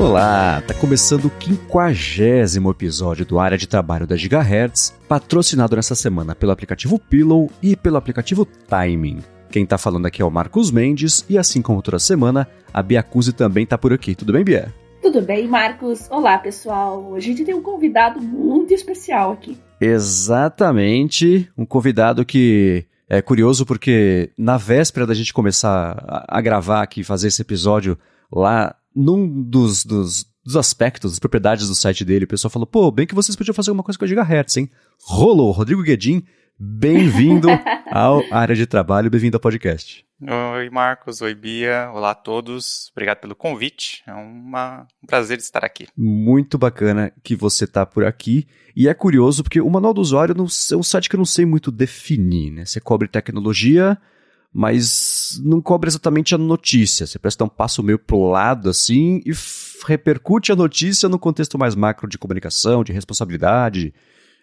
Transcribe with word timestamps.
Olá, 0.00 0.62
tá 0.66 0.72
começando 0.72 1.26
o 1.26 1.30
quinquagésimo 1.30 2.70
episódio 2.70 3.26
do 3.26 3.38
Área 3.38 3.58
de 3.58 3.66
Trabalho 3.66 4.06
da 4.06 4.16
Gigahertz, 4.16 4.98
patrocinado 5.06 5.76
nessa 5.76 5.94
semana 5.94 6.34
pelo 6.34 6.52
aplicativo 6.52 6.98
Pillow 6.98 7.50
e 7.62 7.76
pelo 7.76 7.98
aplicativo 7.98 8.46
Timing. 8.46 9.18
Quem 9.50 9.66
tá 9.66 9.76
falando 9.76 10.06
aqui 10.06 10.22
é 10.22 10.24
o 10.24 10.30
Marcos 10.30 10.70
Mendes 10.70 11.22
e 11.28 11.36
assim 11.36 11.60
como 11.60 11.82
toda 11.82 11.98
semana, 11.98 12.48
a 12.72 12.82
Bia 12.82 13.04
também 13.36 13.66
tá 13.66 13.76
por 13.76 13.92
aqui. 13.92 14.14
Tudo 14.14 14.32
bem, 14.32 14.42
Bia? 14.42 14.74
Tudo 15.02 15.20
bem, 15.20 15.46
Marcos? 15.46 16.08
Olá, 16.10 16.38
pessoal. 16.38 17.10
Hoje 17.10 17.26
a 17.26 17.36
gente 17.36 17.44
tem 17.44 17.54
um 17.54 17.62
convidado 17.62 18.22
muito 18.22 18.72
especial 18.72 19.32
aqui. 19.32 19.58
Exatamente, 19.78 21.46
um 21.58 21.66
convidado 21.66 22.24
que 22.24 22.86
é 23.06 23.20
curioso 23.20 23.66
porque 23.66 24.30
na 24.38 24.56
véspera 24.56 25.06
da 25.06 25.12
gente 25.12 25.34
começar 25.34 26.24
a, 26.26 26.40
gravar 26.40 26.80
aqui, 26.80 27.04
fazer 27.04 27.28
esse 27.28 27.42
episódio 27.42 27.98
lá, 28.32 28.74
num 28.94 29.42
dos, 29.42 29.84
dos, 29.84 30.24
dos 30.44 30.56
aspectos, 30.56 31.12
das 31.12 31.18
propriedades 31.18 31.68
do 31.68 31.74
site 31.74 32.04
dele, 32.04 32.24
o 32.24 32.28
pessoal 32.28 32.50
falou, 32.50 32.66
pô, 32.66 32.90
bem 32.90 33.06
que 33.06 33.14
vocês 33.14 33.36
podiam 33.36 33.54
fazer 33.54 33.70
alguma 33.70 33.84
coisa 33.84 33.98
com 33.98 34.04
a 34.04 34.08
Gigahertz, 34.08 34.56
hein? 34.56 34.70
Rolou, 35.02 35.50
Rodrigo 35.50 35.82
Guedin, 35.82 36.22
bem-vindo 36.58 37.48
ao 37.90 38.22
área 38.30 38.54
de 38.54 38.66
trabalho, 38.66 39.10
bem-vindo 39.10 39.36
ao 39.36 39.40
podcast. 39.40 40.04
Oi, 40.22 40.68
Marcos. 40.68 41.22
Oi, 41.22 41.34
Bia. 41.34 41.90
Olá 41.94 42.10
a 42.10 42.14
todos. 42.14 42.90
Obrigado 42.92 43.20
pelo 43.20 43.34
convite. 43.34 44.02
É 44.06 44.12
uma, 44.12 44.86
um 45.02 45.06
prazer 45.06 45.38
estar 45.38 45.64
aqui. 45.64 45.86
Muito 45.96 46.58
bacana 46.58 47.10
que 47.22 47.34
você 47.34 47.64
está 47.64 47.86
por 47.86 48.04
aqui. 48.04 48.46
E 48.76 48.86
é 48.86 48.92
curioso 48.92 49.42
porque 49.42 49.62
o 49.62 49.70
Manual 49.70 49.94
do 49.94 50.02
Usuário 50.02 50.34
não, 50.34 50.44
é 50.44 50.76
um 50.76 50.82
site 50.82 51.08
que 51.08 51.16
eu 51.16 51.18
não 51.18 51.24
sei 51.24 51.46
muito 51.46 51.72
definir, 51.72 52.50
né? 52.50 52.66
Você 52.66 52.80
cobre 52.80 53.08
tecnologia, 53.08 53.96
mas 54.52 54.90
não 55.38 55.60
cobre 55.60 55.88
exatamente 55.88 56.34
a 56.34 56.38
notícia. 56.38 57.06
Você 57.06 57.18
presta 57.18 57.44
um 57.44 57.48
passo 57.48 57.82
meio 57.82 57.98
pro 57.98 58.28
lado 58.28 58.68
assim 58.68 59.22
e 59.24 59.32
repercute 59.86 60.52
a 60.52 60.56
notícia 60.56 61.08
no 61.08 61.18
contexto 61.18 61.58
mais 61.58 61.74
macro 61.74 62.08
de 62.08 62.18
comunicação, 62.18 62.82
de 62.82 62.92
responsabilidade, 62.92 63.94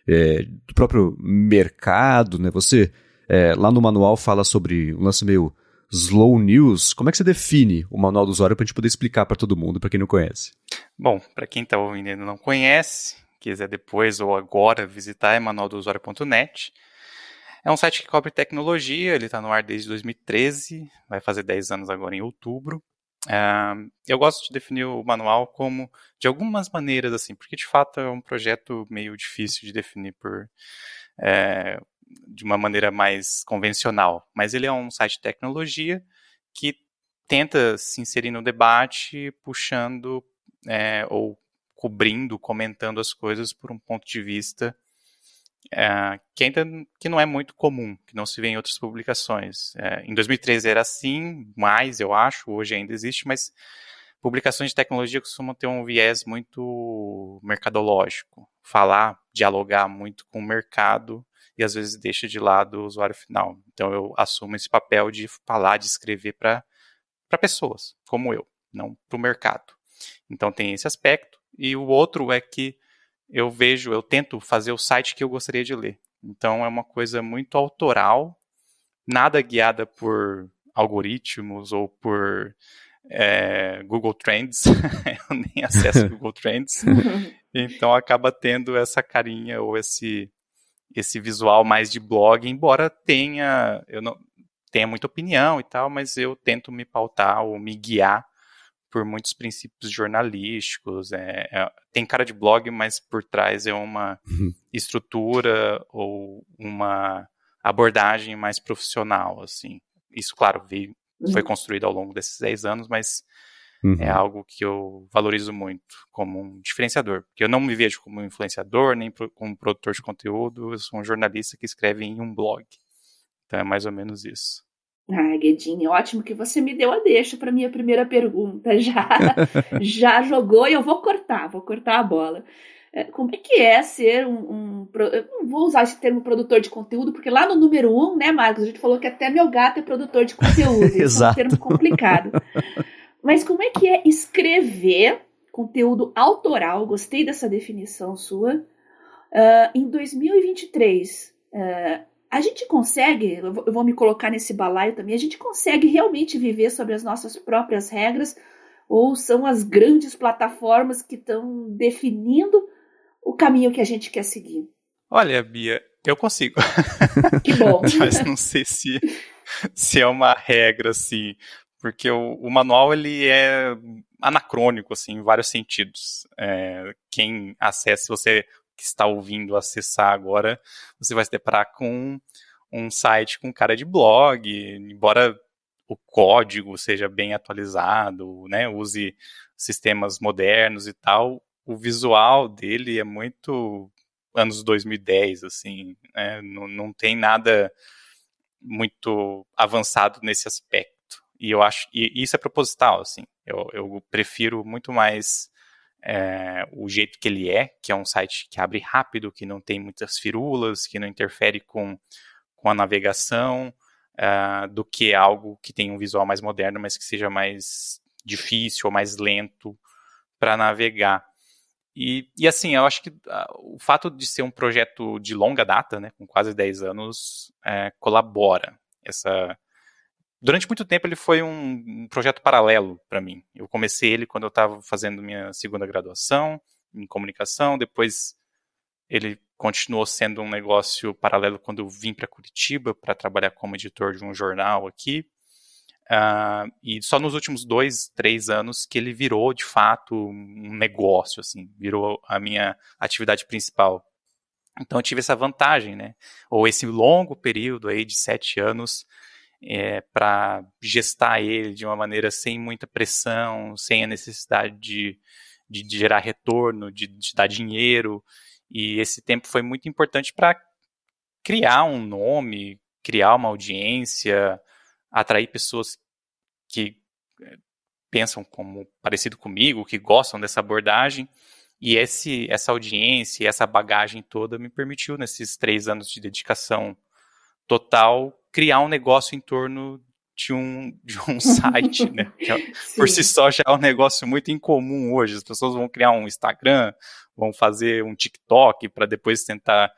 é, 0.07 0.43
do 0.67 0.73
próprio 0.73 1.17
mercado, 1.19 2.39
né? 2.39 2.49
Você 2.51 2.91
é, 3.27 3.53
lá 3.55 3.71
no 3.71 3.81
manual 3.81 4.15
fala 4.15 4.43
sobre 4.43 4.93
um 4.93 5.03
lance 5.03 5.25
meio 5.25 5.53
Slow 5.91 6.39
News, 6.39 6.93
como 6.93 7.09
é 7.09 7.11
que 7.11 7.17
você 7.17 7.23
define 7.23 7.85
o 7.89 7.97
manual 7.97 8.25
do 8.25 8.31
usuário 8.31 8.55
para 8.55 8.63
a 8.63 8.65
gente 8.65 8.73
poder 8.73 8.87
explicar 8.87 9.25
para 9.25 9.37
todo 9.37 9.55
mundo, 9.55 9.79
para 9.79 9.89
quem 9.89 9.99
não 9.99 10.07
conhece? 10.07 10.51
Bom, 10.97 11.19
para 11.33 11.47
quem 11.47 11.63
está 11.63 11.77
ouvindo 11.77 12.09
e 12.09 12.15
não 12.15 12.37
conhece, 12.37 13.15
quiser 13.39 13.67
depois 13.67 14.19
ou 14.19 14.35
agora 14.35 14.85
visitar 14.85 15.33
é 15.33 15.39
manualdousuário.net. 15.39 16.73
É 17.67 17.71
um 17.71 17.75
site 17.75 18.01
que 18.01 18.07
cobre 18.07 18.31
tecnologia, 18.31 19.13
ele 19.13 19.25
está 19.25 19.41
no 19.41 19.51
ar 19.51 19.61
desde 19.61 19.89
2013, 19.89 20.89
vai 21.09 21.19
fazer 21.19 21.43
10 21.43 21.69
anos 21.71 21.89
agora 21.89 22.15
em 22.15 22.21
outubro. 22.21 22.81
Uh, 23.25 23.91
eu 24.07 24.17
gosto 24.17 24.47
de 24.47 24.53
definir 24.53 24.85
o 24.85 25.03
manual 25.03 25.45
como 25.47 25.91
de 26.17 26.29
algumas 26.29 26.69
maneiras 26.69 27.11
assim, 27.11 27.35
porque 27.35 27.57
de 27.57 27.65
fato 27.65 27.99
é 27.99 28.09
um 28.09 28.21
projeto 28.21 28.87
meio 28.89 29.17
difícil 29.17 29.67
de 29.67 29.73
definir 29.73 30.13
por 30.13 30.49
é, 31.21 31.77
de 32.25 32.45
uma 32.45 32.57
maneira 32.57 32.89
mais 32.89 33.43
convencional, 33.43 34.25
mas 34.33 34.53
ele 34.53 34.65
é 34.65 34.71
um 34.71 34.89
site 34.89 35.15
de 35.15 35.23
tecnologia 35.23 36.01
que 36.53 36.73
tenta 37.27 37.77
se 37.77 37.99
inserir 37.99 38.31
no 38.31 38.41
debate, 38.41 39.29
puxando 39.43 40.23
é, 40.65 41.05
ou 41.09 41.37
cobrindo, 41.75 42.39
comentando 42.39 43.01
as 43.01 43.11
coisas 43.11 43.51
por 43.51 43.73
um 43.73 43.77
ponto 43.77 44.07
de 44.07 44.21
vista 44.21 44.73
é, 45.71 46.19
que 46.35 46.43
ainda 46.43 46.65
que 46.99 47.09
não 47.09 47.19
é 47.19 47.25
muito 47.25 47.53
comum, 47.53 47.97
que 48.07 48.15
não 48.15 48.25
se 48.25 48.39
vê 48.39 48.49
em 48.49 48.57
outras 48.57 48.77
publicações. 48.77 49.75
É, 49.75 50.03
em 50.05 50.13
2013 50.13 50.69
era 50.69 50.81
assim, 50.81 51.51
mais 51.55 51.99
eu 51.99 52.13
acho, 52.13 52.51
hoje 52.51 52.75
ainda 52.75 52.93
existe, 52.93 53.27
mas 53.27 53.51
publicações 54.21 54.71
de 54.71 54.75
tecnologia 54.75 55.21
costumam 55.21 55.53
ter 55.53 55.67
um 55.67 55.83
viés 55.83 56.23
muito 56.25 57.39
mercadológico, 57.43 58.47
falar, 58.63 59.19
dialogar 59.33 59.87
muito 59.87 60.25
com 60.27 60.39
o 60.39 60.45
mercado 60.45 61.25
e 61.57 61.63
às 61.63 61.73
vezes 61.73 61.99
deixa 61.99 62.27
de 62.27 62.39
lado 62.39 62.81
o 62.81 62.85
usuário 62.85 63.15
final. 63.15 63.57
Então 63.73 63.91
eu 63.93 64.13
assumo 64.17 64.55
esse 64.55 64.69
papel 64.69 65.11
de 65.11 65.27
falar, 65.45 65.77
de 65.77 65.85
escrever 65.85 66.33
para 66.33 66.63
pessoas, 67.39 67.95
como 68.07 68.33
eu, 68.33 68.47
não 68.71 68.97
para 69.09 69.17
o 69.17 69.21
mercado. 69.21 69.73
Então 70.29 70.51
tem 70.51 70.73
esse 70.73 70.87
aspecto. 70.87 71.39
E 71.57 71.75
o 71.75 71.87
outro 71.87 72.31
é 72.31 72.39
que 72.39 72.77
eu 73.29 73.49
vejo, 73.49 73.91
eu 73.91 74.01
tento 74.01 74.39
fazer 74.39 74.71
o 74.71 74.77
site 74.77 75.15
que 75.15 75.23
eu 75.23 75.29
gostaria 75.29 75.63
de 75.63 75.75
ler. 75.75 75.99
Então 76.23 76.63
é 76.63 76.67
uma 76.67 76.83
coisa 76.83 77.21
muito 77.21 77.57
autoral, 77.57 78.37
nada 79.07 79.41
guiada 79.41 79.85
por 79.85 80.49
algoritmos 80.73 81.71
ou 81.71 81.87
por 81.89 82.55
é, 83.09 83.81
Google 83.83 84.13
Trends. 84.13 84.63
eu 85.29 85.35
nem 85.35 85.63
acesso 85.63 86.07
Google 86.09 86.33
Trends. 86.33 86.83
Então 87.53 87.93
acaba 87.93 88.31
tendo 88.31 88.77
essa 88.77 89.01
carinha 89.03 89.61
ou 89.61 89.77
esse 89.77 90.31
esse 90.95 91.19
visual 91.19 91.63
mais 91.63 91.91
de 91.91 91.99
blog, 91.99 92.49
embora 92.49 92.89
tenha, 92.89 93.83
eu 93.87 94.01
não 94.01 94.17
tenha 94.71 94.87
muita 94.87 95.05
opinião 95.05 95.59
e 95.59 95.63
tal, 95.63 95.89
mas 95.89 96.17
eu 96.17 96.35
tento 96.35 96.71
me 96.71 96.85
pautar 96.85 97.43
ou 97.43 97.59
me 97.59 97.75
guiar 97.75 98.25
por 98.91 99.05
muitos 99.05 99.33
princípios 99.33 99.91
jornalísticos. 99.91 101.11
É, 101.11 101.47
é, 101.51 101.71
tem 101.91 102.05
cara 102.05 102.25
de 102.25 102.33
blog, 102.33 102.69
mas 102.71 102.99
por 102.99 103.23
trás 103.23 103.65
é 103.67 103.73
uma 103.73 104.19
uhum. 104.27 104.53
estrutura 104.71 105.85
ou 105.89 106.45
uma 106.57 107.27
abordagem 107.63 108.35
mais 108.35 108.59
profissional, 108.59 109.41
assim. 109.41 109.79
Isso, 110.11 110.35
claro, 110.35 110.65
veio, 110.67 110.95
foi 111.31 111.41
uhum. 111.41 111.47
construído 111.47 111.85
ao 111.85 111.93
longo 111.93 112.13
desses 112.13 112.39
10 112.39 112.65
anos, 112.65 112.87
mas 112.87 113.23
é 113.83 113.87
uhum. 113.87 113.95
É 113.99 114.09
algo 114.09 114.43
que 114.43 114.65
eu 114.65 115.07
valorizo 115.11 115.53
muito 115.53 115.95
como 116.11 116.41
um 116.41 116.59
diferenciador. 116.61 117.23
Porque 117.23 117.43
eu 117.43 117.49
não 117.49 117.59
me 117.59 117.75
vejo 117.75 118.01
como 118.01 118.21
um 118.21 118.25
influenciador, 118.25 118.95
nem 118.95 119.11
como 119.33 119.57
produtor 119.57 119.93
de 119.93 120.01
conteúdo, 120.01 120.73
eu 120.73 120.79
sou 120.79 120.99
um 120.99 121.03
jornalista 121.03 121.57
que 121.57 121.65
escreve 121.65 122.03
em 122.03 122.19
um 122.19 122.33
blog. 122.33 122.65
Então 123.45 123.59
é 123.59 123.63
mais 123.63 123.85
ou 123.85 123.91
menos 123.91 124.25
isso. 124.25 124.63
Ah, 125.09 125.37
Guedinho, 125.37 125.91
ótimo 125.91 126.21
que 126.21 126.33
você 126.33 126.59
me 126.59 126.73
deu 126.73 126.91
a 126.91 126.99
deixa 126.99 127.37
para 127.37 127.51
minha 127.51 127.69
primeira 127.69 128.05
pergunta. 128.05 128.75
Já, 128.79 129.07
já 129.79 130.21
jogou 130.21 130.67
e 130.67 130.73
eu 130.73 130.81
vou 130.81 131.01
cortar, 131.01 131.47
vou 131.47 131.61
cortar 131.61 131.99
a 131.99 132.03
bola. 132.03 132.43
É, 132.91 133.03
como 133.03 133.29
é 133.33 133.37
que 133.37 133.61
é 133.61 133.81
ser 133.83 134.25
um, 134.25 134.33
um, 134.33 134.87
Eu 134.95 135.25
não 135.31 135.47
vou 135.47 135.65
usar 135.65 135.83
esse 135.83 135.99
termo 135.99 136.21
produtor 136.21 136.59
de 136.59 136.69
conteúdo, 136.69 137.13
porque 137.13 137.29
lá 137.29 137.47
no 137.47 137.55
número 137.55 137.95
um, 137.95 138.15
né, 138.15 138.31
Marcos, 138.31 138.63
a 138.63 138.65
gente 138.65 138.79
falou 138.79 138.99
que 138.99 139.07
até 139.07 139.29
meu 139.29 139.49
gato 139.49 139.79
é 139.79 139.83
produtor 139.83 140.25
de 140.25 140.35
conteúdo. 140.35 140.83
Exato. 140.99 141.39
é 141.39 141.43
um 141.43 141.47
termo 141.47 141.59
complicado. 141.59 142.31
Mas 143.21 143.43
como 143.43 143.61
é 143.61 143.69
que 143.69 143.87
é 143.87 144.01
escrever 144.05 145.21
conteúdo 145.51 146.11
autoral? 146.15 146.85
Gostei 146.85 147.25
dessa 147.25 147.47
definição 147.47 148.15
sua. 148.15 148.55
Uh, 148.55 149.69
em 149.75 149.89
2023, 149.89 151.35
uh, 151.53 152.03
a 152.29 152.41
gente 152.41 152.67
consegue, 152.67 153.35
eu 153.35 153.71
vou 153.71 153.83
me 153.83 153.93
colocar 153.93 154.29
nesse 154.29 154.53
balaio 154.53 154.95
também, 154.95 155.15
a 155.15 155.19
gente 155.19 155.37
consegue 155.37 155.87
realmente 155.87 156.37
viver 156.37 156.69
sobre 156.69 156.93
as 156.93 157.03
nossas 157.03 157.37
próprias 157.37 157.89
regras 157.89 158.35
ou 158.89 159.15
são 159.15 159.45
as 159.45 159.63
grandes 159.63 160.15
plataformas 160.15 161.01
que 161.01 161.15
estão 161.15 161.69
definindo 161.69 162.57
o 163.23 163.33
caminho 163.33 163.71
que 163.71 163.81
a 163.81 163.85
gente 163.85 164.09
quer 164.09 164.23
seguir? 164.23 164.69
Olha, 165.09 165.43
Bia, 165.43 165.81
eu 166.05 166.15
consigo. 166.15 166.55
Que 167.43 167.53
bom. 167.55 167.81
Mas 167.99 168.23
não 168.23 168.37
sei 168.37 168.63
se, 168.65 168.99
se 169.73 169.99
é 169.99 170.07
uma 170.07 170.33
regra, 170.33 170.91
assim, 170.91 171.35
porque 171.79 172.09
o, 172.09 172.33
o, 172.35 172.49
manual 172.49 172.93
ele 172.93 173.27
é 173.27 173.75
anacrônico 174.21 174.93
assim 174.93 175.13
em 175.13 175.21
vários 175.21 175.49
sentidos. 175.49 176.27
É, 176.39 176.93
quem 177.11 177.55
acessa, 177.59 178.03
se 178.03 178.09
você 178.09 178.45
que 178.77 178.83
está 178.83 179.05
ouvindo 179.05 179.55
acessar 179.55 180.13
agora, 180.13 180.61
você 180.99 181.15
vai 181.15 181.25
se 181.25 181.31
deparar 181.31 181.73
com 181.73 182.19
um 182.71 182.91
site 182.91 183.39
com 183.39 183.51
cara 183.51 183.75
de 183.75 183.83
blog, 183.83 184.49
embora 184.49 185.37
o 185.87 185.95
código 185.97 186.77
seja 186.77 187.09
bem 187.09 187.33
atualizado, 187.33 188.45
né, 188.47 188.67
use 188.67 189.15
sistemas 189.55 190.19
modernos 190.19 190.87
e 190.87 190.93
tal, 190.93 191.41
o 191.65 191.75
visual 191.75 192.47
dele 192.47 192.99
é 192.99 193.03
muito 193.03 193.91
anos 194.35 194.63
2010, 194.63 195.43
assim, 195.43 195.95
né, 196.15 196.41
não, 196.41 196.67
não 196.67 196.93
tem 196.93 197.15
nada 197.15 197.71
muito 198.61 199.45
avançado 199.55 200.19
nesse 200.21 200.47
aspecto. 200.47 201.23
E 201.39 201.51
eu 201.51 201.61
acho 201.61 201.87
e 201.93 202.21
isso 202.21 202.35
é 202.35 202.39
proposital, 202.39 203.01
assim. 203.01 203.23
Eu, 203.45 203.67
eu 203.73 204.03
prefiro 204.09 204.65
muito 204.65 204.91
mais 204.91 205.49
é, 206.09 206.65
o 206.71 206.87
jeito 206.87 207.19
que 207.19 207.27
ele 207.27 207.49
é, 207.49 207.69
que 207.83 207.91
é 207.91 207.95
um 207.95 208.05
site 208.05 208.47
que 208.49 208.61
abre 208.61 208.79
rápido, 208.79 209.29
que 209.29 209.45
não 209.45 209.59
tem 209.59 209.77
muitas 209.77 210.17
firulas, 210.17 210.87
que 210.87 210.97
não 210.97 211.07
interfere 211.07 211.59
com, 211.59 211.99
com 212.55 212.69
a 212.69 212.73
navegação, 212.73 213.73
uh, 214.17 214.67
do 214.69 214.85
que 214.85 215.13
algo 215.13 215.59
que 215.61 215.73
tem 215.73 215.91
um 215.91 215.97
visual 215.97 216.25
mais 216.25 216.39
moderno, 216.39 216.79
mas 216.79 216.97
que 216.97 217.03
seja 217.03 217.29
mais 217.29 217.99
difícil 218.23 218.83
ou 218.85 218.91
mais 218.91 219.17
lento 219.17 219.77
para 220.39 220.55
navegar. 220.55 221.25
E, 221.93 222.29
e, 222.37 222.47
assim, 222.47 222.73
eu 222.75 222.85
acho 222.85 223.01
que 223.01 223.09
uh, 223.09 223.75
o 223.75 223.77
fato 223.77 224.09
de 224.09 224.25
ser 224.25 224.43
um 224.43 224.51
projeto 224.51 225.19
de 225.19 225.35
longa 225.35 225.65
data, 225.65 225.99
né, 225.99 226.11
com 226.17 226.25
quase 226.25 226.53
10 226.53 226.83
anos, 226.83 227.51
é, 227.65 227.91
colabora. 227.99 228.79
Essa, 229.03 229.57
durante 230.41 230.67
muito 230.67 230.85
tempo 230.85 231.07
ele 231.07 231.15
foi 231.15 231.41
um, 231.41 232.07
projeto 232.07 232.41
paralelo 232.41 232.99
para 233.09 233.21
mim. 233.21 233.43
Eu 233.55 233.67
comecei 233.67 234.11
ele 234.11 234.25
quando 234.25 234.43
eu 234.43 234.49
estava 234.49 234.81
fazendo 234.81 235.21
minha 235.21 235.51
segunda 235.53 235.85
graduação 235.85 236.61
em 236.93 237.05
comunicação, 237.05 237.77
depois 237.77 238.35
ele 239.09 239.39
continuou 239.57 240.05
sendo 240.05 240.41
um 240.41 240.49
negócio 240.49 241.13
paralelo 241.13 241.57
quando 241.57 241.79
eu 241.79 241.89
vim 241.89 242.13
para 242.13 242.27
Curitiba 242.27 242.93
para 242.93 243.15
trabalhar 243.15 243.51
como 243.51 243.75
editor 243.75 244.13
de 244.13 244.23
um 244.23 244.33
jornal 244.33 244.87
aqui. 244.87 245.25
Uh, 246.09 246.71
e 246.81 247.01
só 247.01 247.19
nos 247.19 247.33
últimos 247.33 247.65
dois, 247.65 248.07
três 248.15 248.49
anos 248.49 248.85
que 248.85 248.97
ele 248.97 249.13
virou 249.13 249.53
de 249.53 249.65
fato 249.65 250.15
um 250.15 250.73
negócio, 250.73 251.41
assim, 251.41 251.69
virou 251.77 252.21
a 252.25 252.39
minha 252.39 252.77
atividade 252.97 253.45
principal. 253.45 254.05
Então 254.79 254.99
eu 254.99 255.03
tive 255.03 255.19
essa 255.19 255.35
vantagem, 255.35 255.95
né? 255.95 256.15
Ou 256.49 256.67
esse 256.67 256.85
longo 256.85 257.35
período 257.35 257.89
aí 257.89 258.05
de 258.05 258.15
sete 258.15 258.59
anos 258.59 259.05
é, 259.61 260.01
para 260.13 260.63
gestar 260.81 261.41
ele 261.41 261.73
de 261.73 261.85
uma 261.85 261.95
maneira 261.95 262.29
sem 262.29 262.59
muita 262.59 262.85
pressão, 262.85 263.75
sem 263.75 264.03
a 264.03 264.07
necessidade 264.07 264.77
de, 264.77 265.19
de, 265.69 265.83
de 265.83 265.97
gerar 265.97 266.19
retorno, 266.19 266.91
de, 266.91 267.07
de, 267.07 267.33
dar 267.33 267.47
dinheiro. 267.47 268.23
E 268.69 268.99
esse 268.99 269.21
tempo 269.21 269.47
foi 269.47 269.61
muito 269.61 269.89
importante 269.89 270.33
para 270.33 270.59
criar 271.43 271.85
um 271.85 272.05
nome, 272.05 272.79
criar 273.03 273.35
uma 273.35 273.49
audiência, 273.49 274.59
atrair 275.11 275.47
pessoas 275.47 275.97
que 276.67 276.97
é, 277.41 277.57
pensam 278.11 278.43
como 278.43 278.85
parecido 279.01 279.37
comigo, 279.37 279.85
que 279.85 279.97
gostam 279.97 280.39
dessa 280.39 280.59
abordagem. 280.59 281.27
E 281.79 281.95
esse, 281.95 282.47
essa 282.49 282.71
audiência, 282.71 283.47
essa 283.47 283.65
bagagem 283.67 284.21
toda 284.23 284.57
me 284.57 284.69
permitiu, 284.69 285.17
nesses 285.17 285.57
três 285.57 285.87
anos 285.87 286.09
de 286.09 286.19
dedicação 286.19 286.97
total, 287.67 288.36
criar 288.51 288.79
um 288.79 288.87
negócio 288.87 289.35
em 289.35 289.39
torno 289.39 290.01
de 290.35 290.53
um, 290.53 290.91
de 291.03 291.19
um 291.27 291.39
site, 291.41 292.09
né? 292.11 292.31
Que 292.37 292.71
por 292.95 293.09
si 293.09 293.23
só 293.23 293.49
já 293.49 293.63
é 293.65 293.71
um 293.71 293.77
negócio 293.77 294.27
muito 294.27 294.51
incomum 294.51 295.13
hoje. 295.13 295.35
As 295.35 295.43
pessoas 295.43 295.73
vão 295.73 295.89
criar 295.89 296.11
um 296.11 296.27
Instagram, 296.27 296.93
vão 297.35 297.51
fazer 297.51 298.03
um 298.03 298.15
TikTok 298.15 298.87
para 298.89 299.07
depois 299.07 299.43
tentar 299.43 299.91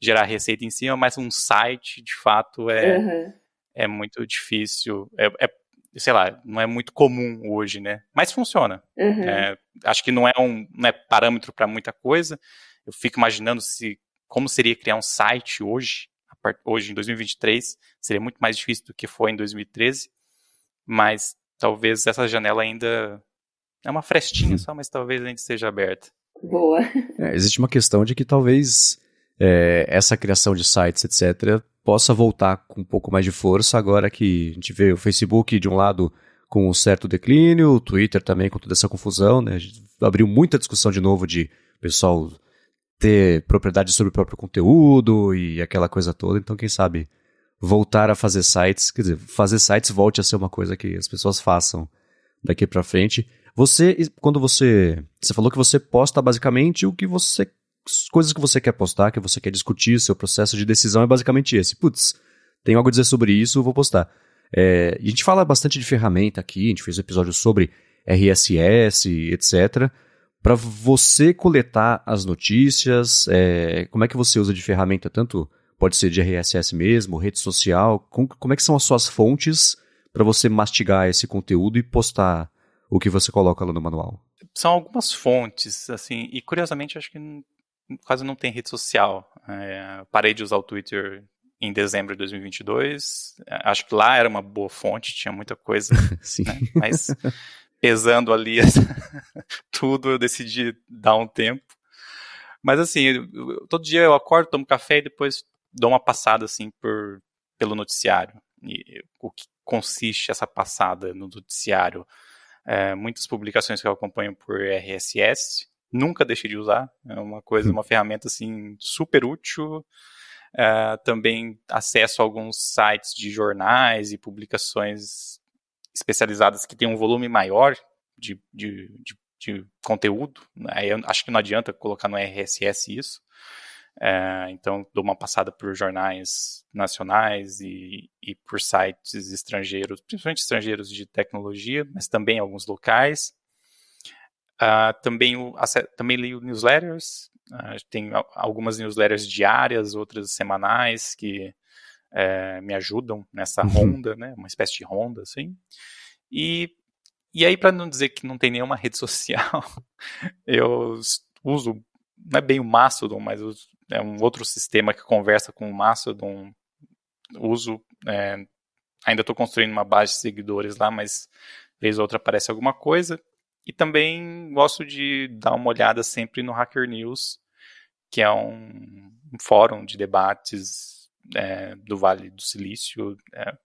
gerar 0.00 0.24
receita 0.24 0.64
em 0.64 0.70
cima, 0.70 0.96
mas 0.96 1.16
um 1.16 1.30
site, 1.30 2.02
de 2.02 2.14
fato, 2.14 2.68
é, 2.68 2.98
uhum. 2.98 3.32
é 3.74 3.86
muito 3.86 4.26
difícil. 4.26 5.10
É, 5.18 5.26
é, 5.40 5.48
sei 5.96 6.12
lá, 6.12 6.38
não 6.44 6.60
é 6.60 6.66
muito 6.66 6.92
comum 6.92 7.40
hoje, 7.50 7.80
né? 7.80 8.02
Mas 8.14 8.30
funciona. 8.30 8.82
Uhum. 8.96 9.24
É, 9.24 9.56
acho 9.84 10.04
que 10.04 10.12
não 10.12 10.28
é 10.28 10.32
um 10.38 10.66
não 10.74 10.88
é 10.88 10.92
parâmetro 10.92 11.52
para 11.52 11.66
muita 11.66 11.92
coisa. 11.92 12.38
Eu 12.86 12.92
fico 12.92 13.18
imaginando 13.18 13.62
se 13.62 13.98
como 14.28 14.48
seria 14.48 14.76
criar 14.76 14.96
um 14.96 15.02
site 15.02 15.62
hoje, 15.62 16.08
hoje 16.64 16.92
em 16.92 16.94
2023, 16.94 17.76
seria 18.00 18.20
muito 18.20 18.38
mais 18.38 18.56
difícil 18.56 18.84
do 18.86 18.94
que 18.94 19.06
foi 19.06 19.32
em 19.32 19.36
2013, 19.36 20.10
mas 20.84 21.36
talvez 21.58 22.06
essa 22.06 22.28
janela 22.28 22.62
ainda 22.62 23.22
é 23.84 23.90
uma 23.90 24.02
frestinha 24.02 24.58
só, 24.58 24.74
mas 24.74 24.88
talvez 24.88 25.20
ainda 25.20 25.32
esteja 25.32 25.68
aberta. 25.68 26.08
Boa. 26.42 26.80
É, 27.18 27.34
existe 27.34 27.58
uma 27.58 27.68
questão 27.68 28.04
de 28.04 28.14
que 28.14 28.24
talvez 28.24 28.98
é, 29.38 29.86
essa 29.88 30.16
criação 30.16 30.54
de 30.54 30.64
sites, 30.64 31.04
etc., 31.04 31.62
possa 31.84 32.12
voltar 32.12 32.56
com 32.68 32.80
um 32.80 32.84
pouco 32.84 33.12
mais 33.12 33.24
de 33.24 33.30
força 33.30 33.78
agora 33.78 34.10
que 34.10 34.50
a 34.50 34.54
gente 34.54 34.72
vê 34.72 34.92
o 34.92 34.96
Facebook 34.96 35.58
de 35.58 35.68
um 35.68 35.76
lado 35.76 36.12
com 36.48 36.68
um 36.68 36.74
certo 36.74 37.06
declínio, 37.06 37.72
o 37.72 37.80
Twitter 37.80 38.22
também 38.22 38.50
com 38.50 38.58
toda 38.58 38.74
essa 38.74 38.88
confusão, 38.88 39.40
né? 39.40 39.58
abriu 40.00 40.26
muita 40.26 40.58
discussão 40.58 40.90
de 40.90 41.00
novo 41.00 41.26
de 41.26 41.48
pessoal 41.80 42.30
ter 42.98 43.44
propriedade 43.46 43.92
sobre 43.92 44.08
o 44.08 44.12
próprio 44.12 44.36
conteúdo 44.36 45.34
e 45.34 45.60
aquela 45.60 45.88
coisa 45.88 46.14
toda. 46.14 46.38
Então, 46.38 46.56
quem 46.56 46.68
sabe 46.68 47.08
voltar 47.60 48.10
a 48.10 48.14
fazer 48.14 48.42
sites, 48.42 48.90
quer 48.90 49.02
dizer, 49.02 49.18
fazer 49.18 49.58
sites 49.58 49.90
volte 49.90 50.20
a 50.20 50.24
ser 50.24 50.36
uma 50.36 50.48
coisa 50.48 50.76
que 50.76 50.96
as 50.96 51.08
pessoas 51.08 51.40
façam 51.40 51.88
daqui 52.42 52.66
para 52.66 52.82
frente. 52.82 53.28
Você, 53.54 53.96
quando 54.20 54.38
você, 54.38 55.02
você 55.20 55.32
falou 55.32 55.50
que 55.50 55.56
você 55.56 55.78
posta 55.78 56.20
basicamente 56.20 56.86
o 56.86 56.92
que 56.92 57.06
você, 57.06 57.50
coisas 58.10 58.32
que 58.32 58.40
você 58.40 58.60
quer 58.60 58.72
postar, 58.72 59.10
que 59.10 59.20
você 59.20 59.40
quer 59.40 59.50
discutir, 59.50 60.00
seu 60.00 60.14
processo 60.14 60.56
de 60.56 60.64
decisão 60.64 61.02
é 61.02 61.06
basicamente 61.06 61.56
esse. 61.56 61.76
Putz, 61.76 62.14
tenho 62.62 62.78
algo 62.78 62.88
a 62.88 62.90
dizer 62.90 63.04
sobre 63.04 63.32
isso, 63.32 63.62
vou 63.62 63.74
postar. 63.74 64.10
É, 64.54 64.98
a 65.00 65.06
gente 65.06 65.24
fala 65.24 65.44
bastante 65.44 65.78
de 65.78 65.84
ferramenta 65.84 66.40
aqui, 66.40 66.66
a 66.66 66.68
gente 66.68 66.82
fez 66.82 66.98
um 66.98 67.00
episódio 67.00 67.32
sobre 67.32 67.70
RSS, 68.06 69.08
etc 69.32 69.90
para 70.46 70.54
você 70.54 71.34
coletar 71.34 72.04
as 72.06 72.24
notícias, 72.24 73.26
é, 73.26 73.86
como 73.86 74.04
é 74.04 74.08
que 74.08 74.16
você 74.16 74.38
usa 74.38 74.54
de 74.54 74.62
ferramenta, 74.62 75.10
tanto 75.10 75.50
pode 75.76 75.96
ser 75.96 76.08
de 76.08 76.20
RSS 76.20 76.72
mesmo, 76.72 77.16
rede 77.16 77.40
social, 77.40 77.98
com, 77.98 78.28
como 78.28 78.54
é 78.54 78.56
que 78.56 78.62
são 78.62 78.76
as 78.76 78.84
suas 78.84 79.08
fontes 79.08 79.76
para 80.12 80.22
você 80.22 80.48
mastigar 80.48 81.08
esse 81.08 81.26
conteúdo 81.26 81.78
e 81.78 81.82
postar 81.82 82.48
o 82.88 83.00
que 83.00 83.10
você 83.10 83.32
coloca 83.32 83.64
lá 83.64 83.72
no 83.72 83.80
manual? 83.80 84.22
São 84.54 84.70
algumas 84.70 85.12
fontes, 85.12 85.90
assim, 85.90 86.28
e 86.32 86.40
curiosamente 86.40 86.96
acho 86.96 87.10
que 87.10 87.18
quase 88.04 88.22
não 88.22 88.36
tem 88.36 88.52
rede 88.52 88.70
social. 88.70 89.28
É, 89.48 90.06
parei 90.12 90.32
de 90.32 90.44
usar 90.44 90.58
o 90.58 90.62
Twitter 90.62 91.24
em 91.60 91.72
dezembro 91.72 92.14
de 92.14 92.18
2022. 92.18 93.34
Acho 93.48 93.84
que 93.84 93.96
lá 93.96 94.16
era 94.16 94.28
uma 94.28 94.42
boa 94.42 94.68
fonte, 94.68 95.12
tinha 95.12 95.32
muita 95.32 95.56
coisa. 95.56 95.92
Sim. 96.22 96.44
Né? 96.44 96.60
Mas 96.72 97.08
pesando 97.80 98.32
ali 98.32 98.58
tudo, 99.70 100.10
eu 100.10 100.18
decidi 100.18 100.76
dar 100.88 101.16
um 101.16 101.26
tempo. 101.26 101.64
Mas 102.62 102.80
assim, 102.80 103.02
eu, 103.04 103.66
todo 103.68 103.84
dia 103.84 104.00
eu 104.00 104.14
acordo, 104.14 104.50
tomo 104.50 104.66
café 104.66 104.98
e 104.98 105.02
depois 105.02 105.44
dou 105.72 105.90
uma 105.90 106.00
passada 106.00 106.44
assim 106.44 106.70
por, 106.80 107.22
pelo 107.58 107.74
noticiário. 107.74 108.40
E, 108.62 109.02
o 109.20 109.30
que 109.30 109.44
consiste 109.64 110.30
essa 110.30 110.46
passada 110.46 111.14
no 111.14 111.28
noticiário? 111.28 112.06
É, 112.66 112.94
muitas 112.94 113.26
publicações 113.26 113.80
que 113.80 113.86
eu 113.86 113.92
acompanho 113.92 114.34
por 114.34 114.60
RSS, 114.60 115.68
nunca 115.92 116.24
deixei 116.24 116.50
de 116.50 116.56
usar. 116.56 116.90
É 117.08 117.20
uma 117.20 117.40
coisa, 117.42 117.70
uma 117.70 117.84
ferramenta 117.84 118.26
assim 118.26 118.76
super 118.80 119.24
útil. 119.24 119.86
É, 120.58 120.96
também 121.04 121.60
acesso 121.68 122.22
a 122.22 122.24
alguns 122.24 122.56
sites 122.72 123.14
de 123.14 123.30
jornais 123.30 124.12
e 124.12 124.18
publicações 124.18 125.38
especializadas 125.96 126.66
que 126.66 126.76
têm 126.76 126.86
um 126.86 126.96
volume 126.96 127.28
maior 127.28 127.74
de, 128.16 128.38
de, 128.52 128.88
de, 129.00 129.18
de 129.40 129.66
conteúdo. 129.82 130.40
Eu 130.84 131.00
acho 131.04 131.24
que 131.24 131.30
não 131.30 131.40
adianta 131.40 131.72
colocar 131.72 132.08
no 132.08 132.18
RSS 132.18 132.94
isso. 132.94 133.20
É, 133.98 134.50
então, 134.50 134.86
dou 134.92 135.02
uma 135.02 135.16
passada 135.16 135.50
por 135.50 135.74
jornais 135.74 136.62
nacionais 136.72 137.60
e, 137.60 138.10
e 138.22 138.34
por 138.34 138.60
sites 138.60 139.32
estrangeiros, 139.32 140.02
principalmente 140.02 140.42
estrangeiros 140.42 140.90
de 140.90 141.06
tecnologia, 141.06 141.86
mas 141.94 142.06
também 142.06 142.38
alguns 142.38 142.66
locais. 142.66 143.34
Uh, 144.56 144.92
também, 145.02 145.36
o, 145.36 145.54
também 145.96 146.16
leio 146.16 146.40
newsletters, 146.40 147.30
uh, 147.50 147.76
tem 147.90 148.10
algumas 148.34 148.78
newsletters 148.78 149.26
diárias, 149.26 149.94
outras 149.94 150.32
semanais, 150.32 151.14
que 151.14 151.54
é, 152.12 152.60
me 152.60 152.74
ajudam 152.74 153.26
nessa 153.32 153.62
uhum. 153.62 153.68
ronda, 153.68 154.16
né? 154.16 154.34
Uma 154.36 154.46
espécie 154.46 154.78
de 154.78 154.84
ronda, 154.84 155.22
assim. 155.22 155.56
E, 156.30 156.70
e 157.32 157.44
aí, 157.44 157.56
para 157.56 157.72
não 157.72 157.88
dizer 157.88 158.10
que 158.10 158.26
não 158.26 158.38
tem 158.38 158.50
nenhuma 158.50 158.76
rede 158.76 158.96
social, 158.96 159.64
eu 160.46 161.00
uso, 161.42 161.82
não 162.16 162.38
é 162.38 162.40
bem 162.40 162.60
o 162.60 162.64
Mastodon, 162.64 163.20
mas 163.20 163.40
é 163.90 164.00
um 164.00 164.16
outro 164.22 164.44
sistema 164.44 164.92
que 164.94 165.02
conversa 165.02 165.52
com 165.52 165.70
o 165.70 165.74
Mastodon. 165.74 166.52
Uso, 167.38 167.82
é, 168.06 168.36
ainda 169.04 169.20
estou 169.20 169.34
construindo 169.34 169.72
uma 169.72 169.84
base 169.84 170.12
de 170.12 170.20
seguidores 170.20 170.76
lá, 170.76 170.90
mas 170.90 171.28
vez 171.80 171.98
ou 171.98 172.02
outra 172.02 172.16
aparece 172.16 172.50
alguma 172.50 172.72
coisa. 172.72 173.20
E 173.66 173.72
também 173.72 174.52
gosto 174.52 174.84
de 174.84 175.28
dar 175.28 175.54
uma 175.54 175.68
olhada 175.68 176.02
sempre 176.02 176.42
no 176.42 176.52
Hacker 176.52 176.88
News, 176.88 177.40
que 178.10 178.22
é 178.22 178.30
um, 178.30 179.12
um 179.32 179.38
fórum 179.40 179.84
de 179.84 179.96
debates 179.96 180.95
é, 181.34 181.74
do 181.76 181.96
Vale 181.96 182.30
do 182.30 182.42
Silício, 182.42 183.16
é, 183.34 183.56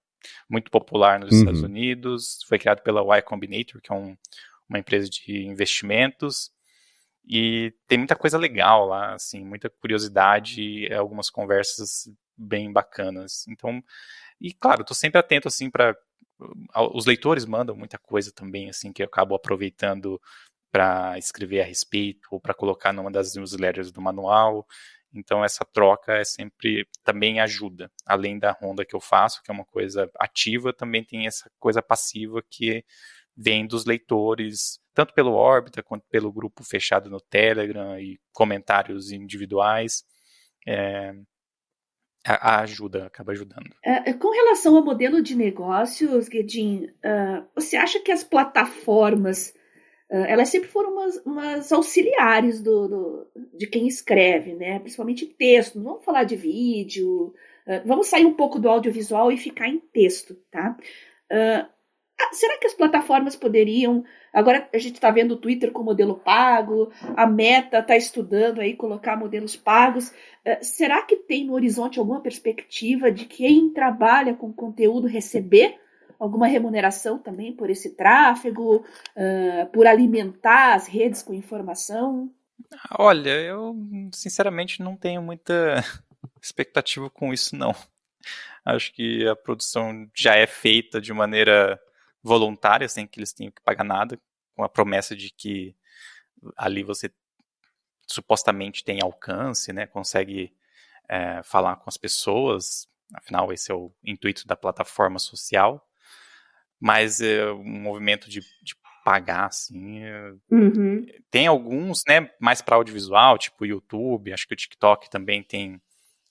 muito 0.49 0.71
popular 0.71 1.19
nos 1.19 1.31
uhum. 1.31 1.39
Estados 1.39 1.61
Unidos, 1.61 2.39
foi 2.47 2.59
criado 2.59 2.81
pela 2.81 3.01
Y 3.01 3.21
Combinator, 3.23 3.81
que 3.81 3.91
é 3.91 3.95
um, 3.95 4.15
uma 4.69 4.79
empresa 4.79 5.09
de 5.09 5.45
investimentos, 5.45 6.51
e 7.27 7.73
tem 7.87 7.97
muita 7.97 8.15
coisa 8.15 8.37
legal 8.37 8.87
lá, 8.87 9.13
assim, 9.13 9.45
muita 9.45 9.69
curiosidade, 9.69 10.61
e 10.61 10.93
algumas 10.93 11.29
conversas 11.29 12.09
bem 12.35 12.71
bacanas. 12.71 13.45
Então, 13.47 13.83
e 14.39 14.53
claro, 14.53 14.81
estou 14.81 14.95
sempre 14.95 15.19
atento 15.19 15.47
assim 15.47 15.69
para 15.69 15.95
os 16.93 17.05
leitores 17.05 17.45
mandam 17.45 17.75
muita 17.75 17.99
coisa 17.99 18.31
também, 18.31 18.69
assim, 18.69 18.91
que 18.91 19.03
eu 19.03 19.05
acabo 19.05 19.35
aproveitando 19.35 20.19
para 20.71 21.17
escrever 21.17 21.61
a 21.61 21.65
respeito 21.65 22.27
ou 22.31 22.39
para 22.39 22.53
colocar 22.53 22.91
numa 22.93 23.11
das 23.11 23.35
newsletters 23.35 23.91
do 23.91 24.01
manual. 24.01 24.65
Então 25.13 25.43
essa 25.43 25.65
troca 25.65 26.13
é 26.13 26.23
sempre 26.23 26.87
também 27.03 27.39
ajuda. 27.39 27.91
Além 28.05 28.39
da 28.39 28.51
ronda 28.51 28.85
que 28.85 28.95
eu 28.95 29.01
faço, 29.01 29.41
que 29.43 29.51
é 29.51 29.53
uma 29.53 29.65
coisa 29.65 30.09
ativa, 30.19 30.73
também 30.73 31.03
tem 31.03 31.27
essa 31.27 31.49
coisa 31.59 31.81
passiva 31.81 32.41
que 32.49 32.83
vem 33.35 33.65
dos 33.65 33.85
leitores, 33.85 34.79
tanto 34.93 35.13
pelo 35.13 35.33
Orbita 35.33 35.81
quanto 35.81 36.05
pelo 36.09 36.31
grupo 36.31 36.63
fechado 36.63 37.09
no 37.09 37.19
Telegram 37.19 37.99
e 37.99 38.19
comentários 38.33 39.11
individuais. 39.11 40.03
É, 40.67 41.13
a, 42.25 42.55
a 42.55 42.59
ajuda, 42.61 43.07
acaba 43.07 43.31
ajudando. 43.31 43.67
Uh, 43.85 44.17
com 44.19 44.31
relação 44.31 44.75
ao 44.75 44.83
modelo 44.83 45.21
de 45.21 45.35
negócios, 45.35 46.27
Guedin, 46.27 46.85
uh, 46.85 47.47
você 47.55 47.75
acha 47.75 47.99
que 47.99 48.11
as 48.11 48.23
plataformas 48.23 49.53
elas 50.11 50.49
sempre 50.49 50.69
foram 50.69 50.91
umas, 50.91 51.17
umas 51.25 51.71
auxiliares 51.71 52.61
do, 52.61 52.87
do, 52.87 53.27
de 53.57 53.67
quem 53.67 53.87
escreve, 53.87 54.53
né? 54.53 54.79
Principalmente 54.79 55.25
texto. 55.25 55.77
Não 55.77 55.85
vamos 55.85 56.05
falar 56.05 56.25
de 56.25 56.35
vídeo. 56.35 57.33
vamos 57.85 58.07
sair 58.07 58.25
um 58.25 58.33
pouco 58.33 58.59
do 58.59 58.69
audiovisual 58.69 59.31
e 59.31 59.37
ficar 59.37 59.69
em 59.69 59.79
texto, 59.79 60.35
tá? 60.51 60.77
será 62.31 62.57
que 62.57 62.67
as 62.67 62.73
plataformas 62.73 63.35
poderiam. 63.35 64.03
Agora 64.33 64.67
a 64.73 64.77
gente 64.77 64.95
está 64.95 65.11
vendo 65.11 65.33
o 65.33 65.37
Twitter 65.37 65.71
com 65.71 65.83
modelo 65.83 66.15
pago, 66.15 66.91
a 67.15 67.27
Meta 67.27 67.79
está 67.79 67.97
estudando 67.97 68.61
aí 68.61 68.75
colocar 68.75 69.17
modelos 69.17 69.55
pagos. 69.55 70.09
Uh, 70.09 70.57
será 70.61 71.01
que 71.01 71.17
tem 71.17 71.45
no 71.45 71.53
horizonte 71.53 71.99
alguma 71.99 72.21
perspectiva 72.21 73.11
de 73.11 73.25
quem 73.25 73.69
trabalha 73.69 74.33
com 74.33 74.53
conteúdo 74.53 75.07
receber 75.07 75.75
alguma 76.21 76.45
remuneração 76.45 77.17
também 77.17 77.51
por 77.51 77.71
esse 77.71 77.95
tráfego, 77.95 78.85
uh, 79.15 79.65
por 79.73 79.87
alimentar 79.87 80.75
as 80.75 80.85
redes 80.85 81.23
com 81.23 81.33
informação? 81.33 82.31
Olha, 82.99 83.31
eu 83.41 83.75
sinceramente 84.13 84.83
não 84.83 84.95
tenho 84.95 85.19
muita 85.19 85.83
expectativa 86.39 87.09
com 87.09 87.33
isso, 87.33 87.55
não. 87.55 87.73
Acho 88.63 88.93
que 88.93 89.27
a 89.27 89.35
produção 89.35 90.07
já 90.15 90.35
é 90.35 90.45
feita 90.45 91.01
de 91.01 91.11
maneira 91.11 91.81
voluntária, 92.21 92.87
sem 92.87 93.07
que 93.07 93.19
eles 93.19 93.33
tenham 93.33 93.51
que 93.51 93.63
pagar 93.63 93.83
nada, 93.83 94.19
com 94.55 94.63
a 94.63 94.69
promessa 94.69 95.15
de 95.15 95.31
que 95.31 95.75
ali 96.55 96.83
você 96.83 97.11
supostamente 98.05 98.83
tem 98.83 99.01
alcance, 99.01 99.73
né, 99.73 99.87
consegue 99.87 100.53
é, 101.09 101.41
falar 101.41 101.77
com 101.77 101.89
as 101.89 101.97
pessoas, 101.97 102.87
afinal 103.11 103.51
esse 103.51 103.71
é 103.71 103.75
o 103.75 103.91
intuito 104.03 104.45
da 104.45 104.55
plataforma 104.55 105.17
social, 105.17 105.83
mas 106.81 107.21
é, 107.21 107.51
um 107.51 107.79
movimento 107.79 108.27
de, 108.27 108.41
de 108.63 108.75
pagar, 109.05 109.45
assim, 109.45 109.99
é, 110.03 110.33
uhum. 110.49 111.05
tem 111.29 111.45
alguns, 111.45 112.03
né, 112.07 112.31
mais 112.39 112.61
para 112.61 112.75
audiovisual, 112.75 113.37
tipo 113.37 113.63
o 113.63 113.67
YouTube, 113.67 114.33
acho 114.33 114.47
que 114.47 114.53
o 114.53 114.57
TikTok 114.57 115.09
também 115.09 115.43
tem 115.43 115.79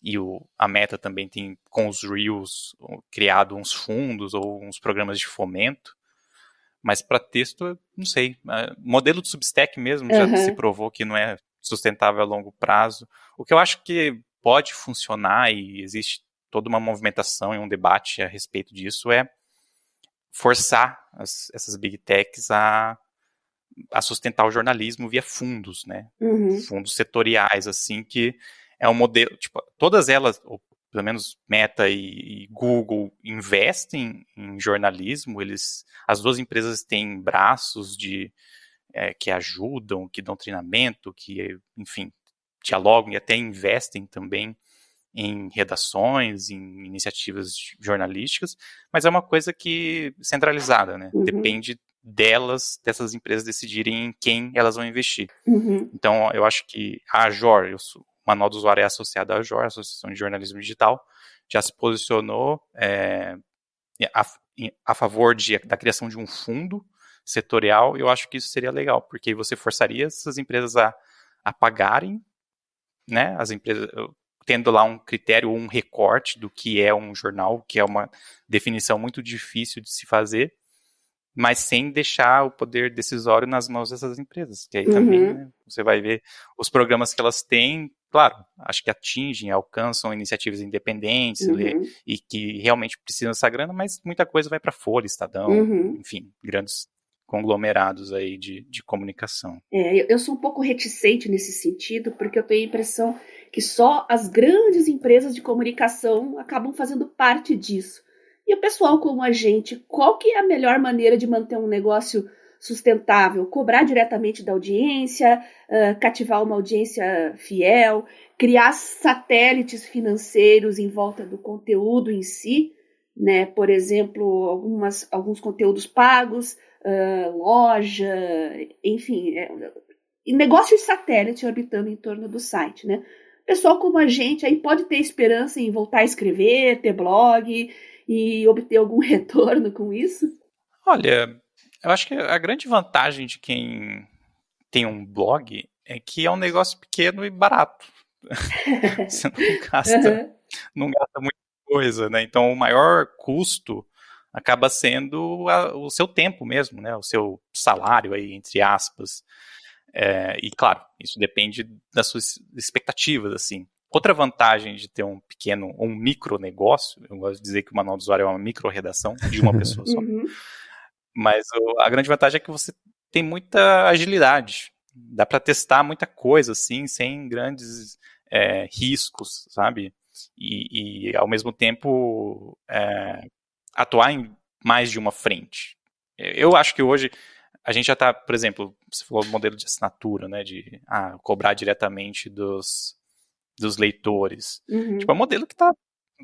e 0.02 0.19
o, 0.19 0.45
a 0.59 0.66
Meta 0.66 0.97
também 0.97 1.28
tem 1.28 1.59
com 1.69 1.87
os 1.87 2.02
Reels 2.02 2.75
criado 3.12 3.54
uns 3.54 3.71
fundos 3.71 4.33
ou 4.33 4.62
uns 4.64 4.80
programas 4.80 5.19
de 5.19 5.26
fomento, 5.26 5.95
mas 6.83 7.02
para 7.02 7.19
texto, 7.19 7.78
não 7.95 8.07
sei. 8.07 8.38
Modelo 8.78 9.21
de 9.21 9.28
Substack 9.28 9.78
mesmo 9.78 10.09
já 10.09 10.26
se 10.38 10.52
provou 10.52 10.90
que 10.90 11.04
não 11.04 11.14
é 11.14 11.37
sustentável 11.61 12.23
a 12.23 12.25
longo 12.25 12.50
prazo. 12.52 13.07
O 13.37 13.45
que 13.45 13.52
eu 13.52 13.59
acho 13.59 13.83
que 13.83 14.19
pode 14.40 14.73
funcionar 14.73 15.52
e 15.52 15.83
existe 15.83 16.23
toda 16.50 16.71
uma 16.71 16.80
movimentação 16.80 17.54
e 17.54 17.59
um 17.59 17.69
debate 17.69 18.23
a 18.23 18.26
respeito 18.26 18.75
disso 18.75 19.12
é 19.12 19.30
forçar 20.32 20.99
as, 21.12 21.50
essas 21.54 21.76
big 21.76 21.99
techs 21.99 22.50
a, 22.50 22.96
a 23.92 24.02
sustentar 24.02 24.46
o 24.46 24.50
jornalismo 24.50 25.08
via 25.08 25.22
fundos, 25.22 25.84
né? 25.87 26.08
Uhum. 26.20 26.60
Fundos 26.60 26.94
setoriais, 26.94 27.66
assim, 27.66 28.02
que 28.04 28.34
é 28.78 28.88
um 28.88 28.94
modelo, 28.94 29.37
tipo, 29.37 29.62
todas 29.78 30.08
elas, 30.08 30.40
ou 30.44 30.60
pelo 30.90 31.04
menos 31.04 31.38
Meta 31.49 31.88
e, 31.88 32.44
e 32.44 32.46
Google, 32.50 33.12
investem 33.22 34.26
em 34.37 34.58
jornalismo, 34.58 35.40
eles, 35.40 35.84
as 36.06 36.20
duas 36.20 36.38
empresas 36.38 36.82
têm 36.82 37.20
braços 37.20 37.96
de 37.96 38.32
é, 38.92 39.14
que 39.14 39.30
ajudam, 39.30 40.08
que 40.08 40.20
dão 40.20 40.37
treinamento, 40.37 41.14
que, 41.14 41.56
enfim, 41.76 42.12
dialogam 42.64 43.12
e 43.12 43.16
até 43.16 43.37
investem 43.37 44.06
também 44.06 44.56
em 45.14 45.48
redações, 45.52 46.50
em 46.50 46.84
iniciativas 46.86 47.54
jornalísticas, 47.80 48.56
mas 48.92 49.04
é 49.04 49.08
uma 49.10 49.22
coisa 49.22 49.52
que 49.52 50.14
centralizada, 50.22 50.96
né? 50.96 51.10
Uhum. 51.12 51.24
Depende 51.24 51.78
delas, 52.02 52.80
dessas 52.84 53.14
empresas 53.14 53.44
decidirem 53.44 54.06
em 54.06 54.12
quem 54.12 54.52
elas 54.54 54.76
vão 54.76 54.86
investir. 54.86 55.28
Uhum. 55.46 55.90
Então, 55.92 56.30
eu 56.32 56.44
acho 56.44 56.66
que 56.66 57.00
a 57.12 57.24
Ajor, 57.24 57.74
sou, 57.78 58.04
manual 58.26 58.48
do 58.48 58.56
usuário 58.56 58.80
é 58.80 58.84
associado 58.84 59.32
à 59.32 59.42
JOR, 59.42 59.64
Associação 59.64 60.10
de 60.10 60.18
Jornalismo 60.18 60.60
Digital, 60.60 61.04
já 61.48 61.60
se 61.60 61.74
posicionou 61.76 62.60
é, 62.74 63.36
a, 64.14 64.24
a, 64.86 64.94
favor 64.94 65.34
de, 65.34 65.58
da 65.58 65.76
criação 65.76 66.08
de 66.08 66.18
um 66.18 66.26
fundo 66.26 66.84
setorial, 67.24 67.96
e 67.96 68.00
eu 68.00 68.08
acho 68.08 68.28
que 68.28 68.36
isso 68.38 68.48
seria 68.48 68.70
legal, 68.70 69.02
porque 69.02 69.34
você 69.34 69.56
forçaria 69.56 70.06
essas 70.06 70.38
empresas 70.38 70.76
a, 70.76 70.94
a 71.44 71.52
pagarem, 71.52 72.24
né, 73.08 73.34
as 73.38 73.50
empresas, 73.50 73.88
tendo 74.47 74.70
lá 74.70 74.82
um 74.82 74.99
critério, 74.99 75.50
um 75.50 75.66
recorte 75.66 76.38
do 76.38 76.50
que 76.50 76.80
é 76.80 76.94
um 76.94 77.14
jornal, 77.14 77.64
que 77.68 77.78
é 77.78 77.85
uma 77.85 78.11
definição 78.49 78.99
muito 78.99 79.23
difícil 79.23 79.82
de 79.82 79.90
se 79.90 80.06
fazer, 80.06 80.52
mas 81.35 81.59
sem 81.59 81.90
deixar 81.90 82.44
o 82.44 82.50
poder 82.50 82.92
decisório 82.92 83.47
nas 83.47 83.68
mãos 83.68 83.90
dessas 83.90 84.18
empresas. 84.18 84.66
Que 84.70 84.78
aí 84.78 84.87
uhum. 84.87 84.92
também 84.92 85.35
né, 85.35 85.49
você 85.66 85.82
vai 85.82 86.00
ver 86.00 86.23
os 86.59 86.68
programas 86.68 87.14
que 87.14 87.20
elas 87.20 87.42
têm, 87.42 87.90
claro, 88.11 88.35
acho 88.59 88.82
que 88.82 88.90
atingem, 88.90 89.50
alcançam 89.50 90.12
iniciativas 90.12 90.61
independentes 90.61 91.47
uhum. 91.47 91.61
e, 91.61 92.14
e, 92.14 92.18
que 92.18 92.59
realmente 92.61 92.99
precisam 92.99 93.30
dessa 93.30 93.49
grana, 93.49 93.73
mas 93.73 94.00
muita 94.04 94.26
coisa 94.26 94.50
vai 94.50 94.59
para 94.59 94.73
Folha, 94.73 95.06
Estadão, 95.06 95.49
uhum. 95.49 95.97
enfim, 96.00 96.32
grandes 96.42 96.88
conglomerados 97.30 98.12
aí 98.12 98.37
de, 98.37 98.62
de 98.62 98.82
comunicação. 98.82 99.62
É, 99.73 100.12
eu 100.12 100.18
sou 100.18 100.35
um 100.35 100.40
pouco 100.40 100.61
reticente 100.61 101.28
nesse 101.28 101.52
sentido, 101.52 102.11
porque 102.11 102.37
eu 102.37 102.42
tenho 102.42 102.64
a 102.64 102.66
impressão 102.66 103.16
que 103.52 103.61
só 103.61 104.07
as 104.09 104.28
grandes 104.28 104.88
empresas 104.88 105.35
de 105.35 105.42
comunicação 105.42 106.38
acabam 106.38 106.73
fazendo 106.73 107.07
parte 107.07 107.57
disso. 107.57 108.02
E 108.47 108.54
o 108.54 108.61
pessoal 108.61 108.99
como 109.00 109.23
a 109.23 109.33
gente, 109.33 109.76
qual 109.88 110.19
que 110.19 110.30
é 110.30 110.38
a 110.38 110.47
melhor 110.47 110.78
maneira 110.78 111.16
de 111.16 111.26
manter 111.26 111.57
um 111.57 111.66
negócio 111.66 112.28
sustentável? 112.59 113.47
Cobrar 113.47 113.85
diretamente 113.85 114.42
da 114.45 114.52
audiência, 114.52 115.40
uh, 115.69 115.99
cativar 116.00 116.42
uma 116.42 116.57
audiência 116.57 117.35
fiel, 117.38 118.04
criar 118.38 118.73
satélites 118.73 119.87
financeiros 119.87 120.78
em 120.78 120.88
volta 120.88 121.25
do 121.25 121.38
conteúdo 121.38 122.11
em 122.11 122.23
si, 122.23 122.73
né? 123.16 123.47
Por 123.47 123.71
exemplo, 123.71 124.49
algumas, 124.49 125.07
alguns 125.12 125.40
conteúdos 125.40 125.87
pagos, 125.87 126.57
uh, 126.85 127.37
loja, 127.37 128.12
enfim, 128.83 129.37
é, 129.38 129.50
negócios 130.26 130.83
satélite 130.83 131.47
orbitando 131.47 131.88
em 131.88 131.97
torno 131.97 132.28
do 132.28 132.40
site, 132.40 132.87
né? 132.87 133.04
Pessoal 133.50 133.80
como 133.80 133.99
a 133.99 134.07
gente 134.07 134.47
aí 134.47 134.54
pode 134.54 134.85
ter 134.85 134.99
esperança 134.99 135.59
em 135.61 135.73
voltar 135.73 135.99
a 135.99 136.04
escrever, 136.04 136.80
ter 136.80 136.92
blog, 136.92 137.69
e 138.07 138.47
obter 138.47 138.76
algum 138.76 139.00
retorno 139.02 139.73
com 139.73 139.92
isso? 139.92 140.28
Olha, 140.87 141.37
eu 141.83 141.90
acho 141.90 142.07
que 142.07 142.14
a 142.14 142.38
grande 142.38 142.69
vantagem 142.69 143.26
de 143.26 143.40
quem 143.40 144.07
tem 144.71 144.87
um 144.87 145.04
blog 145.04 145.69
é 145.85 145.99
que 145.99 146.25
é 146.25 146.30
um 146.30 146.37
negócio 146.37 146.78
pequeno 146.78 147.25
e 147.25 147.30
barato. 147.30 147.85
Você 149.11 149.28
não 149.28 149.69
gasta, 149.69 149.99
uhum. 149.99 150.35
não 150.73 150.90
gasta 150.92 151.21
muita 151.21 151.38
coisa, 151.64 152.09
né? 152.09 152.23
Então 152.23 152.52
o 152.52 152.57
maior 152.57 153.09
custo 153.19 153.85
acaba 154.33 154.69
sendo 154.69 155.49
a, 155.49 155.76
o 155.76 155.90
seu 155.90 156.07
tempo 156.07 156.47
mesmo, 156.47 156.80
né? 156.80 156.95
O 156.95 157.02
seu 157.02 157.42
salário 157.52 158.14
aí, 158.14 158.33
entre 158.33 158.62
aspas. 158.62 159.25
É, 159.92 160.38
e 160.42 160.50
claro, 160.50 160.80
isso 160.99 161.18
depende 161.18 161.68
das 161.92 162.06
suas 162.06 162.38
expectativas, 162.56 163.32
assim. 163.32 163.66
Outra 163.90 164.14
vantagem 164.14 164.76
de 164.76 164.88
ter 164.88 165.02
um 165.02 165.18
pequeno, 165.20 165.75
um 165.78 165.88
micro 165.88 166.38
negócio, 166.38 167.02
eu 167.11 167.16
gosto 167.16 167.37
de 167.38 167.42
dizer 167.42 167.62
que 167.62 167.73
o 167.73 167.76
manual 167.76 167.97
do 167.97 168.00
usuário 168.00 168.23
é 168.23 168.26
uma 168.26 168.38
micro 168.38 168.68
redação 168.68 169.16
de 169.30 169.40
uma 169.40 169.56
pessoa 169.56 169.87
só. 169.87 169.99
Uhum. 170.00 170.25
Mas 171.14 171.44
a 171.80 171.90
grande 171.90 172.09
vantagem 172.09 172.37
é 172.37 172.40
que 172.40 172.52
você 172.52 172.73
tem 173.11 173.23
muita 173.23 173.88
agilidade. 173.88 174.73
Dá 174.94 175.26
para 175.26 175.40
testar 175.40 175.82
muita 175.82 176.06
coisa, 176.06 176.52
assim, 176.52 176.87
sem 176.87 177.28
grandes 177.28 177.99
é, 178.30 178.68
riscos, 178.73 179.47
sabe? 179.50 179.92
E, 180.38 181.11
e, 181.11 181.16
ao 181.16 181.28
mesmo 181.28 181.52
tempo, 181.52 182.56
é, 182.70 183.26
atuar 183.75 184.12
em 184.12 184.35
mais 184.64 184.90
de 184.90 184.99
uma 184.99 185.11
frente. 185.11 185.76
Eu 186.16 186.54
acho 186.54 186.75
que 186.75 186.82
hoje 186.82 187.11
a 187.64 187.72
gente 187.72 187.86
já 187.86 187.92
está, 187.92 188.12
por 188.12 188.34
exemplo, 188.34 188.76
você 188.90 189.04
falou 189.04 189.24
do 189.24 189.30
modelo 189.30 189.56
de 189.56 189.66
assinatura, 189.66 190.28
né? 190.28 190.42
De 190.42 190.80
ah, 190.86 191.18
cobrar 191.22 191.54
diretamente 191.54 192.30
dos, 192.30 192.96
dos 193.58 193.76
leitores. 193.76 194.62
Uhum. 194.68 194.98
Tipo, 194.98 195.12
é 195.12 195.14
um 195.14 195.18
modelo 195.18 195.46
que 195.46 195.54
está 195.54 195.74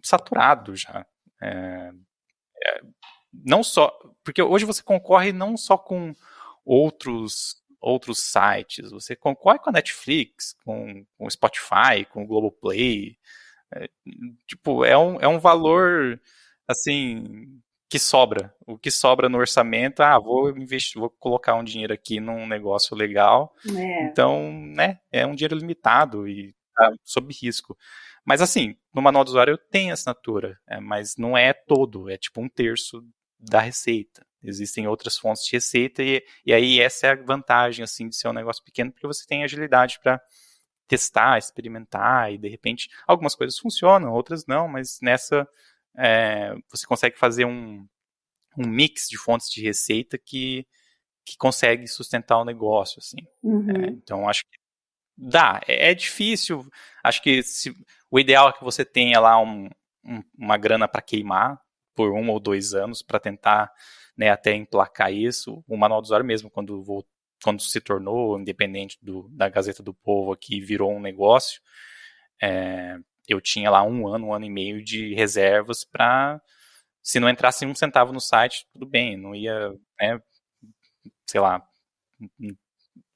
saturado 0.03 0.75
já. 0.75 1.07
É, 1.43 1.93
é, 2.65 2.81
não 3.33 3.63
só. 3.63 3.97
Porque 4.25 4.43
hoje 4.43 4.65
você 4.65 4.83
concorre 4.83 5.33
não 5.33 5.57
só 5.57 5.77
com 5.77 6.15
outros 6.65 7.63
outros 7.79 8.19
sites, 8.19 8.91
você 8.91 9.15
concorre 9.15 9.61
com 9.61 9.71
a 9.71 9.73
Netflix, 9.73 10.57
com, 10.65 11.07
o 11.19 11.31
Spotify, 11.31 12.05
com 12.11 12.25
o 12.25 12.27
Globoplay. 12.27 13.17
É, 13.73 13.89
tipo, 14.47 14.85
é 14.85 14.97
um, 14.97 15.21
é 15.21 15.29
um 15.29 15.39
valor 15.39 16.21
assim 16.67 17.61
que 17.89 17.99
sobra. 17.99 18.55
O 18.67 18.77
que 18.79 18.91
sobra 18.91 19.29
no 19.29 19.39
orçamento, 19.39 20.03
ah, 20.03 20.19
vou 20.19 20.51
investir, 20.51 21.01
vou 21.01 21.11
colocar 21.11 21.55
um 21.55 21.65
dinheiro 21.65 21.93
aqui 21.93 22.21
num 22.21 22.47
negócio 22.47 22.97
legal. 22.97 23.55
É. 23.77 24.05
Então, 24.05 24.53
né, 24.53 24.99
é 25.11 25.27
um 25.27 25.35
dinheiro 25.35 25.57
limitado 25.57 26.27
e 26.27 26.55
está 26.69 26.93
sob 27.05 27.33
risco. 27.33 27.77
Mas 28.25 28.43
assim, 28.43 28.77
no 28.93 29.01
manual 29.01 29.25
do 29.25 29.29
usuário 29.29 29.57
tem 29.57 29.93
assinatura, 29.93 30.59
é, 30.67 30.81
mas 30.81 31.17
não 31.17 31.39
é 31.39 31.53
todo, 31.53 32.11
é 32.11 32.17
tipo 32.17 32.41
um 32.41 32.49
terço 32.49 33.03
da 33.39 33.61
receita. 33.61 34.27
Existem 34.43 34.87
outras 34.87 35.17
fontes 35.17 35.45
de 35.45 35.53
receita 35.53 36.03
e, 36.03 36.23
e 36.45 36.53
aí 36.53 36.81
essa 36.81 37.07
é 37.07 37.13
a 37.13 37.23
vantagem 37.23 37.85
assim 37.85 38.09
de 38.09 38.17
ser 38.17 38.29
um 38.29 38.33
negócio 38.33 38.65
pequeno, 38.65 38.93
porque 38.93 39.07
você 39.07 39.25
tem 39.27 39.45
agilidade 39.45 39.99
para 40.03 40.21
testar, 40.89 41.39
experimentar 41.39 42.33
e 42.33 42.39
de 42.39 42.49
repente 42.49 42.89
algumas 43.07 43.35
coisas 43.35 43.59
funcionam, 43.59 44.13
outras 44.13 44.45
não, 44.47 44.69
mas 44.69 44.99
nessa 45.01 45.49
é, 45.97 46.55
você 46.71 46.87
consegue 46.87 47.19
fazer 47.19 47.45
um, 47.45 47.87
um 48.57 48.67
mix 48.67 49.09
de 49.09 49.17
fontes 49.17 49.51
de 49.51 49.63
receita 49.63 50.19
que, 50.19 50.67
que 51.25 51.37
consegue 51.37 51.87
sustentar 51.87 52.39
o 52.39 52.45
negócio, 52.45 52.99
assim. 52.99 53.27
Uhum. 53.43 53.71
É, 53.71 53.87
então 53.89 54.29
acho 54.29 54.43
que 54.43 54.59
dá, 55.17 55.61
é, 55.67 55.91
é, 55.91 55.95
difícil. 55.95 56.67
Acho 57.03 57.23
que 57.23 57.43
se, 57.43 57.75
o 58.11 58.19
ideal 58.19 58.49
é 58.49 58.53
que 58.53 58.65
você 58.65 58.85
tenha 58.85 59.19
lá 59.21 59.41
um, 59.41 59.69
um, 60.05 60.23
uma 60.39 60.57
grana 60.57 60.87
para 60.87 61.03
queimar 61.03 61.61
por 61.95 62.13
um 62.13 62.31
ou 62.31 62.39
dois 62.39 62.75
anos 62.75 63.03
para 63.03 63.19
tentar 63.19 63.73
né, 64.17 64.31
até 64.31 64.55
emplacar 64.55 65.13
isso. 65.13 65.65
O 65.67 65.77
manual 65.77 66.01
do 66.01 66.05
usuário 66.05 66.27
mesmo, 66.27 66.51
quando 66.51 66.83
voltou 66.83 67.11
quando 67.43 67.61
se 67.61 67.81
tornou 67.81 68.39
independente 68.39 68.99
do, 69.01 69.29
da 69.29 69.49
Gazeta 69.49 69.83
do 69.83 69.95
Povo 69.95 70.33
aqui, 70.33 70.61
virou 70.61 70.93
um 70.93 71.01
negócio, 71.01 71.61
é, 72.43 72.99
eu 73.33 73.41
tinha 73.41 73.71
lá 73.71 73.83
um 73.83 74.07
ano, 74.09 74.29
um 74.29 74.35
ano 74.35 74.45
e 74.45 74.51
meio 74.51 74.83
de 74.83 75.15
reservas 75.15 75.85
para, 75.85 76.41
se 77.03 77.21
não 77.21 77.29
entrasse 77.29 77.67
um 77.67 77.75
centavo 77.75 78.13
no 78.13 78.21
site, 78.21 78.67
tudo 78.73 78.87
bem, 78.87 79.17
não 79.17 79.35
ia, 79.35 79.71
né, 80.01 80.21
sei 81.27 81.41
lá, 81.41 81.63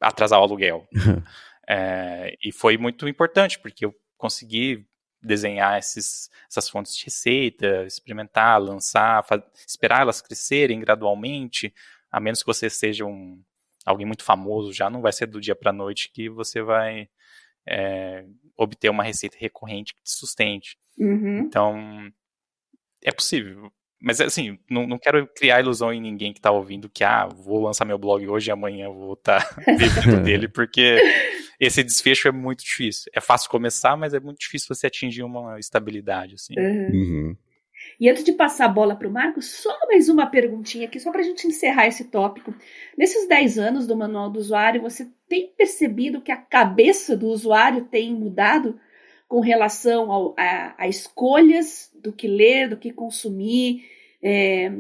atrasar 0.01 0.41
o 0.41 0.43
aluguel. 0.43 0.87
é, 1.69 2.37
e 2.43 2.53
foi 2.53 2.77
muito 2.77 3.09
importante, 3.09 3.59
porque 3.59 3.85
eu 3.85 3.95
consegui 4.17 4.87
desenhar 5.23 5.79
esses, 5.79 6.31
essas 6.49 6.69
fontes 6.69 6.97
de 6.97 7.05
receita, 7.05 7.85
experimentar, 7.85 8.61
lançar, 8.61 9.25
esperar 9.67 10.01
elas 10.01 10.21
crescerem 10.23 10.81
gradualmente, 10.81 11.73
a 12.11 12.19
menos 12.19 12.41
que 12.43 12.47
você 12.47 12.71
seja 12.71 13.05
um, 13.05 13.43
alguém 13.85 14.07
muito 14.07 14.25
famoso 14.25 14.73
já, 14.73 14.89
não 14.89 15.03
vai 15.03 15.13
ser 15.13 15.27
do 15.27 15.41
dia 15.41 15.55
para 15.55 15.73
noite 15.73 16.11
que 16.13 16.29
você 16.29 16.63
vai 16.63 17.09
é, 17.69 18.25
obter 18.57 18.91
uma 18.91 19.03
receita 19.03 19.37
recorrente 19.39 19.95
que 19.95 20.03
te 20.03 20.11
sustente. 20.11 20.77
Uhum. 20.99 21.39
Então, 21.39 22.11
é 23.03 23.13
possível. 23.13 23.73
Mas, 24.03 24.21
assim, 24.21 24.59
não, 24.71 24.87
não 24.87 24.99
quero 24.99 25.27
criar 25.37 25.61
ilusão 25.61 25.93
em 25.93 26.01
ninguém 26.01 26.33
que 26.33 26.39
está 26.39 26.51
ouvindo 26.51 26.89
que, 26.89 27.05
ah, 27.05 27.27
vou 27.27 27.63
lançar 27.63 27.85
meu 27.85 27.99
blog 27.99 28.27
hoje 28.27 28.51
e 28.51 28.53
amanhã 28.53 28.89
vou 28.89 29.13
estar 29.13 29.45
tá 29.45 29.63
vivendo 29.77 30.23
dele, 30.25 30.49
porque 30.49 30.99
esse 31.59 31.83
desfecho 31.83 32.29
é 32.29 32.33
muito 32.33 32.65
difícil. 32.65 33.11
É 33.15 33.21
fácil 33.21 33.51
começar, 33.51 33.97
mas 33.97 34.15
é 34.15 34.21
muito 34.21 34.39
difícil 34.39 34.75
você 34.75 34.87
atingir 34.87 35.23
uma 35.23 35.59
estabilidade, 35.59 36.35
assim. 36.35 36.55
Uhum. 36.59 36.91
Uhum. 36.93 37.37
E 38.01 38.09
antes 38.09 38.25
de 38.25 38.33
passar 38.33 38.65
a 38.65 38.69
bola 38.69 38.97
para 38.97 39.07
o 39.07 39.11
Marcos, 39.11 39.45
só 39.51 39.79
mais 39.87 40.09
uma 40.09 40.27
perguntinha 40.27 40.87
aqui, 40.87 40.99
só 40.99 41.13
para 41.13 41.21
a 41.21 41.25
gente 41.25 41.47
encerrar 41.47 41.87
esse 41.87 42.05
tópico. 42.05 42.55
Nesses 42.97 43.29
10 43.29 43.59
anos 43.59 43.87
do 43.87 43.95
Manual 43.95 44.31
do 44.31 44.39
Usuário, 44.39 44.81
você 44.81 45.07
tem 45.29 45.53
percebido 45.55 46.23
que 46.23 46.33
a 46.33 46.37
cabeça 46.39 47.15
do 47.15 47.29
usuário 47.29 47.85
tem 47.85 48.15
mudado 48.15 48.81
com 49.29 49.41
relação 49.41 50.11
ao, 50.11 50.35
a, 50.39 50.75
a, 50.79 50.89
escolhas 50.89 51.93
do 51.95 52.11
que 52.11 52.27
ler, 52.27 52.71
do 52.71 52.79
que 52.79 52.91
consumir, 52.91 53.85
é, 54.23 54.73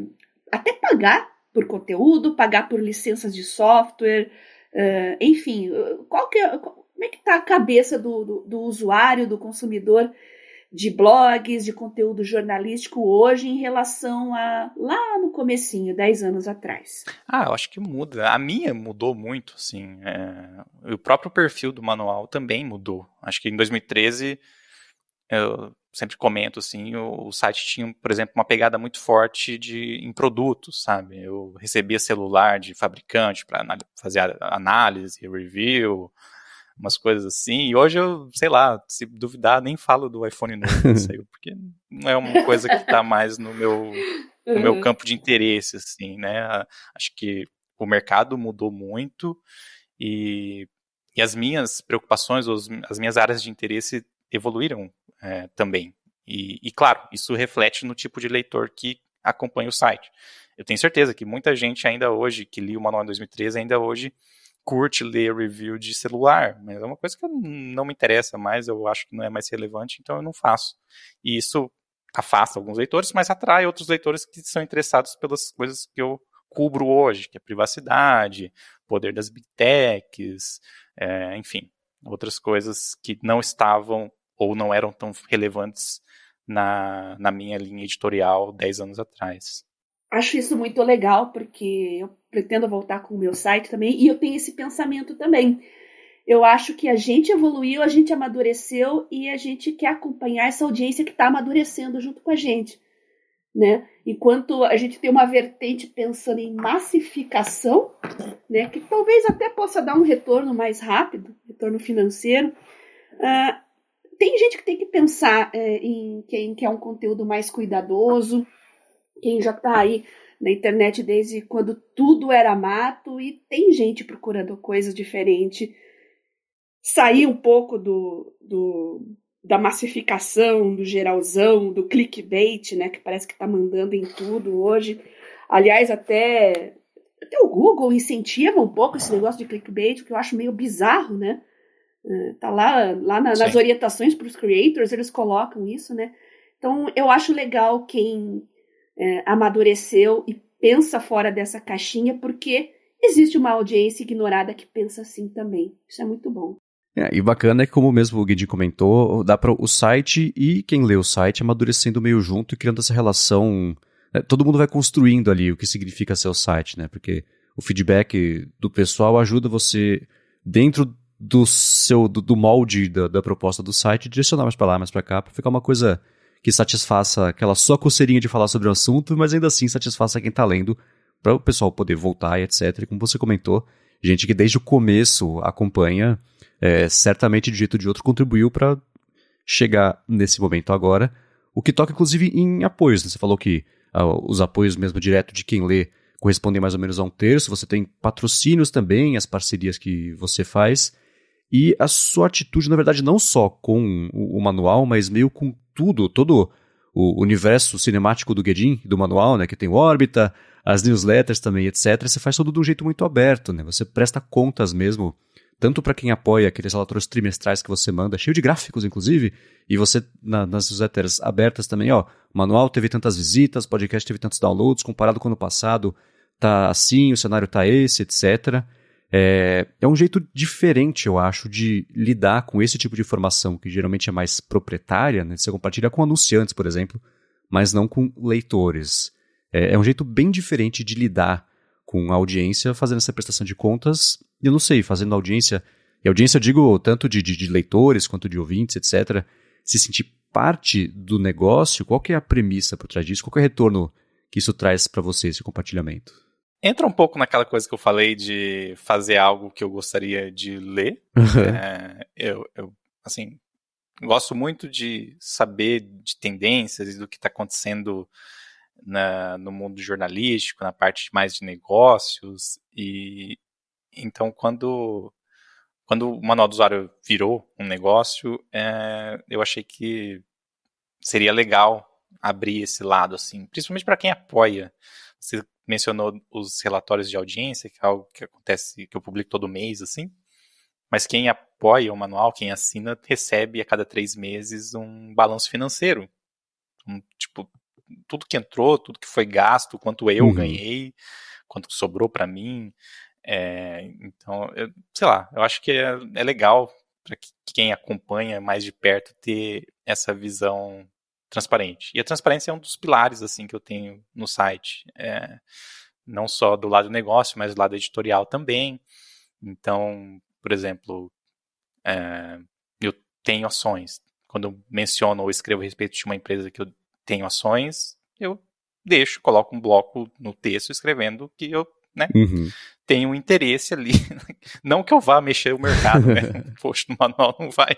até 0.51 0.73
pagar 0.73 1.31
por 1.53 1.67
conteúdo, 1.67 2.35
pagar 2.35 2.71
por 2.71 2.81
licenças 2.81 3.35
de 3.35 3.45
software, 3.45 4.31
uh, 4.73 5.17
enfim, 5.21 5.71
qual 6.09 6.29
que 6.31 6.39
é, 6.39 6.59
como 6.59 7.05
é 7.05 7.09
que 7.09 7.19
está 7.19 7.37
a 7.37 7.41
cabeça 7.41 7.99
do, 7.99 8.25
do, 8.25 8.41
do 8.47 8.61
usuário, 8.61 9.27
do 9.27 9.37
consumidor 9.37 10.11
de 10.73 10.91
blogs, 10.91 11.65
de 11.65 11.73
conteúdo 11.73 12.23
jornalístico 12.23 13.03
hoje 13.05 13.49
em 13.49 13.59
relação 13.59 14.35
a 14.35 14.71
lá 14.77 15.19
no 15.19 15.31
comecinho, 15.31 15.97
10 15.97 16.23
anos 16.23 16.47
atrás? 16.47 17.05
Ah, 17.27 17.47
eu 17.47 17.55
acho 17.55 17.71
que 17.71 17.81
muda. 17.81 18.31
A 18.31 18.39
minha 18.39 18.73
mudou 18.73 19.15
muito, 19.15 19.55
assim. 19.57 19.99
É... 20.05 20.93
O 20.95 20.99
próprio 20.99 21.31
perfil 21.31 21.73
do 21.73 21.83
manual 21.83 22.29
também 22.29 22.65
mudou. 22.65 23.09
Acho 23.21 23.43
que 23.43 23.49
em 23.49 23.57
2013, 23.57 24.39
eu 25.29 25.75
sempre 25.93 26.17
comento, 26.17 26.61
assim, 26.61 26.95
o, 26.95 27.33
site 27.33 27.67
tinha, 27.67 27.95
por 28.01 28.11
exemplo, 28.11 28.33
uma 28.37 28.45
pegada 28.45 28.79
muito 28.79 29.01
forte 29.01 29.59
de, 29.59 29.97
em 29.97 30.13
produtos, 30.13 30.83
sabe? 30.83 31.21
Eu 31.21 31.55
recebia 31.59 31.99
celular 31.99 32.61
de 32.61 32.75
fabricante 32.75 33.45
para 33.45 33.77
fazer 34.01 34.37
análise, 34.41 35.29
review, 35.29 36.13
umas 36.81 36.97
coisas 36.97 37.27
assim. 37.27 37.69
E 37.69 37.77
hoje 37.77 37.99
eu, 37.99 38.29
sei 38.35 38.49
lá, 38.49 38.83
se 38.89 39.05
duvidar, 39.05 39.61
nem 39.61 39.77
falo 39.77 40.09
do 40.09 40.27
iPhone 40.27 40.57
novo 40.57 40.73
saiu, 40.97 41.27
porque 41.31 41.55
não 41.91 42.11
é 42.11 42.17
uma 42.17 42.45
coisa 42.45 42.69
que 42.69 42.77
está 42.77 43.03
mais 43.03 43.37
no 43.37 43.53
meu, 43.53 43.93
no 44.47 44.61
meu 44.61 44.75
uhum. 44.75 44.81
campo 44.81 45.05
de 45.05 45.15
interesse, 45.15 45.77
assim, 45.77 46.17
né? 46.17 46.65
Acho 46.97 47.15
que 47.15 47.45
o 47.79 47.87
mercado 47.87 48.37
mudou 48.37 48.73
muito 48.73 49.37
e, 49.99 50.67
e 51.15 51.21
as 51.21 51.35
minhas 51.35 51.81
preocupações, 51.81 52.47
as 52.89 52.99
minhas 52.99 53.17
áreas 53.17 53.43
de 53.43 53.51
interesse 53.51 54.05
evoluíram 54.33 54.91
é, 55.23 55.49
também. 55.55 55.95
E, 56.27 56.59
e, 56.63 56.71
claro, 56.73 57.01
isso 57.13 57.35
reflete 57.35 57.85
no 57.85 57.95
tipo 57.95 58.21
de 58.21 58.29
leitor 58.29 58.71
que 58.71 58.99
acompanha 59.23 59.69
o 59.69 59.73
site. 59.73 60.11
Eu 60.57 60.65
tenho 60.65 60.79
certeza 60.79 61.13
que 61.13 61.25
muita 61.25 61.55
gente 61.55 61.87
ainda 61.87 62.11
hoje, 62.11 62.45
que 62.45 62.61
li 62.61 62.77
o 62.77 62.81
manual 62.81 63.03
em 63.03 63.07
2013, 63.07 63.59
ainda 63.59 63.79
hoje 63.79 64.13
curte 64.65 65.05
ler 65.05 65.35
review 65.35 65.79
de 65.79 65.95
celular, 65.95 66.61
mas 66.63 66.77
é 66.77 66.85
uma 66.85 66.97
coisa 66.97 67.17
que 67.17 67.27
não 67.27 67.85
me 67.85 67.93
interessa 67.93 68.39
mais, 68.39 68.69
eu 68.69 68.87
acho 68.87 69.09
que 69.09 69.17
não 69.17 69.25
é 69.25 69.31
mais 69.31 69.49
relevante, 69.51 69.99
então 70.01 70.17
eu 70.17 70.23
não 70.23 70.33
faço. 70.33 70.77
E 71.25 71.37
isso 71.37 71.71
afasta 72.15 72.59
alguns 72.59 72.79
leitores, 72.79 73.13
mas 73.13 73.31
atrai 73.31 73.67
outros 73.67 73.89
leitores 73.89 74.25
que 74.25 74.41
são 74.43 74.63
interessados 74.63 75.17
pelas 75.17 75.53
coisas 75.53 75.87
que 75.87 76.03
eu 76.03 76.21
cubro 76.49 76.87
hoje, 76.87 77.29
que 77.29 77.37
é 77.37 77.41
privacidade, 77.41 78.53
poder 78.87 79.13
das 79.13 79.31
big 79.31 79.47
techs, 79.57 80.61
é, 80.99 81.37
enfim, 81.37 81.71
outras 82.05 82.39
coisas 82.39 82.95
que 83.03 83.19
não 83.23 83.41
estavam 83.41 84.11
ou 84.37 84.55
não 84.55 84.75
eram 84.75 84.93
tão 84.93 85.13
relevantes 85.29 86.01
na, 86.47 87.17
na 87.19 87.31
minha 87.31 87.59
linha 87.59 87.85
editorial 87.85 88.53
10 88.53 88.81
anos 88.81 88.99
atrás 88.99 89.65
acho 90.11 90.37
isso 90.37 90.57
muito 90.57 90.83
legal, 90.83 91.31
porque 91.33 91.99
eu 92.01 92.11
pretendo 92.31 92.69
voltar 92.69 93.01
com 93.01 93.15
o 93.15 93.19
meu 93.19 93.35
site 93.35 93.71
também, 93.71 94.01
e 94.01 94.07
eu 94.07 94.19
tenho 94.19 94.37
esse 94.37 94.53
pensamento 94.53 95.15
também. 95.15 95.61
Eu 96.27 96.45
acho 96.45 96.75
que 96.75 96.89
a 96.89 96.97
gente 96.97 97.33
evoluiu, 97.33 97.83
a 97.83 97.89
gente 97.89 98.13
amadureceu 98.13 99.07
e 99.11 99.29
a 99.29 99.37
gente 99.37 99.73
quer 99.73 99.89
acompanhar 99.89 100.47
essa 100.47 100.65
audiência 100.65 101.05
que 101.05 101.11
está 101.11 101.27
amadurecendo 101.27 102.01
junto 102.01 102.21
com 102.21 102.31
a 102.31 102.37
gente. 102.37 102.81
Né? 103.53 103.89
Enquanto 104.07 104.63
a 104.63 104.77
gente 104.77 105.01
tem 105.01 105.11
uma 105.11 105.27
vertente 105.27 105.89
pensando 105.89 106.39
em 106.39 106.55
massificação, 106.55 107.91
né, 108.49 108.69
que 108.69 108.79
talvez 108.79 109.25
até 109.27 109.49
possa 109.49 109.83
dar 109.83 109.97
um 109.97 110.03
retorno 110.03 110.55
mais 110.55 110.81
rápido, 110.81 111.35
retorno 111.49 111.81
financeiro, 111.81 112.49
uh, 113.15 113.71
tem 114.21 114.39
gente 114.39 114.59
que 114.59 114.65
tem 114.65 114.77
que 114.77 114.87
pensar 114.87 115.51
é, 115.53 115.79
em 115.79 116.23
quem 116.29 116.55
quer 116.55 116.69
um 116.69 116.77
conteúdo 116.77 117.25
mais 117.25 117.51
cuidadoso, 117.51 118.47
quem 119.21 119.41
já 119.41 119.51
está 119.51 119.79
aí 119.79 120.05
na 120.41 120.51
internet 120.51 121.03
desde 121.03 121.43
quando 121.43 121.75
tudo 121.95 122.33
era 122.33 122.57
mato 122.57 123.21
e 123.21 123.43
tem 123.49 123.73
gente 123.73 124.05
procurando 124.05 124.57
coisas 124.57 124.95
diferentes. 124.95 125.69
Sair 126.83 127.27
um 127.27 127.37
pouco 127.37 127.79
do, 127.79 128.35
do, 128.41 129.03
da 129.45 129.59
massificação, 129.59 130.75
do 130.75 130.85
geralzão, 130.85 131.71
do 131.71 131.87
clickbait, 131.87 132.73
né, 132.73 132.89
que 132.89 132.99
parece 132.99 133.27
que 133.27 133.35
está 133.35 133.47
mandando 133.47 133.95
em 133.95 134.07
tudo 134.07 134.63
hoje. 134.63 134.99
Aliás, 135.47 135.91
até, 135.91 136.75
até 137.23 137.39
o 137.43 137.49
Google 137.49 137.93
incentiva 137.93 138.63
um 138.63 138.69
pouco 138.69 138.97
esse 138.97 139.13
negócio 139.13 139.39
de 139.39 139.45
clickbait, 139.47 140.03
que 140.03 140.11
eu 140.11 140.17
acho 140.17 140.37
meio 140.37 140.53
bizarro, 140.53 141.19
né? 141.19 141.43
É, 142.03 142.33
tá 142.41 142.49
lá, 142.49 142.93
lá 142.93 143.21
na, 143.21 143.35
nas 143.35 143.55
orientações 143.55 144.15
para 144.15 144.27
os 144.27 144.35
creators, 144.35 144.91
eles 144.91 145.11
colocam 145.11 145.67
isso, 145.69 145.95
né? 145.95 146.15
Então, 146.57 146.91
eu 146.97 147.11
acho 147.11 147.35
legal 147.35 147.85
quem 147.85 148.49
é, 149.01 149.23
amadureceu 149.25 150.23
e 150.29 150.35
pensa 150.61 151.01
fora 151.01 151.33
dessa 151.33 151.59
caixinha, 151.59 152.19
porque 152.19 152.71
existe 153.03 153.39
uma 153.39 153.51
audiência 153.51 154.03
ignorada 154.03 154.53
que 154.53 154.67
pensa 154.67 155.01
assim 155.01 155.29
também. 155.29 155.75
Isso 155.89 156.03
é 156.03 156.05
muito 156.05 156.31
bom. 156.31 156.57
É, 156.95 157.09
e 157.17 157.23
bacana 157.23 157.63
é 157.63 157.67
que, 157.67 157.73
como 157.73 157.91
mesmo 157.91 158.21
o 158.21 158.25
Guidi 158.25 158.47
comentou, 158.47 159.25
dá 159.25 159.39
para 159.39 159.53
o 159.53 159.67
site 159.67 160.33
e 160.37 160.63
quem 160.63 160.85
lê 160.85 160.97
o 160.97 161.05
site 161.05 161.43
amadurecendo 161.43 162.01
meio 162.01 162.21
junto 162.21 162.55
e 162.55 162.59
criando 162.59 162.81
essa 162.81 162.93
relação. 162.93 163.75
Né? 164.13 164.21
Todo 164.23 164.45
mundo 164.45 164.59
vai 164.59 164.67
construindo 164.67 165.31
ali 165.31 165.51
o 165.51 165.57
que 165.57 165.67
significa 165.67 166.15
ser 166.15 166.29
o 166.29 166.35
site, 166.35 166.77
né? 166.77 166.89
Porque 166.89 167.25
o 167.57 167.63
feedback 167.63 168.47
do 168.59 168.69
pessoal 168.69 169.19
ajuda 169.19 169.49
você, 169.49 170.03
dentro 170.45 170.95
do 171.19 171.47
seu 171.47 172.09
do, 172.09 172.21
do 172.21 172.35
molde 172.35 172.89
da, 172.89 173.07
da, 173.07 173.23
proposta 173.23 173.63
do 173.63 173.73
site, 173.73 174.09
direcionar 174.09 174.45
mais 174.45 174.57
para 174.57 174.67
lá, 174.67 174.79
mais 174.79 174.91
para 174.91 175.03
cá, 175.03 175.23
para 175.23 175.33
ficar 175.33 175.49
uma 175.49 175.61
coisa 175.61 176.01
que 176.43 176.51
satisfaça 176.51 177.29
aquela 177.29 177.55
sua 177.55 177.77
coceirinha 177.77 178.21
de 178.21 178.29
falar 178.29 178.49
sobre 178.49 178.69
o 178.69 178.71
assunto, 178.71 179.17
mas 179.17 179.35
ainda 179.35 179.47
assim 179.47 179.69
satisfaça 179.69 180.21
quem 180.21 180.31
está 180.31 180.45
lendo, 180.45 180.77
para 181.23 181.35
o 181.35 181.41
pessoal 181.41 181.71
poder 181.71 181.97
voltar 181.97 182.41
e 182.41 182.45
etc. 182.45 182.79
E 182.81 182.87
como 182.87 183.01
você 183.01 183.19
comentou, 183.19 183.67
gente 184.03 184.27
que 184.27 184.35
desde 184.35 184.57
o 184.57 184.61
começo 184.61 185.39
acompanha, 185.41 186.19
é, 186.61 186.89
certamente 186.89 187.51
de 187.51 187.59
jeito 187.59 187.77
de 187.77 187.87
outro 187.89 188.03
contribuiu 188.03 188.51
para 188.51 188.81
chegar 189.45 190.03
nesse 190.09 190.41
momento 190.41 190.73
agora, 190.73 191.13
o 191.55 191.61
que 191.61 191.73
toca 191.73 191.93
inclusive 191.93 192.29
em 192.29 192.65
apoios. 192.65 193.05
Né? 193.05 193.11
Você 193.11 193.19
falou 193.19 193.37
que 193.37 193.65
uh, 193.95 194.31
os 194.31 194.41
apoios 194.41 194.77
mesmo 194.77 195.01
direto 195.01 195.35
de 195.35 195.45
quem 195.45 195.67
lê 195.67 195.89
correspondem 196.21 196.61
mais 196.61 196.75
ou 196.75 196.81
menos 196.81 196.99
a 196.99 197.03
um 197.03 197.11
terço, 197.11 197.51
você 197.51 197.67
tem 197.67 197.85
patrocínios 198.01 198.71
também, 198.71 199.17
as 199.17 199.27
parcerias 199.27 199.79
que 199.79 200.13
você 200.13 200.45
faz, 200.45 200.93
e 201.51 201.75
a 201.79 201.89
sua 201.89 202.29
atitude, 202.29 202.71
na 202.71 202.77
verdade, 202.77 203.03
não 203.03 203.19
só 203.19 203.49
com 203.49 204.09
o 204.13 204.41
manual, 204.41 204.87
mas 204.87 205.09
meio 205.09 205.29
com 205.29 205.55
tudo, 205.81 206.09
todo 206.11 206.51
o 206.93 207.23
universo 207.23 207.79
cinemático 207.79 208.35
do 208.35 208.43
Guedin, 208.43 208.81
do 208.85 208.99
manual, 208.99 209.39
né, 209.39 209.47
que 209.47 209.57
tem 209.57 209.69
órbita, 209.69 210.33
as 210.63 210.83
newsletters 210.83 211.41
também, 211.41 211.67
etc. 211.67 212.03
Você 212.03 212.21
faz 212.21 212.37
tudo 212.37 212.53
de 212.53 212.61
um 212.61 212.65
jeito 212.65 212.85
muito 212.85 213.03
aberto, 213.03 213.51
né? 213.51 213.63
Você 213.63 213.83
presta 213.83 214.21
contas 214.21 214.75
mesmo, 214.75 215.17
tanto 215.59 215.81
para 215.81 215.95
quem 215.95 216.11
apoia 216.11 216.49
aqueles 216.49 216.75
relatórios 216.75 217.07
trimestrais 217.07 217.63
que 217.63 217.71
você 217.71 217.91
manda, 217.91 218.19
cheio 218.19 218.35
de 218.35 218.43
gráficos, 218.43 218.85
inclusive, 218.85 219.33
e 219.67 219.79
você 219.79 220.05
na, 220.23 220.45
nas 220.45 220.69
newsletters 220.69 221.19
abertas 221.23 221.67
também, 221.67 221.91
ó, 221.91 222.05
manual 222.35 222.69
teve 222.69 222.91
tantas 222.91 223.17
visitas, 223.17 223.65
podcast 223.65 224.07
teve 224.07 224.19
tantos 224.19 224.39
downloads, 224.39 224.83
comparado 224.83 225.19
com 225.19 225.29
o 225.29 225.31
ano 225.31 225.37
passado, 225.37 225.95
tá 226.39 226.69
assim, 226.69 227.11
o 227.13 227.17
cenário 227.17 227.49
tá 227.49 227.67
esse, 227.67 228.03
etc. 228.03 228.63
É, 229.13 229.67
é 229.81 229.89
um 229.89 229.97
jeito 229.97 230.25
diferente, 230.33 231.07
eu 231.07 231.19
acho, 231.19 231.49
de 231.49 231.87
lidar 231.91 232.43
com 232.47 232.63
esse 232.63 232.79
tipo 232.79 232.95
de 232.95 233.03
informação, 233.03 233.59
que 233.59 233.69
geralmente 233.69 234.09
é 234.09 234.13
mais 234.13 234.41
proprietária, 234.41 235.25
né? 235.25 235.37
Você 235.37 235.51
compartilha 235.51 235.91
com 235.91 236.03
anunciantes, 236.03 236.53
por 236.53 236.67
exemplo, 236.67 237.01
mas 237.51 237.73
não 237.73 237.89
com 237.89 238.13
leitores. 238.17 239.13
É, 239.53 239.75
é 239.75 239.79
um 239.79 239.83
jeito 239.83 240.05
bem 240.05 240.31
diferente 240.31 240.85
de 240.85 240.95
lidar 240.95 241.45
com 241.85 242.13
a 242.13 242.15
audiência 242.15 242.73
fazendo 242.73 242.99
essa 242.99 243.13
prestação 243.13 243.45
de 243.45 243.55
contas, 243.55 244.19
e 244.41 244.47
eu 244.47 244.53
não 244.53 244.61
sei, 244.61 244.81
fazendo 244.81 245.13
audiência, 245.13 245.63
e 246.05 246.09
audiência 246.09 246.37
eu 246.37 246.41
digo 246.41 246.79
tanto 246.79 247.09
de, 247.09 247.21
de, 247.21 247.37
de 247.37 247.49
leitores 247.49 248.07
quanto 248.07 248.29
de 248.29 248.39
ouvintes, 248.39 248.77
etc., 248.77 249.25
se 249.65 249.79
sentir 249.79 250.07
parte 250.33 250.87
do 250.87 251.19
negócio, 251.19 251.85
qual 251.85 252.01
que 252.01 252.13
é 252.13 252.17
a 252.17 252.21
premissa 252.21 252.77
por 252.77 252.87
trás 252.87 253.05
disso, 253.05 253.25
qual 253.25 253.33
é 253.37 253.41
o 253.41 253.43
retorno 253.43 253.93
que 254.31 254.39
isso 254.39 254.53
traz 254.53 254.87
para 254.87 255.03
você, 255.03 255.29
esse 255.29 255.43
compartilhamento? 255.43 256.13
Entra 256.63 256.87
um 256.87 256.93
pouco 256.93 257.19
naquela 257.19 257.45
coisa 257.45 257.67
que 257.69 257.75
eu 257.75 257.79
falei 257.79 258.15
de 258.15 258.75
fazer 258.77 259.17
algo 259.17 259.51
que 259.51 259.65
eu 259.65 259.71
gostaria 259.71 260.31
de 260.31 260.59
ler. 260.59 261.03
É, 261.17 262.07
eu, 262.17 262.49
eu, 262.55 262.73
assim, 263.05 263.39
gosto 264.03 264.35
muito 264.35 264.69
de 264.69 265.17
saber 265.21 265.81
de 265.81 266.19
tendências 266.19 266.95
e 266.95 266.99
do 266.99 267.09
que 267.09 267.17
está 267.17 267.29
acontecendo 267.29 268.09
na, 268.83 269.39
no 269.39 269.53
mundo 269.53 269.81
jornalístico, 269.81 270.65
na 270.65 270.73
parte 270.73 271.11
mais 271.13 271.35
de 271.35 271.45
negócios. 271.45 272.59
E 272.75 273.39
então, 273.97 274.31
quando, 274.31 275.13
quando 275.87 276.13
o 276.13 276.23
manual 276.23 276.49
do 276.49 276.53
usuário 276.53 276.91
virou 277.07 277.51
um 277.59 277.67
negócio, 277.67 278.43
é, 278.53 279.23
eu 279.29 279.43
achei 279.43 279.63
que 279.63 280.23
seria 281.01 281.33
legal 281.33 281.87
abrir 282.21 282.63
esse 282.63 282.83
lado, 282.83 283.15
assim, 283.15 283.47
principalmente 283.47 283.85
para 283.85 283.97
quem 283.97 284.11
apoia. 284.11 284.73
Você 285.19 285.43
mencionou 285.71 286.21
os 286.33 286.61
relatórios 286.61 287.09
de 287.09 287.17
audiência, 287.17 287.71
que 287.71 287.79
é 287.81 287.87
algo 287.87 288.09
que 288.13 288.25
acontece, 288.25 288.89
que 288.89 288.97
eu 288.97 289.01
publico 289.01 289.31
todo 289.31 289.47
mês, 289.47 289.81
assim. 289.81 290.13
Mas 290.91 291.07
quem 291.07 291.29
apoia 291.29 291.93
o 291.93 291.97
manual, 291.97 292.33
quem 292.33 292.51
assina, 292.51 292.99
recebe 293.07 293.61
a 293.61 293.65
cada 293.65 293.85
três 293.85 294.17
meses 294.17 294.75
um 294.75 295.15
balanço 295.15 295.49
financeiro. 295.49 296.11
Um, 296.89 297.01
tipo, 297.17 297.49
tudo 298.09 298.27
que 298.27 298.37
entrou, 298.37 298.77
tudo 298.79 298.99
que 298.99 299.07
foi 299.07 299.25
gasto, 299.25 299.79
quanto 299.79 300.11
eu 300.11 300.27
uhum. 300.27 300.35
ganhei, 300.35 300.93
quanto 301.47 301.73
sobrou 301.73 302.09
para 302.09 302.27
mim. 302.27 302.75
É, 303.25 303.83
então, 304.01 304.51
eu, 304.57 304.73
sei 304.93 305.07
lá, 305.07 305.29
eu 305.33 305.43
acho 305.43 305.63
que 305.63 305.71
é, 305.71 305.93
é 306.17 306.25
legal 306.25 306.69
para 307.05 307.15
que 307.15 307.29
quem 307.55 307.73
acompanha 307.73 308.41
mais 308.41 308.65
de 308.65 308.73
perto 308.73 309.15
ter 309.21 309.73
essa 309.87 310.13
visão 310.13 310.85
transparente. 311.31 311.91
E 311.95 312.01
a 312.01 312.05
transparência 312.05 312.51
é 312.51 312.55
um 312.55 312.59
dos 312.59 312.77
pilares 312.77 313.23
assim 313.23 313.47
que 313.47 313.55
eu 313.55 313.61
tenho 313.61 314.05
no 314.15 314.27
site, 314.27 314.85
é, 314.97 315.39
não 316.07 316.27
só 316.27 316.57
do 316.57 316.69
lado 316.69 316.89
do 316.89 316.93
negócio, 316.93 317.39
mas 317.39 317.55
do 317.55 317.59
lado 317.59 317.77
editorial 317.77 318.27
também. 318.27 318.81
Então, 319.43 320.21
por 320.43 320.53
exemplo, 320.53 321.11
é, 321.85 322.39
eu 322.81 322.93
tenho 323.23 323.47
ações. 323.47 324.03
Quando 324.27 324.49
eu 324.49 324.61
menciono 324.69 325.23
ou 325.23 325.31
escrevo 325.31 325.63
a 325.63 325.65
respeito 325.65 325.97
de 325.97 326.05
uma 326.05 326.17
empresa 326.17 326.51
que 326.51 326.61
eu 326.61 326.73
tenho 327.07 327.25
ações, 327.25 327.97
eu 328.19 328.39
deixo, 328.85 329.21
coloco 329.21 329.55
um 329.55 329.61
bloco 329.61 330.11
no 330.19 330.35
texto 330.35 330.71
escrevendo 330.71 331.31
que 331.37 331.51
eu 331.51 331.67
né? 331.95 332.09
Uhum. 332.15 332.49
Tem 332.91 333.07
um 333.07 333.15
interesse 333.15 333.73
ali. 333.73 333.93
Não 334.65 334.83
que 334.83 334.93
eu 334.93 334.99
vá 334.99 335.21
mexer 335.21 335.55
o 335.55 335.61
mercado, 335.61 336.09
né? 336.09 336.23
Poxa, 336.61 336.87
o 336.89 336.97
manual 336.99 337.37
não 337.39 337.49
vai 337.49 337.77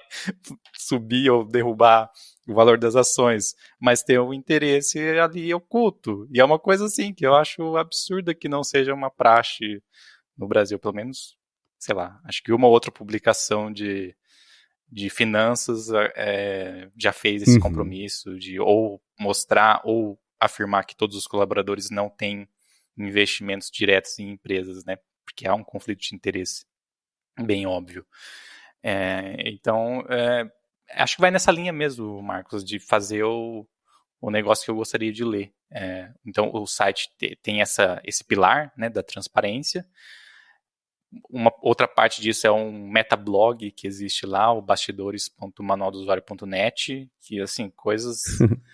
subir 0.73 1.29
ou 1.29 1.45
derrubar 1.45 2.11
o 2.49 2.55
valor 2.55 2.79
das 2.79 2.97
ações, 2.97 3.55
mas 3.79 4.03
tem 4.03 4.19
um 4.19 4.33
interesse 4.33 4.99
ali 5.19 5.53
oculto. 5.53 6.27
E 6.33 6.41
é 6.41 6.45
uma 6.45 6.59
coisa 6.59 6.87
assim 6.87 7.13
que 7.13 7.27
eu 7.27 7.35
acho 7.35 7.77
absurda 7.77 8.35
que 8.35 8.49
não 8.49 8.65
seja 8.65 8.95
uma 8.95 9.11
praxe 9.11 9.83
no 10.35 10.49
Brasil, 10.49 10.79
pelo 10.79 10.95
menos, 10.95 11.37
sei 11.79 11.95
lá, 11.95 12.19
acho 12.25 12.43
que 12.43 12.51
uma 12.51 12.69
outra 12.69 12.91
publicação 12.91 13.71
de, 13.71 14.17
de 14.91 15.11
finanças 15.11 15.91
é, 16.17 16.89
já 16.99 17.13
fez 17.13 17.43
esse 17.43 17.57
uhum. 17.57 17.61
compromisso 17.61 18.39
de 18.39 18.59
ou 18.59 18.99
mostrar 19.21 19.83
ou 19.85 20.19
afirmar 20.41 20.87
que 20.87 20.97
todos 20.97 21.19
os 21.19 21.27
colaboradores 21.27 21.91
não 21.91 22.09
têm 22.09 22.49
investimentos 22.97 23.71
diretos 23.71 24.19
em 24.19 24.31
empresas, 24.31 24.85
né? 24.85 24.97
Porque 25.25 25.47
há 25.47 25.55
um 25.55 25.65
conflito 25.65 26.01
de 26.01 26.15
interesse 26.15 26.65
bem 27.41 27.67
óbvio. 27.67 28.07
É, 28.83 29.49
então, 29.49 30.05
é, 30.09 30.51
acho 30.91 31.17
que 31.17 31.21
vai 31.21 31.31
nessa 31.31 31.53
linha 31.53 31.73
mesmo, 31.73 32.21
Marcos, 32.23 32.65
de 32.65 32.79
fazer 32.79 33.25
o, 33.25 33.67
o 34.21 34.31
negócio 34.31 34.65
que 34.65 34.71
eu 34.71 34.77
gostaria 34.77 35.13
de 35.13 35.25
ler. 35.25 35.53
É, 35.71 36.13
então, 36.25 36.51
o 36.53 36.67
site 36.67 37.11
tem 37.43 37.61
essa, 37.61 38.01
esse 38.05 38.25
pilar 38.25 38.73
né, 38.77 38.89
da 38.91 39.03
transparência. 39.03 39.87
Uma 41.29 41.53
outra 41.61 41.87
parte 41.87 42.23
disso 42.23 42.47
é 42.47 42.51
um 42.51 42.89
metablog 42.89 43.71
que 43.73 43.87
existe 43.87 44.25
lá, 44.27 44.51
o 44.53 44.63
bastidores.manualdosuário.net, 44.63 47.11
que, 47.21 47.41
assim, 47.41 47.71
coisas 47.71 48.19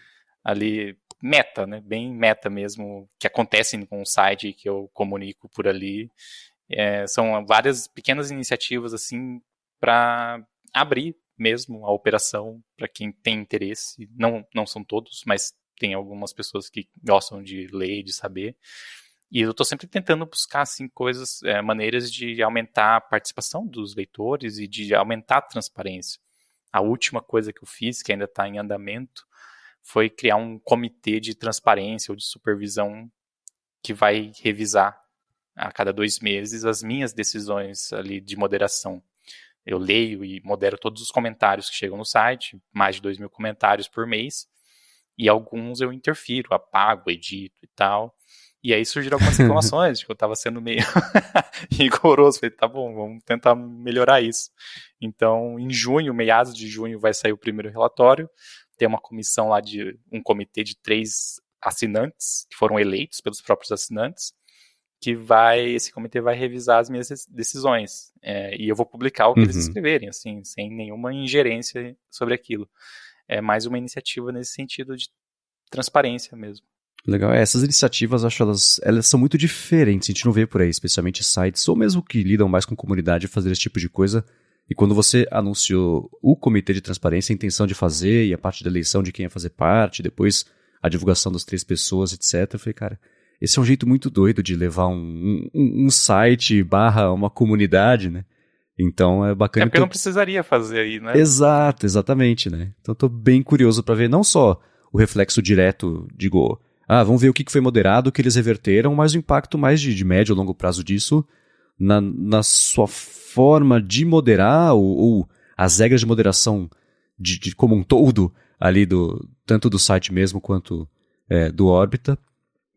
ali 0.42 0.96
meta, 1.22 1.66
né? 1.66 1.81
Bem 1.81 2.12
meta 2.12 2.48
mesmo, 2.48 3.09
que 3.18 3.26
acontecem 3.26 3.85
com 3.85 4.02
o 4.02 4.07
site 4.07 4.52
que 4.52 4.68
eu 4.68 4.90
comunico 4.92 5.48
por 5.48 5.66
ali. 5.66 6.11
É, 6.70 7.07
são 7.07 7.44
várias 7.46 7.88
pequenas 7.88 8.31
iniciativas 8.31 8.92
assim 8.92 9.40
para 9.81 10.44
abrir 10.72 11.16
mesmo 11.38 11.87
a 11.87 11.92
operação 11.92 12.62
para 12.76 12.88
quem 12.88 13.12
tem 13.12 13.38
interesse. 13.38 14.09
Não, 14.16 14.44
não 14.54 14.66
são 14.66 14.83
todos, 14.85 15.22
mas 15.26 15.54
tem 15.78 15.94
algumas 15.94 16.33
pessoas 16.33 16.68
que 16.68 16.88
gostam 17.02 17.42
de 17.42 17.68
ler, 17.72 18.02
de 18.02 18.12
saber. 18.12 18.57
E 19.31 19.42
eu 19.42 19.50
estou 19.50 19.64
sempre 19.64 19.87
tentando 19.87 20.26
buscar 20.26 20.62
assim 20.62 20.88
coisas, 20.88 21.42
é, 21.42 21.61
maneiras 21.62 22.11
de 22.11 22.42
aumentar 22.42 22.96
a 22.96 23.00
participação 23.00 23.66
dos 23.66 23.94
leitores 23.94 24.59
e 24.59 24.66
de 24.66 24.94
aumentar 24.94 25.38
a 25.38 25.42
transparência. 25.42 26.20
A 26.72 26.81
última 26.81 27.22
coisa 27.22 27.52
que 27.52 27.62
eu 27.62 27.66
fiz, 27.66 28.02
que 28.02 28.12
ainda 28.12 28.24
está 28.24 28.48
em 28.48 28.59
andamento, 28.59 29.26
foi 29.83 30.11
criar 30.11 30.37
um 30.37 30.59
comitê 30.59 31.21
de 31.21 31.35
transparência 31.35 32.12
ou 32.12 32.17
de 32.17 32.25
supervisão 32.25 33.11
que 33.83 33.95
vai 33.95 34.33
revisar 34.43 34.99
a 35.57 35.73
cada 35.73 35.93
dois 35.93 36.21
meses 36.21 36.64
as 36.64 36.83
minhas 36.83 37.12
decisões 37.12 37.93
ali 37.93 38.21
de 38.21 38.37
moderação. 38.37 39.03
Eu 39.67 39.79
leio 39.79 40.25
e 40.25 40.41
modero 40.43 40.79
todos 40.79 41.03
os 41.03 41.11
comentários 41.11 41.69
que 41.69 41.77
chegam 41.77 41.99
no 41.99 42.05
site, 42.05 42.61
mais 42.73 42.97
de 42.97 43.03
dois 43.03 43.19
mil 43.19 43.29
comentários 43.29 43.88
por 43.88 44.07
mês, 44.07 44.47
e 45.17 45.29
alguns 45.29 45.81
eu 45.81 45.93
interfiro, 45.93 46.55
apago, 46.55 47.11
edito 47.11 47.57
e 47.62 47.67
tal. 47.75 48.14
E 48.62 48.73
aí 48.73 48.85
surgiram 48.87 49.17
algumas 49.17 49.37
reclamações 49.38 49.99
de 49.99 50.07
que 50.07 50.11
eu 50.11 50.14
estava 50.14 50.35
sendo 50.37 50.61
meio 50.61 50.83
rigoroso. 51.71 52.41
Falei, 52.41 52.55
tá 52.55 52.67
bom, 52.67 52.95
vamos 52.95 53.23
tentar 53.25 53.55
melhorar 53.55 54.21
isso. 54.21 54.51
Então, 55.01 55.59
em 55.59 55.71
junho, 55.71 56.14
meados 56.14 56.55
de 56.55 56.69
junho, 56.69 56.99
vai 56.99 57.12
sair 57.12 57.33
o 57.33 57.38
primeiro 57.38 57.71
relatório 57.71 58.29
tem 58.79 58.88
uma 58.88 59.01
comissão 59.01 59.49
lá 59.49 59.61
de 59.61 59.99
um 60.11 60.23
comitê 60.23 60.64
de 60.64 60.77
três 60.77 61.41
assinantes 61.61 62.47
que 62.49 62.57
foram 62.57 62.79
eleitos 62.79 63.21
pelos 63.21 63.41
próprios 63.41 63.73
assinantes 63.73 64.33
que 65.01 65.14
vai 65.14 65.61
esse 65.61 65.93
comitê 65.93 66.21
vai 66.21 66.35
revisar 66.35 66.81
as 66.81 66.91
minhas 66.91 67.09
decisões 67.29 68.12
é, 68.23 68.57
e 68.61 68.69
eu 68.69 68.75
vou 68.75 68.87
publicar 68.87 69.29
o 69.29 69.35
que 69.35 69.41
uhum. 69.41 69.47
eles 69.47 69.57
escreverem 69.57 70.09
assim 70.09 70.43
sem 70.45 70.71
nenhuma 70.71 71.12
ingerência 71.12 71.97
sobre 72.11 72.35
aquilo. 72.35 72.69
É 73.29 73.41
mais 73.41 73.67
uma 73.67 73.79
iniciativa 73.79 74.33
nesse 74.33 74.53
sentido 74.53 74.97
de 74.97 75.09
transparência 75.71 76.37
mesmo. 76.37 76.67
Legal, 77.07 77.33
é, 77.33 77.41
essas 77.41 77.62
iniciativas, 77.62 78.25
acho 78.25 78.43
elas, 78.43 78.81
elas 78.83 79.07
são 79.07 79.21
muito 79.21 79.38
diferentes, 79.38 80.09
a 80.09 80.12
gente 80.12 80.27
não 80.27 80.33
vê 80.33 80.47
por 80.47 80.61
aí, 80.61 80.69
especialmente 80.69 81.23
sites, 81.23 81.67
ou 81.69 81.77
mesmo 81.77 82.03
que 82.03 82.23
lidam 82.23 82.49
mais 82.49 82.64
com 82.64 82.75
comunidade, 82.75 83.29
fazer 83.29 83.53
esse 83.53 83.61
tipo 83.61 83.79
de 83.79 83.88
coisa, 83.88 84.25
e 84.68 84.74
quando 84.74 84.94
você 84.94 85.26
anunciou 85.31 86.11
o 86.22 86.37
comitê 86.37 86.74
de 86.74 86.83
transparência, 86.83 87.33
a 87.33 87.37
intenção 87.37 87.66
de 87.66 87.74
fazer 87.74 88.26
e 88.26 88.35
a 88.35 88.38
parte 88.38 88.62
da 88.62 88.68
eleição 88.68 89.02
de 89.02 89.12
quem 89.12 89.24
ia 89.24 89.31
fazer 89.31 89.50
parte, 89.50 90.02
depois 90.02 90.44
a 90.83 90.88
divulgação 90.88 91.33
das 91.33 91.44
três 91.44 91.64
pessoas, 91.64 92.12
etc., 92.12 92.52
eu 92.52 92.59
falei, 92.59 92.74
cara, 92.74 93.00
esse 93.40 93.59
é 93.59 93.62
um 93.62 93.64
jeito 93.64 93.88
muito 93.88 94.11
doido 94.11 94.42
de 94.42 94.54
levar 94.54 94.88
um, 94.88 95.48
um, 95.54 95.87
um 95.87 95.90
site 95.90 96.62
barra 96.62 97.12
uma 97.12 97.31
comunidade, 97.31 98.11
né? 98.11 98.24
Então 98.78 99.24
é 99.24 99.35
bacana. 99.35 99.64
É 99.64 99.66
porque 99.66 99.78
tô... 99.78 99.83
não 99.83 99.88
precisaria 99.88 100.42
fazer 100.42 100.81
aí, 100.81 101.00
né? 101.00 101.16
Exato, 101.16 101.87
exatamente, 101.87 102.50
né? 102.50 102.72
Então 102.81 102.94
tô 102.94 103.09
bem 103.09 103.42
curioso 103.42 103.83
para 103.83 103.94
ver 103.94 104.09
não 104.09 104.22
só 104.22 104.61
o 104.92 104.98
reflexo 104.98 105.40
direto, 105.40 106.07
digo, 106.14 106.61
ah, 106.87 107.02
vamos 107.02 107.22
ver 107.22 107.28
o 107.28 107.35
que 107.35 107.50
foi 107.50 107.61
moderado, 107.61 108.11
o 108.11 108.12
que 108.12 108.20
eles 108.20 108.35
reverteram, 108.35 108.94
mas 108.94 109.14
o 109.14 109.18
impacto 109.18 109.57
mais 109.57 109.81
de, 109.81 109.94
de 109.94 110.04
médio 110.04 110.35
ou 110.35 110.38
longo 110.38 110.54
prazo 110.54 110.85
disso 110.85 111.24
na, 111.79 112.01
na 112.01 112.43
sua 112.43 112.87
forma 112.87 113.81
de 113.81 114.05
moderar 114.05 114.75
ou, 114.75 114.85
ou 114.85 115.29
as 115.57 115.79
regras 115.79 116.01
de 116.01 116.07
moderação 116.07 116.69
de, 117.19 117.38
de, 117.38 117.55
como 117.55 117.75
um 117.75 117.83
todo 117.83 118.33
ali 118.59 118.85
do 118.85 119.29
tanto 119.47 119.71
do 119.71 119.79
site 119.79 120.12
mesmo 120.12 120.41
quanto 120.41 120.88
é, 121.29 121.51
do 121.51 121.67
Orbita. 121.67 122.19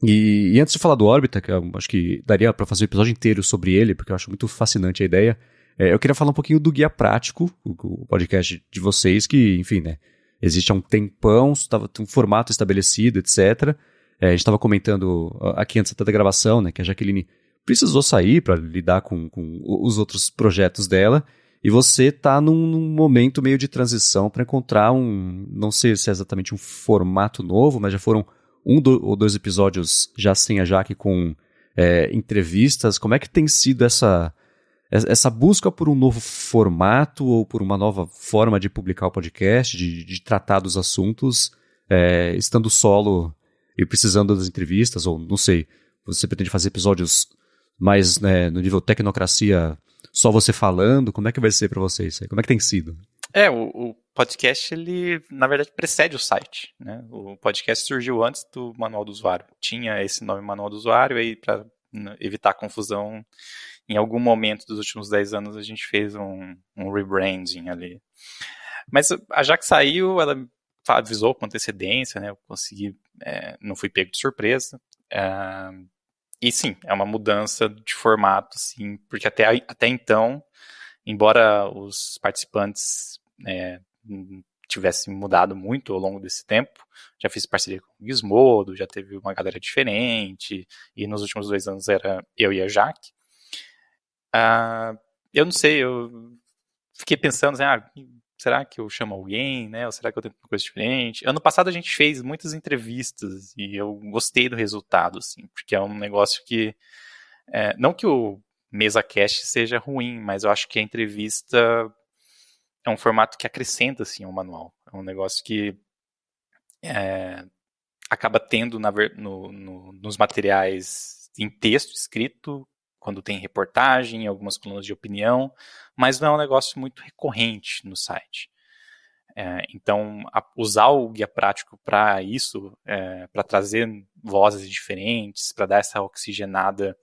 E, 0.04 0.54
e, 0.54 0.60
antes 0.60 0.74
de 0.74 0.80
falar 0.80 0.96
do 0.96 1.06
Orbita, 1.06 1.40
que 1.40 1.52
acho 1.52 1.90
que 1.90 2.24
daria 2.26 2.52
para 2.52 2.66
fazer 2.66 2.84
um 2.84 2.86
episódio 2.86 3.12
inteiro 3.12 3.44
sobre 3.44 3.74
ele, 3.74 3.94
porque 3.94 4.12
eu 4.12 4.16
acho 4.16 4.30
muito 4.30 4.48
fascinante 4.48 5.04
a 5.04 5.06
ideia, 5.06 5.38
é, 5.78 5.94
eu 5.94 6.00
queria 6.00 6.16
falar 6.16 6.32
um 6.32 6.34
pouquinho 6.34 6.60
do 6.60 6.72
Guia 6.72 6.90
Prático, 6.90 7.52
o, 7.64 7.72
o 7.72 8.06
podcast 8.08 8.64
de 8.72 8.80
vocês, 8.80 9.28
que, 9.28 9.58
enfim, 9.58 9.80
né, 9.82 9.98
existe 10.42 10.72
há 10.72 10.76
um 10.76 10.82
tempão, 10.82 11.54
estava 11.54 11.90
um 12.00 12.06
formato 12.06 12.52
estabelecido, 12.52 13.20
etc. 13.20 13.76
É, 14.20 14.28
a 14.28 14.30
gente 14.32 14.40
estava 14.40 14.58
comentando 14.58 15.36
aqui 15.56 15.80
antes 15.80 15.94
da 15.94 16.12
gravação, 16.12 16.62
né, 16.62 16.72
que 16.72 16.82
a 16.82 16.86
Jaqueline 16.86 17.28
precisou 17.66 18.02
sair 18.02 18.42
para 18.42 18.56
lidar 18.56 19.02
com, 19.02 19.30
com 19.30 19.62
os 19.64 19.98
outros 19.98 20.30
projetos 20.30 20.88
dela, 20.88 21.24
e 21.64 21.70
você 21.70 22.06
está 22.06 22.42
num, 22.42 22.66
num, 22.66 22.90
momento 22.90 23.42
meio 23.42 23.58
de 23.58 23.68
transição 23.68 24.30
para 24.30 24.42
encontrar 24.42 24.92
um, 24.92 25.46
não 25.52 25.72
sei 25.72 25.96
se 25.96 26.10
é 26.10 26.12
exatamente 26.12 26.56
um 26.56 26.58
formato 26.58 27.44
novo, 27.44 27.80
mas 27.80 27.94
já 27.94 28.00
foram 28.00 28.26
um 28.66 28.82
do, 28.82 29.04
ou 29.06 29.16
dois 29.16 29.36
episódios 29.36 30.12
já 30.18 30.34
sem 30.34 30.60
a 30.60 30.66
Jaque 30.66 30.96
com 30.96 31.36
é, 31.78 32.14
entrevistas. 32.14 32.98
Como 32.98 33.14
é 33.14 33.20
que 33.20 33.30
tem 33.30 33.48
sido 33.48 33.86
essa, 33.86 34.34
essa 34.90 35.30
busca 35.30 35.72
por 35.72 35.88
um 35.88 35.96
novo 35.96 36.20
formato 36.20 37.26
ou 37.26 37.46
por 37.46 37.62
uma 37.62 37.78
nova 37.78 38.08
forma 38.08 38.60
de 38.60 38.70
publicar 38.70 39.08
o 39.08 39.12
podcast, 39.12 39.78
de, 39.78 40.04
de 40.04 40.22
tratar 40.22 40.60
dos 40.60 40.78
assuntos, 40.78 41.52
é, 41.88 42.36
estando 42.36 42.72
solo 42.72 43.34
e 43.78 43.86
precisando 43.86 44.36
das 44.36 44.48
entrevistas, 44.48 45.06
ou 45.06 45.20
não 45.20 45.38
sei, 45.38 45.68
você 46.06 46.28
pretende 46.28 46.50
fazer 46.50 46.70
episódios 46.70 47.28
mais 47.82 48.20
né, 48.20 48.52
no 48.52 48.62
nível 48.62 48.80
tecnocracia, 48.80 49.76
só 50.14 50.30
você 50.30 50.54
falando? 50.54 51.12
Como 51.12 51.28
é 51.28 51.32
que 51.32 51.40
vai 51.40 51.50
ser 51.50 51.68
para 51.68 51.82
vocês? 51.82 52.20
Como 52.30 52.40
é 52.40 52.44
que 52.44 52.48
tem 52.48 52.60
sido? 52.60 52.96
É, 53.34 53.50
o, 53.50 53.70
o, 53.74 53.96
podcast, 54.14 54.72
ele, 54.72 55.20
na 55.32 55.48
verdade, 55.48 55.72
precede 55.76 56.16
o 56.16 56.20
site. 56.20 56.76
Né? 56.80 57.04
O 57.10 57.36
podcast 57.38 57.88
surgiu 57.88 58.24
antes 58.24 58.46
do 58.54 58.72
Manual 58.78 59.04
do 59.04 59.12
Usuário. 59.12 59.46
Tinha 59.60 60.04
esse 60.04 60.24
nome 60.24 60.44
Manual 60.44 60.70
do 60.70 60.76
Usuário, 60.76 61.20
e 61.20 61.36
para 61.36 61.66
evitar 62.20 62.54
confusão, 62.54 63.26
em 63.90 63.98
algum 63.98 64.20
momento 64.20 64.66
dos 64.68 64.78
últimos 64.78 65.10
10 65.10 65.34
anos 65.34 65.58
a 65.58 65.62
gente 65.64 65.88
fez 65.88 66.16
um, 66.16 66.56
um 66.78 66.92
rebranding 66.92 67.70
ali. 67.70 68.00
Mas 68.92 69.08
a 69.32 69.42
Jaque 69.42 69.66
saiu, 69.66 70.22
ela 70.22 70.36
avisou 70.88 71.34
com 71.34 71.46
antecedência, 71.46 72.22
né? 72.22 72.30
Eu 72.30 72.38
consegui, 72.48 72.96
é, 73.26 73.58
não 73.60 73.76
fui 73.76 73.90
pego 73.90 74.12
de 74.12 74.20
surpresa. 74.20 74.80
É, 75.12 75.72
e 76.42 76.52
sim, 76.52 76.76
é 76.84 76.94
uma 76.94 77.06
mudança 77.06 77.70
de 77.70 77.94
formato, 77.94 78.58
sim, 78.58 78.98
porque 79.10 79.28
até, 79.28 79.46
até 79.68 79.88
então, 79.88 80.44
embora 81.06 81.70
os 81.70 82.18
participantes 82.20 83.20
é, 83.46 83.80
tivessem 84.68 85.14
mudado 85.14 85.56
muito 85.56 85.94
ao 85.94 86.00
longo 86.00 86.20
desse 86.20 86.46
tempo, 86.46 86.84
já 87.20 87.30
fiz 87.30 87.46
parceria 87.46 87.82
com 87.82 88.04
o 88.04 88.08
Gizmodo, 88.08 88.76
já 88.76 88.88
teve 88.88 89.18
uma 89.18 89.34
galera 89.34 89.60
diferente, 89.60 90.68
e 90.96 91.06
nos 91.08 91.22
últimos 91.22 91.48
dois 91.48 91.68
anos 91.68 91.88
era 91.88 92.26
eu 92.36 92.52
e 92.52 92.62
a 92.62 92.68
Jaque. 92.68 93.12
Uh, 94.34 94.98
eu 95.34 95.46
não 95.46 95.52
sei, 95.52 95.84
eu 95.84 96.10
fiquei 96.94 97.18
pensando 97.18 97.54
assim, 97.54 97.64
ah, 97.64 97.92
será 98.42 98.66
que 98.66 98.82
eu 98.82 98.90
chamo 98.90 99.14
alguém, 99.14 99.70
né? 99.70 99.86
Ou 99.86 99.92
será 99.92 100.12
que 100.12 100.18
eu 100.18 100.24
tento 100.24 100.36
uma 100.42 100.50
coisa 100.50 100.64
diferente? 100.64 101.24
Ano 101.28 101.40
passado 101.40 101.68
a 101.68 101.72
gente 101.72 101.96
fez 101.96 102.24
muitas 102.24 102.56
entrevistas 102.56 103.54
e 103.56 103.76
eu 103.76 103.94
gostei 104.10 104.50
do 104.50 104.56
resultado, 104.56 105.20
assim, 105.20 105.46
porque 105.54 105.76
é 105.76 105.80
um 105.80 105.94
negócio 105.94 106.44
que 106.44 106.76
é, 107.54 107.76
não 107.78 107.94
que 107.94 108.08
o 108.08 108.42
mesa 108.72 109.04
cast 109.04 109.46
seja 109.46 109.78
ruim, 109.78 110.20
mas 110.20 110.44
eu 110.44 110.50
acho 110.50 110.68
que 110.68 110.80
a 110.80 110.82
entrevista 110.82 111.94
é 112.84 112.90
um 112.90 112.98
formato 112.98 113.38
que 113.38 113.46
acrescenta 113.46 114.02
assim 114.02 114.24
ao 114.24 114.32
manual. 114.32 114.74
É 114.92 114.98
um 114.98 115.04
negócio 115.04 115.44
que 115.44 115.78
é, 116.84 117.46
acaba 118.10 118.40
tendo 118.40 118.80
na, 118.80 118.92
no, 119.18 119.52
no, 119.52 119.94
nos 119.94 120.18
materiais 120.18 121.30
em 121.38 121.48
texto 121.48 121.94
escrito 121.94 122.68
quando 123.00 123.22
tem 123.22 123.38
reportagem, 123.38 124.26
algumas 124.26 124.58
colunas 124.58 124.86
de 124.86 124.94
opinião, 124.94 125.52
mas 126.02 126.20
não 126.20 126.30
é 126.30 126.32
um 126.32 126.38
negócio 126.40 126.80
muito 126.80 127.04
recorrente 127.04 127.88
no 127.88 127.96
site. 127.96 128.50
É, 129.36 129.64
então, 129.72 130.24
a, 130.34 130.44
usar 130.58 130.88
o 130.88 131.08
guia 131.10 131.28
prático 131.28 131.80
para 131.86 132.24
isso, 132.24 132.76
é, 132.84 133.28
para 133.28 133.44
trazer 133.44 133.88
vozes 134.24 134.68
diferentes, 134.68 135.54
para 135.54 135.68
dar 135.68 135.78
essa 135.78 136.02
oxigenada 136.02 136.98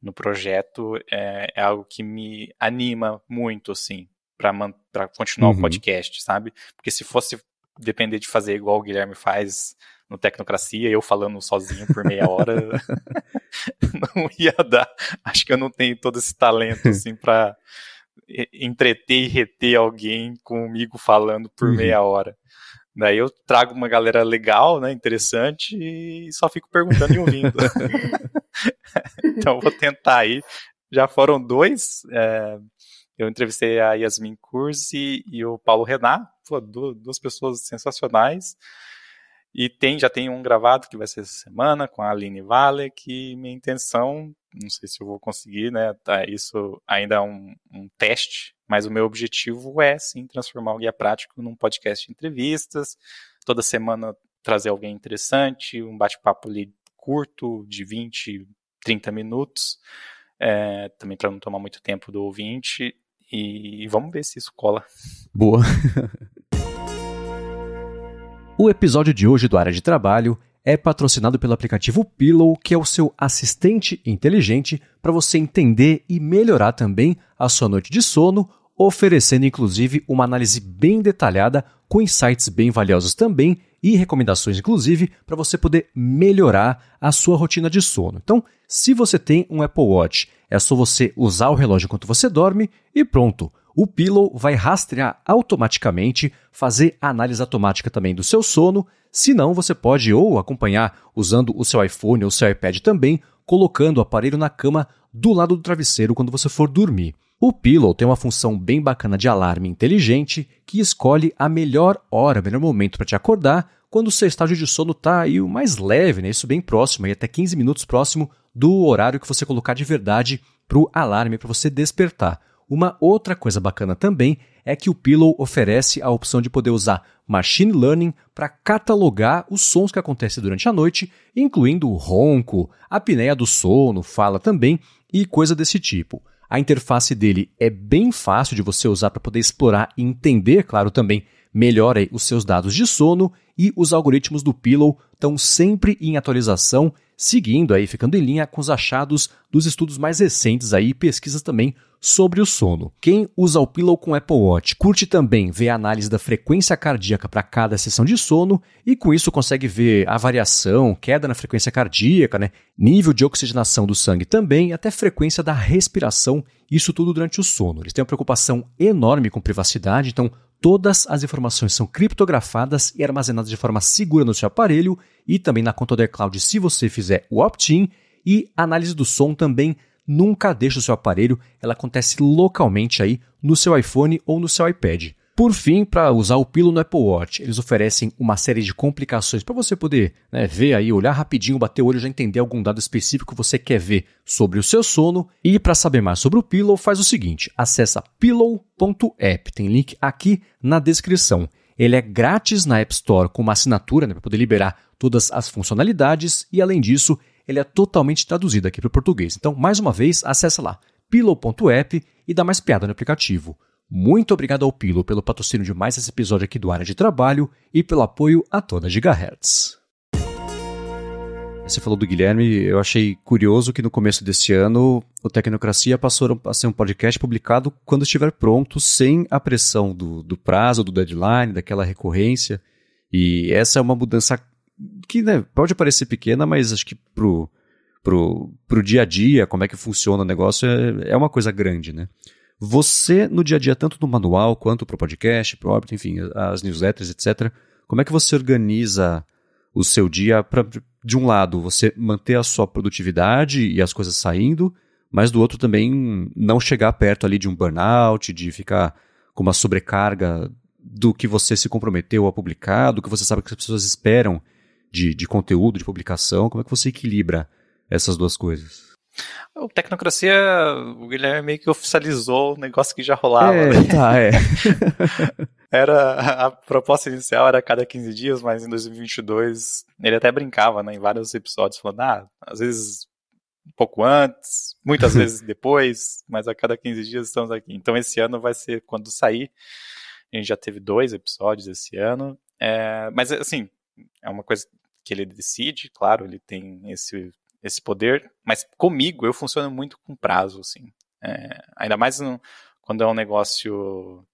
no 0.00 0.10
projeto, 0.10 0.96
é, 1.12 1.52
é, 1.54 1.60
algo 1.60 1.84
que 1.84 2.02
me 2.02 2.50
anima 2.58 3.22
muito, 3.28 3.72
assim, 3.72 4.08
para 4.38 5.06
continuar 5.18 5.50
uhum. 5.50 5.58
o 5.58 5.60
podcast, 5.60 6.22
sabe? 6.22 6.50
Porque 6.74 6.90
se 6.90 7.04
fosse 7.04 7.38
depender 7.78 8.18
de 8.18 8.26
fazer 8.26 8.54
igual 8.54 8.78
o 8.78 8.82
Guilherme 8.82 9.14
faz 9.14 9.76
no 10.08 10.16
Tecnocracia, 10.16 10.88
eu 10.88 11.02
falando 11.02 11.42
sozinho 11.42 11.86
por 11.88 12.04
meia 12.04 12.28
hora, 12.28 12.54
não 14.16 14.28
ia 14.38 14.56
dar. 14.66 14.90
Acho 15.22 15.44
que 15.44 15.52
eu 15.52 15.58
não 15.58 15.70
tenho 15.70 15.94
todo 15.94 16.18
esse 16.18 16.34
talento 16.34 16.88
assim 16.88 17.14
para 17.14 17.56
entreter 18.52 19.24
e 19.24 19.28
reter 19.28 19.76
alguém 19.76 20.34
comigo 20.42 20.98
falando 20.98 21.50
por 21.56 21.68
uhum. 21.68 21.76
meia 21.76 22.02
hora. 22.02 22.36
Daí 22.94 23.18
eu 23.18 23.30
trago 23.46 23.72
uma 23.72 23.88
galera 23.88 24.22
legal, 24.22 24.80
né, 24.80 24.92
interessante, 24.92 25.76
e 25.76 26.32
só 26.32 26.48
fico 26.48 26.68
perguntando 26.70 27.14
e 27.14 27.18
ouvindo. 27.18 27.52
então 29.24 29.60
vou 29.60 29.70
tentar 29.70 30.18
aí. 30.18 30.42
Já 30.92 31.06
foram 31.06 31.40
dois. 31.40 32.02
É, 32.12 32.58
eu 33.16 33.28
entrevistei 33.28 33.80
a 33.80 33.94
Yasmin 33.94 34.36
Cursi 34.40 35.22
e 35.26 35.44
o 35.44 35.58
Paulo 35.58 35.84
Renat, 35.84 36.26
duas 36.96 37.18
pessoas 37.18 37.64
sensacionais. 37.64 38.56
E 39.54 39.68
tem, 39.68 39.98
já 39.98 40.08
tem 40.08 40.28
um 40.28 40.42
gravado 40.42 40.88
que 40.88 40.96
vai 40.96 41.06
ser 41.06 41.20
essa 41.20 41.32
semana 41.32 41.88
com 41.88 42.02
a 42.02 42.10
Aline 42.10 42.40
Vale, 42.40 42.90
que 42.90 43.36
minha 43.36 43.54
intenção, 43.54 44.32
não 44.54 44.70
sei 44.70 44.88
se 44.88 45.00
eu 45.00 45.06
vou 45.06 45.18
conseguir, 45.18 45.70
né? 45.70 45.94
Tá, 46.04 46.24
isso 46.24 46.80
ainda 46.86 47.16
é 47.16 47.20
um, 47.20 47.54
um 47.72 47.88
teste, 47.98 48.54
mas 48.68 48.86
o 48.86 48.90
meu 48.90 49.04
objetivo 49.04 49.80
é 49.80 49.98
sim 49.98 50.26
transformar 50.26 50.74
o 50.74 50.78
guia 50.78 50.92
prático 50.92 51.40
num 51.42 51.54
podcast 51.54 52.06
de 52.06 52.12
entrevistas. 52.12 52.96
Toda 53.44 53.62
semana 53.62 54.14
trazer 54.42 54.70
alguém 54.70 54.94
interessante, 54.94 55.82
um 55.82 55.96
bate-papo 55.96 56.48
ali 56.48 56.72
curto, 56.96 57.64
de 57.66 57.84
20, 57.84 58.46
30 58.84 59.10
minutos, 59.10 59.78
é, 60.38 60.88
também 60.98 61.16
para 61.16 61.30
não 61.30 61.38
tomar 61.38 61.58
muito 61.58 61.80
tempo 61.82 62.12
do 62.12 62.22
ouvinte. 62.22 62.94
E 63.32 63.86
vamos 63.88 64.10
ver 64.10 64.24
se 64.24 64.38
isso 64.40 64.52
cola. 64.56 64.84
Boa. 65.32 65.62
O 68.62 68.68
episódio 68.68 69.14
de 69.14 69.26
hoje 69.26 69.48
do 69.48 69.56
Área 69.56 69.72
de 69.72 69.80
Trabalho 69.80 70.38
é 70.64 70.76
patrocinado 70.76 71.38
pelo 71.38 71.52
aplicativo 71.52 72.04
Pillow, 72.04 72.56
que 72.56 72.74
é 72.74 72.78
o 72.78 72.84
seu 72.84 73.12
assistente 73.16 74.00
inteligente 74.04 74.80
para 75.00 75.12
você 75.12 75.38
entender 75.38 76.04
e 76.08 76.20
melhorar 76.20 76.72
também 76.72 77.16
a 77.38 77.48
sua 77.48 77.68
noite 77.68 77.90
de 77.90 78.02
sono, 78.02 78.48
oferecendo 78.76 79.46
inclusive 79.46 80.04
uma 80.06 80.24
análise 80.24 80.60
bem 80.60 81.00
detalhada 81.00 81.64
com 81.88 82.00
insights 82.00 82.48
bem 82.48 82.70
valiosos 82.70 83.14
também 83.14 83.58
e 83.82 83.96
recomendações 83.96 84.58
inclusive 84.58 85.10
para 85.26 85.36
você 85.36 85.56
poder 85.56 85.88
melhorar 85.94 86.96
a 87.00 87.10
sua 87.10 87.36
rotina 87.36 87.68
de 87.70 87.80
sono. 87.80 88.20
Então, 88.22 88.44
se 88.68 88.94
você 88.94 89.18
tem 89.18 89.46
um 89.50 89.62
Apple 89.62 89.84
Watch, 89.84 90.28
é 90.48 90.58
só 90.58 90.74
você 90.76 91.12
usar 91.16 91.48
o 91.48 91.54
relógio 91.54 91.86
enquanto 91.86 92.06
você 92.06 92.28
dorme 92.28 92.70
e 92.94 93.04
pronto 93.04 93.50
o 93.74 93.86
Pillow 93.86 94.32
vai 94.34 94.54
rastrear 94.54 95.20
automaticamente, 95.24 96.32
fazer 96.50 96.96
análise 97.00 97.40
automática 97.40 97.90
também 97.90 98.14
do 98.14 98.22
seu 98.22 98.42
sono. 98.42 98.86
Se 99.12 99.34
não, 99.34 99.54
você 99.54 99.74
pode 99.74 100.12
ou 100.12 100.38
acompanhar 100.38 100.96
usando 101.14 101.52
o 101.56 101.64
seu 101.64 101.84
iPhone 101.84 102.24
ou 102.24 102.30
seu 102.30 102.50
iPad 102.50 102.78
também, 102.78 103.20
colocando 103.46 103.98
o 103.98 104.00
aparelho 104.00 104.38
na 104.38 104.48
cama 104.48 104.86
do 105.12 105.32
lado 105.32 105.56
do 105.56 105.62
travesseiro 105.62 106.14
quando 106.14 106.32
você 106.32 106.48
for 106.48 106.68
dormir. 106.68 107.14
O 107.40 107.52
Pillow 107.52 107.94
tem 107.94 108.06
uma 108.06 108.16
função 108.16 108.58
bem 108.58 108.82
bacana 108.82 109.16
de 109.16 109.26
alarme 109.26 109.68
inteligente 109.68 110.48
que 110.66 110.78
escolhe 110.78 111.32
a 111.38 111.48
melhor 111.48 111.98
hora, 112.10 112.40
o 112.40 112.44
melhor 112.44 112.60
momento 112.60 112.98
para 112.98 113.06
te 113.06 113.16
acordar 113.16 113.70
quando 113.88 114.08
o 114.08 114.10
seu 114.10 114.28
estágio 114.28 114.56
de 114.56 114.66
sono 114.66 114.92
está 114.92 115.22
aí 115.22 115.40
o 115.40 115.48
mais 115.48 115.76
leve, 115.76 116.22
né? 116.22 116.28
isso 116.28 116.46
bem 116.46 116.60
próximo, 116.60 117.06
aí 117.06 117.12
até 117.12 117.26
15 117.26 117.56
minutos 117.56 117.84
próximo 117.84 118.30
do 118.54 118.84
horário 118.84 119.18
que 119.18 119.26
você 119.26 119.44
colocar 119.44 119.74
de 119.74 119.84
verdade 119.84 120.40
para 120.68 120.78
o 120.78 120.88
alarme 120.92 121.38
para 121.38 121.48
você 121.48 121.68
despertar. 121.68 122.40
Uma 122.70 122.96
outra 123.00 123.34
coisa 123.34 123.58
bacana 123.58 123.96
também 123.96 124.38
é 124.64 124.76
que 124.76 124.88
o 124.88 124.94
Pillow 124.94 125.34
oferece 125.36 126.00
a 126.00 126.08
opção 126.08 126.40
de 126.40 126.48
poder 126.48 126.70
usar 126.70 127.04
machine 127.26 127.72
learning 127.72 128.14
para 128.32 128.48
catalogar 128.48 129.44
os 129.50 129.62
sons 129.62 129.90
que 129.90 129.98
acontecem 129.98 130.40
durante 130.40 130.68
a 130.68 130.72
noite, 130.72 131.10
incluindo 131.34 131.90
o 131.90 131.96
ronco, 131.96 132.70
a 132.88 132.98
apneia 132.98 133.34
do 133.34 133.44
sono, 133.44 134.04
fala 134.04 134.38
também 134.38 134.78
e 135.12 135.26
coisa 135.26 135.52
desse 135.52 135.80
tipo. 135.80 136.22
A 136.48 136.60
interface 136.60 137.12
dele 137.12 137.50
é 137.58 137.68
bem 137.68 138.12
fácil 138.12 138.54
de 138.54 138.62
você 138.62 138.86
usar 138.86 139.10
para 139.10 139.20
poder 139.20 139.40
explorar 139.40 139.88
e 139.96 140.02
entender, 140.02 140.62
claro, 140.62 140.92
também 140.92 141.24
melhor 141.52 141.96
os 142.12 142.22
seus 142.22 142.44
dados 142.44 142.72
de 142.72 142.86
sono 142.86 143.32
e 143.58 143.72
os 143.74 143.92
algoritmos 143.92 144.44
do 144.44 144.54
Pillow 144.54 144.96
estão 145.12 145.36
sempre 145.36 145.98
em 146.00 146.16
atualização, 146.16 146.94
seguindo 147.16 147.74
aí, 147.74 147.88
ficando 147.88 148.16
em 148.16 148.20
linha 148.20 148.46
com 148.46 148.60
os 148.60 148.70
achados 148.70 149.28
dos 149.50 149.66
estudos 149.66 149.98
mais 149.98 150.20
recentes 150.20 150.72
aí, 150.72 150.94
pesquisas 150.94 151.42
também 151.42 151.74
sobre 152.00 152.40
o 152.40 152.46
sono. 152.46 152.90
Quem 153.00 153.28
usa 153.36 153.60
o 153.60 153.66
Pillow 153.66 153.98
com 153.98 154.14
Apple 154.14 154.36
Watch 154.36 154.74
curte 154.76 155.06
também 155.06 155.50
ver 155.50 155.68
a 155.68 155.74
análise 155.74 156.08
da 156.08 156.18
frequência 156.18 156.74
cardíaca 156.76 157.28
para 157.28 157.42
cada 157.42 157.76
sessão 157.76 158.04
de 158.04 158.16
sono 158.16 158.60
e 158.86 158.96
com 158.96 159.12
isso 159.12 159.30
consegue 159.30 159.68
ver 159.68 160.08
a 160.08 160.16
variação, 160.16 160.94
queda 160.94 161.28
na 161.28 161.34
frequência 161.34 161.70
cardíaca, 161.70 162.38
né? 162.38 162.50
nível 162.78 163.12
de 163.12 163.24
oxigenação 163.24 163.86
do 163.86 163.94
sangue 163.94 164.24
também, 164.24 164.72
até 164.72 164.90
frequência 164.90 165.42
da 165.42 165.52
respiração, 165.52 166.42
isso 166.70 166.92
tudo 166.94 167.12
durante 167.12 167.38
o 167.38 167.44
sono. 167.44 167.82
Eles 167.82 167.92
têm 167.92 168.00
uma 168.00 168.06
preocupação 168.06 168.64
enorme 168.78 169.28
com 169.28 169.40
privacidade, 169.40 170.08
então 170.08 170.30
todas 170.58 171.06
as 171.06 171.22
informações 171.22 171.74
são 171.74 171.86
criptografadas 171.86 172.94
e 172.96 173.04
armazenadas 173.04 173.50
de 173.50 173.56
forma 173.56 173.80
segura 173.82 174.24
no 174.24 174.32
seu 174.32 174.46
aparelho 174.46 174.98
e 175.28 175.38
também 175.38 175.62
na 175.62 175.72
conta 175.72 175.94
do 175.94 176.02
iCloud 176.02 176.40
se 176.40 176.58
você 176.58 176.88
fizer 176.88 177.26
o 177.28 177.42
opt-in 177.42 177.90
e 178.24 178.50
análise 178.56 178.94
do 178.94 179.04
som 179.04 179.34
também 179.34 179.76
nunca 180.10 180.52
deixa 180.52 180.80
o 180.80 180.82
seu 180.82 180.92
aparelho, 180.92 181.38
ela 181.62 181.72
acontece 181.72 182.16
localmente 182.20 183.00
aí 183.00 183.20
no 183.40 183.54
seu 183.54 183.78
iPhone 183.78 184.20
ou 184.26 184.40
no 184.40 184.48
seu 184.48 184.68
iPad. 184.68 185.12
Por 185.36 185.54
fim, 185.54 185.84
para 185.84 186.10
usar 186.10 186.36
o 186.36 186.44
Pilo 186.44 186.72
no 186.72 186.80
Apple 186.80 187.00
Watch, 187.00 187.42
eles 187.42 187.58
oferecem 187.58 188.12
uma 188.18 188.36
série 188.36 188.60
de 188.60 188.74
complicações 188.74 189.42
para 189.42 189.54
você 189.54 189.74
poder 189.76 190.12
né, 190.30 190.46
ver 190.46 190.74
aí, 190.74 190.92
olhar 190.92 191.12
rapidinho, 191.12 191.58
bater 191.58 191.80
o 191.80 191.86
olho, 191.86 192.00
já 192.00 192.08
entender 192.08 192.40
algum 192.40 192.62
dado 192.62 192.78
específico 192.78 193.32
que 193.32 193.38
você 193.38 193.58
quer 193.58 193.78
ver 193.78 194.04
sobre 194.24 194.58
o 194.58 194.62
seu 194.62 194.82
sono. 194.82 195.28
E 195.42 195.58
para 195.58 195.74
saber 195.74 196.02
mais 196.02 196.18
sobre 196.18 196.38
o 196.38 196.42
Pillow, 196.42 196.76
faz 196.76 196.98
o 196.98 197.04
seguinte: 197.04 197.50
acessa 197.56 198.02
pillow.app, 198.18 199.52
tem 199.52 199.68
link 199.68 199.96
aqui 200.00 200.42
na 200.60 200.78
descrição. 200.78 201.48
Ele 201.78 201.96
é 201.96 202.02
grátis 202.02 202.66
na 202.66 202.78
App 202.78 202.92
Store 202.92 203.30
com 203.30 203.40
uma 203.40 203.52
assinatura 203.52 204.06
né, 204.06 204.12
para 204.12 204.20
poder 204.20 204.36
liberar 204.36 204.76
todas 204.98 205.32
as 205.32 205.48
funcionalidades 205.48 206.46
e 206.52 206.60
além 206.60 206.78
disso, 206.78 207.18
ele 207.50 207.58
é 207.58 207.64
totalmente 207.64 208.26
traduzido 208.26 208.68
aqui 208.68 208.80
para 208.80 208.88
o 208.88 208.90
português. 208.90 209.36
Então, 209.36 209.54
mais 209.54 209.80
uma 209.80 209.92
vez, 209.92 210.22
acessa 210.24 210.62
lá 210.62 210.78
pillow.app 211.10 212.02
e 212.26 212.32
dá 212.32 212.44
mais 212.44 212.60
piada 212.60 212.86
no 212.86 212.92
aplicativo. 212.92 213.58
Muito 213.90 214.32
obrigado 214.32 214.64
ao 214.64 214.72
Pillow 214.72 215.02
pelo 215.02 215.20
patrocínio 215.20 215.66
de 215.66 215.74
mais 215.74 215.98
esse 215.98 216.08
episódio 216.08 216.44
aqui 216.44 216.60
do 216.60 216.70
Área 216.70 216.84
de 216.84 216.94
Trabalho 216.94 217.50
e 217.74 217.82
pelo 217.82 218.02
apoio 218.02 218.44
a 218.48 218.62
toda 218.62 218.88
Gigahertz. 218.88 219.80
Você 221.64 221.80
falou 221.80 221.96
do 221.96 222.06
Guilherme, 222.06 222.62
eu 222.62 222.78
achei 222.78 223.16
curioso 223.24 223.72
que 223.72 223.82
no 223.82 223.90
começo 223.90 224.24
desse 224.24 224.52
ano 224.52 225.02
o 225.22 225.28
Tecnocracia 225.28 225.98
passou 225.98 226.40
a 226.44 226.54
ser 226.54 226.68
um 226.68 226.72
podcast 226.72 227.18
publicado 227.18 227.72
quando 227.84 228.02
estiver 228.02 228.30
pronto, 228.30 228.78
sem 228.78 229.26
a 229.28 229.40
pressão 229.40 229.92
do, 229.92 230.22
do 230.22 230.36
prazo, 230.36 230.84
do 230.84 230.92
deadline, 230.92 231.52
daquela 231.52 231.84
recorrência. 231.84 232.60
E 233.12 233.52
essa 233.52 233.80
é 233.80 233.82
uma 233.82 233.96
mudança 233.96 234.40
que 235.08 235.22
né, 235.22 235.44
pode 235.54 235.74
parecer 235.74 236.06
pequena, 236.06 236.46
mas 236.46 236.72
acho 236.72 236.86
que 236.86 236.94
pro, 236.94 237.48
pro, 238.02 238.52
pro 238.66 238.82
dia 238.82 239.02
a 239.02 239.04
dia, 239.04 239.46
como 239.46 239.64
é 239.64 239.68
que 239.68 239.76
funciona 239.76 240.22
o 240.22 240.26
negócio, 240.26 240.68
é, 240.68 241.10
é 241.10 241.16
uma 241.16 241.28
coisa 241.28 241.50
grande, 241.50 241.92
né? 241.92 242.08
Você, 242.58 243.26
no 243.26 243.42
dia 243.42 243.56
a 243.56 243.60
dia, 243.60 243.74
tanto 243.74 243.96
no 244.00 244.06
manual 244.06 244.54
quanto 244.54 244.84
pro 244.84 244.98
podcast, 244.98 245.56
pro 245.56 245.70
óbito, 245.70 245.94
enfim, 245.94 246.16
as 246.34 246.62
newsletters, 246.62 247.10
etc., 247.10 247.50
como 247.86 248.02
é 248.02 248.04
que 248.04 248.12
você 248.12 248.36
organiza 248.36 249.24
o 249.74 249.82
seu 249.82 250.08
dia 250.08 250.42
para, 250.42 250.66
de 251.02 251.16
um 251.16 251.26
lado, 251.26 251.60
você 251.60 251.92
manter 251.96 252.36
a 252.36 252.42
sua 252.42 252.66
produtividade 252.66 253.66
e 253.66 253.80
as 253.80 253.92
coisas 253.92 254.16
saindo, 254.16 254.74
mas 255.10 255.30
do 255.30 255.40
outro 255.40 255.58
também 255.58 256.30
não 256.36 256.60
chegar 256.60 256.92
perto 256.92 257.24
ali 257.24 257.38
de 257.38 257.48
um 257.48 257.54
burnout, 257.54 258.32
de 258.32 258.52
ficar 258.52 258.94
com 259.34 259.42
uma 259.42 259.52
sobrecarga 259.52 260.50
do 260.78 261.14
que 261.14 261.26
você 261.26 261.56
se 261.56 261.68
comprometeu 261.68 262.26
a 262.26 262.32
publicar, 262.32 262.92
do 262.92 263.02
que 263.02 263.08
você 263.08 263.24
sabe 263.24 263.42
que 263.42 263.48
as 263.48 263.56
pessoas 263.56 263.84
esperam 263.84 264.40
de, 264.90 265.14
de 265.14 265.26
conteúdo, 265.26 265.78
de 265.78 265.84
publicação? 265.84 266.48
Como 266.48 266.60
é 266.60 266.64
que 266.64 266.70
você 266.70 266.88
equilibra 266.88 267.48
essas 267.90 268.16
duas 268.16 268.36
coisas? 268.36 268.90
O 269.54 269.68
Tecnocracia, 269.68 270.34
o 270.98 271.08
Guilherme 271.08 271.46
meio 271.46 271.58
que 271.58 271.68
oficializou 271.68 272.54
o 272.54 272.58
negócio 272.58 272.94
que 272.94 273.02
já 273.02 273.14
rolava. 273.14 273.56
É, 273.56 273.66
né? 273.68 273.84
tá, 273.90 274.18
é. 274.18 274.30
era, 275.70 276.46
a 276.46 276.50
proposta 276.50 277.10
inicial 277.10 277.48
era 277.48 277.58
a 277.58 277.62
cada 277.62 277.84
15 277.84 278.14
dias, 278.14 278.42
mas 278.42 278.64
em 278.64 278.68
2022 278.68 279.84
ele 280.02 280.16
até 280.16 280.30
brincava, 280.30 280.82
né, 280.82 280.94
em 280.94 280.98
vários 280.98 281.34
episódios, 281.34 281.80
falando, 281.80 282.00
ah, 282.00 282.28
às 282.46 282.60
vezes 282.60 283.08
um 283.66 283.72
pouco 283.76 284.04
antes, 284.04 284.76
muitas 284.84 285.14
vezes 285.14 285.40
depois, 285.40 286.24
mas 286.28 286.48
a 286.48 286.54
cada 286.54 286.76
15 286.76 287.04
dias 287.04 287.26
estamos 287.26 287.50
aqui. 287.50 287.74
Então 287.74 287.96
esse 287.96 288.20
ano 288.20 288.40
vai 288.40 288.54
ser 288.54 288.82
quando 288.86 289.10
sair. 289.10 289.50
A 290.32 290.36
gente 290.36 290.46
já 290.46 290.56
teve 290.56 290.78
dois 290.78 291.12
episódios 291.12 291.66
esse 291.66 291.96
ano. 291.96 292.38
É, 292.60 293.10
mas 293.10 293.32
assim, 293.32 293.68
é 294.22 294.30
uma 294.30 294.42
coisa 294.42 294.66
que 295.04 295.14
ele 295.14 295.24
decide, 295.24 295.90
claro, 295.90 296.24
ele 296.24 296.38
tem 296.38 296.90
esse, 296.90 297.32
esse 297.62 297.80
poder, 297.80 298.30
mas 298.44 298.66
comigo 298.76 299.26
eu 299.26 299.32
funciono 299.32 299.70
muito 299.70 299.98
com 300.04 300.16
prazo, 300.16 300.60
assim. 300.60 300.92
É, 301.22 301.62
ainda 301.76 301.96
mais 301.96 302.20
no, 302.20 302.40
quando 302.80 303.04
é 303.04 303.06
um 303.06 303.14
negócio 303.14 304.26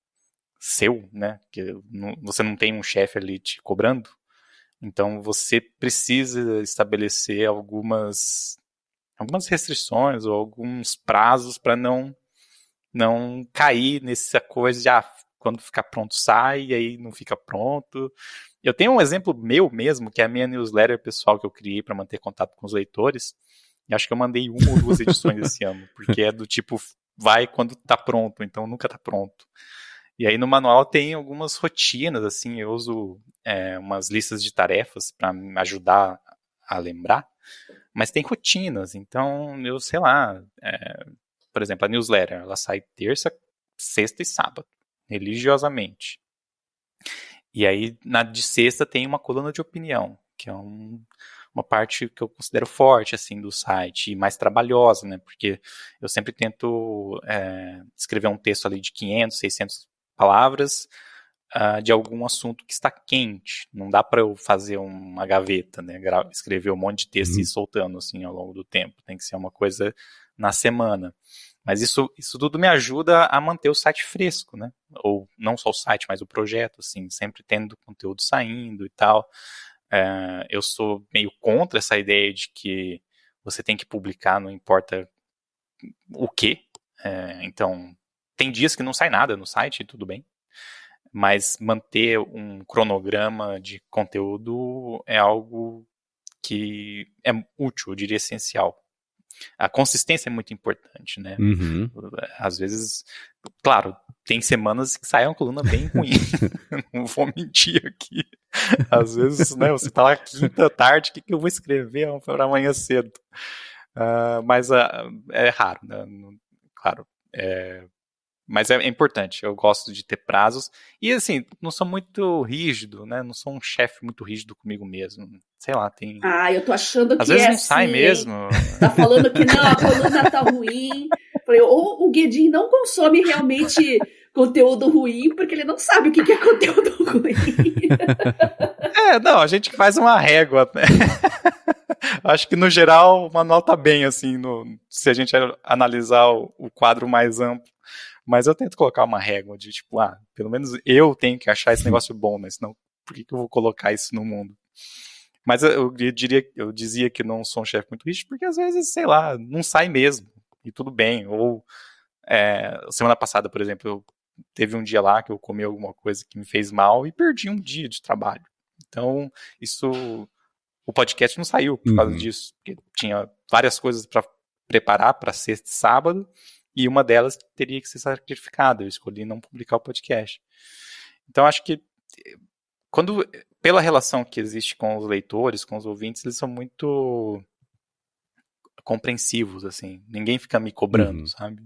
seu, 0.59 1.09
né? 1.12 1.40
Que 1.52 1.74
você 2.22 2.42
não 2.42 2.57
tem 2.57 2.74
um 2.74 2.83
chefe 2.83 3.18
ali 3.18 3.38
te 3.38 3.61
cobrando. 3.62 4.11
Então 4.81 5.22
você 5.22 5.61
precisa 5.61 6.61
estabelecer 6.62 7.46
algumas 7.48 8.59
algumas 9.18 9.46
restrições 9.46 10.26
ou 10.26 10.35
alguns 10.35 10.94
prazos 10.94 11.57
para 11.59 11.76
não 11.76 12.14
não 12.92 13.46
cair 13.52 14.02
nessa 14.02 14.40
coisa 14.40 14.81
de 14.81 14.88
ah, 14.88 15.05
quando 15.38 15.61
ficar 15.61 15.85
pronto 15.85 16.14
sai 16.14 16.66
e 16.66 16.75
aí 16.75 16.96
não 16.99 17.12
fica 17.12 17.37
pronto. 17.37 18.12
Eu 18.62 18.75
tenho 18.75 18.92
um 18.92 19.01
exemplo 19.01 19.35
meu 19.35 19.70
mesmo, 19.70 20.11
que 20.11 20.20
é 20.20 20.25
a 20.25 20.29
minha 20.29 20.46
newsletter 20.46 21.01
pessoal 21.01 21.38
que 21.38 21.46
eu 21.46 21.51
criei 21.51 21.83
para 21.83 21.94
manter 21.94 22.18
contato 22.18 22.55
com 22.57 22.66
os 22.66 22.72
leitores. 22.72 23.35
E 23.88 23.94
acho 23.94 24.07
que 24.07 24.12
eu 24.12 24.16
mandei 24.16 24.49
uma 24.49 24.70
ou 24.70 24.79
duas 24.81 25.01
edições 25.01 25.38
esse 25.46 25.64
ano, 25.64 25.88
porque 25.94 26.22
é 26.22 26.33
do 26.33 26.46
tipo 26.46 26.81
vai 27.16 27.46
quando 27.46 27.75
tá 27.75 27.96
pronto, 27.96 28.42
então 28.42 28.66
nunca 28.66 28.88
tá 28.88 28.99
pronto. 28.99 29.46
E 30.18 30.27
aí 30.27 30.38
no 30.38 30.46
manual 30.46 30.85
tem 30.85 31.14
algumas 31.14 31.57
rotinas, 31.57 32.25
assim, 32.25 32.61
eu 32.61 32.70
uso 32.70 33.20
é, 33.44 33.79
umas 33.79 34.11
listas 34.11 34.42
de 34.42 34.53
tarefas 34.53 35.12
para 35.12 35.33
me 35.33 35.59
ajudar 35.61 36.18
a 36.66 36.79
lembrar, 36.79 37.27
mas 37.94 38.11
tem 38.11 38.22
rotinas, 38.22 38.94
então 38.94 39.59
eu 39.64 39.79
sei 39.79 39.99
lá, 39.99 40.42
é, 40.62 41.07
por 41.53 41.62
exemplo, 41.62 41.85
a 41.87 41.88
newsletter, 41.88 42.38
ela 42.38 42.57
sai 42.57 42.83
terça, 42.96 43.33
sexta 43.77 44.22
e 44.22 44.27
sábado, 44.27 44.66
religiosamente. 45.09 46.19
E 47.55 47.66
aí, 47.66 47.97
na 48.05 48.23
de 48.23 48.42
sexta, 48.42 48.85
tem 48.85 49.07
uma 49.07 49.19
coluna 49.19 49.53
de 49.53 49.61
opinião, 49.61 50.19
que 50.37 50.51
é 50.51 50.55
um, 50.55 51.03
uma 51.55 51.64
parte 51.64 52.09
que 52.09 52.23
eu 52.23 52.29
considero 52.29 52.66
forte, 52.66 53.14
assim, 53.14 53.40
do 53.40 53.51
site, 53.51 54.12
e 54.12 54.16
mais 54.16 54.37
trabalhosa, 54.37 55.07
né? 55.09 55.19
Porque 55.19 55.59
eu 56.01 56.09
sempre 56.09 56.33
tento 56.33 57.19
é, 57.25 57.81
escrever 57.97 58.29
um 58.29 58.37
texto 58.37 58.66
ali 58.66 58.79
de 58.81 58.92
500, 58.92 59.38
600 59.38 59.88
palavras 60.16 60.87
uh, 61.55 61.83
de 61.83 61.92
algum 61.92 62.27
assunto 62.27 62.64
que 62.64 62.75
está 62.75 62.90
quente. 62.90 63.69
Não 63.73 63.88
dá 63.88 64.03
para 64.03 64.21
eu 64.21 64.37
fazer 64.37 64.77
uma 64.77 65.27
gaveta, 65.27 65.81
né? 65.81 65.99
Escrever 66.31 66.71
um 66.71 66.77
monte 66.77 67.01
de 67.01 67.11
texto 67.11 67.35
uhum. 67.35 67.38
e 67.38 67.42
ir 67.42 67.47
soltando, 67.47 67.99
assim, 67.99 68.25
ao 68.25 68.35
longo 68.35 68.53
do 68.53 68.64
tempo. 68.64 69.03
Tem 69.07 69.16
que 69.16 69.25
ser 69.25 69.37
uma 69.37 69.51
coisa 69.51 69.95
na 70.37 70.53
semana. 70.53 71.14
Mas 71.66 71.83
isso, 71.83 72.09
isso 72.16 72.38
tudo 72.38 72.61
me 72.61 72.68
ajuda 72.68 73.26
a 73.26 73.40
manter 73.40 73.68
o 73.68 73.74
site 73.74 74.05
fresco, 74.05 74.57
né? 74.57 74.72
Ou 75.02 75.29
não 75.37 75.57
só 75.57 75.70
o 75.70 75.74
site, 75.74 76.07
mas 76.09 76.22
o 76.22 76.26
projeto, 76.26 76.76
assim, 76.79 77.11
sempre 77.11 77.42
tendo 77.42 77.76
conteúdo 77.79 78.22
saindo 78.22 78.87
e 78.87 78.90
tal. 78.90 79.29
É, 79.90 80.46
eu 80.48 80.62
sou 80.62 81.05
meio 81.12 81.29
contra 81.40 81.81
essa 81.81 81.98
ideia 81.98 82.33
de 82.33 82.50
que 82.55 83.02
você 83.42 83.64
tem 83.64 83.76
que 83.76 83.85
publicar, 83.85 84.40
não 84.40 84.48
importa 84.48 85.11
o 86.14 86.29
que. 86.29 86.61
É, 87.05 87.44
então, 87.44 87.96
tem 88.37 88.52
dias 88.52 88.76
que 88.76 88.83
não 88.85 88.94
sai 88.94 89.11
nada 89.11 89.36
no 89.36 89.47
site, 89.47 89.84
tudo 89.84 90.07
bem. 90.07 90.24
Mas 91.12 91.59
manter 91.61 92.20
um 92.20 92.64
cronograma 92.64 93.61
de 93.61 93.82
conteúdo 93.91 95.03
é 95.05 95.18
algo 95.18 95.84
que 96.43 97.09
é 97.24 97.32
útil, 97.59 97.93
eu 97.93 97.97
diria 97.97 98.18
essencial 98.18 98.86
a 99.59 99.68
consistência 99.68 100.28
é 100.28 100.32
muito 100.32 100.53
importante, 100.53 101.20
né? 101.20 101.37
Uhum. 101.39 101.91
Às 102.39 102.59
vezes, 102.59 103.05
claro, 103.62 103.97
tem 104.24 104.41
semanas 104.41 104.97
que 104.97 105.07
sai 105.07 105.26
uma 105.26 105.34
coluna 105.34 105.62
bem 105.62 105.87
ruim. 105.89 106.11
não 106.93 107.07
vou 107.07 107.26
mentir 107.34 107.87
aqui. 107.87 108.24
Às 108.91 109.14
vezes, 109.14 109.55
né, 109.57 109.70
você 109.70 109.91
tá 109.91 110.03
lá 110.03 110.16
quinta 110.16 110.68
tarde, 110.70 111.11
o 111.11 111.14
que, 111.14 111.20
que 111.20 111.34
eu 111.34 111.39
vou 111.39 111.49
escrever 111.49 112.09
para 112.24 112.45
amanhã 112.45 112.72
cedo? 112.72 113.12
Uh, 113.97 114.43
mas 114.45 114.70
uh, 114.70 114.74
é 115.32 115.49
raro, 115.49 115.80
né? 115.82 116.05
Claro, 116.74 117.07
é, 117.34 117.84
mas 118.47 118.70
é, 118.70 118.76
é, 118.76 118.86
importante, 118.86 119.44
eu 119.44 119.55
gosto 119.55 119.92
de 119.92 120.05
ter 120.05 120.16
prazos. 120.18 120.70
E 121.03 121.12
assim, 121.12 121.44
não 121.61 121.70
sou 121.70 121.86
muito 121.86 122.42
rígido, 122.42 123.05
né? 123.05 123.22
Não 123.22 123.34
sou 123.34 123.53
um 123.53 123.61
chefe 123.61 124.05
muito 124.05 124.22
rígido 124.22 124.55
comigo 124.55 124.86
mesmo. 124.86 125.26
Sei 125.59 125.74
lá, 125.74 125.90
tem. 125.90 126.20
Ah, 126.22 126.53
eu 126.53 126.64
tô 126.64 126.72
achando 126.72 127.12
Às 127.12 127.16
que. 127.16 127.22
Às 127.22 127.28
vezes 127.28 127.44
é 127.44 127.49
não 127.49 127.55
assim, 127.55 127.66
sai 127.66 127.86
mesmo. 127.88 128.32
Tá 128.78 128.90
falando 128.90 129.30
que 129.32 129.44
não, 129.44 129.66
a 129.66 129.74
coluna 129.74 130.30
tá 130.30 130.40
ruim. 130.40 131.09
Falei, 131.44 131.61
ou 131.61 132.07
o 132.07 132.11
Guedin 132.11 132.51
não 132.51 132.68
consome 132.68 133.24
realmente 133.24 133.99
conteúdo 134.36 134.90
ruim, 134.90 135.34
porque 135.34 135.55
ele 135.55 135.64
não 135.64 135.78
sabe 135.78 136.11
o 136.11 136.12
que 136.12 136.20
é 136.30 136.36
conteúdo 136.36 137.05
ruim. 137.05 137.32
é, 138.94 139.18
não, 139.18 139.38
a 139.38 139.47
gente 139.47 139.70
faz 139.72 139.97
uma 139.97 140.18
régua. 140.20 140.70
Né? 140.74 140.82
Acho 142.22 142.47
que 142.47 142.55
no 142.55 142.68
geral 142.68 143.26
o 143.26 143.32
manual 143.32 143.62
tá 143.62 143.74
bem, 143.74 144.05
assim, 144.05 144.36
no, 144.36 144.64
se 144.90 145.09
a 145.09 145.14
gente 145.14 145.34
analisar 145.64 146.28
o, 146.28 146.53
o 146.59 146.70
quadro 146.70 147.09
mais 147.09 147.40
amplo. 147.40 147.66
Mas 148.27 148.47
eu 148.47 148.55
tento 148.55 148.77
colocar 148.77 149.05
uma 149.05 149.20
régua 149.20 149.57
de 149.57 149.70
tipo, 149.70 150.01
ah, 150.01 150.18
pelo 150.35 150.51
menos 150.51 150.70
eu 150.85 151.14
tenho 151.14 151.39
que 151.39 151.49
achar 151.49 151.72
esse 151.72 151.85
negócio 151.85 152.12
bom, 152.12 152.39
né? 152.39 152.51
Senão, 152.51 152.77
por 153.05 153.14
que, 153.14 153.24
que 153.24 153.33
eu 153.33 153.39
vou 153.39 153.49
colocar 153.49 153.93
isso 153.93 154.14
no 154.14 154.24
mundo? 154.24 154.55
Mas 155.47 155.62
eu, 155.62 155.95
eu 155.97 156.11
diria, 156.11 156.45
eu 156.57 156.72
dizia 156.72 157.09
que 157.09 157.22
não 157.22 157.45
sou 157.45 157.62
um 157.62 157.66
chefe 157.66 157.87
muito 157.89 158.03
rígido, 158.03 158.29
porque 158.29 158.45
às 158.45 158.57
vezes, 158.57 158.93
sei 158.93 159.07
lá, 159.07 159.39
não 159.39 159.62
sai 159.62 159.89
mesmo. 159.89 160.29
E 160.64 160.72
tudo 160.72 160.91
bem. 160.91 161.29
Ou 161.29 161.64
é, 162.27 162.81
semana 162.91 163.14
passada, 163.14 163.49
por 163.49 163.61
exemplo, 163.61 163.89
eu, 163.89 164.05
teve 164.53 164.77
um 164.77 164.83
dia 164.83 165.01
lá 165.01 165.22
que 165.22 165.31
eu 165.31 165.39
comi 165.39 165.62
alguma 165.62 165.95
coisa 165.95 166.24
que 166.29 166.37
me 166.37 166.45
fez 166.45 166.72
mal 166.72 167.07
e 167.07 167.12
perdi 167.12 167.49
um 167.49 167.61
dia 167.61 167.89
de 167.89 168.03
trabalho. 168.03 168.45
Então, 168.89 169.31
isso. 169.61 170.29
O 170.85 170.93
podcast 170.93 171.37
não 171.37 171.45
saiu 171.45 171.77
por 171.77 171.95
causa 171.97 172.12
uhum. 172.12 172.16
disso, 172.16 172.55
porque 172.55 172.81
tinha 172.97 173.29
várias 173.51 173.79
coisas 173.79 174.07
para 174.07 174.24
preparar 174.68 175.14
para 175.14 175.33
sexta 175.33 175.68
e 175.68 175.72
sábado, 175.72 176.29
e 176.77 176.87
uma 176.87 177.03
delas 177.03 177.39
teria 177.55 177.81
que 177.81 177.89
ser 177.89 177.99
sacrificada. 177.99 178.85
Eu 178.85 178.89
escolhi 178.89 179.24
não 179.24 179.41
publicar 179.41 179.77
o 179.77 179.81
podcast. 179.81 180.41
Então, 181.29 181.47
acho 181.47 181.64
que 181.64 181.83
quando 182.91 183.27
pela 183.62 183.81
relação 183.81 184.24
que 184.24 184.39
existe 184.39 184.77
com 184.77 184.97
os 184.97 185.07
leitores, 185.07 185.64
com 185.64 185.77
os 185.77 185.87
ouvintes, 185.87 186.24
eles 186.24 186.37
são 186.37 186.47
muito 186.47 187.43
compreensivos, 188.85 189.64
assim. 189.64 190.05
Ninguém 190.09 190.39
fica 190.39 190.61
me 190.61 190.70
cobrando, 190.70 191.20
uhum. 191.20 191.27
sabe? 191.27 191.62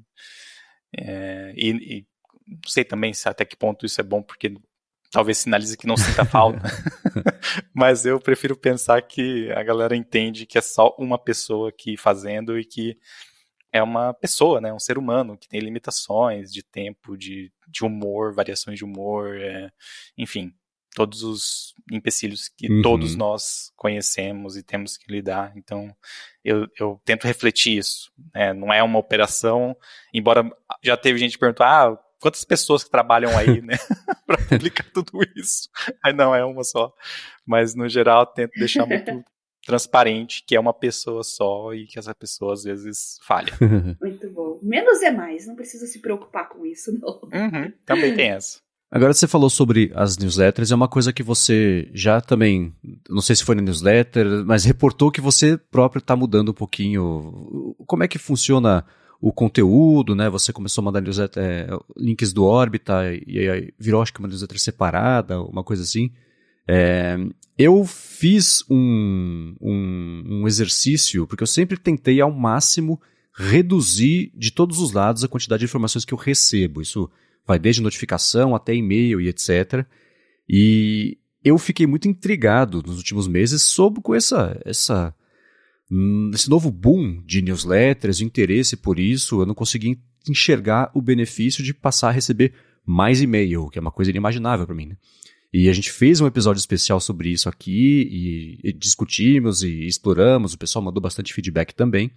É, 0.97 1.53
e, 1.55 1.71
e, 1.71 2.07
não 2.47 2.61
sei 2.67 2.85
também 2.85 3.13
se 3.13 3.29
até 3.29 3.45
que 3.45 3.57
ponto 3.57 3.85
isso 3.85 4.01
é 4.01 4.05
bom, 4.05 4.23
porque 4.23 4.57
talvez 5.11 5.39
sinalize 5.39 5.77
que 5.77 5.87
não 5.87 5.97
sinta 5.97 6.25
falta. 6.25 6.63
Mas 7.75 8.07
eu 8.07 8.19
prefiro 8.19 8.57
pensar 8.57 9.03
que 9.03 9.51
a 9.53 9.63
galera 9.63 9.95
entende 9.95 10.47
que 10.47 10.57
é 10.57 10.63
só 10.63 10.95
uma 10.99 11.19
pessoa 11.19 11.69
aqui 11.69 11.97
fazendo 11.97 12.59
e 12.59 12.65
que 12.65 12.97
é 13.73 13.83
uma 13.83 14.12
pessoa, 14.12 14.61
né, 14.61 14.73
um 14.73 14.79
ser 14.79 14.99
humano 14.99 15.37
que 15.37 15.49
tem 15.49 15.61
limitações 15.61 16.53
de 16.53 16.62
tempo, 16.62 17.16
de, 17.16 17.53
de 17.68 17.85
humor, 17.85 18.35
variações 18.35 18.79
de 18.79 18.85
humor, 18.85 19.37
é, 19.37 19.71
enfim, 20.18 20.53
todos 20.95 21.23
os 21.23 21.75
empecilhos 21.91 22.49
que 22.49 22.71
uhum. 22.71 22.83
todos 22.83 23.14
nós 23.14 23.73
conhecemos 23.77 24.57
e 24.57 24.62
temos 24.62 24.97
que 24.97 25.11
lidar. 25.11 25.53
Então, 25.57 25.95
eu, 26.45 26.66
eu 26.79 27.01
tento 27.05 27.27
refletir 27.27 27.79
isso. 27.79 28.11
Né? 28.35 28.53
Não 28.53 28.73
é 28.73 28.83
uma 28.83 28.99
operação, 28.99 29.77
embora 30.12 30.51
já 30.83 30.97
teve 30.97 31.18
gente 31.18 31.33
que 31.33 31.39
perguntou, 31.39 31.64
ah, 31.64 31.97
quantas 32.21 32.45
pessoas 32.45 32.83
que 32.83 32.91
trabalham 32.91 33.37
aí, 33.37 33.62
né, 33.62 33.77
para 34.27 34.39
publicar 34.49 34.91
tudo 34.93 35.12
isso? 35.37 35.68
Aí 36.05 36.12
não, 36.12 36.35
é 36.35 36.45
uma 36.45 36.64
só. 36.64 36.93
Mas, 37.47 37.75
no 37.75 37.89
geral, 37.89 38.27
tento 38.27 38.53
deixar 38.59 38.85
muito 38.87 39.25
transparente 39.71 40.43
que 40.47 40.57
é 40.57 40.61
uma 40.61 40.75
pessoa 40.75 41.23
só 41.23 41.73
e 41.73 41.87
que 41.87 41.99
essa 41.99 42.14
pessoa 42.14 42.55
às 42.55 42.64
vezes 42.64 43.18
falha. 43.27 43.53
Muito 44.01 44.29
bom. 44.31 44.59
Menos 44.62 45.01
é 45.03 45.11
mais, 45.11 45.47
não 45.47 45.55
precisa 45.55 45.87
se 45.87 46.01
preocupar 46.01 46.49
com 46.49 46.66
isso, 46.66 46.93
não. 46.99 47.21
Uhum, 47.33 47.73
também 47.87 48.14
tem 48.14 48.31
essa. 48.31 48.59
Agora 48.91 49.14
você 49.14 49.29
falou 49.29 49.49
sobre 49.49 49.93
as 49.95 50.18
newsletters, 50.18 50.73
é 50.73 50.75
uma 50.75 50.89
coisa 50.89 51.12
que 51.12 51.23
você 51.23 51.89
já 51.95 52.21
também, 52.21 52.75
não 53.09 53.23
sei 53.23 53.37
se 53.37 53.45
foi 53.45 53.55
na 53.55 53.62
newsletter, 53.62 54.45
mas 54.45 54.64
reportou 54.64 55.12
que 55.12 55.21
você 55.21 55.57
próprio 55.57 56.01
está 56.01 56.16
mudando 56.16 56.49
um 56.49 56.55
pouquinho. 56.55 57.77
Como 57.87 58.03
é 58.03 58.09
que 58.09 58.18
funciona 58.18 58.85
o 59.21 59.33
conteúdo, 59.33 60.16
né? 60.16 60.29
Você 60.29 60.53
começou 60.53 60.83
a 60.83 60.87
mandar 60.87 61.01
newsletter, 61.01 61.43
é, 61.43 61.68
links 61.97 62.33
do 62.33 62.45
Orbita 62.45 63.03
e 63.29 63.49
aí 63.49 63.73
virou 63.79 64.03
acho 64.03 64.12
que 64.12 64.18
uma 64.18 64.27
newsletter 64.27 64.59
separada, 64.59 65.41
uma 65.41 65.62
coisa 65.62 65.85
assim. 65.85 66.11
É, 66.73 67.18
eu 67.59 67.85
fiz 67.85 68.64
um, 68.71 69.57
um, 69.61 70.23
um 70.27 70.47
exercício, 70.47 71.27
porque 71.27 71.43
eu 71.43 71.47
sempre 71.49 71.77
tentei 71.77 72.21
ao 72.21 72.31
máximo 72.31 73.01
reduzir 73.35 74.31
de 74.37 74.53
todos 74.53 74.79
os 74.79 74.93
lados 74.93 75.25
a 75.25 75.29
quantidade 75.29 75.59
de 75.59 75.64
informações 75.64 76.05
que 76.05 76.14
eu 76.14 76.18
recebo. 76.18 76.81
Isso 76.81 77.11
vai 77.45 77.59
desde 77.59 77.83
notificação 77.83 78.55
até 78.55 78.73
e-mail 78.73 79.21
e 79.21 79.27
etc. 79.27 79.85
E 80.49 81.18
eu 81.43 81.59
fiquei 81.59 81.89
muito 81.89 82.07
intrigado 82.07 82.85
nos 82.87 82.99
últimos 82.99 83.27
meses 83.27 83.62
sobre 83.62 84.01
com 84.01 84.14
essa, 84.14 84.57
essa 84.64 85.12
hum, 85.91 86.31
esse 86.33 86.49
novo 86.49 86.71
boom 86.71 87.21
de 87.27 87.43
newsletters, 87.43 88.21
interesse 88.21 88.77
por 88.77 89.01
isso. 89.01 89.43
Eu 89.43 89.47
não 89.47 89.57
consegui 89.57 89.99
enxergar 90.29 90.93
o 90.95 91.03
benefício 91.03 91.64
de 91.64 91.75
passar 91.75 92.11
a 92.11 92.12
receber 92.12 92.53
mais 92.87 93.21
e-mail, 93.21 93.68
que 93.71 93.79
é 93.79 93.83
uma 93.83 93.91
coisa 93.91 94.11
inimaginável 94.12 94.66
para 94.66 94.75
mim. 94.75 94.87
Né? 94.87 94.97
E 95.53 95.69
a 95.69 95.73
gente 95.73 95.91
fez 95.91 96.21
um 96.21 96.27
episódio 96.27 96.61
especial 96.61 97.01
sobre 97.01 97.31
isso 97.31 97.49
aqui 97.49 98.59
e, 98.63 98.69
e, 98.69 98.73
discutimos 98.73 99.63
e 99.63 99.85
exploramos. 99.87 100.55
O 100.55 100.59
pessoal 100.59 100.85
mandou 100.85 101.03
bastante 101.03 101.35
feedback 101.35 101.75
também. 101.75 102.11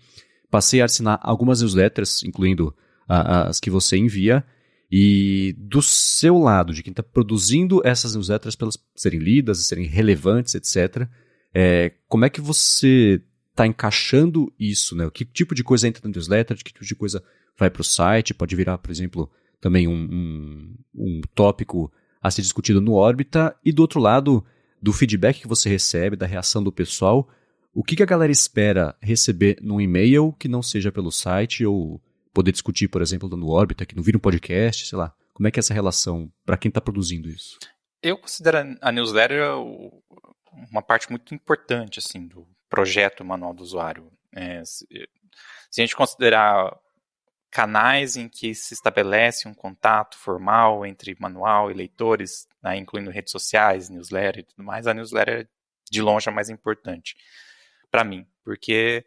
Passei 0.51 0.81
a 0.81 0.85
assinar 0.85 1.19
algumas 1.21 1.61
newsletters, 1.61 2.23
incluindo 2.23 2.75
a, 3.07 3.47
as 3.47 3.59
que 3.59 3.71
você 3.71 3.97
envia. 3.97 4.45
E 4.91 5.55
do 5.57 5.81
seu 5.81 6.37
lado, 6.37 6.71
de 6.71 6.83
quem 6.83 6.91
está 6.91 7.01
produzindo 7.01 7.81
essas 7.83 8.13
newsletters 8.13 8.55
para 8.55 8.65
elas 8.65 8.77
serem 8.95 9.19
lidas 9.19 9.65
serem 9.65 9.87
relevantes, 9.87 10.53
etc., 10.53 11.07
é, 11.55 11.93
como 12.07 12.25
é 12.25 12.29
que 12.29 12.41
você 12.41 13.21
está 13.49 13.65
encaixando 13.65 14.51
isso? 14.59 14.95
Né? 14.95 15.09
Que 15.11 15.25
tipo 15.25 15.55
de 15.55 15.63
coisa 15.63 15.87
entra 15.87 16.01
na 16.03 16.11
newsletter, 16.11 16.57
que 16.57 16.71
tipo 16.71 16.85
de 16.85 16.95
coisa 16.95 17.23
vai 17.57 17.69
para 17.69 17.81
o 17.81 17.85
site? 17.85 18.33
Pode 18.33 18.55
virar, 18.55 18.77
por 18.77 18.91
exemplo, 18.91 19.31
também 19.59 19.87
um, 19.87 19.93
um, 19.93 20.75
um 20.93 21.21
tópico 21.33 21.91
a 22.23 22.31
ser 22.31 22.41
discutido 22.41 22.79
no 22.79 22.93
órbita. 22.93 23.53
E 23.65 23.73
do 23.73 23.81
outro 23.81 23.99
lado, 23.99 24.43
do 24.81 24.93
feedback 24.93 25.41
que 25.41 25.47
você 25.47 25.67
recebe, 25.67 26.15
da 26.15 26.25
reação 26.25 26.63
do 26.63 26.71
pessoal, 26.71 27.27
o 27.73 27.83
que, 27.83 28.01
a 28.01 28.05
galera 28.05 28.31
espera 28.31 28.95
receber 29.01 29.57
num 29.61 29.81
e-mail 29.81 30.31
que 30.39 30.47
não 30.47 30.63
seja 30.63 30.91
pelo 30.91 31.11
site 31.11 31.65
ou 31.65 32.01
poder 32.33 32.53
discutir, 32.53 32.87
por 32.87 33.01
exemplo, 33.01 33.27
no 33.29 33.49
órbita, 33.49 33.85
que 33.85 33.95
não 33.95 34.01
vira 34.01 34.17
um 34.17 34.21
podcast, 34.21 34.87
sei 34.87 34.97
lá. 34.97 35.13
Como 35.33 35.47
é 35.47 35.51
que 35.51 35.59
é 35.59 35.61
essa 35.61 35.73
relação 35.73 36.31
para 36.45 36.55
quem 36.57 36.69
está 36.69 36.79
produzindo 36.79 37.27
isso? 37.27 37.57
Eu 38.01 38.17
considero 38.17 38.77
a 38.81 38.91
newsletter 38.91 39.41
uma 40.71 40.81
parte 40.81 41.09
muito 41.09 41.33
importante 41.33 41.99
assim 41.99 42.27
do 42.27 42.47
projeto 42.69 43.25
Manual 43.25 43.53
do 43.53 43.63
Usuário. 43.63 44.11
É, 44.31 44.63
se, 44.63 44.85
se 45.71 45.81
a 45.81 45.85
gente 45.85 45.95
considerar 45.95 46.75
canais 47.53 48.17
em 48.17 48.27
que 48.27 48.55
se 48.55 48.73
estabelece 48.73 49.47
um 49.47 49.53
contato 49.53 50.17
formal 50.17 50.83
entre 50.83 51.15
manual 51.19 51.69
e 51.69 51.73
leitores, 51.75 52.47
né, 52.63 52.75
incluindo 52.75 53.11
redes 53.11 53.31
sociais, 53.31 53.91
newsletter 53.91 54.39
e 54.39 54.43
tudo 54.43 54.63
mais, 54.63 54.87
a 54.87 54.93
newsletter 54.93 55.41
é 55.41 55.47
de 55.91 56.01
longe 56.01 56.27
a 56.27 56.31
mais 56.31 56.49
importante 56.49 57.15
para 57.91 58.03
mim, 58.03 58.25
porque 58.43 59.05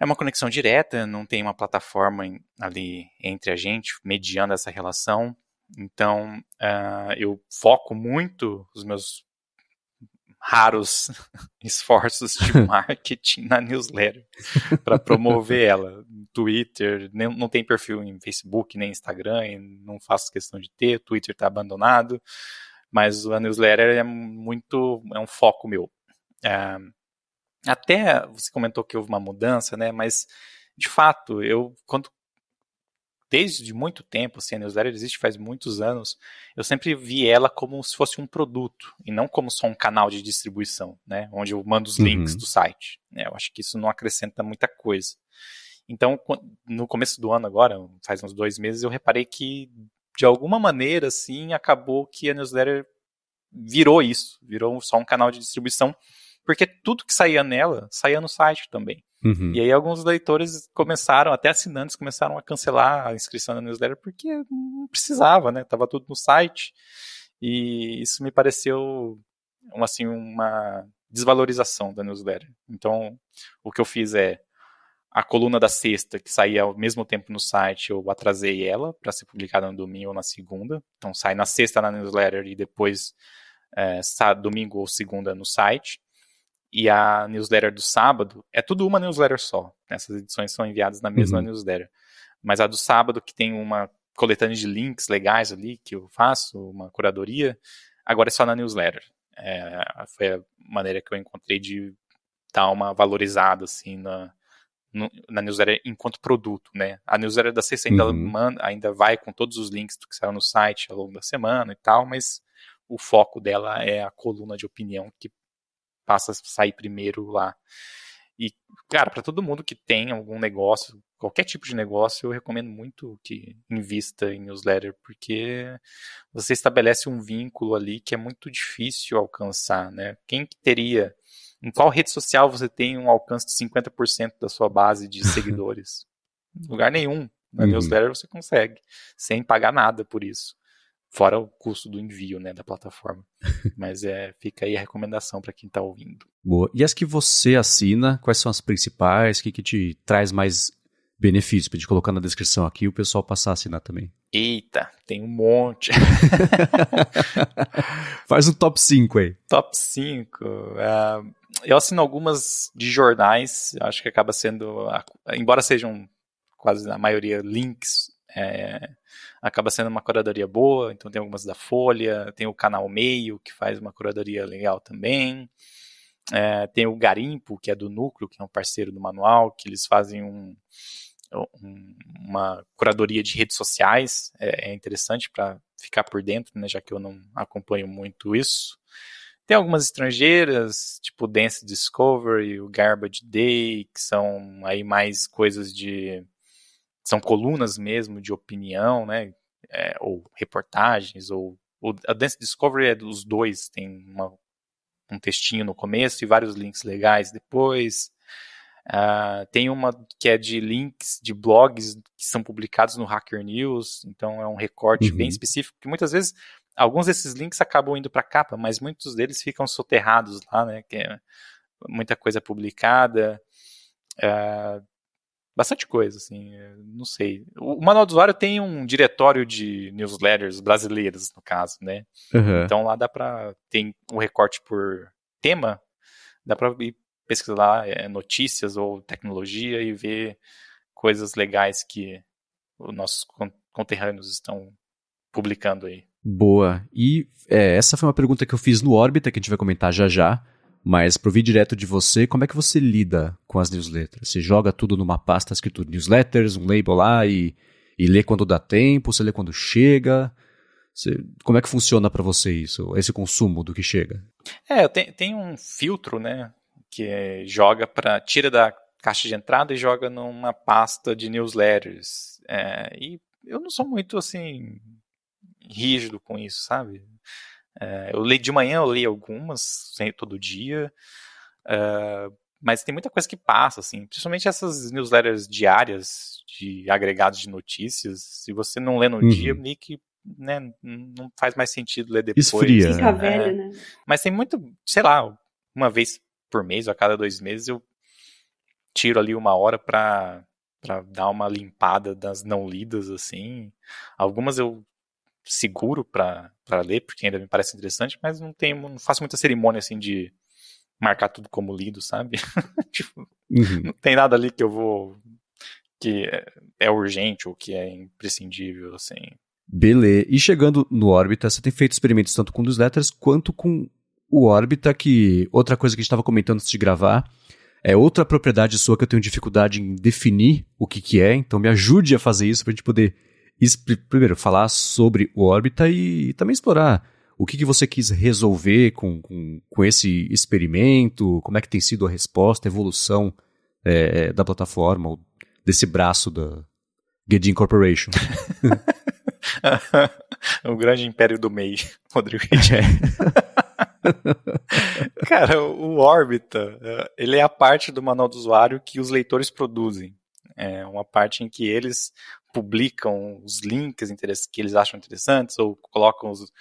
é 0.00 0.04
uma 0.06 0.16
conexão 0.16 0.48
direta, 0.48 1.06
não 1.06 1.26
tem 1.26 1.42
uma 1.42 1.52
plataforma 1.52 2.24
ali 2.58 3.04
entre 3.22 3.52
a 3.52 3.56
gente, 3.56 3.92
mediando 4.02 4.54
essa 4.54 4.70
relação. 4.70 5.36
Então, 5.76 6.38
uh, 6.38 7.12
eu 7.18 7.38
foco 7.50 7.94
muito 7.94 8.66
os 8.74 8.82
meus 8.82 9.26
raros 10.40 11.10
esforços 11.62 12.32
de 12.32 12.52
marketing 12.66 13.42
na 13.42 13.60
newsletter 13.60 14.26
para 14.82 14.98
promover 14.98 15.68
ela. 15.68 16.02
Twitter, 16.32 17.10
nem, 17.12 17.28
não 17.28 17.48
tem 17.48 17.64
perfil 17.64 18.02
em 18.02 18.18
Facebook 18.20 18.76
nem 18.78 18.90
Instagram, 18.90 19.42
não 19.84 20.00
faço 20.00 20.32
questão 20.32 20.60
de 20.60 20.70
ter, 20.70 20.98
Twitter 21.00 21.32
está 21.32 21.46
abandonado, 21.46 22.20
mas 22.90 23.26
a 23.26 23.40
newsletter 23.40 23.96
é 23.96 24.02
muito, 24.02 25.02
é 25.14 25.18
um 25.18 25.26
foco 25.26 25.68
meu. 25.68 25.84
Uh, 26.44 26.92
até 27.66 28.26
você 28.26 28.50
comentou 28.50 28.84
que 28.84 28.96
houve 28.96 29.08
uma 29.08 29.20
mudança, 29.20 29.76
né? 29.76 29.92
Mas 29.92 30.26
de 30.76 30.88
fato, 30.88 31.42
eu 31.42 31.74
quando 31.86 32.10
desde 33.32 33.72
muito 33.72 34.02
tempo, 34.02 34.40
assim, 34.40 34.56
a 34.56 34.58
newsletter 34.58 34.92
existe 34.92 35.18
faz 35.18 35.38
muitos 35.38 35.80
anos, 35.80 36.18
eu 36.54 36.62
sempre 36.62 36.94
vi 36.94 37.26
ela 37.26 37.48
como 37.48 37.82
se 37.82 37.96
fosse 37.96 38.20
um 38.20 38.26
produto 38.26 38.94
e 39.06 39.10
não 39.10 39.26
como 39.26 39.50
só 39.50 39.66
um 39.66 39.74
canal 39.74 40.10
de 40.10 40.20
distribuição, 40.20 40.98
né? 41.06 41.30
Onde 41.32 41.54
eu 41.54 41.64
mando 41.64 41.88
os 41.88 41.98
uhum. 41.98 42.04
links 42.04 42.36
do 42.36 42.44
site. 42.44 43.00
Né? 43.10 43.24
Eu 43.26 43.34
acho 43.34 43.50
que 43.50 43.62
isso 43.62 43.78
não 43.78 43.88
acrescenta 43.88 44.42
muita 44.42 44.68
coisa. 44.68 45.14
Então, 45.88 46.18
no 46.66 46.86
começo 46.86 47.20
do 47.20 47.32
ano 47.32 47.46
agora, 47.46 47.76
faz 48.04 48.22
uns 48.22 48.32
dois 48.32 48.58
meses, 48.58 48.82
eu 48.82 48.90
reparei 48.90 49.24
que 49.24 49.70
de 50.16 50.24
alguma 50.24 50.58
maneira, 50.58 51.08
assim, 51.08 51.52
acabou 51.52 52.06
que 52.06 52.30
a 52.30 52.34
newsletter 52.34 52.86
virou 53.50 54.02
isso, 54.02 54.38
virou 54.42 54.80
só 54.80 54.96
um 54.98 55.04
canal 55.04 55.30
de 55.30 55.38
distribuição 55.38 55.94
porque 56.44 56.66
tudo 56.66 57.04
que 57.04 57.14
saía 57.14 57.44
nela 57.44 57.88
saía 57.90 58.20
no 58.20 58.28
site 58.28 58.68
também. 58.70 59.04
Uhum. 59.24 59.52
E 59.54 59.60
aí 59.60 59.70
alguns 59.70 60.04
leitores 60.04 60.68
começaram, 60.74 61.32
até 61.32 61.48
assinantes 61.48 61.94
começaram 61.94 62.36
a 62.36 62.42
cancelar 62.42 63.06
a 63.06 63.14
inscrição 63.14 63.54
na 63.54 63.60
newsletter 63.60 63.96
porque 63.96 64.28
não 64.50 64.88
precisava, 64.90 65.52
né? 65.52 65.62
Tava 65.62 65.86
tudo 65.86 66.06
no 66.08 66.16
site. 66.16 66.72
E 67.40 68.02
isso 68.02 68.22
me 68.22 68.32
pareceu 68.32 69.20
assim 69.76 70.06
uma 70.06 70.84
desvalorização 71.08 71.94
da 71.94 72.02
newsletter. 72.02 72.50
Então, 72.68 73.16
o 73.62 73.70
que 73.70 73.80
eu 73.80 73.84
fiz 73.84 74.14
é 74.14 74.40
a 75.14 75.22
coluna 75.22 75.60
da 75.60 75.68
sexta, 75.68 76.18
que 76.18 76.32
saía 76.32 76.62
ao 76.62 76.76
mesmo 76.76 77.04
tempo 77.04 77.30
no 77.30 77.38
site, 77.38 77.90
eu 77.90 78.10
atrasei 78.10 78.66
ela 78.66 78.94
para 78.94 79.12
ser 79.12 79.26
publicada 79.26 79.70
no 79.70 79.76
domingo 79.76 80.08
ou 80.08 80.14
na 80.14 80.22
segunda. 80.22 80.82
Então 80.96 81.12
sai 81.12 81.34
na 81.34 81.44
sexta 81.44 81.82
na 81.82 81.92
newsletter 81.92 82.46
e 82.46 82.56
depois 82.56 83.14
é, 83.76 84.00
domingo 84.40 84.78
ou 84.78 84.86
segunda 84.86 85.34
no 85.34 85.44
site. 85.44 86.00
E 86.72 86.88
a 86.88 87.28
newsletter 87.28 87.70
do 87.72 87.82
sábado 87.82 88.42
é 88.50 88.62
tudo 88.62 88.86
uma 88.86 88.98
newsletter 88.98 89.38
só. 89.38 89.70
Essas 89.86 90.16
edições 90.16 90.50
são 90.50 90.64
enviadas 90.64 91.02
na 91.02 91.10
mesma 91.10 91.38
uhum. 91.38 91.44
newsletter. 91.44 91.90
Mas 92.42 92.58
a 92.60 92.66
do 92.66 92.76
sábado, 92.76 93.20
que 93.20 93.34
tem 93.34 93.52
uma 93.52 93.90
coletânea 94.16 94.56
de 94.56 94.66
links 94.66 95.08
legais 95.08 95.52
ali 95.52 95.78
que 95.84 95.94
eu 95.94 96.08
faço, 96.08 96.70
uma 96.70 96.90
curadoria, 96.90 97.58
agora 98.04 98.30
é 98.30 98.32
só 98.32 98.46
na 98.46 98.56
newsletter. 98.56 99.04
É, 99.36 99.84
foi 100.16 100.32
a 100.32 100.40
maneira 100.58 101.02
que 101.02 101.12
eu 101.12 101.18
encontrei 101.18 101.58
de 101.58 101.94
dar 102.54 102.70
uma 102.70 102.94
valorizada 102.94 103.64
assim 103.64 103.98
na, 103.98 104.32
no, 104.92 105.10
na 105.28 105.40
newsletter 105.40 105.80
enquanto 105.84 106.20
produto, 106.20 106.70
né? 106.74 107.00
A 107.06 107.16
newsletter 107.16 107.52
da 107.52 107.62
CC 107.62 107.88
ainda, 107.88 108.06
uhum. 108.06 108.12
manda, 108.12 108.64
ainda 108.64 108.92
vai 108.92 109.16
com 109.16 109.32
todos 109.32 109.56
os 109.56 109.70
links 109.70 109.96
do 109.96 110.06
que 110.06 110.14
saiu 110.14 110.32
no 110.32 110.40
site 110.40 110.86
ao 110.90 110.98
longo 110.98 111.12
da 111.12 111.22
semana 111.22 111.72
e 111.72 111.76
tal, 111.76 112.06
mas 112.06 112.42
o 112.88 112.98
foco 112.98 113.40
dela 113.40 113.82
é 113.82 114.02
a 114.02 114.10
coluna 114.10 114.56
de 114.56 114.66
opinião 114.66 115.12
que 115.18 115.30
passa 116.04 116.32
a 116.32 116.34
sair 116.34 116.72
primeiro 116.72 117.30
lá. 117.30 117.56
E, 118.38 118.52
cara, 118.90 119.10
para 119.10 119.22
todo 119.22 119.42
mundo 119.42 119.64
que 119.64 119.74
tem 119.74 120.10
algum 120.10 120.38
negócio, 120.38 121.02
qualquer 121.16 121.44
tipo 121.44 121.64
de 121.64 121.76
negócio, 121.76 122.26
eu 122.26 122.32
recomendo 122.32 122.68
muito 122.68 123.18
que 123.22 123.56
invista 123.70 124.34
em 124.34 124.40
newsletter, 124.40 124.94
porque 125.02 125.78
você 126.32 126.52
estabelece 126.52 127.08
um 127.08 127.20
vínculo 127.20 127.74
ali 127.74 128.00
que 128.00 128.14
é 128.14 128.18
muito 128.18 128.50
difícil 128.50 129.16
alcançar, 129.16 129.92
né? 129.92 130.16
Quem 130.26 130.44
que 130.44 130.56
teria 130.56 131.14
em 131.62 131.70
qual 131.70 131.88
rede 131.88 132.10
social 132.10 132.50
você 132.50 132.68
tem 132.68 132.98
um 132.98 133.08
alcance 133.08 133.46
de 133.46 133.52
50% 133.52 134.32
da 134.40 134.48
sua 134.48 134.68
base 134.68 135.08
de 135.08 135.22
seguidores? 135.26 136.06
lugar 136.68 136.90
nenhum. 136.90 137.28
Na 137.52 137.64
uhum. 137.64 137.70
newsletter 137.70 138.08
você 138.08 138.26
consegue, 138.26 138.80
sem 139.16 139.42
pagar 139.42 139.72
nada 139.72 140.04
por 140.04 140.24
isso. 140.24 140.54
Fora 141.10 141.38
o 141.38 141.46
custo 141.46 141.90
do 141.90 142.00
envio, 142.00 142.40
né, 142.40 142.54
da 142.54 142.64
plataforma. 142.64 143.22
Mas 143.76 144.02
é, 144.02 144.34
fica 144.40 144.64
aí 144.64 144.74
a 144.74 144.80
recomendação 144.80 145.42
para 145.42 145.52
quem 145.52 145.66
está 145.66 145.82
ouvindo. 145.82 146.26
Boa. 146.42 146.70
E 146.72 146.82
as 146.82 146.94
que 146.94 147.04
você 147.04 147.54
assina, 147.54 148.18
quais 148.22 148.38
são 148.38 148.48
as 148.48 148.62
principais? 148.62 149.38
O 149.38 149.42
que, 149.42 149.52
que 149.52 149.62
te 149.62 149.98
traz 150.06 150.32
mais 150.32 150.72
benefícios? 151.22 151.68
Para 151.68 151.78
gente 151.78 151.86
colocar 151.86 152.10
na 152.10 152.20
descrição 152.20 152.66
aqui 152.66 152.88
o 152.88 152.92
pessoal 152.92 153.22
passar 153.22 153.50
a 153.50 153.52
assinar 153.52 153.80
também. 153.80 154.12
Eita, 154.32 154.90
tem 155.06 155.22
um 155.22 155.28
monte. 155.28 155.92
Faz 158.26 158.48
um 158.48 158.52
top 158.52 158.80
5 158.80 159.18
aí. 159.18 159.36
Top 159.48 159.76
5. 159.76 160.44
Uh, 160.44 161.32
eu 161.64 161.76
assino 161.76 162.02
algumas 162.02 162.70
de 162.74 162.90
jornais, 162.90 163.76
acho 163.80 164.02
que 164.02 164.08
acaba 164.08 164.32
sendo, 164.32 164.88
embora 165.32 165.62
sejam 165.62 166.08
quase 166.56 166.90
a 166.90 166.98
maioria 166.98 167.40
links, 167.44 168.10
é, 168.34 168.90
acaba 169.40 169.70
sendo 169.70 169.88
uma 169.88 170.00
curadoria 170.00 170.46
boa, 170.46 170.92
então 170.92 171.10
tem 171.10 171.20
algumas 171.20 171.44
da 171.44 171.54
Folha, 171.54 172.32
tem 172.34 172.46
o 172.46 172.54
canal 172.54 172.88
Meio, 172.88 173.38
que 173.38 173.52
faz 173.52 173.78
uma 173.78 173.92
curadoria 173.92 174.44
legal 174.44 174.80
também, 174.80 175.48
é, 176.32 176.66
tem 176.66 176.86
o 176.86 176.96
Garimpo, 176.96 177.58
que 177.58 177.70
é 177.70 177.74
do 177.74 177.90
Núcleo, 177.90 178.28
que 178.28 178.40
é 178.40 178.44
um 178.44 178.48
parceiro 178.48 178.90
do 178.90 179.00
manual, 179.00 179.52
que 179.52 179.68
eles 179.68 179.86
fazem 179.86 180.22
um, 180.22 180.56
uma 182.20 182.64
curadoria 182.76 183.22
de 183.22 183.36
redes 183.36 183.56
sociais, 183.56 184.32
é, 184.38 184.70
é 184.70 184.74
interessante 184.74 185.30
para 185.30 185.60
ficar 185.80 186.04
por 186.04 186.22
dentro, 186.22 186.58
né, 186.58 186.68
já 186.68 186.80
que 186.80 186.92
eu 186.92 186.98
não 186.98 187.20
acompanho 187.34 187.88
muito 187.88 188.36
isso. 188.36 188.78
Tem 189.46 189.56
algumas 189.56 189.84
estrangeiras, 189.84 191.00
tipo 191.02 191.26
Dance 191.26 191.66
Discovery, 191.66 192.60
o 192.60 192.68
Garbage 192.68 193.24
Day, 193.24 193.88
que 193.92 194.00
são 194.00 194.64
aí 194.64 194.84
mais 194.84 195.26
coisas 195.26 195.74
de. 195.74 196.24
são 197.04 197.20
colunas 197.20 197.76
mesmo 197.76 198.20
de 198.20 198.32
opinião, 198.32 199.04
né? 199.04 199.34
É, 199.68 199.96
ou 200.00 200.24
reportagens, 200.34 201.30
ou, 201.30 201.58
A 202.06 202.12
Dance 202.12 202.38
Discovery 202.38 202.88
é 202.88 202.94
dos 202.94 203.24
dois, 203.24 203.68
tem 203.68 203.88
uma, 204.06 204.32
um 205.10 205.18
textinho 205.18 205.64
no 205.64 205.74
começo 205.74 206.22
e 206.22 206.26
vários 206.26 206.54
links 206.54 206.82
legais 206.84 207.32
depois. 207.32 208.11
Uh, 208.88 209.46
tem 209.52 209.70
uma 209.70 209.92
que 210.18 210.28
é 210.28 210.36
de 210.36 210.58
links 210.58 211.20
de 211.22 211.32
blogs 211.32 211.94
que 211.94 212.26
são 212.26 212.42
publicados 212.42 212.96
no 212.96 213.04
Hacker 213.04 213.42
News, 213.44 214.04
então 214.04 214.40
é 214.40 214.48
um 214.48 214.56
recorte 214.56 215.10
uhum. 215.10 215.16
bem 215.16 215.28
específico, 215.28 215.78
que 215.80 215.86
muitas 215.86 216.10
vezes 216.10 216.34
alguns 216.76 217.06
desses 217.06 217.32
links 217.34 217.60
acabam 217.60 217.96
indo 217.96 218.10
para 218.10 218.22
a 218.22 218.24
capa, 218.24 218.56
mas 218.56 218.80
muitos 218.80 219.14
deles 219.14 219.40
ficam 219.40 219.66
soterrados 219.66 220.40
lá, 220.52 220.64
né? 220.64 220.82
Que 220.82 220.96
é 220.96 221.20
muita 221.88 222.16
coisa 222.16 222.40
publicada. 222.40 223.40
É, 224.20 224.80
bastante 225.54 225.86
coisa, 225.86 226.16
assim, 226.16 226.52
não 226.78 227.04
sei. 227.04 227.44
O, 227.58 227.80
manual 227.80 228.06
do 228.06 228.10
usuário 228.10 228.34
tem 228.34 228.60
um 228.60 228.84
diretório 228.84 229.46
de 229.46 229.90
newsletters 229.92 230.60
brasileiras, 230.60 231.32
no 231.36 231.42
caso, 231.42 231.76
né? 231.80 232.04
Uhum. 232.34 232.64
Então 232.64 232.82
lá 232.82 232.96
dá 232.96 233.08
para 233.08 233.54
tem 233.70 233.94
um 234.10 234.18
recorte 234.18 234.60
por 234.66 235.10
tema, 235.40 235.80
dá 236.44 236.56
para 236.56 236.74
ir 236.80 236.96
pesquisar 237.32 237.54
lá 237.54 237.88
é, 237.88 238.08
notícias 238.08 238.76
ou 238.76 239.00
tecnologia 239.00 239.80
e 239.80 239.92
ver 239.92 240.36
coisas 240.92 241.34
legais 241.34 241.82
que 241.82 242.22
os 242.78 242.94
nossos 242.94 243.26
conterrâneos 243.72 244.30
estão 244.30 244.70
publicando 245.32 245.86
aí. 245.86 246.04
Boa. 246.22 246.86
E 246.92 247.26
é, 247.48 247.76
essa 247.76 247.96
foi 247.96 248.06
uma 248.06 248.14
pergunta 248.14 248.44
que 248.44 248.54
eu 248.54 248.58
fiz 248.58 248.82
no 248.82 248.92
Orbita, 248.92 249.30
que 249.30 249.38
a 249.38 249.40
gente 249.40 249.48
vai 249.48 249.58
comentar 249.58 249.92
já 249.92 250.08
já. 250.08 250.44
Mas 250.84 251.16
para 251.16 251.28
ouvir 251.28 251.42
direto 251.42 251.76
de 251.76 251.86
você, 251.86 252.26
como 252.26 252.44
é 252.44 252.46
que 252.46 252.56
você 252.56 252.80
lida 252.80 253.38
com 253.46 253.58
as 253.58 253.70
newsletters? 253.70 254.28
Você 254.28 254.40
joga 254.40 254.72
tudo 254.72 254.96
numa 254.96 255.16
pasta 255.16 255.52
escrito 255.52 255.88
newsletters, 255.88 256.56
um 256.56 256.66
label 256.66 256.94
lá 256.94 257.24
e, 257.24 257.54
e 257.96 258.06
lê 258.06 258.22
quando 258.22 258.44
dá 258.44 258.58
tempo, 258.58 259.12
você 259.12 259.22
lê 259.22 259.30
quando 259.30 259.52
chega? 259.52 260.32
Você, 260.92 261.24
como 261.44 261.56
é 261.56 261.62
que 261.62 261.68
funciona 261.68 262.10
para 262.10 262.22
você 262.22 262.52
isso, 262.52 262.96
esse 262.96 263.12
consumo 263.12 263.62
do 263.62 263.72
que 263.72 263.82
chega? 263.82 264.24
É, 264.68 264.86
tem, 264.88 265.12
tem 265.12 265.34
um 265.36 265.56
filtro, 265.56 266.18
né, 266.18 266.52
que 266.92 267.04
é, 267.04 267.44
joga 267.46 267.86
para 267.86 268.20
tira 268.20 268.50
da 268.50 268.70
caixa 269.02 269.26
de 269.26 269.34
entrada 269.34 269.72
e 269.72 269.78
joga 269.78 270.10
numa 270.10 270.52
pasta 270.52 271.16
de 271.16 271.30
newsletters. 271.30 272.38
É, 272.46 272.94
e 273.00 273.18
eu 273.46 273.58
não 273.58 273.70
sou 273.70 273.88
muito 273.88 274.18
assim 274.18 274.78
rígido 275.68 276.20
com 276.20 276.38
isso, 276.38 276.62
sabe? 276.62 277.02
É, 277.80 278.10
eu 278.12 278.20
leio 278.20 278.40
de 278.40 278.52
manhã, 278.52 278.76
eu 278.76 278.84
leio 278.84 279.08
algumas, 279.08 279.94
todo 280.18 280.38
dia, 280.38 280.92
é, 281.66 282.28
mas 282.60 282.84
tem 282.84 282.92
muita 282.92 283.08
coisa 283.08 283.26
que 283.26 283.36
passa, 283.36 283.80
assim, 283.80 284.06
principalmente 284.06 284.46
essas 284.46 284.92
newsletters 284.92 285.48
diárias 285.48 286.44
de 286.46 286.88
agregados 286.90 287.40
de 287.40 287.48
notícias. 287.48 288.22
Se 288.22 288.52
você 288.52 288.78
não 288.78 288.98
lê 288.98 289.08
no 289.08 289.18
uhum. 289.18 289.28
dia, 289.28 289.54
meio 289.54 289.76
que 289.76 289.98
né, 290.38 290.60
não 290.80 291.32
faz 291.40 291.54
mais 291.56 291.72
sentido 291.72 292.12
ler 292.12 292.22
depois. 292.22 292.46
Esfria. 292.46 292.92
Fica 292.92 293.12
velho, 293.12 293.56
né? 293.56 293.70
Mas 294.06 294.20
tem 294.20 294.30
muito, 294.30 294.62
sei 294.86 295.02
lá, 295.02 295.36
uma 295.74 295.90
vez 295.90 296.20
por 296.52 296.62
mês 296.62 296.86
ou 296.86 296.92
a 296.92 296.94
cada 296.94 297.16
dois 297.16 297.40
meses 297.40 297.68
eu 297.68 297.82
tiro 298.94 299.18
ali 299.18 299.34
uma 299.34 299.56
hora 299.56 299.78
para 299.78 300.44
para 300.80 301.00
dar 301.02 301.30
uma 301.30 301.48
limpada 301.48 302.12
das 302.12 302.42
não 302.42 302.68
lidas 302.68 303.08
assim. 303.08 303.72
Algumas 304.18 304.58
eu 304.58 304.84
seguro 305.44 306.04
para 306.04 306.50
ler, 306.84 307.02
porque 307.02 307.24
ainda 307.24 307.38
me 307.38 307.46
parece 307.46 307.76
interessante, 307.76 308.18
mas 308.20 308.40
não 308.40 308.52
tenho, 308.52 308.88
não 308.88 308.98
faço 308.98 309.22
muita 309.22 309.36
cerimônia 309.36 309.78
assim 309.78 309.96
de 309.96 310.32
marcar 311.00 311.28
tudo 311.28 311.48
como 311.48 311.74
lido, 311.74 312.02
sabe? 312.02 312.36
tipo, 312.90 313.28
uhum. 313.48 313.82
não 313.84 313.92
tem 313.92 314.16
nada 314.16 314.34
ali 314.34 314.50
que 314.50 314.62
eu 314.62 314.68
vou 314.68 315.20
que 316.00 316.24
é, 316.24 316.44
é 316.80 316.90
urgente 316.90 317.48
ou 317.48 317.54
que 317.54 317.74
é 317.74 317.88
imprescindível, 317.88 318.92
assim. 318.96 319.20
Beleza. 319.68 320.26
E 320.28 320.38
chegando 320.38 320.84
no 320.90 321.08
Orbita, 321.08 321.48
você 321.48 321.62
tem 321.62 321.72
feito 321.72 321.92
experimentos 321.92 322.34
tanto 322.34 322.52
com 322.52 322.62
newsletters 322.62 323.10
quanto 323.10 323.52
com 323.52 323.88
o 324.32 324.46
Orbita, 324.46 324.94
que 324.94 325.46
outra 325.52 325.76
coisa 325.76 325.94
que 325.94 326.00
a 326.00 326.02
gente 326.02 326.06
estava 326.06 326.22
comentando 326.22 326.56
antes 326.56 326.70
de 326.70 326.78
gravar, 326.78 327.30
é 327.84 327.94
outra 327.94 328.24
propriedade 328.24 328.78
sua 328.78 328.96
que 328.96 329.04
eu 329.04 329.08
tenho 329.08 329.20
dificuldade 329.20 329.82
em 329.82 329.94
definir 329.94 330.64
o 330.78 330.86
que, 330.86 331.02
que 331.02 331.20
é, 331.20 331.34
então 331.34 331.58
me 331.58 331.68
ajude 331.68 332.14
a 332.14 332.18
fazer 332.18 332.48
isso 332.48 332.64
para 332.64 332.70
a 332.70 332.72
gente 332.72 332.82
poder 332.82 333.14
primeiro, 334.08 334.34
falar 334.34 334.68
sobre 334.68 335.30
o 335.34 335.44
órbita 335.44 335.88
e, 335.88 336.30
e 336.30 336.32
também 336.32 336.54
explorar 336.54 337.06
o 337.36 337.44
que, 337.44 337.58
que 337.58 337.64
você 337.64 337.86
quis 337.86 338.08
resolver 338.08 338.92
com, 338.92 339.20
com, 339.20 339.60
com, 339.68 339.84
esse 339.84 340.26
experimento, 340.30 341.40
como 341.42 341.58
é 341.58 341.60
que 341.60 341.68
tem 341.68 341.80
sido 341.80 342.06
a 342.06 342.10
resposta, 342.10 342.68
a 342.68 342.70
evolução 342.70 343.34
é, 343.84 344.32
da 344.32 344.44
plataforma, 344.44 345.18
desse 345.64 345.84
braço 345.84 346.30
da 346.30 346.64
Gedin 347.30 347.52
Corporation. 347.52 348.10
o 350.64 350.76
grande 350.76 351.06
império 351.06 351.38
do 351.38 351.50
MEI, 351.50 351.76
Rodrigo. 352.12 352.44
É. 352.52 353.42
Cara, 355.26 355.62
o 355.62 355.98
Orbita, 355.98 356.78
ele 357.16 357.36
é 357.36 357.42
a 357.42 357.48
parte 357.48 357.92
do 357.92 358.02
manual 358.02 358.28
do 358.28 358.36
usuário 358.36 358.80
que 358.80 359.00
os 359.00 359.10
leitores 359.10 359.50
produzem. 359.50 360.16
É 360.56 360.84
uma 360.86 361.04
parte 361.04 361.42
em 361.42 361.48
que 361.48 361.66
eles 361.68 362.12
publicam 362.52 363.40
os 363.42 363.60
links 363.60 364.10
que 364.52 364.60
eles 364.60 364.74
acham 364.74 364.98
interessantes 364.98 365.58
ou 365.58 365.76
colocam 365.76 366.30
os, 366.30 366.52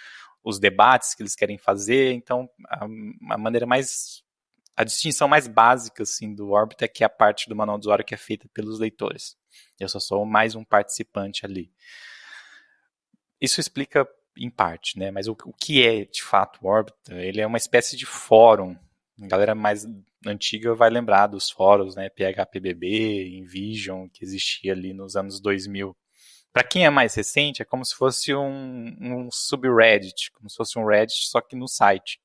os 0.44 0.60
debates 0.60 1.14
que 1.14 1.22
eles 1.22 1.36
querem 1.36 1.58
fazer. 1.58 2.14
Então, 2.14 2.50
a, 2.68 2.86
a 2.86 3.38
maneira 3.38 3.66
mais 3.66 4.24
a 4.76 4.84
distinção 4.84 5.28
mais 5.28 5.48
básica 5.48 6.04
assim, 6.04 6.34
do 6.34 6.52
Orbit 6.52 6.84
é 6.84 6.88
que 6.88 7.04
é 7.04 7.06
a 7.06 7.10
parte 7.10 7.50
do 7.50 7.56
manual 7.56 7.78
do 7.78 7.82
usuário 7.82 8.06
que 8.06 8.16
é 8.16 8.18
feita 8.18 8.48
pelos 8.54 8.80
leitores. 8.80 9.36
Eu 9.80 9.90
só 9.90 10.00
sou 10.00 10.26
mais 10.26 10.56
um 10.56 10.64
participante 10.64 11.46
ali. 11.46 11.72
Isso 13.40 13.60
explica 13.60 14.08
em 14.38 14.50
parte, 14.50 14.98
né? 14.98 15.12
Mas 15.12 15.28
o, 15.28 15.34
o 15.46 15.54
que 15.54 15.86
é 15.86 16.06
de 16.06 16.24
fato 16.24 16.60
o 16.62 16.68
Orbit? 16.68 16.96
Ele 17.10 17.42
é 17.42 17.48
uma 17.48 17.58
espécie 17.58 17.96
de 17.96 18.06
fórum. 18.06 18.76
A 19.22 19.28
galera 19.28 19.54
mais 19.56 19.86
antiga 20.26 20.74
vai 20.74 20.90
lembrar 20.90 21.28
dos 21.28 21.50
fóruns, 21.50 21.96
né? 21.96 22.10
PHPBB, 22.10 23.38
Envision, 23.38 24.08
que 24.10 24.24
existia 24.24 24.74
ali 24.74 24.94
nos 24.94 25.16
anos 25.16 25.40
2000. 25.40 25.96
Para 26.54 26.64
quem 26.64 26.86
é 26.86 26.90
mais 26.90 27.16
recente, 27.16 27.62
é 27.62 27.66
como 27.66 27.86
se 27.86 27.96
fosse 27.96 28.34
um, 28.36 28.96
um 29.00 29.30
subreddit, 29.32 30.32
como 30.32 30.50
se 30.50 30.58
fosse 30.58 30.78
um 30.78 30.86
Reddit, 30.86 31.30
só 31.30 31.40
que 31.40 31.56
no 31.56 31.68
site. 31.68 32.20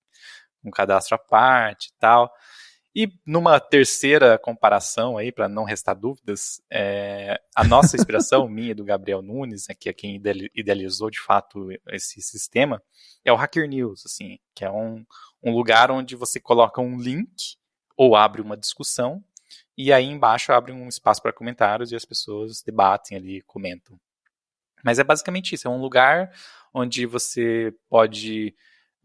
Um 0.65 0.71
cadastro 0.71 1.15
à 1.15 1.19
parte 1.19 1.87
e 1.87 1.99
tal. 2.01 2.33
E 2.99 3.13
numa 3.27 3.61
terceira 3.61 4.39
comparação 4.39 5.19
aí, 5.19 5.31
para 5.31 5.51
não 5.51 5.65
restar 5.65 5.95
dúvidas, 5.95 6.63
é, 6.73 7.39
a 7.55 7.63
nossa 7.63 7.95
inspiração, 8.01 8.49
minha 8.49 8.71
e 8.71 8.75
do 8.75 8.87
Gabriel 8.87 9.21
Nunes, 9.21 9.67
né, 9.69 9.75
que 9.79 9.91
é 9.91 9.93
quem 9.93 10.19
idealizou 10.55 11.11
de 11.11 11.21
fato 11.21 11.69
esse 11.89 12.23
sistema, 12.23 12.83
é 13.23 13.31
o 13.31 13.37
Hacker 13.37 13.69
News, 13.69 14.07
assim, 14.07 14.39
que 14.55 14.65
é 14.65 14.71
um, 14.71 15.05
um 15.43 15.53
lugar 15.53 15.91
onde 15.91 16.17
você 16.17 16.41
coloca 16.41 16.81
um 16.81 16.99
link 16.99 17.59
ou 17.99 18.17
abre 18.17 18.41
uma 18.41 18.57
discussão 18.57 19.23
e 19.77 19.93
aí 19.93 20.07
embaixo 20.07 20.51
abre 20.51 20.73
um 20.73 20.89
espaço 20.89 21.21
para 21.21 21.35
comentários 21.35 21.93
e 21.93 21.97
as 21.97 22.05
pessoas 22.07 22.63
debatem 22.63 23.19
ali, 23.19 23.43
comentam. 23.43 24.01
Mas 24.83 24.99
é 24.99 25.05
basicamente 25.05 25.55
isso, 25.55 25.69
é 25.69 25.71
um 25.71 25.83
lugar 25.83 26.33
onde 26.73 27.05
você 27.05 27.75
pode 27.91 28.55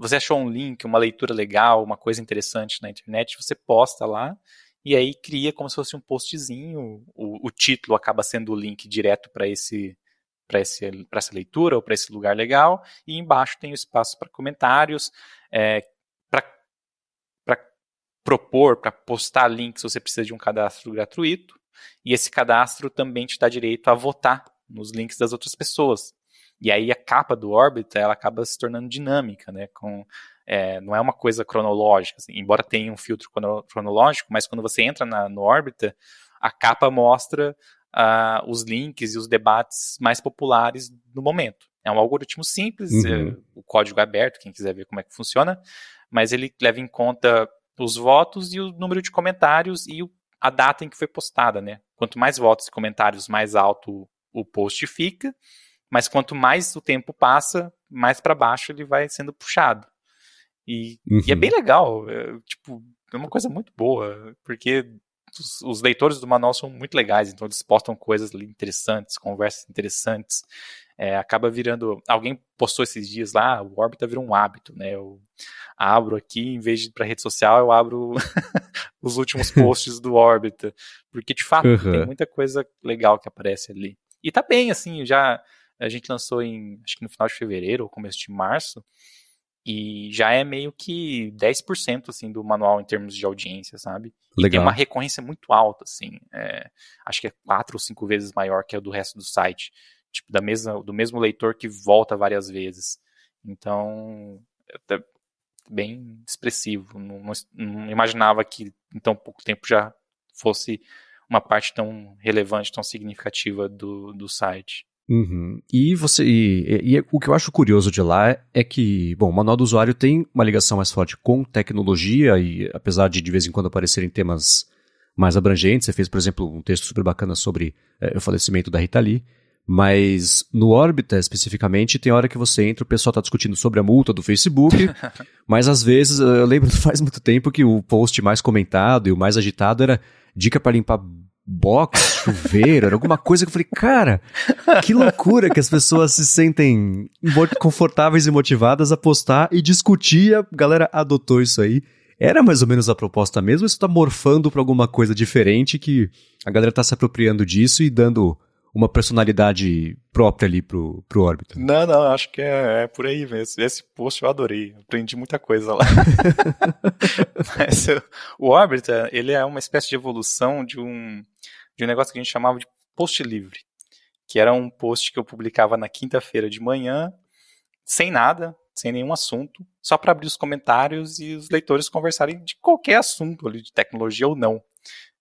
você 0.02 0.16
achou 0.16 0.39
um 0.39 0.49
link, 0.49 0.84
uma 0.86 0.97
leitura 0.97 1.34
legal, 1.34 1.84
uma 1.84 1.95
coisa 1.95 2.22
interessante 2.22 2.82
na 2.82 2.89
internet, 2.89 3.38
você 3.39 3.54
posta 3.54 4.06
lá 4.06 4.36
e 4.84 4.95
aí 4.95 5.14
cria 5.14 5.54
como 5.54 5.70
se 5.70 5.76
fosse 5.76 5.95
um 5.95 6.02
postzinho. 6.02 7.04
O, 7.14 7.47
o 7.47 7.52
título 7.52 7.95
acaba 7.95 8.24
sendo 8.24 8.52
o 8.52 8.56
link 8.56 8.88
direto 8.88 9.30
para 9.30 9.47
esse 9.47 9.97
para 10.47 10.60
essa 10.60 11.34
leitura 11.34 11.78
ou 11.78 11.82
para 11.82 11.93
esse 11.93 12.12
lugar 12.12 12.36
legal, 12.36 12.84
e 13.08 13.18
embaixo 13.18 13.58
tem 13.58 13.72
o 13.72 13.74
espaço 13.74 14.20
para 14.20 14.28
comentários, 14.28 15.10
é, 15.49 15.88
para 16.30 17.58
propor, 18.22 18.76
para 18.82 18.91
postar 18.91 19.47
links, 19.47 19.82
você 19.84 19.97
precisa 19.97 20.26
de 20.26 20.34
um 20.34 20.38
cadastro 20.38 20.91
gratuito, 20.91 21.58
e 22.04 22.14
esse 22.14 22.30
cadastro 22.30 22.89
também 22.89 23.26
te 23.26 23.39
dá 23.39 23.47
direito 23.47 23.88
a 23.88 23.93
votar 23.93 24.43
nos 24.70 24.91
links 24.91 25.18
das 25.18 25.32
outras 25.32 25.56
pessoas. 25.56 26.14
E 26.62 26.72
aí 26.72 26.91
a 26.91 26.95
capa 26.95 27.36
do 27.36 27.49
Orbit 27.49 27.97
ela 27.97 28.14
acaba 28.14 28.45
se 28.45 28.57
tornando 28.57 28.88
dinâmica, 28.88 29.51
né? 29.51 29.68
Com, 29.74 30.05
é, 30.45 30.80
não 30.80 30.95
é 30.95 31.01
uma 31.01 31.14
coisa 31.14 31.43
cronológica, 31.43 32.18
assim, 32.20 32.34
embora 32.38 32.64
tenha 32.64 32.93
um 32.93 32.97
filtro 32.97 33.30
cronológico, 33.68 34.28
mas 34.32 34.45
quando 34.45 34.62
você 34.62 34.84
entra 34.84 35.05
na, 35.05 35.28
no 35.28 35.41
Orbit, 35.41 35.93
a 36.39 36.51
capa 36.51 36.91
mostra 36.91 37.55
uh, 37.95 38.49
os 38.49 38.64
links 38.64 39.16
e 39.16 39.18
os 39.18 39.28
debates 39.28 39.97
mais 39.99 40.22
populares 40.22 40.91
no 41.14 41.22
momento. 41.22 41.66
É 41.84 41.91
um 41.91 41.97
algoritmo 41.97 42.43
simples, 42.43 42.91
uhum. 42.91 43.30
é, 43.30 43.38
o 43.55 43.64
código 43.64 43.99
é 43.99 44.03
aberto, 44.03 44.39
quem 44.39 44.51
quiser 44.51 44.74
ver 44.74 44.86
como 44.86 44.99
é 44.99 45.03
que 45.03 45.16
funciona, 45.16 45.59
mas 46.12 46.32
ele 46.32 46.53
leva 46.62 46.80
em 46.80 46.88
conta 46.88 47.49
os 47.80 47.95
votos 47.95 48.53
e 48.53 48.59
o 48.59 48.72
número 48.74 49.01
de 49.01 49.09
comentários 49.09 49.88
e 49.88 50.03
o, 50.03 50.12
a 50.39 50.51
data 50.51 50.86
em 50.86 50.89
que 50.89 50.97
foi 50.97 51.07
postada, 51.07 51.59
né? 51.59 51.82
Quanto 51.95 52.20
mais 52.20 52.38
votos 52.38 52.68
e 52.68 52.72
comentários, 52.72 53.28
mais 53.28 53.55
alto 53.55 54.07
o 54.32 54.45
post 54.45 54.86
fica, 54.86 55.34
mas 55.92 56.08
quanto 56.08 56.34
mais 56.34 56.74
o 56.76 56.82
tempo 56.82 57.14
passa, 57.14 57.72
mais 57.89 58.22
para 58.22 58.34
baixo 58.34 58.72
ele 58.72 58.86
vai 58.86 59.10
sendo 59.10 59.34
puxado. 59.34 59.86
E, 60.66 60.98
uhum. 61.06 61.22
e 61.28 61.32
é 61.32 61.36
bem 61.36 61.50
legal, 61.50 62.10
é, 62.10 62.39
tipo, 62.46 62.82
é 63.14 63.18
uma 63.18 63.28
coisa 63.28 63.50
muito 63.50 63.74
boa, 63.76 64.36
porque 64.44 64.89
os, 65.38 65.62
os, 65.64 65.82
leitores 65.82 66.20
do 66.20 66.28
manual 66.28 66.54
são 66.54 66.70
muito 66.70 66.96
legais, 66.96 67.32
então 67.32 67.46
eles 67.46 67.62
postam 67.62 67.96
coisas 67.96 68.34
interessantes, 68.34 69.18
conversas 69.18 69.70
interessantes. 69.70 70.44
É, 70.98 71.18
acaba 71.18 71.50
virando. 71.50 72.00
Alguém 72.08 72.39
postou 72.56 72.84
esses 72.84 73.10
dias 73.10 73.34
lá, 73.34 73.62
o 73.62 73.74
Orbita 73.80 74.06
virou 74.06 74.24
um 74.24 74.36
hábito, 74.36 74.72
né? 74.76 74.94
Eu 74.94 75.20
abro 75.76 76.16
aqui, 76.16 76.50
em 76.50 76.60
vez 76.60 76.82
de 76.82 76.88
ir 76.89 76.92
para 76.92 77.06
rede 77.06 77.24
social, 77.24 77.58
eu 77.58 77.72
abro 77.72 78.14
os 79.02 79.18
últimos 79.18 79.50
posts 79.52 80.00
do 80.00 80.14
Orbita, 80.14 80.74
porque 81.12 81.34
de 81.34 81.44
fato 81.44 81.68
uhum. 81.68 81.92
tem 81.92 82.06
muita 82.06 82.28
coisa 82.28 82.66
legal 82.84 83.18
que 83.18 83.28
aparece 83.28 83.72
ali. 83.72 83.98
E 84.24 84.32
tá 84.32 84.46
bem, 84.48 84.70
assim, 84.70 85.04
já 85.06 85.42
a 85.82 85.89
gente 85.89 86.09
lançou 86.09 86.41
em, 86.41 86.79
acho 86.86 86.95
que 86.95 87.03
no 87.03 87.09
final 87.09 87.27
de 87.27 87.34
fevereiro 87.34 87.84
ou 87.84 87.89
começo 87.89 88.19
de 88.19 88.32
março, 88.32 88.84
e 89.65 90.09
já 90.11 90.32
é 90.32 90.43
meio 90.43 90.71
que 90.71 91.32
10% 91.34 92.09
assim 92.09 92.32
do 92.32 92.43
manual 92.43 92.82
em 92.82 92.86
termos 92.86 93.15
de 93.15 93.25
audiência, 93.25 93.77
sabe? 93.77 94.13
E 94.38 94.41
Legal. 94.41 94.51
tem 94.51 94.59
uma 94.59 94.71
recorrência 94.71 95.21
muito 95.21 95.53
alta, 95.53 95.84
assim. 95.84 96.19
É, 96.34 96.69
acho 97.05 97.21
que 97.21 97.27
é 97.27 97.34
quatro 97.45 97.75
ou 97.75 97.79
cinco 97.79 98.07
vezes 98.07 98.32
maior 98.34 98.63
que 98.63 98.75
a 98.75 98.79
do 98.79 98.89
resto 98.89 99.17
do 99.17 99.23
site. 99.23 99.71
Tipo, 100.11 100.32
da 100.32 100.41
mesma, 100.41 100.82
do 100.84 100.93
mesmo 100.93 101.19
leitor 101.19 101.55
que 101.55 101.67
volta 101.67 102.17
várias 102.17 102.49
vezes. 102.49 102.97
Então, 103.45 104.41
é 104.89 104.99
bem 105.69 106.23
expressivo. 106.27 106.97
Não, 106.97 107.19
não, 107.19 107.34
não 107.53 107.91
imaginava 107.91 108.43
que 108.43 108.73
em 108.93 108.99
tão 108.99 109.15
pouco 109.15 109.43
tempo 109.43 109.67
já 109.67 109.93
fosse 110.34 110.82
uma 111.29 111.39
parte 111.39 111.73
tão 111.73 112.15
relevante, 112.19 112.71
tão 112.71 112.84
significativa 112.84 113.69
do, 113.69 114.11
do 114.11 114.27
site. 114.27 114.86
Uhum. 115.12 115.62
E 115.70 115.93
você 115.93 116.24
e, 116.24 116.95
e, 116.95 117.03
o 117.12 117.20
que 117.20 117.28
eu 117.28 117.34
acho 117.34 117.51
curioso 117.51 117.91
de 117.91 118.01
lá 118.01 118.38
é 118.53 118.64
que, 118.64 119.14
bom, 119.16 119.30
o 119.30 119.34
manual 119.34 119.57
do 119.57 119.64
usuário 119.64 119.93
tem 119.93 120.26
uma 120.34 120.41
ligação 120.45 120.78
mais 120.78 120.89
forte 120.89 121.18
com 121.18 121.43
tecnologia 121.43 122.39
e 122.39 122.72
apesar 122.74 123.09
de 123.09 123.20
de 123.20 123.30
vez 123.30 123.45
em 123.45 123.51
quando 123.51 123.66
aparecerem 123.66 124.09
temas 124.09 124.66
mais 125.14 125.36
abrangentes, 125.36 125.86
você 125.86 125.91
fez, 125.91 126.07
por 126.07 126.18
exemplo, 126.18 126.49
um 126.49 126.62
texto 126.62 126.86
super 126.86 127.03
bacana 127.03 127.36
sobre 127.36 127.76
é, 127.99 128.18
o 128.18 128.22
falecimento 128.22 128.72
da 128.72 128.80
Rita 128.80 129.01
Lee, 129.01 129.22
mas 129.68 130.45
no 130.53 130.70
Orbita 130.70 131.20
especificamente 131.20 131.99
tem 131.99 132.14
hora 132.14 132.30
que 132.30 132.38
você 132.38 132.64
entra, 132.64 132.84
o 132.84 132.88
pessoal 132.88 133.12
está 133.12 133.20
discutindo 133.20 133.57
sobre 133.57 133.82
a 133.82 133.84
multa 133.84 134.14
do 134.14 134.24
Facebook, 134.24 134.78
mas 135.45 135.68
às 135.68 135.84
vezes 135.84 136.22
eu 136.22 136.45
lembro 136.45 136.72
faz 136.72 137.01
muito 137.01 137.20
tempo 137.20 137.51
que 137.51 137.66
o 137.66 137.84
post 137.84 138.22
mais 138.22 138.39
comentado 138.39 139.09
e 139.09 139.12
o 139.12 139.18
mais 139.18 139.36
agitado 139.36 139.84
era 139.84 139.99
dica 140.34 140.57
para 140.57 140.72
limpar 140.72 141.01
box, 141.52 142.24
chuveiro, 142.24 142.86
era 142.86 142.95
alguma 142.95 143.18
coisa 143.18 143.45
que 143.45 143.49
eu 143.49 143.54
falei, 143.54 143.68
cara, 143.76 144.22
que 144.84 144.93
loucura 144.93 145.49
que 145.49 145.60
as 145.60 145.70
pessoas 145.70 146.14
se 146.14 146.26
sentem 146.26 147.10
confortáveis 147.60 148.26
e 148.26 148.32
motivadas 148.32 148.91
a 148.91 148.97
postar 148.97 149.49
e 149.52 149.62
discutir, 149.62 150.36
a 150.36 150.45
galera 150.52 150.89
adotou 150.93 151.41
isso 151.41 151.62
aí. 151.62 151.84
Era 152.20 152.43
mais 152.43 152.62
ou 152.62 152.68
menos 152.68 152.88
a 152.88 152.95
proposta 152.95 153.41
mesmo, 153.41 153.66
isso 153.66 153.80
tá 153.80 153.88
morfando 153.88 154.52
para 154.52 154.62
alguma 154.62 154.88
coisa 154.88 155.14
diferente 155.14 155.80
que 155.80 156.10
a 156.45 156.52
galera 156.52 156.72
tá 156.72 156.84
se 156.84 156.93
apropriando 156.93 157.45
disso 157.45 157.84
e 157.84 157.89
dando 157.89 158.38
uma 158.74 158.88
personalidade 158.88 159.97
própria 160.14 160.47
ali 160.47 160.62
pro, 160.62 161.04
pro 161.10 161.24
Orbita. 161.24 161.56
Não, 161.58 161.86
não, 161.86 162.04
acho 162.04 162.32
que 162.32 162.41
é, 162.41 162.84
é 162.84 162.88
por 162.88 163.06
aí 163.06 163.26
mesmo. 163.26 163.62
Esse 163.62 163.84
post 163.95 164.24
eu 164.24 164.30
adorei, 164.30 164.74
aprendi 164.80 165.16
muita 165.16 165.38
coisa 165.38 165.74
lá. 165.74 165.84
Mas 167.58 167.88
o 168.39 168.49
Orbita, 168.49 169.10
ele 169.12 169.34
é 169.34 169.43
uma 169.43 169.60
espécie 169.60 169.89
de 169.89 169.95
evolução 169.95 170.64
de 170.64 170.80
um, 170.80 171.22
de 171.82 171.86
um 171.86 171.88
negócio 171.88 172.13
que 172.13 172.19
a 172.19 172.23
gente 172.23 172.32
chamava 172.32 172.59
de 172.59 172.67
post 172.95 173.23
livre, 173.23 173.59
que 174.27 174.39
era 174.39 174.53
um 174.53 174.69
post 174.69 175.11
que 175.11 175.17
eu 175.17 175.25
publicava 175.25 175.75
na 175.75 175.89
quinta-feira 175.89 176.47
de 176.47 176.59
manhã, 176.59 177.11
sem 177.84 178.11
nada, 178.11 178.55
sem 178.75 178.91
nenhum 178.91 179.11
assunto, 179.11 179.65
só 179.82 179.97
para 179.97 180.11
abrir 180.11 180.27
os 180.27 180.38
comentários 180.38 181.19
e 181.19 181.34
os 181.34 181.49
leitores 181.49 181.89
conversarem 181.89 182.43
de 182.43 182.55
qualquer 182.57 182.97
assunto 182.97 183.47
ali, 183.47 183.63
de 183.63 183.73
tecnologia 183.73 184.27
ou 184.27 184.36
não. 184.36 184.61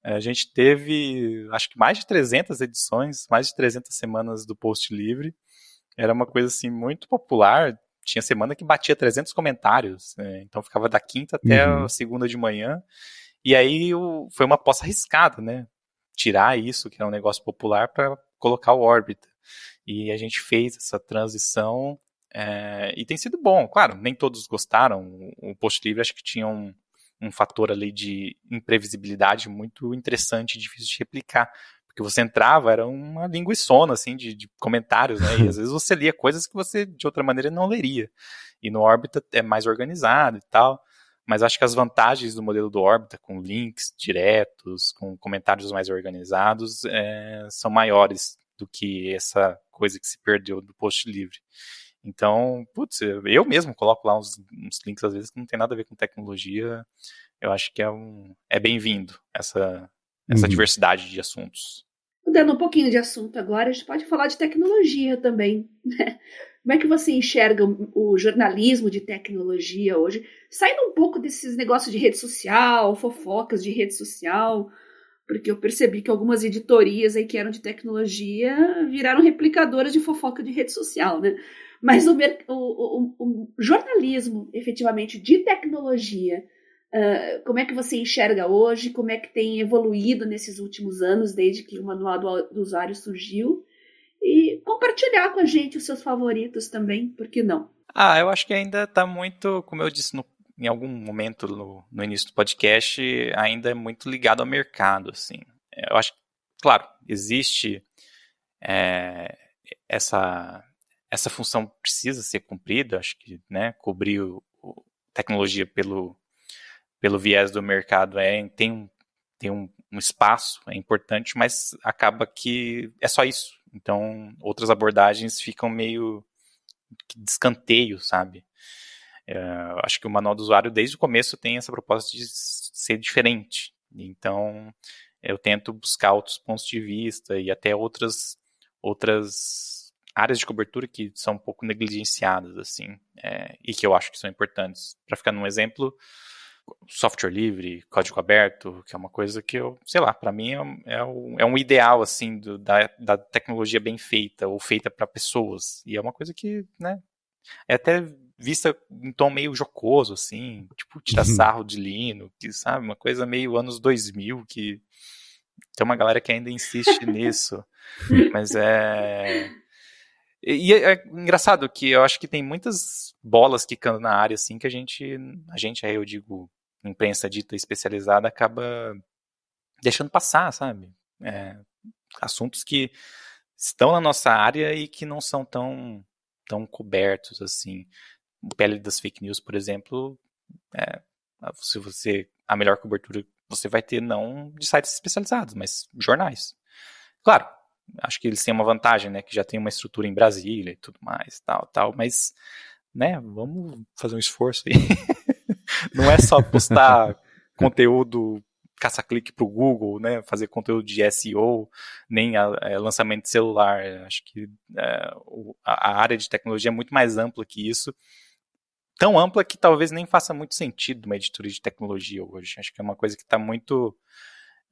A 0.05 0.21
gente 0.21 0.53
teve, 0.53 1.49
acho 1.51 1.71
que 1.71 1.79
mais 1.79 1.99
de 1.99 2.07
300 2.07 2.61
edições, 2.61 3.27
mais 3.31 3.49
de 3.49 3.57
300 3.57 3.95
semanas 3.97 4.45
do 4.45 4.55
Post 4.55 4.95
Livre. 4.95 5.35
Era 5.97 6.13
uma 6.13 6.27
coisa 6.27 6.49
assim 6.49 6.69
muito 6.69 7.09
popular. 7.09 7.79
Tinha 8.05 8.21
semana 8.21 8.55
que 8.55 8.65
batia 8.65 8.95
300 8.95 9.33
comentários, 9.33 10.15
né? 10.19 10.43
então 10.43 10.63
ficava 10.63 10.91
da 10.91 11.01
quinta 11.01 11.37
até 11.37 11.67
uhum. 11.67 11.85
a 11.85 11.89
segunda 11.89 12.29
de 12.29 12.37
manhã. 12.37 12.83
E 13.43 13.57
aí 13.57 13.95
o, 13.95 14.29
foi 14.31 14.45
uma 14.45 14.57
aposta 14.57 14.85
arriscada, 14.85 15.41
né? 15.41 15.67
Tirar 16.21 16.59
isso, 16.59 16.91
que 16.91 17.01
era 17.01 17.09
um 17.09 17.11
negócio 17.11 17.43
popular, 17.43 17.89
para 17.89 18.15
colocar 18.39 18.75
o 18.75 18.83
órbita. 18.83 19.27
E 19.87 20.13
a 20.13 20.19
gente 20.19 20.39
fez 20.39 20.77
essa 20.77 21.01
transição 21.01 21.99
é, 22.35 22.93
e 22.95 23.07
tem 23.07 23.17
sido 23.17 23.41
bom. 23.41 23.67
Claro, 23.67 23.97
nem 23.97 24.15
todos 24.15 24.47
gostaram. 24.47 25.33
O 25.39 25.57
Post 25.57 25.81
Livre 25.89 26.03
acho 26.03 26.15
que 26.15 26.23
tinha 26.23 26.47
um, 26.47 26.75
um 27.23 27.33
fator 27.33 27.73
ali 27.73 27.91
de 27.91 28.37
imprevisibilidade 28.51 29.49
muito 29.49 29.95
interessante 29.95 30.57
e 30.57 30.59
difícil 30.59 30.89
de 30.89 30.99
replicar. 30.99 31.51
Porque 31.87 32.03
você 32.03 32.21
entrava, 32.21 32.71
era 32.71 32.87
uma 32.87 33.27
linguiçona, 33.27 33.95
assim, 33.95 34.15
de, 34.15 34.35
de 34.35 34.47
comentários, 34.61 35.23
né? 35.23 35.39
E 35.39 35.49
às 35.49 35.57
vezes 35.57 35.73
você 35.73 35.95
lia 35.95 36.13
coisas 36.13 36.47
que 36.47 36.53
você, 36.53 36.85
de 36.85 37.07
outra 37.07 37.23
maneira, 37.23 37.51
não 37.51 37.67
leria. 37.67 38.11
E 38.63 38.71
no 38.71 38.83
Orbita 38.83 39.25
é 39.33 39.41
mais 39.41 39.65
organizado 39.65 40.37
e 40.37 40.43
tal. 40.51 40.85
Mas 41.27 41.43
acho 41.43 41.59
que 41.59 41.65
as 41.65 41.75
vantagens 41.75 42.35
do 42.35 42.43
modelo 42.43 42.69
do 42.69 42.81
Orbita, 42.81 43.19
com 43.19 43.41
links 43.41 43.93
diretos, 43.97 44.93
com 44.93 45.17
comentários 45.17 45.71
mais 45.71 45.89
organizados, 45.89 46.85
é, 46.85 47.47
são 47.51 47.71
maiores 47.71 48.37
do 48.59 48.67
que 48.67 49.15
essa 49.15 49.59
coisa 49.71 49.99
que 49.99 50.07
se 50.07 50.19
perdeu 50.23 50.61
do 50.61 50.75
post 50.75 51.11
livre. 51.11 51.39
Então, 52.05 52.65
putz, 52.75 53.01
eu 53.03 53.45
mesmo 53.45 53.75
coloco 53.75 54.07
lá 54.07 54.19
uns, 54.19 54.39
uns, 54.53 54.81
links 54.87 55.05
às 55.05 55.13
vezes 55.13 55.31
que 55.31 55.39
não 55.39 55.47
tem 55.47 55.59
nada 55.59 55.75
a 55.75 55.77
ver 55.77 55.85
com 55.85 55.95
tecnologia. 55.95 56.85
eu 57.41 57.53
acho 57.53 57.73
que 57.75 57.83
é, 57.83 57.91
um, 57.91 58.35
é 58.49 58.59
bem-vindo 58.59 59.15
essa, 59.35 59.89
essa 60.29 60.45
uhum. 60.45 60.49
diversidade 60.49 61.11
de 61.11 61.21
assuntos. 61.21 61.85
Mudando 62.27 62.53
um 62.53 62.59
pouquinho 62.59 62.91
de 62.91 62.97
assunto 62.97 63.39
agora, 63.39 63.71
a 63.71 63.73
gente 63.73 63.85
pode 63.85 64.07
falar 64.07 64.29
de 64.29 64.39
tecnologia 64.39 65.17
também. 65.17 65.69
Né? 65.85 66.19
Como 66.63 66.75
é 66.75 66.79
que 66.79 66.87
você 66.87 67.13
enxerga 67.13 67.65
o 67.95 68.19
jornalismo 68.19 68.91
de 68.91 69.01
tecnologia 69.01 69.99
hoje? 69.99 70.27
Saindo 70.51 70.91
um 70.91 70.93
pouco 70.93 71.19
desses 71.19 71.57
negócios 71.57 71.91
de 71.91 71.99
rede 71.99 72.19
social, 72.19 72.95
fofocas 72.95 73.65
de 73.65 73.71
rede 73.71 73.95
social, 73.95 74.71
porque 75.27 75.51
eu 75.51 75.57
percebi 75.57 76.03
que 76.03 76.11
algumas 76.11 76.45
editorias 76.45 77.17
aí 77.17 77.25
que 77.25 77.39
eram 77.39 77.51
de 77.51 77.63
tecnologia 77.63 78.87
viraram 78.91 79.23
replicadoras 79.23 79.93
de 79.93 80.01
fofoca 80.01 80.43
de 80.43 80.53
rede 80.53 80.73
social, 80.73 81.21
né? 81.21 81.37
Mas 81.81 82.07
o, 82.07 82.15
o, 82.47 83.15
o, 83.19 83.25
o 83.25 83.49
jornalismo, 83.59 84.51
efetivamente, 84.53 85.19
de 85.19 85.39
tecnologia, 85.39 86.45
uh, 86.93 87.45
como 87.47 87.59
é 87.59 87.65
que 87.65 87.73
você 87.73 87.97
enxerga 87.97 88.47
hoje? 88.47 88.91
Como 88.91 89.11
é 89.11 89.17
que 89.17 89.33
tem 89.33 89.61
evoluído 89.61 90.27
nesses 90.27 90.59
últimos 90.59 91.01
anos, 91.01 91.33
desde 91.33 91.63
que 91.63 91.79
o 91.79 91.85
Manual 91.85 92.19
do, 92.19 92.55
do 92.55 92.61
Usuário 92.61 92.95
surgiu? 92.95 93.65
E 94.23 94.61
compartilhar 94.65 95.31
com 95.31 95.41
a 95.41 95.45
gente 95.45 95.79
os 95.79 95.87
seus 95.87 96.03
favoritos 96.03 96.69
também, 96.69 97.09
por 97.09 97.29
que 97.29 97.43
não? 97.43 97.71
Ah, 97.95 98.19
eu 98.19 98.29
acho 98.29 98.47
que 98.47 98.55
ainda 98.55 98.85
está 98.85 99.07
muito, 99.07 99.63
como 99.65 99.83
eu 99.83 99.91
disse 99.91 100.15
no, 100.15 100.25
em 100.59 100.67
algum 100.67 100.89
momento 100.89 101.49
no, 101.49 101.85
no, 101.91 102.05
início 102.05 102.29
do 102.29 102.35
podcast, 102.35 103.01
ainda 103.35 103.71
é 103.71 103.75
muito 103.75 104.09
ligado 104.09 104.41
ao 104.41 104.47
mercado, 104.47 105.11
assim. 105.11 105.41
Eu 105.89 105.97
acho, 105.97 106.13
claro, 106.61 106.87
existe 107.09 107.83
é, 108.63 109.37
essa 109.89 110.65
essa 111.11 111.29
função 111.29 111.67
precisa 111.83 112.23
ser 112.23 112.41
cumprida, 112.41 112.99
acho 112.99 113.19
que, 113.19 113.41
né, 113.51 113.73
cobrir 113.81 114.21
o, 114.21 114.41
o 114.63 114.85
tecnologia 115.13 115.67
pelo 115.67 116.17
pelo 117.01 117.19
viés 117.19 117.51
do 117.51 117.63
mercado 117.63 118.19
é 118.19 118.47
tem 118.51 118.71
um 118.71 118.89
tem 119.39 119.51
um, 119.51 119.69
um 119.91 119.99
espaço 119.99 120.61
é 120.69 120.77
importante, 120.77 121.37
mas 121.37 121.71
acaba 121.83 122.27
que 122.27 122.93
é 123.01 123.09
só 123.09 123.25
isso, 123.25 123.59
então, 123.73 124.35
outras 124.41 124.71
abordagens 124.71 125.41
ficam 125.41 125.69
meio 125.69 126.25
de 127.17 127.31
escanteio, 127.31 128.01
sabe? 128.01 128.45
É, 129.27 129.39
acho 129.85 130.01
que 130.01 130.07
o 130.07 130.11
manual 130.11 130.35
do 130.35 130.43
usuário, 130.43 130.71
desde 130.71 130.97
o 130.97 130.99
começo, 130.99 131.37
tem 131.37 131.57
essa 131.57 131.71
proposta 131.71 132.17
de 132.17 132.25
ser 132.27 132.99
diferente. 132.99 133.73
Então, 133.95 134.73
eu 135.23 135.39
tento 135.39 135.73
buscar 135.73 136.13
outros 136.13 136.39
pontos 136.39 136.65
de 136.67 136.81
vista 136.81 137.39
e 137.39 137.51
até 137.51 137.75
outras, 137.75 138.39
outras 138.83 139.93
áreas 140.15 140.39
de 140.39 140.47
cobertura 140.47 140.89
que 140.89 141.13
são 141.15 141.35
um 141.35 141.39
pouco 141.39 141.65
negligenciadas, 141.65 142.57
assim, 142.59 142.99
é, 143.23 143.57
e 143.65 143.73
que 143.73 143.87
eu 143.87 143.95
acho 143.95 144.11
que 144.11 144.19
são 144.19 144.29
importantes. 144.29 144.97
Para 145.07 145.17
ficar 145.17 145.33
num 145.33 145.47
exemplo, 145.47 145.97
software 146.89 147.31
livre, 147.31 147.83
código 147.91 148.19
aberto, 148.19 148.83
que 148.87 148.95
é 148.95 148.99
uma 148.99 149.09
coisa 149.09 149.43
que 149.43 149.57
eu, 149.57 149.79
sei 149.85 150.01
lá, 150.01 150.13
para 150.13 150.33
mim 150.33 150.53
é, 150.53 150.97
é, 150.97 151.05
um, 151.05 151.37
é 151.39 151.45
um 151.45 151.57
ideal, 151.57 152.03
assim, 152.03 152.39
do, 152.39 152.59
da, 152.59 152.91
da 152.99 153.17
tecnologia 153.17 153.81
bem 153.81 153.99
feita, 153.99 154.49
ou 154.49 154.59
feita 154.59 154.91
para 154.91 155.07
pessoas. 155.07 155.83
E 155.87 155.97
é 155.97 156.01
uma 156.01 156.13
coisa 156.13 156.35
que, 156.35 156.65
né, 156.79 157.01
é 157.69 157.75
até 157.75 158.05
vista 158.39 158.77
em 158.91 159.13
tom 159.13 159.31
meio 159.31 159.55
jocoso, 159.55 160.15
assim, 160.15 160.67
tipo, 160.77 161.01
tirar 161.01 161.27
uhum. 161.27 161.35
sarro 161.35 161.65
de 161.65 161.79
Lino, 161.79 162.33
que, 162.39 162.53
sabe, 162.53 162.85
uma 162.85 162.97
coisa 162.97 163.27
meio 163.27 163.57
anos 163.57 163.79
2000, 163.79 164.45
que 164.49 164.81
tem 165.77 165.85
uma 165.85 165.97
galera 165.97 166.21
que 166.21 166.33
ainda 166.33 166.51
insiste 166.51 167.05
nisso, 167.07 167.63
mas 168.33 168.55
é... 168.55 169.51
E 170.43 170.73
é, 170.73 170.95
é, 170.95 171.05
engraçado 171.09 171.69
que 171.69 171.91
eu 171.91 172.03
acho 172.03 172.19
que 172.19 172.27
tem 172.27 172.43
muitas 172.43 173.15
bolas 173.23 173.67
quicando 173.67 174.01
na 174.01 174.15
área, 174.15 174.35
assim, 174.35 174.59
que 174.59 174.67
a 174.67 174.71
gente, 174.71 175.19
a 175.51 175.59
gente 175.59 175.85
aí 175.85 175.95
eu 175.95 176.05
digo, 176.05 176.51
imprensa 176.85 177.29
dita 177.29 177.55
especializada 177.55 178.29
acaba 178.29 178.95
deixando 179.83 180.11
passar, 180.11 180.53
sabe? 180.53 180.93
É, 181.23 181.59
assuntos 182.21 182.65
que 182.65 182.91
estão 183.57 183.93
na 183.93 184.01
nossa 184.01 184.31
área 184.31 184.75
e 184.75 184.89
que 184.89 185.05
não 185.05 185.21
são 185.21 185.45
tão, 185.45 186.05
tão 186.49 186.67
cobertos 186.67 187.43
assim. 187.43 187.87
O 188.43 188.55
pele 188.55 188.79
das 188.79 188.99
fake 188.99 189.23
news, 189.23 189.41
por 189.41 189.55
exemplo, 189.55 190.19
é, 190.75 191.03
se 191.57 191.79
você 191.79 192.29
a 192.49 192.57
melhor 192.57 192.79
cobertura 192.79 193.25
você 193.49 193.69
vai 193.69 193.83
ter 193.83 194.01
não 194.01 194.53
de 194.53 194.67
sites 194.67 194.95
especializados, 194.95 195.55
mas 195.55 195.89
jornais. 195.99 196.55
Claro, 197.23 197.47
acho 197.99 198.21
que 198.21 198.29
eles 198.29 198.43
têm 198.45 198.55
uma 198.55 198.65
vantagem, 198.65 199.11
né, 199.11 199.23
que 199.23 199.35
já 199.35 199.45
tem 199.45 199.59
uma 199.59 199.69
estrutura 199.69 200.07
em 200.07 200.15
Brasília 200.15 200.73
e 200.73 200.77
tudo 200.77 200.99
mais, 201.03 201.41
tal, 201.41 201.67
tal, 201.73 201.93
mas, 201.97 202.33
né, 202.95 203.21
vamos 203.21 203.83
fazer 203.97 204.15
um 204.15 204.19
esforço 204.19 204.65
aí. 204.69 204.75
Não 205.95 206.11
é 206.11 206.19
só 206.19 206.43
postar 206.43 207.17
conteúdo 207.57 208.43
caça-clique 208.81 209.31
para 209.31 209.45
o 209.45 209.49
Google, 209.49 210.01
né, 210.01 210.23
fazer 210.23 210.47
conteúdo 210.49 210.83
de 210.83 211.09
SEO, 211.11 211.71
nem 212.09 212.37
a, 212.39 212.51
é, 212.63 212.79
lançamento 212.79 213.25
de 213.25 213.29
celular. 213.29 213.85
Acho 214.07 214.25
que 214.25 214.49
é, 214.77 215.11
a, 215.63 215.91
a 215.91 216.01
área 216.01 216.17
de 216.17 216.29
tecnologia 216.29 216.71
é 216.71 216.73
muito 216.73 216.93
mais 216.93 217.19
ampla 217.19 217.45
que 217.45 217.69
isso. 217.69 217.95
Tão 218.99 219.19
ampla 219.19 219.45
que 219.45 219.59
talvez 219.59 219.91
nem 219.91 220.07
faça 220.07 220.33
muito 220.33 220.55
sentido 220.55 221.07
uma 221.07 221.17
editoria 221.17 221.53
de 221.53 221.61
tecnologia 221.61 222.25
hoje. 222.25 222.55
Acho 222.59 222.73
que 222.73 222.81
é 222.81 222.85
uma 222.85 222.97
coisa 222.97 223.17
que 223.17 223.23
está 223.23 223.39
muito 223.39 223.97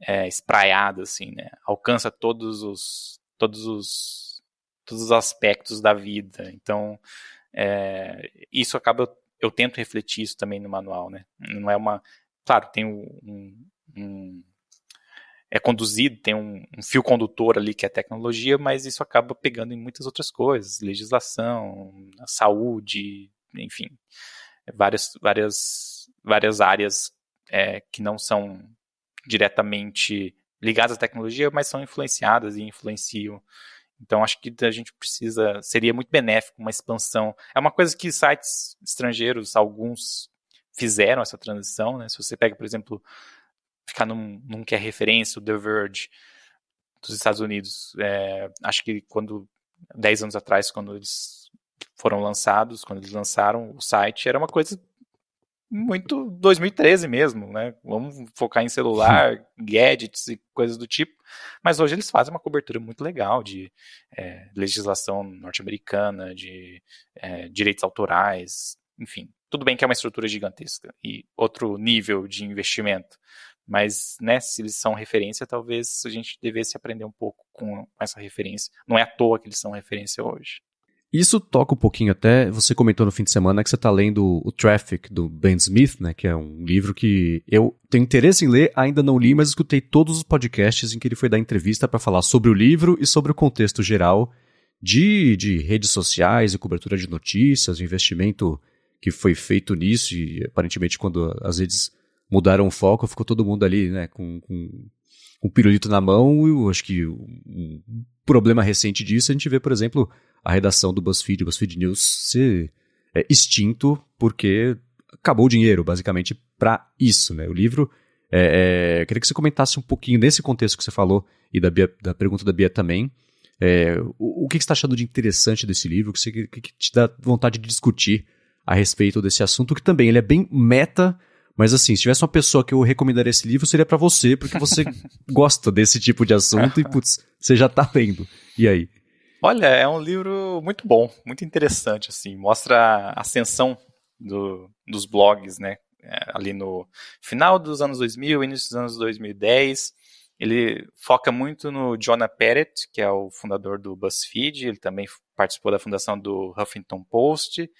é, 0.00 0.26
espraiada, 0.26 1.02
assim, 1.02 1.32
né? 1.34 1.50
Alcança 1.66 2.10
todos 2.10 2.62
os, 2.62 3.20
todos 3.36 3.66
os, 3.66 4.42
todos 4.84 5.04
os 5.04 5.12
aspectos 5.12 5.80
da 5.80 5.92
vida. 5.92 6.50
Então, 6.52 6.98
é, 7.52 8.30
isso 8.52 8.76
acaba 8.76 9.10
eu 9.40 9.50
tento 9.50 9.76
refletir 9.76 10.22
isso 10.22 10.36
também 10.36 10.60
no 10.60 10.68
manual, 10.68 11.10
né? 11.10 11.24
Não 11.38 11.70
é 11.70 11.76
uma. 11.76 12.02
Claro, 12.44 12.68
tem 12.72 12.84
um. 12.84 13.62
um 13.96 14.42
é 15.50 15.58
conduzido, 15.58 16.20
tem 16.20 16.34
um, 16.34 16.62
um, 16.76 16.82
fio 16.82 17.02
condutor 17.02 17.56
ali 17.56 17.72
que 17.72 17.86
é 17.86 17.88
tecnologia, 17.88 18.58
mas 18.58 18.84
isso 18.84 19.02
acaba 19.02 19.34
pegando 19.34 19.72
em 19.72 19.80
muitas 19.80 20.04
outras 20.04 20.30
coisas, 20.30 20.80
legislação, 20.80 21.90
saúde, 22.26 23.30
enfim, 23.56 23.88
várias, 24.74 25.12
várias, 25.22 26.10
várias 26.22 26.60
áreas 26.60 27.12
é, 27.50 27.80
que 27.80 28.02
não 28.02 28.18
são 28.18 28.62
diretamente 29.26 30.36
ligadas 30.60 30.96
à 30.96 31.00
tecnologia, 31.00 31.50
mas 31.50 31.66
são 31.66 31.82
influenciadas 31.82 32.56
e 32.56 32.62
influenciam 32.62 33.42
então 34.00 34.22
acho 34.22 34.40
que 34.40 34.54
a 34.64 34.70
gente 34.70 34.92
precisa, 34.92 35.60
seria 35.62 35.92
muito 35.92 36.08
benéfico 36.10 36.60
uma 36.60 36.70
expansão. 36.70 37.34
É 37.54 37.58
uma 37.58 37.70
coisa 37.70 37.96
que 37.96 38.12
sites 38.12 38.76
estrangeiros, 38.82 39.56
alguns 39.56 40.30
fizeram 40.72 41.22
essa 41.22 41.36
transição, 41.36 41.98
né? 41.98 42.08
Se 42.08 42.16
você 42.16 42.36
pega, 42.36 42.54
por 42.54 42.64
exemplo, 42.64 43.02
ficar 43.86 44.06
num, 44.06 44.40
num 44.46 44.64
que 44.64 44.74
é 44.74 44.78
referência, 44.78 45.40
o 45.40 45.42
The 45.42 45.56
Verge 45.56 46.08
dos 47.02 47.10
Estados 47.10 47.40
Unidos, 47.40 47.94
é, 47.98 48.50
acho 48.62 48.84
que 48.84 49.00
quando 49.02 49.48
10 49.94 50.24
anos 50.24 50.36
atrás, 50.36 50.70
quando 50.70 50.94
eles 50.94 51.50
foram 51.94 52.20
lançados, 52.20 52.84
quando 52.84 53.00
eles 53.00 53.12
lançaram 53.12 53.74
o 53.74 53.80
site, 53.80 54.28
era 54.28 54.38
uma 54.38 54.46
coisa 54.46 54.80
muito 55.70 56.30
2013 56.30 57.06
mesmo, 57.08 57.52
né? 57.52 57.74
Vamos 57.84 58.16
focar 58.34 58.62
em 58.62 58.68
celular, 58.68 59.44
gadgets 59.58 60.28
e 60.28 60.40
coisas 60.54 60.76
do 60.76 60.86
tipo. 60.86 61.12
Mas 61.62 61.80
hoje 61.80 61.94
eles 61.94 62.10
fazem 62.10 62.32
uma 62.32 62.40
cobertura 62.40 62.80
muito 62.80 63.04
legal 63.04 63.42
de 63.42 63.70
é, 64.16 64.48
legislação 64.56 65.22
norte-americana, 65.22 66.34
de 66.34 66.82
é, 67.16 67.48
direitos 67.48 67.84
autorais, 67.84 68.76
enfim. 68.98 69.28
Tudo 69.50 69.64
bem 69.64 69.76
que 69.76 69.84
é 69.84 69.86
uma 69.86 69.92
estrutura 69.92 70.28
gigantesca 70.28 70.94
e 71.02 71.24
outro 71.36 71.76
nível 71.78 72.26
de 72.26 72.44
investimento. 72.44 73.18
Mas, 73.66 74.16
né, 74.20 74.40
se 74.40 74.62
eles 74.62 74.76
são 74.76 74.94
referência, 74.94 75.46
talvez 75.46 76.02
a 76.06 76.08
gente 76.08 76.38
devesse 76.42 76.76
aprender 76.76 77.04
um 77.04 77.12
pouco 77.12 77.44
com 77.52 77.86
essa 78.00 78.18
referência. 78.18 78.72
Não 78.86 78.98
é 78.98 79.02
à 79.02 79.06
toa 79.06 79.38
que 79.38 79.46
eles 79.46 79.58
são 79.58 79.72
referência 79.72 80.24
hoje. 80.24 80.62
Isso 81.10 81.40
toca 81.40 81.74
um 81.74 81.78
pouquinho 81.78 82.12
até, 82.12 82.50
você 82.50 82.74
comentou 82.74 83.06
no 83.06 83.12
fim 83.12 83.24
de 83.24 83.30
semana 83.30 83.64
que 83.64 83.70
você 83.70 83.76
está 83.76 83.90
lendo 83.90 84.42
o 84.44 84.52
Traffic, 84.52 85.10
do 85.10 85.26
Ben 85.26 85.56
Smith, 85.56 85.98
né, 86.00 86.12
que 86.12 86.26
é 86.26 86.36
um 86.36 86.62
livro 86.64 86.92
que 86.92 87.42
eu 87.48 87.74
tenho 87.88 88.04
interesse 88.04 88.44
em 88.44 88.48
ler, 88.48 88.70
ainda 88.76 89.02
não 89.02 89.18
li, 89.18 89.34
mas 89.34 89.48
escutei 89.48 89.80
todos 89.80 90.18
os 90.18 90.22
podcasts 90.22 90.92
em 90.92 90.98
que 90.98 91.08
ele 91.08 91.16
foi 91.16 91.30
dar 91.30 91.38
entrevista 91.38 91.88
para 91.88 91.98
falar 91.98 92.20
sobre 92.20 92.50
o 92.50 92.54
livro 92.54 92.98
e 93.00 93.06
sobre 93.06 93.32
o 93.32 93.34
contexto 93.34 93.82
geral 93.82 94.30
de, 94.82 95.34
de 95.36 95.56
redes 95.58 95.90
sociais 95.90 96.52
e 96.52 96.58
cobertura 96.58 96.96
de 96.96 97.08
notícias, 97.08 97.78
o 97.78 97.82
investimento 97.82 98.60
que 99.00 99.10
foi 99.10 99.34
feito 99.34 99.74
nisso 99.74 100.14
e 100.14 100.44
aparentemente 100.44 100.98
quando 100.98 101.34
as 101.42 101.58
redes 101.58 101.90
mudaram 102.30 102.66
o 102.66 102.70
foco, 102.70 103.06
ficou 103.06 103.24
todo 103.24 103.46
mundo 103.46 103.64
ali, 103.64 103.88
né, 103.88 104.08
com, 104.08 104.40
com 104.42 104.86
um 105.42 105.48
pirulito 105.48 105.88
na 105.88 106.02
mão 106.02 106.46
e 106.46 106.50
eu 106.50 106.68
acho 106.68 106.84
que 106.84 107.06
um 107.06 107.82
problema 108.26 108.62
recente 108.62 109.02
disso 109.02 109.32
a 109.32 109.34
gente 109.34 109.48
vê, 109.48 109.58
por 109.58 109.72
exemplo, 109.72 110.10
a 110.44 110.52
redação 110.52 110.92
do 110.92 111.00
BuzzFeed, 111.00 111.44
BuzzFeed 111.44 111.78
News, 111.78 112.00
ser 112.30 112.72
é, 113.14 113.26
extinto 113.28 114.00
porque 114.18 114.76
acabou 115.12 115.46
o 115.46 115.48
dinheiro, 115.48 115.84
basicamente, 115.84 116.40
para 116.58 116.86
isso. 116.98 117.34
Né? 117.34 117.48
O 117.48 117.52
livro, 117.52 117.90
é, 118.30 119.00
é, 119.00 119.06
queria 119.06 119.20
que 119.20 119.26
você 119.26 119.34
comentasse 119.34 119.78
um 119.78 119.82
pouquinho 119.82 120.18
nesse 120.18 120.42
contexto 120.42 120.76
que 120.76 120.84
você 120.84 120.90
falou 120.90 121.26
e 121.52 121.60
da, 121.60 121.70
Bia, 121.70 121.92
da 122.02 122.14
pergunta 122.14 122.44
da 122.44 122.52
Bia 122.52 122.68
também. 122.68 123.10
É, 123.60 123.98
o, 124.18 124.44
o, 124.44 124.48
que 124.48 124.56
você 124.56 124.62
está 124.62 124.72
achando 124.72 124.94
de 124.94 125.02
interessante 125.02 125.66
desse 125.66 125.88
livro? 125.88 126.10
O 126.10 126.12
que, 126.12 126.20
você, 126.20 126.30
que, 126.30 126.46
que 126.60 126.72
te 126.78 126.92
dá 126.92 127.10
vontade 127.18 127.58
de 127.58 127.66
discutir 127.66 128.26
a 128.64 128.74
respeito 128.74 129.22
desse 129.22 129.42
assunto, 129.42 129.74
que 129.74 129.82
também 129.82 130.08
ele 130.08 130.18
é 130.18 130.22
bem 130.22 130.46
meta, 130.52 131.18
Mas 131.56 131.72
assim, 131.72 131.96
se 131.96 132.02
tivesse 132.02 132.22
uma 132.22 132.28
pessoa 132.28 132.62
que 132.62 132.74
eu 132.74 132.82
recomendaria 132.82 133.30
esse 133.30 133.48
livro, 133.48 133.66
seria 133.66 133.86
para 133.86 133.96
você, 133.96 134.36
porque 134.36 134.58
você 134.58 134.84
gosta 135.32 135.72
desse 135.72 135.98
tipo 135.98 136.26
de 136.26 136.34
assunto 136.34 136.78
e, 136.78 136.84
putz, 136.84 137.18
você 137.40 137.56
já 137.56 137.68
tá 137.68 137.90
lendo. 137.94 138.28
E 138.58 138.68
aí? 138.68 138.88
Olha, 139.40 139.66
é 139.66 139.86
um 139.86 140.00
livro 140.00 140.60
muito 140.62 140.86
bom, 140.86 141.08
muito 141.24 141.44
interessante, 141.44 142.10
assim, 142.10 142.36
mostra 142.36 142.76
a 143.10 143.20
ascensão 143.20 143.78
do, 144.18 144.68
dos 144.84 145.06
blogs, 145.06 145.60
né, 145.60 145.76
é, 146.02 146.18
ali 146.34 146.52
no 146.52 146.88
final 147.20 147.56
dos 147.56 147.80
anos 147.80 147.98
2000, 147.98 148.42
início 148.42 148.68
dos 148.68 148.76
anos 148.76 148.96
2010, 148.98 149.92
ele 150.40 150.88
foca 150.96 151.30
muito 151.30 151.70
no 151.70 151.96
Jonah 151.96 152.28
Pettit, 152.28 152.88
que 152.92 153.00
é 153.00 153.08
o 153.08 153.30
fundador 153.30 153.78
do 153.78 153.94
BuzzFeed, 153.94 154.66
ele 154.68 154.76
também 154.76 155.06
participou 155.36 155.70
da 155.70 155.78
fundação 155.78 156.18
do 156.18 156.52
Huffington 156.58 157.04
Post, 157.04 157.70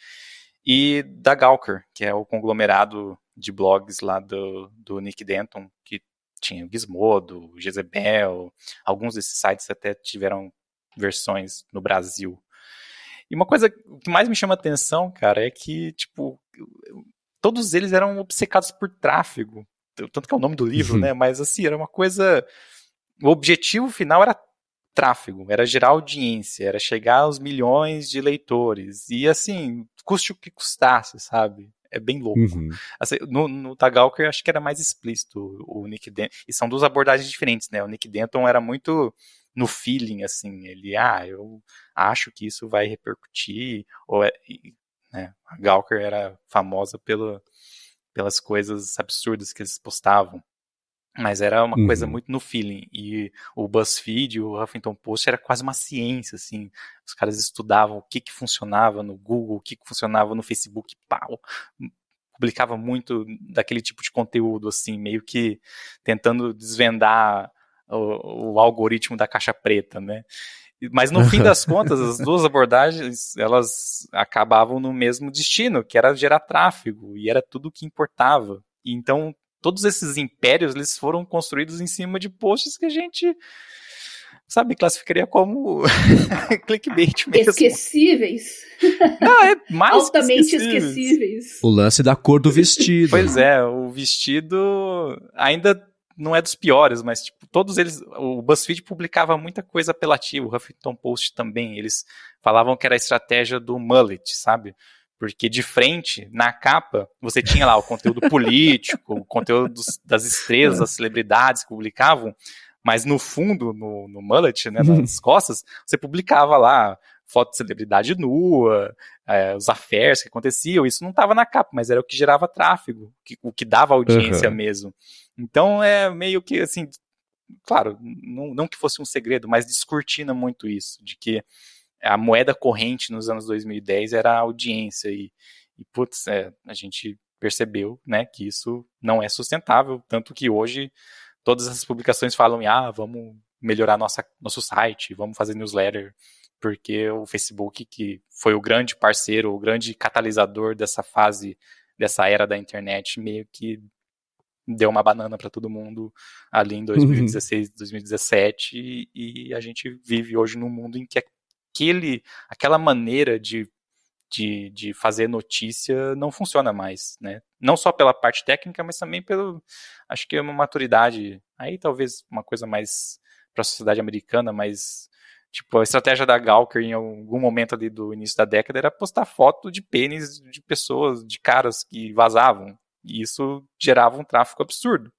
e 0.64 1.02
da 1.02 1.34
Gawker, 1.34 1.84
que 1.94 2.04
é 2.04 2.12
o 2.12 2.24
conglomerado 2.24 3.18
de 3.36 3.50
blogs 3.50 4.00
lá 4.00 4.20
do, 4.20 4.70
do 4.76 5.00
Nick 5.00 5.24
Denton, 5.24 5.68
que 5.84 6.02
tinha 6.40 6.64
o 6.64 6.68
Gizmodo, 6.70 7.52
Jezebel, 7.56 8.52
alguns 8.84 9.14
desses 9.14 9.40
sites 9.40 9.68
até 9.70 9.94
tiveram 9.94 10.52
versões 10.99 11.64
no 11.72 11.80
Brasil. 11.80 12.38
E 13.30 13.36
uma 13.36 13.46
coisa 13.46 13.68
que 13.68 14.11
mais 14.11 14.28
me 14.28 14.36
chama 14.36 14.55
atenção, 14.55 15.11
cara, 15.11 15.46
é 15.46 15.51
que, 15.51 15.92
tipo, 15.92 16.40
todos 17.40 17.74
eles 17.74 17.92
eram 17.92 18.18
obcecados 18.18 18.70
por 18.70 18.88
tráfego. 18.88 19.66
Tanto 20.12 20.28
que 20.28 20.34
é 20.34 20.36
o 20.36 20.40
nome 20.40 20.57
do 20.57 20.64
livro, 20.64 20.94
uhum. 20.94 21.01
né? 21.01 21.12
Mas, 21.12 21.40
assim, 21.40 21.66
era 21.66 21.76
uma 21.76 21.88
coisa. 21.88 22.44
O 23.22 23.28
objetivo 23.28 23.90
final 23.90 24.22
era 24.22 24.38
tráfego, 24.94 25.46
era 25.49 25.66
gerar 25.66 25.88
audiência, 25.88 26.64
era 26.64 26.78
chegar 26.78 27.18
aos 27.18 27.38
milhões 27.38 28.09
de 28.09 28.20
leitores. 28.20 29.09
E, 29.11 29.28
assim, 29.28 29.86
custe 30.05 30.32
o 30.32 30.36
que 30.36 30.51
custasse, 30.51 31.18
sabe? 31.20 31.70
É 31.90 31.99
bem 31.99 32.20
louco. 32.20 32.40
Uhum. 32.40 32.68
Assim, 32.99 33.16
no, 33.28 33.49
no 33.49 33.76
Tagalker, 33.76 34.26
eu 34.26 34.28
acho 34.28 34.42
que 34.42 34.51
era 34.51 34.61
mais 34.61 34.78
explícito 34.78 35.57
o 35.66 35.86
Nick 35.86 36.11
Denton. 36.11 36.34
E 36.46 36.53
são 36.53 36.68
duas 36.68 36.82
abordagens 36.82 37.30
diferentes, 37.30 37.68
né? 37.70 37.82
O 37.82 37.88
Nick 37.88 38.09
Denton 38.09 38.46
era 38.46 38.61
muito 38.61 39.12
no 39.59 39.66
feeling, 39.66 40.22
assim, 40.22 40.68
ele, 40.68 40.96
ah, 40.96 41.26
eu 41.26 41.61
acho 41.92 42.30
que 42.30 42.46
isso 42.46 42.68
vai 42.68 42.86
repercutir, 42.86 43.84
ou 44.06 44.22
é, 44.22 44.30
né, 45.12 45.34
a 45.44 45.56
Gawker 45.56 46.00
era 46.00 46.38
famosa 46.46 46.96
pela, 46.96 47.42
pelas 48.14 48.38
coisas 48.38 48.96
absurdas 49.00 49.52
que 49.52 49.61
eles 49.61 49.76
postavam, 49.76 50.40
mas 51.18 51.40
era 51.40 51.64
uma 51.64 51.76
uhum. 51.76 51.86
coisa 51.86 52.06
muito 52.06 52.30
no 52.30 52.38
feeling, 52.38 52.86
e 52.92 53.32
o 53.56 53.66
BuzzFeed, 53.66 54.40
o 54.40 54.62
Huffington 54.62 54.94
Post 54.94 55.28
era 55.28 55.36
quase 55.36 55.64
uma 55.64 55.74
ciência, 55.74 56.36
assim, 56.36 56.70
os 57.04 57.12
caras 57.14 57.36
estudavam 57.40 57.98
o 57.98 58.02
que 58.02 58.20
que 58.20 58.30
funcionava 58.30 59.02
no 59.02 59.16
Google, 59.16 59.56
o 59.56 59.61
que 59.61 59.74
que 59.74 59.88
funcionava 59.88 60.36
no 60.36 60.42
Facebook, 60.42 60.94
pau, 61.09 61.40
publicava 62.32 62.76
muito 62.76 63.26
daquele 63.40 63.82
tipo 63.82 64.04
de 64.04 64.12
conteúdo, 64.12 64.68
assim, 64.68 64.96
meio 64.96 65.20
que 65.20 65.61
tentando 66.04 66.54
desvendar 66.54 67.50
o, 67.91 68.53
o 68.55 68.61
algoritmo 68.61 69.16
da 69.16 69.26
caixa 69.26 69.53
preta, 69.55 70.01
né? 70.01 70.22
Mas 70.93 71.11
no 71.11 71.24
fim 71.24 71.43
das 71.43 71.64
contas, 71.66 72.01
as 72.01 72.18
duas 72.18 72.45
abordagens, 72.45 73.36
elas 73.36 74.07
acabavam 74.12 74.78
no 74.78 74.93
mesmo 74.93 75.30
destino, 75.30 75.84
que 75.84 75.99
era 75.99 76.14
gerar 76.14 76.41
tráfego, 76.41 77.16
e 77.16 77.28
era 77.28 77.43
tudo 77.43 77.66
o 77.68 77.72
que 77.72 77.84
importava. 77.84 78.62
E 78.84 78.93
então, 78.93 79.34
todos 79.61 79.84
esses 79.84 80.16
impérios, 80.16 80.74
eles 80.74 80.97
foram 80.97 81.24
construídos 81.24 81.80
em 81.80 81.86
cima 81.86 82.18
de 82.18 82.28
posts 82.28 82.76
que 82.78 82.86
a 82.86 82.89
gente, 82.89 83.34
sabe, 84.47 84.76
classificaria 84.76 85.26
como 85.26 85.82
clickbait 86.66 87.26
mesmo. 87.26 87.51
Esquecíveis. 87.51 88.45
Não, 89.20 89.45
é 89.45 89.57
mais 89.70 89.95
Altamente 89.95 90.55
esquecíveis. 90.55 90.84
esquecíveis. 90.84 91.61
O 91.62 91.68
lance 91.68 92.05
da 92.05 92.14
cor 92.14 92.41
do 92.41 92.53
vestido. 92.53 93.11
Pois 93.11 93.36
é, 93.36 93.62
o 93.64 93.91
vestido 93.91 94.57
ainda 95.34 95.74
não 96.19 96.35
é 96.35 96.43
dos 96.43 96.57
piores, 96.57 97.03
mas 97.03 97.23
tipo, 97.23 97.47
todos 97.47 97.79
eles, 97.79 98.03
o 98.16 98.43
BuzzFeed 98.43 98.83
publicava 98.83 99.39
muita 99.39 99.62
coisa 99.62 99.93
apelativa, 99.93 100.45
o 100.45 100.55
Huffington 100.55 100.95
Post 100.95 101.33
também, 101.35 101.79
eles 101.79 102.05
falavam 102.43 102.77
que 102.77 102.87
era 102.87 102.95
a 102.95 102.97
estratégia 102.97 103.61
do 103.61 103.79
mullet, 103.79 104.37
sabe? 104.37 104.75
Porque 105.19 105.49
de 105.49 105.62
frente, 105.62 106.29
na 106.33 106.53
capa, 106.53 107.09
você 107.21 107.41
tinha 107.41 107.64
lá 107.64 107.77
o 107.77 107.83
conteúdo 107.83 108.21
político, 108.29 109.14
o 109.14 109.25
conteúdo 109.25 109.75
dos, 109.75 110.01
das 110.05 110.25
estrelas, 110.25 110.81
das 110.81 110.91
celebridades 110.91 111.62
que 111.62 111.69
publicavam, 111.69 112.35
mas 112.85 113.05
no 113.05 113.19
fundo, 113.19 113.73
no, 113.73 114.09
no 114.09 114.21
mullet, 114.21 114.71
né, 114.71 114.83
nas 114.83 115.19
costas, 115.21 115.64
você 115.87 115.97
publicava 115.97 116.57
lá 116.57 116.99
foto 117.29 117.51
de 117.51 117.59
celebridade 117.59 118.18
nua, 118.18 118.97
é, 119.26 119.55
os 119.55 119.68
affairs 119.68 120.22
que 120.22 120.29
aconteciam, 120.29 120.87
isso 120.87 121.05
não 121.05 121.11
estava 121.11 121.35
na 121.35 121.45
capa, 121.45 121.70
mas 121.72 121.91
era 121.91 122.01
o 122.01 122.05
que 122.05 122.16
gerava 122.16 122.49
tráfego, 122.49 123.12
que, 123.24 123.39
o 123.43 123.53
que 123.53 123.64
dava 123.64 123.95
audiência 123.95 124.49
uhum. 124.49 124.55
mesmo. 124.55 124.95
Então 125.37 125.83
é 125.83 126.11
meio 126.11 126.41
que 126.43 126.61
assim, 126.61 126.89
claro, 127.64 127.99
não, 128.01 128.55
não 128.55 128.66
que 128.66 128.79
fosse 128.79 129.01
um 129.01 129.05
segredo, 129.05 129.47
mas 129.47 129.66
descortina 129.66 130.33
muito 130.33 130.66
isso, 130.66 131.05
de 131.05 131.16
que 131.16 131.45
a 132.03 132.16
moeda 132.16 132.55
corrente 132.55 133.12
nos 133.12 133.29
anos 133.29 133.47
2010 133.47 134.14
era 134.14 134.33
a 134.33 134.39
audiência 134.39 135.11
e, 135.11 135.31
e 135.79 135.85
putz, 135.93 136.26
é, 136.26 136.53
a 136.66 136.72
gente 136.72 137.18
percebeu, 137.39 138.01
né, 138.07 138.24
que 138.24 138.47
isso 138.47 138.85
não 139.01 139.22
é 139.22 139.29
sustentável, 139.29 140.03
tanto 140.09 140.35
que 140.35 140.51
hoje 140.51 140.91
todas 141.45 141.68
as 141.68 141.85
publicações 141.85 142.35
falam, 142.35 142.66
ah, 142.66 142.91
vamos 142.91 143.37
melhorar 143.61 143.99
nossa, 143.99 144.24
nosso 144.41 144.61
site, 144.61 145.14
vamos 145.14 145.37
fazer 145.37 145.55
newsletter, 145.55 146.14
porque 146.61 147.09
o 147.11 147.26
Facebook, 147.26 147.84
que 147.84 148.20
foi 148.28 148.54
o 148.54 148.61
grande 148.61 148.96
parceiro, 148.96 149.54
o 149.54 149.59
grande 149.59 149.94
catalisador 149.94 150.74
dessa 150.74 151.02
fase, 151.02 151.56
dessa 151.98 152.28
era 152.28 152.46
da 152.46 152.56
internet, 152.56 153.20
meio 153.20 153.46
que 153.52 153.80
deu 154.66 154.90
uma 154.90 155.02
banana 155.02 155.38
para 155.38 155.48
todo 155.48 155.70
mundo 155.70 156.12
ali 156.52 156.76
em 156.76 156.84
2016, 156.84 157.68
uhum. 157.68 157.74
2017 157.78 158.76
e, 158.76 159.48
e, 159.48 159.54
a 159.54 159.61
gente 159.61 159.90
vive 160.04 160.36
hoje 160.36 160.59
num 160.59 160.68
mundo 160.68 160.98
em 160.98 161.06
que 161.06 161.18
aquele, 161.18 162.22
aquela 162.50 162.76
maneira 162.76 163.40
de, 163.40 163.66
de, 164.30 164.68
de 164.70 164.92
fazer 164.92 165.26
notícia 165.26 166.14
não 166.14 166.30
funciona 166.30 166.72
mais, 166.72 167.16
né? 167.20 167.40
Não 167.59 167.76
só 167.76 167.90
pela 167.90 168.12
parte 168.12 168.44
técnica, 168.44 168.84
mas 168.84 168.98
também 168.98 169.22
pelo, 169.22 169.62
acho 170.09 170.28
que 170.28 170.36
é 170.36 170.40
uma 170.40 170.52
maturidade, 170.52 171.42
aí 171.56 171.78
talvez 171.78 172.24
uma 172.30 172.44
coisa 172.44 172.66
mais 172.66 173.18
para 173.54 173.62
a 173.62 173.64
sociedade 173.64 174.00
americana, 174.00 174.52
mas 174.52 175.07
Tipo, 175.59 175.78
a 175.78 175.82
estratégia 175.82 176.24
da 176.24 176.38
Gawker 176.38 176.80
em 176.80 176.92
algum 176.92 177.40
momento 177.40 177.74
ali 177.74 177.90
do 177.90 178.14
início 178.14 178.36
da 178.36 178.44
década 178.44 178.78
era 178.78 178.90
postar 178.92 179.24
foto 179.24 179.72
de 179.72 179.82
pênis 179.82 180.40
de 180.40 180.62
pessoas, 180.62 181.26
de 181.26 181.40
caras 181.40 181.82
que 181.82 182.12
vazavam. 182.12 182.78
E 183.04 183.20
isso 183.20 183.64
gerava 183.76 184.16
um 184.16 184.22
tráfico 184.22 184.62
absurdo. 184.62 185.12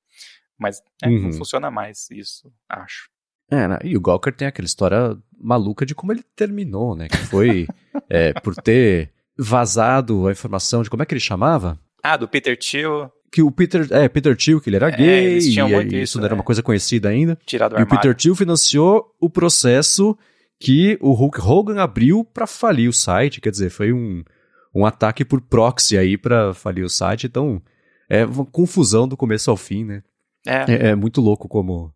Mas 0.57 0.81
né, 1.01 1.09
uhum. 1.09 1.23
não 1.23 1.33
funciona 1.33 1.69
mais 1.69 2.09
isso, 2.09 2.49
acho. 2.69 3.09
É, 3.51 3.67
né? 3.67 3.79
e 3.83 3.97
o 3.97 4.01
Gawker 4.01 4.33
tem 4.33 4.47
aquela 4.47 4.65
história 4.65 5.17
maluca 5.37 5.85
de 5.85 5.93
como 5.93 6.13
ele 6.13 6.23
terminou, 6.37 6.95
né? 6.95 7.09
Que 7.09 7.17
foi 7.17 7.67
é, 8.09 8.31
por 8.39 8.55
ter 8.55 9.11
vazado 9.37 10.25
a 10.25 10.31
informação 10.31 10.83
de 10.83 10.89
como 10.89 11.03
é 11.03 11.05
que 11.05 11.13
ele 11.13 11.19
chamava? 11.19 11.77
Ah, 12.01 12.15
do 12.15 12.29
Peter 12.29 12.57
Thiel. 12.57 13.11
Que 13.32 13.41
o 13.41 13.51
Peter, 13.51 13.88
é, 13.91 14.09
Peter 14.09 14.36
Thiel, 14.36 14.59
que 14.59 14.69
ele 14.69 14.75
era 14.75 14.89
é, 14.89 14.95
gay, 14.95 15.34
e 15.34 15.38
isso, 15.38 15.59
isso 15.93 16.25
era 16.25 16.34
uma 16.34 16.43
coisa 16.43 16.63
conhecida 16.63 17.09
ainda. 17.09 17.38
Tirado 17.45 17.80
e 17.80 17.84
o 17.84 17.88
Peter 17.88 18.15
Thiel 18.15 18.36
financiou 18.36 19.15
o 19.19 19.30
processo 19.30 20.17
que 20.59 20.97
o 20.99 21.13
Hulk 21.13 21.39
Hogan 21.39 21.82
abriu 21.82 22.23
para 22.25 22.45
falir 22.45 22.89
o 22.89 22.93
site, 22.93 23.39
quer 23.39 23.51
dizer, 23.51 23.69
foi 23.69 23.93
um, 23.93 24.23
um 24.75 24.86
ataque 24.86 25.23
por 25.23 25.39
proxy 25.41 25.97
aí 25.97 26.17
para 26.17 26.53
falir 26.53 26.84
o 26.84 26.89
site, 26.89 27.27
então 27.27 27.61
é 28.09 28.25
uma 28.25 28.45
confusão 28.45 29.07
do 29.07 29.15
começo 29.15 29.49
ao 29.49 29.55
fim, 29.55 29.86
né? 29.86 30.03
É. 30.45 30.71
é, 30.71 30.88
é 30.89 30.95
muito 30.95 31.21
louco 31.21 31.47
como 31.47 31.93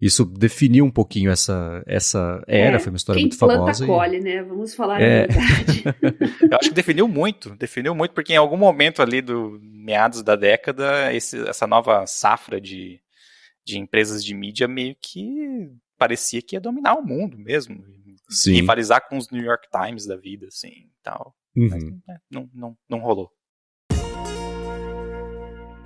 isso 0.00 0.24
definiu 0.24 0.84
um 0.84 0.90
pouquinho 0.90 1.30
essa, 1.30 1.82
essa 1.86 2.42
era, 2.46 2.76
é, 2.76 2.78
foi 2.78 2.90
uma 2.90 2.96
história 2.96 3.20
muito 3.20 3.38
famosa. 3.38 3.84
Quem 3.84 3.86
planta 3.86 3.86
colhe, 3.86 4.20
né? 4.20 4.42
Vamos 4.42 4.74
falar 4.74 5.00
é. 5.00 5.24
a 5.24 5.26
verdade. 5.26 5.84
Eu 6.52 6.58
acho 6.58 6.68
que 6.68 6.74
definiu 6.74 7.08
muito, 7.08 7.56
definiu 7.56 7.94
muito, 7.94 8.12
porque 8.12 8.34
em 8.34 8.36
algum 8.36 8.58
momento 8.58 9.00
ali 9.00 9.22
do 9.22 9.58
meados 9.62 10.22
da 10.22 10.36
década, 10.36 11.12
esse, 11.14 11.38
essa 11.48 11.66
nova 11.66 12.06
safra 12.06 12.60
de, 12.60 13.00
de 13.64 13.78
empresas 13.78 14.22
de 14.22 14.34
mídia 14.34 14.68
meio 14.68 14.94
que 15.00 15.70
parecia 15.96 16.42
que 16.42 16.56
ia 16.56 16.60
dominar 16.60 16.94
o 16.94 17.02
mundo 17.02 17.38
mesmo. 17.38 17.82
Sim. 18.28 18.52
Rivalizar 18.52 19.08
com 19.08 19.16
os 19.16 19.30
New 19.30 19.42
York 19.42 19.68
Times 19.70 20.04
da 20.04 20.16
vida, 20.16 20.48
assim, 20.48 20.90
tal. 21.02 21.34
Uhum. 21.56 21.68
Mas 21.70 21.84
é, 21.84 22.18
não, 22.30 22.50
não, 22.52 22.76
não 22.88 22.98
rolou. 22.98 23.30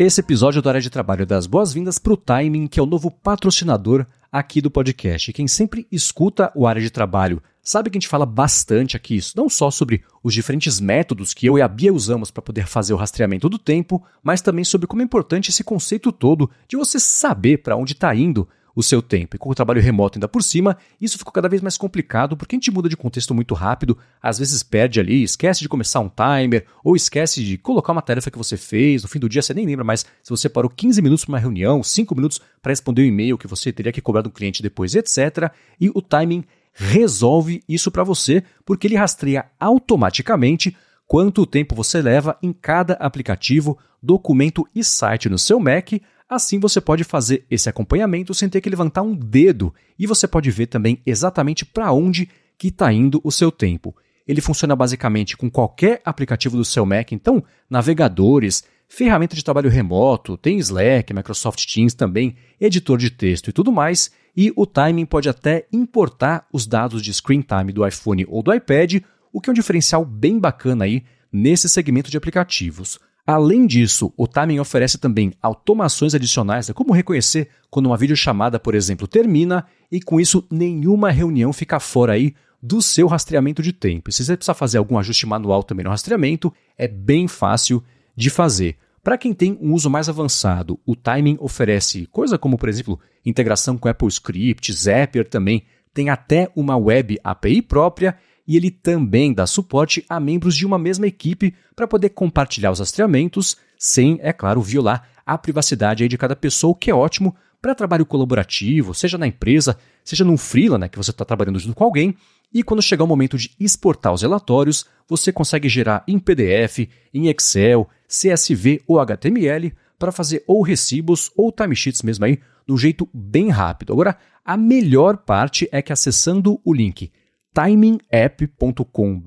Esse 0.03 0.23
episódio 0.23 0.63
do 0.63 0.69
Área 0.71 0.81
de 0.81 0.89
Trabalho 0.89 1.27
das 1.27 1.47
boas-vindas 1.47 1.99
para 1.99 2.15
o 2.15 2.17
Timing, 2.17 2.69
que 2.69 2.81
é 2.81 2.83
o 2.83 2.87
novo 2.87 3.11
patrocinador 3.11 4.07
aqui 4.33 4.63
do 4.63 4.71
podcast. 4.71 5.31
Quem 5.31 5.47
sempre 5.47 5.87
escuta 5.93 6.51
o 6.55 6.67
Área 6.67 6.81
de 6.81 6.89
Trabalho 6.89 7.43
sabe 7.63 7.91
que 7.91 7.99
a 7.99 8.01
gente 8.01 8.09
fala 8.09 8.25
bastante 8.25 8.97
aqui, 8.97 9.17
isso 9.17 9.37
não 9.37 9.47
só 9.51 9.71
sobre 9.71 10.03
os 10.25 10.33
diferentes 10.33 10.81
métodos 10.81 11.35
que 11.35 11.45
eu 11.45 11.59
e 11.59 11.61
a 11.61 11.69
Bia 11.69 11.93
usamos 11.93 12.31
para 12.31 12.41
poder 12.41 12.67
fazer 12.67 12.95
o 12.95 12.97
rastreamento 12.97 13.47
do 13.47 13.59
tempo, 13.59 14.03
mas 14.23 14.41
também 14.41 14.65
sobre 14.65 14.87
como 14.87 15.03
é 15.03 15.05
importante 15.05 15.51
esse 15.51 15.63
conceito 15.63 16.11
todo 16.11 16.51
de 16.67 16.79
você 16.79 16.99
saber 16.99 17.59
para 17.59 17.77
onde 17.77 17.93
está 17.93 18.15
indo 18.15 18.49
o 18.75 18.83
seu 18.83 19.03
tempo. 19.03 19.37
E 19.37 19.39
com 19.39 19.51
o 19.51 19.55
trabalho 19.55 19.81
remoto 19.81 20.19
ainda 20.19 20.29
por 20.29 20.43
cima, 20.43 20.77
isso 21.01 21.19
ficou 21.19 21.33
cada 21.33 21.49
vez 21.49 21.63
mais 21.63 21.77
complicado 21.77 22.37
porque 22.37 22.55
a 22.55 22.59
gente 22.59 22.71
muda 22.71 22.89
de 22.89 22.97
contexto 22.97 23.35
muito 23.35 23.55
rápido, 23.55 23.97
às 24.23 24.39
vezes 24.39 24.63
perde 24.63 25.01
ali, 25.01 25.23
esquece 25.23 25.61
de 25.61 25.69
começar 25.69 26.01
um 26.01 26.09
timer 26.09 26.67
ou 26.85 26.97
esquece 26.97 27.43
de 27.45 27.59
colocar 27.59 27.93
uma 27.93 28.03
tarefa 28.03 28.31
que 28.31 28.39
você 28.39 28.57
fez, 28.57 29.03
no 29.03 29.09
fim 29.09 29.19
do 29.19 29.29
dia 29.29 29.43
você 29.43 29.55
nem 29.55 29.67
lembra 29.67 29.85
mais 29.85 30.05
se 30.23 30.31
você 30.31 30.49
parou 30.49 30.71
15 30.71 31.03
minutos 31.03 31.25
para 31.25 31.33
uma 31.33 31.39
reunião, 31.39 31.83
5 31.83 32.15
minutos 32.15 32.41
para 32.63 32.73
responder 32.73 33.03
um 33.03 33.07
e-mail 33.07 33.39
que 33.39 33.47
você 33.47 33.73
teria 33.73 33.93
que 33.93 34.01
cobrar 34.01 34.23
do 34.23 34.31
cliente 34.31 34.63
depois, 34.63 34.95
etc. 34.95 35.53
E 35.81 35.91
o 35.91 36.03
timing 36.03 36.45
resolve 36.73 37.63
isso 37.69 37.91
para 37.91 38.05
você 38.05 38.43
porque 38.65 38.87
ele 38.87 38.97
rastreia 38.97 39.47
automaticamente 39.59 40.77
quanto 41.07 41.45
tempo 41.45 41.75
você 41.75 42.01
leva 42.01 42.39
em 42.41 42.53
cada 42.53 42.95
aplicativo, 42.95 43.77
documento 44.01 44.67
e 44.75 44.85
site 44.85 45.29
no 45.29 45.39
seu 45.39 45.59
Mac 45.59 45.93
Assim 46.31 46.61
você 46.61 46.81
pode 46.81 47.03
fazer 47.03 47.45
esse 47.51 47.69
acompanhamento 47.69 48.33
sem 48.33 48.49
ter 48.49 48.61
que 48.61 48.71
levantar 48.71 49.03
um 49.03 49.17
dedo 49.17 49.75
e 49.99 50.07
você 50.07 50.29
pode 50.29 50.49
ver 50.49 50.67
também 50.67 51.03
exatamente 51.05 51.65
para 51.67 51.91
onde 51.91 52.29
que 52.57 52.69
está 52.69 52.93
indo 52.93 53.21
o 53.25 53.33
seu 53.33 53.51
tempo. 53.51 53.97
Ele 54.29 54.41
funciona 54.41 54.77
basicamente 54.77 55.37
com 55.37 55.51
qualquer 55.51 56.01
aplicativo 56.05 56.57
do 56.57 56.65
seu 56.65 56.87
Mac, 56.87 57.11
então 57.11 57.43
navegadores, 57.69 58.63
ferramenta 58.87 59.35
de 59.35 59.43
trabalho 59.43 59.69
remoto, 59.69 60.37
tem 60.37 60.59
Slack, 60.59 61.13
Microsoft 61.13 61.67
Teams 61.67 61.95
também, 61.95 62.37
editor 62.61 62.97
de 62.97 63.11
texto 63.11 63.51
e 63.51 63.53
tudo 63.53 63.73
mais, 63.73 64.13
e 64.37 64.53
o 64.55 64.65
timing 64.65 65.07
pode 65.07 65.29
até 65.29 65.67
importar 65.73 66.47
os 66.53 66.65
dados 66.65 67.03
de 67.03 67.13
screen 67.13 67.43
time 67.43 67.73
do 67.73 67.85
iPhone 67.85 68.25
ou 68.29 68.41
do 68.41 68.55
iPad, 68.55 69.03
o 69.33 69.41
que 69.41 69.51
é 69.51 69.53
um 69.53 69.55
diferencial 69.55 70.05
bem 70.05 70.39
bacana 70.39 70.85
aí 70.85 71.03
nesse 71.33 71.69
segmento 71.69 72.09
de 72.09 72.17
aplicativos. 72.17 73.01
Além 73.33 73.65
disso, 73.65 74.13
o 74.17 74.27
Timing 74.27 74.59
oferece 74.59 74.99
também 74.99 75.33
automações 75.41 76.17
adicionais, 76.17 76.69
é 76.69 76.73
como 76.73 76.93
reconhecer 76.93 77.49
quando 77.71 77.87
uma 77.87 77.97
videochamada, 77.97 78.59
por 78.59 78.75
exemplo, 78.75 79.07
termina 79.07 79.65
e 79.89 80.01
com 80.01 80.19
isso 80.19 80.45
nenhuma 80.51 81.13
reunião 81.13 81.53
fica 81.53 81.79
fora 81.79 82.15
aí 82.15 82.35
do 82.61 82.83
seu 82.83 83.07
rastreamento 83.07 83.63
de 83.63 83.73
tempo. 83.73 84.11
Se 84.11 84.25
você 84.25 84.37
precisar 84.37 84.55
fazer 84.55 84.79
algum 84.79 84.99
ajuste 84.99 85.27
manual 85.27 85.63
também 85.63 85.85
no 85.85 85.91
rastreamento, 85.91 86.53
é 86.77 86.89
bem 86.89 87.29
fácil 87.29 87.81
de 88.17 88.31
fazer. 88.31 88.77
Para 89.01 89.17
quem 89.17 89.33
tem 89.33 89.57
um 89.63 89.75
uso 89.75 89.89
mais 89.89 90.09
avançado, 90.09 90.81
o 90.85 90.97
Timing 90.97 91.37
oferece 91.39 92.07
coisa 92.07 92.37
como, 92.37 92.59
por 92.59 92.69
exemplo, 92.69 92.99
integração 93.25 93.79
com 93.79 93.89
Apple 93.89 94.09
Script, 94.09 94.73
Zapier 94.73 95.29
também, 95.29 95.63
tem 95.95 96.11
até 96.11 96.51
uma 96.57 96.77
web 96.77 97.17
API 97.23 97.63
própria 97.63 98.19
e 98.51 98.57
ele 98.57 98.69
também 98.69 99.33
dá 99.33 99.47
suporte 99.47 100.05
a 100.09 100.19
membros 100.19 100.57
de 100.57 100.67
uma 100.67 100.77
mesma 100.77 101.07
equipe 101.07 101.55
para 101.77 101.87
poder 101.87 102.09
compartilhar 102.09 102.73
os 102.73 102.81
rastreamentos, 102.81 103.57
sem, 103.79 104.19
é 104.23 104.33
claro, 104.33 104.61
violar 104.61 105.09
a 105.25 105.39
privacidade 105.39 106.09
de 106.09 106.19
cada 106.19 106.35
pessoa, 106.35 106.73
o 106.73 106.75
que 106.75 106.91
é 106.91 106.95
ótimo 106.95 107.33
para 107.63 107.77
trabalho 107.77 108.05
colaborativo, 108.05 108.93
seja 108.93 109.17
na 109.17 109.29
empresa, 109.29 109.79
seja 110.03 110.25
num 110.25 110.37
freela, 110.37 110.79
né, 110.79 110.89
que 110.89 110.99
você 110.99 111.13
está 111.13 111.25
trabalhando 111.25 111.61
junto 111.61 111.77
com 111.77 111.85
alguém, 111.85 112.17
e 112.53 112.65
quando 112.65 112.83
chegar 112.83 113.05
o 113.05 113.07
momento 113.07 113.39
de 113.39 113.53
exportar 113.61 114.13
os 114.13 114.23
relatórios, 114.23 114.85
você 115.09 115.33
consegue 115.33 115.69
gerar 115.69 116.03
em 116.09 116.19
PDF, 116.19 116.89
em 117.15 117.29
Excel, 117.29 117.89
CSV 118.09 118.83
ou 118.85 118.99
HTML 118.99 119.73
para 119.97 120.11
fazer 120.11 120.43
ou 120.45 120.61
recibos 120.61 121.31
ou 121.37 121.53
timesheets 121.53 122.03
mesmo 122.03 122.25
aí, 122.25 122.41
de 122.67 122.73
um 122.73 122.77
jeito 122.77 123.09
bem 123.15 123.49
rápido. 123.49 123.93
Agora, 123.93 124.19
a 124.45 124.57
melhor 124.57 125.19
parte 125.19 125.69
é 125.71 125.81
que 125.81 125.93
acessando 125.93 126.61
o 126.65 126.75
link 126.75 127.13
timingapp.com 127.55 129.23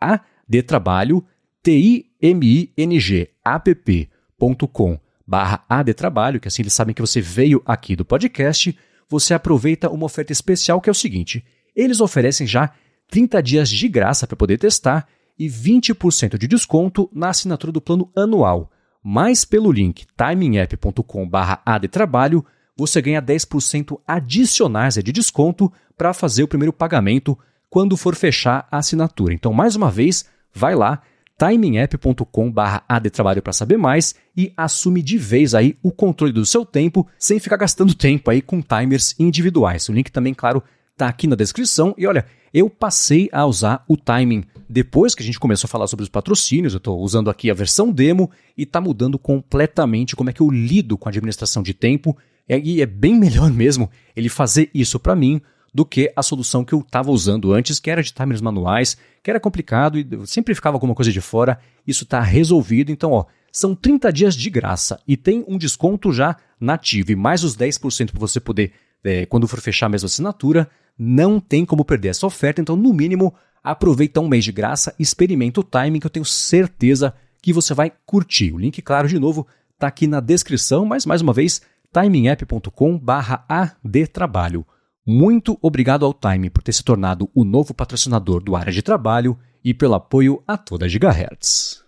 a 0.00 0.20
de 0.48 0.62
trabalho, 0.62 1.24
T-I-M-I-N-G 1.62 3.30
app.com 3.44 4.98
barra 5.26 5.62
A 5.68 5.82
de 5.82 5.92
trabalho, 5.92 6.40
que 6.40 6.48
assim 6.48 6.62
eles 6.62 6.72
sabem 6.72 6.94
que 6.94 7.02
você 7.02 7.20
veio 7.20 7.62
aqui 7.66 7.94
do 7.94 8.04
podcast, 8.04 8.76
você 9.08 9.34
aproveita 9.34 9.90
uma 9.90 10.06
oferta 10.06 10.32
especial 10.32 10.80
que 10.80 10.88
é 10.88 10.92
o 10.92 10.94
seguinte, 10.94 11.44
eles 11.76 12.00
oferecem 12.00 12.46
já 12.46 12.72
30 13.10 13.42
dias 13.42 13.68
de 13.68 13.88
graça 13.88 14.26
para 14.26 14.36
poder 14.36 14.58
testar 14.58 15.06
e 15.38 15.46
20% 15.46 16.36
de 16.38 16.48
desconto 16.48 17.08
na 17.12 17.28
assinatura 17.28 17.72
do 17.72 17.80
plano 17.80 18.10
anual. 18.16 18.70
Mas 19.02 19.44
pelo 19.44 19.70
link 19.70 20.06
timingapp.com 20.16 21.28
barra 21.28 21.62
A 21.64 21.78
de 21.78 21.88
trabalho, 21.88 22.44
você 22.76 23.00
ganha 23.00 23.22
10% 23.22 24.00
adicionais 24.06 24.94
de 24.94 25.12
desconto 25.12 25.72
para 25.96 26.12
fazer 26.12 26.42
o 26.42 26.48
primeiro 26.48 26.72
pagamento 26.72 27.38
quando 27.70 27.96
for 27.96 28.14
fechar 28.14 28.66
a 28.70 28.78
assinatura. 28.78 29.34
Então, 29.34 29.52
mais 29.52 29.76
uma 29.76 29.90
vez, 29.90 30.24
vai 30.52 30.74
lá, 30.74 31.02
timingapp.com.br 31.38 32.60
adtrabalho 32.88 33.42
para 33.42 33.52
saber 33.52 33.76
mais 33.76 34.14
e 34.36 34.52
assume 34.56 35.02
de 35.02 35.16
vez 35.16 35.54
aí 35.54 35.76
o 35.82 35.92
controle 35.92 36.32
do 36.32 36.44
seu 36.44 36.64
tempo 36.64 37.06
sem 37.18 37.38
ficar 37.38 37.56
gastando 37.56 37.94
tempo 37.94 38.30
aí 38.30 38.42
com 38.42 38.60
timers 38.60 39.14
individuais. 39.18 39.88
O 39.88 39.92
link 39.92 40.10
também, 40.10 40.34
claro, 40.34 40.62
está 40.92 41.06
aqui 41.06 41.26
na 41.26 41.36
descrição. 41.36 41.94
E 41.96 42.06
olha, 42.06 42.26
eu 42.52 42.68
passei 42.68 43.28
a 43.32 43.46
usar 43.46 43.84
o 43.86 43.96
timing 43.96 44.44
depois 44.68 45.14
que 45.14 45.22
a 45.22 45.26
gente 45.26 45.38
começou 45.38 45.68
a 45.68 45.70
falar 45.70 45.86
sobre 45.86 46.02
os 46.02 46.08
patrocínios. 46.08 46.74
Eu 46.74 46.78
estou 46.78 46.98
usando 47.00 47.30
aqui 47.30 47.50
a 47.50 47.54
versão 47.54 47.92
demo 47.92 48.30
e 48.56 48.64
está 48.64 48.80
mudando 48.80 49.18
completamente 49.18 50.16
como 50.16 50.30
é 50.30 50.32
que 50.32 50.40
eu 50.40 50.50
lido 50.50 50.98
com 50.98 51.08
a 51.08 51.10
administração 51.10 51.62
de 51.62 51.72
tempo. 51.72 52.16
E 52.48 52.82
é 52.82 52.86
bem 52.86 53.14
melhor 53.18 53.50
mesmo 53.50 53.88
ele 54.16 54.28
fazer 54.28 54.70
isso 54.74 54.98
para 54.98 55.14
mim 55.14 55.40
do 55.78 55.86
que 55.86 56.12
a 56.16 56.24
solução 56.24 56.64
que 56.64 56.72
eu 56.72 56.80
estava 56.80 57.12
usando 57.12 57.52
antes, 57.52 57.78
que 57.78 57.88
era 57.88 58.02
de 58.02 58.12
timers 58.12 58.40
manuais, 58.40 58.98
que 59.22 59.30
era 59.30 59.38
complicado 59.38 59.96
e 59.96 60.04
sempre 60.26 60.52
ficava 60.52 60.74
alguma 60.74 60.92
coisa 60.92 61.12
de 61.12 61.20
fora. 61.20 61.56
Isso 61.86 62.02
está 62.02 62.20
resolvido. 62.20 62.90
Então, 62.90 63.12
ó, 63.12 63.26
são 63.52 63.76
30 63.76 64.12
dias 64.12 64.34
de 64.34 64.50
graça 64.50 65.00
e 65.06 65.16
tem 65.16 65.44
um 65.46 65.56
desconto 65.56 66.12
já 66.12 66.34
nativo 66.60 67.12
e 67.12 67.14
mais 67.14 67.44
os 67.44 67.56
10% 67.56 68.10
para 68.10 68.18
você 68.18 68.40
poder, 68.40 68.72
é, 69.04 69.24
quando 69.26 69.46
for 69.46 69.60
fechar 69.60 69.86
a 69.86 69.88
mesma 69.88 70.06
assinatura, 70.06 70.68
não 70.98 71.38
tem 71.38 71.64
como 71.64 71.84
perder 71.84 72.08
essa 72.08 72.26
oferta. 72.26 72.60
Então, 72.60 72.74
no 72.74 72.92
mínimo, 72.92 73.32
aproveita 73.62 74.18
um 74.18 74.26
mês 74.26 74.44
de 74.44 74.50
graça, 74.50 74.92
experimenta 74.98 75.60
o 75.60 75.62
timing 75.62 76.00
que 76.00 76.06
eu 76.06 76.10
tenho 76.10 76.24
certeza 76.24 77.14
que 77.40 77.52
você 77.52 77.72
vai 77.72 77.92
curtir. 78.04 78.52
O 78.52 78.58
link, 78.58 78.82
claro, 78.82 79.06
de 79.06 79.16
novo, 79.16 79.46
está 79.74 79.86
aqui 79.86 80.08
na 80.08 80.18
descrição, 80.18 80.84
mas 80.84 81.06
mais 81.06 81.22
uma 81.22 81.32
vez, 81.32 81.62
timingapp.com/adtrabalho. 81.92 84.66
Muito 85.10 85.58
obrigado 85.62 86.04
ao 86.04 86.12
Time 86.12 86.50
por 86.50 86.62
ter 86.62 86.74
se 86.74 86.84
tornado 86.84 87.30
o 87.34 87.42
novo 87.42 87.72
patrocinador 87.72 88.42
do 88.42 88.54
Área 88.54 88.70
de 88.70 88.82
Trabalho 88.82 89.38
e 89.64 89.72
pelo 89.72 89.94
apoio 89.94 90.42
a 90.46 90.58
toda 90.58 90.84
a 90.84 90.88
Gigahertz. 90.88 91.82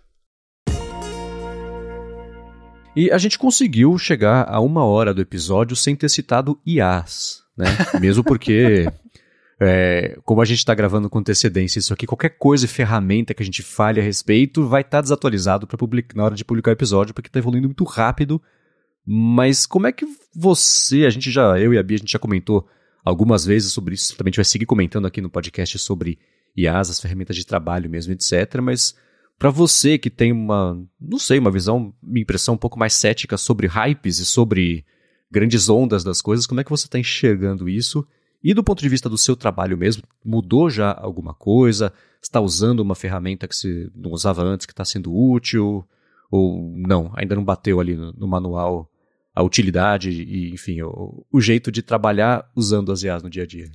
E 2.95 3.11
a 3.11 3.19
gente 3.19 3.37
conseguiu 3.37 3.95
chegar 3.99 4.49
a 4.49 4.59
uma 4.59 4.83
hora 4.85 5.13
do 5.13 5.21
episódio 5.21 5.75
sem 5.75 5.95
ter 5.95 6.09
citado 6.09 6.59
IAs, 6.65 7.43
né? 7.55 7.67
Mesmo 8.01 8.23
porque, 8.23 8.91
é, 9.59 10.17
como 10.25 10.41
a 10.41 10.45
gente 10.45 10.57
está 10.57 10.73
gravando 10.73 11.07
com 11.07 11.19
antecedência 11.19 11.77
isso 11.77 11.93
aqui, 11.93 12.07
qualquer 12.07 12.39
coisa 12.39 12.65
e 12.65 12.67
ferramenta 12.67 13.35
que 13.35 13.43
a 13.43 13.45
gente 13.45 13.61
fale 13.61 13.99
a 13.99 14.03
respeito 14.03 14.67
vai 14.67 14.81
estar 14.81 14.97
tá 14.97 15.01
desatualizado 15.03 15.67
para 15.67 15.77
na 16.15 16.23
hora 16.23 16.33
de 16.33 16.43
publicar 16.43 16.71
o 16.71 16.73
episódio, 16.73 17.13
porque 17.13 17.29
está 17.29 17.37
evoluindo 17.37 17.67
muito 17.67 17.83
rápido. 17.83 18.41
Mas 19.05 19.67
como 19.67 19.85
é 19.85 19.91
que 19.91 20.07
você, 20.35 21.05
a 21.05 21.11
gente 21.11 21.29
já, 21.29 21.59
eu 21.59 21.71
e 21.71 21.77
a 21.77 21.83
Bia, 21.83 21.97
a 21.97 21.99
gente 21.99 22.13
já 22.13 22.17
comentou 22.17 22.67
algumas 23.03 23.45
vezes 23.45 23.73
sobre 23.73 23.95
isso. 23.95 24.15
Também 24.15 24.29
a 24.29 24.31
gente 24.31 24.37
vai 24.37 24.45
seguir 24.45 24.65
comentando 24.65 25.05
aqui 25.05 25.21
no 25.21 25.29
podcast 25.29 25.77
sobre 25.79 26.19
IAs, 26.55 26.89
as 26.89 26.99
ferramentas 26.99 27.35
de 27.35 27.45
trabalho 27.45 27.89
mesmo, 27.89 28.13
etc. 28.13 28.61
Mas 28.61 28.95
para 29.37 29.49
você 29.49 29.97
que 29.97 30.09
tem 30.09 30.31
uma, 30.31 30.79
não 30.99 31.17
sei, 31.17 31.39
uma 31.39 31.51
visão, 31.51 31.93
minha 32.01 32.21
impressão 32.21 32.55
um 32.55 32.59
pouco 32.59 32.77
mais 32.77 32.93
cética 32.93 33.37
sobre 33.37 33.67
hypes 33.67 34.19
e 34.19 34.25
sobre 34.25 34.85
grandes 35.31 35.69
ondas 35.69 36.03
das 36.03 36.21
coisas, 36.21 36.45
como 36.45 36.59
é 36.59 36.63
que 36.63 36.69
você 36.69 36.85
está 36.85 36.99
enxergando 36.99 37.69
isso? 37.69 38.05
E 38.43 38.53
do 38.53 38.63
ponto 38.63 38.81
de 38.81 38.89
vista 38.89 39.07
do 39.07 39.17
seu 39.17 39.35
trabalho 39.35 39.77
mesmo, 39.77 40.03
mudou 40.23 40.69
já 40.69 40.91
alguma 40.91 41.33
coisa? 41.33 41.93
Está 42.21 42.41
usando 42.41 42.81
uma 42.81 42.95
ferramenta 42.95 43.47
que 43.47 43.55
você 43.55 43.89
não 43.95 44.11
usava 44.11 44.43
antes, 44.43 44.65
que 44.65 44.73
está 44.73 44.83
sendo 44.83 45.15
útil? 45.15 45.87
Ou 46.29 46.73
não, 46.75 47.11
ainda 47.15 47.35
não 47.35 47.43
bateu 47.43 47.79
ali 47.79 47.95
no, 47.95 48.11
no 48.13 48.27
manual 48.27 48.90
a 49.33 49.43
utilidade 49.43 50.09
e, 50.09 50.51
enfim, 50.51 50.81
o, 50.81 51.25
o 51.31 51.41
jeito 51.41 51.71
de 51.71 51.81
trabalhar 51.81 52.49
usando 52.55 52.91
as 52.91 53.03
IAs 53.03 53.23
no 53.23 53.29
dia 53.29 53.43
a 53.43 53.47
dia? 53.47 53.71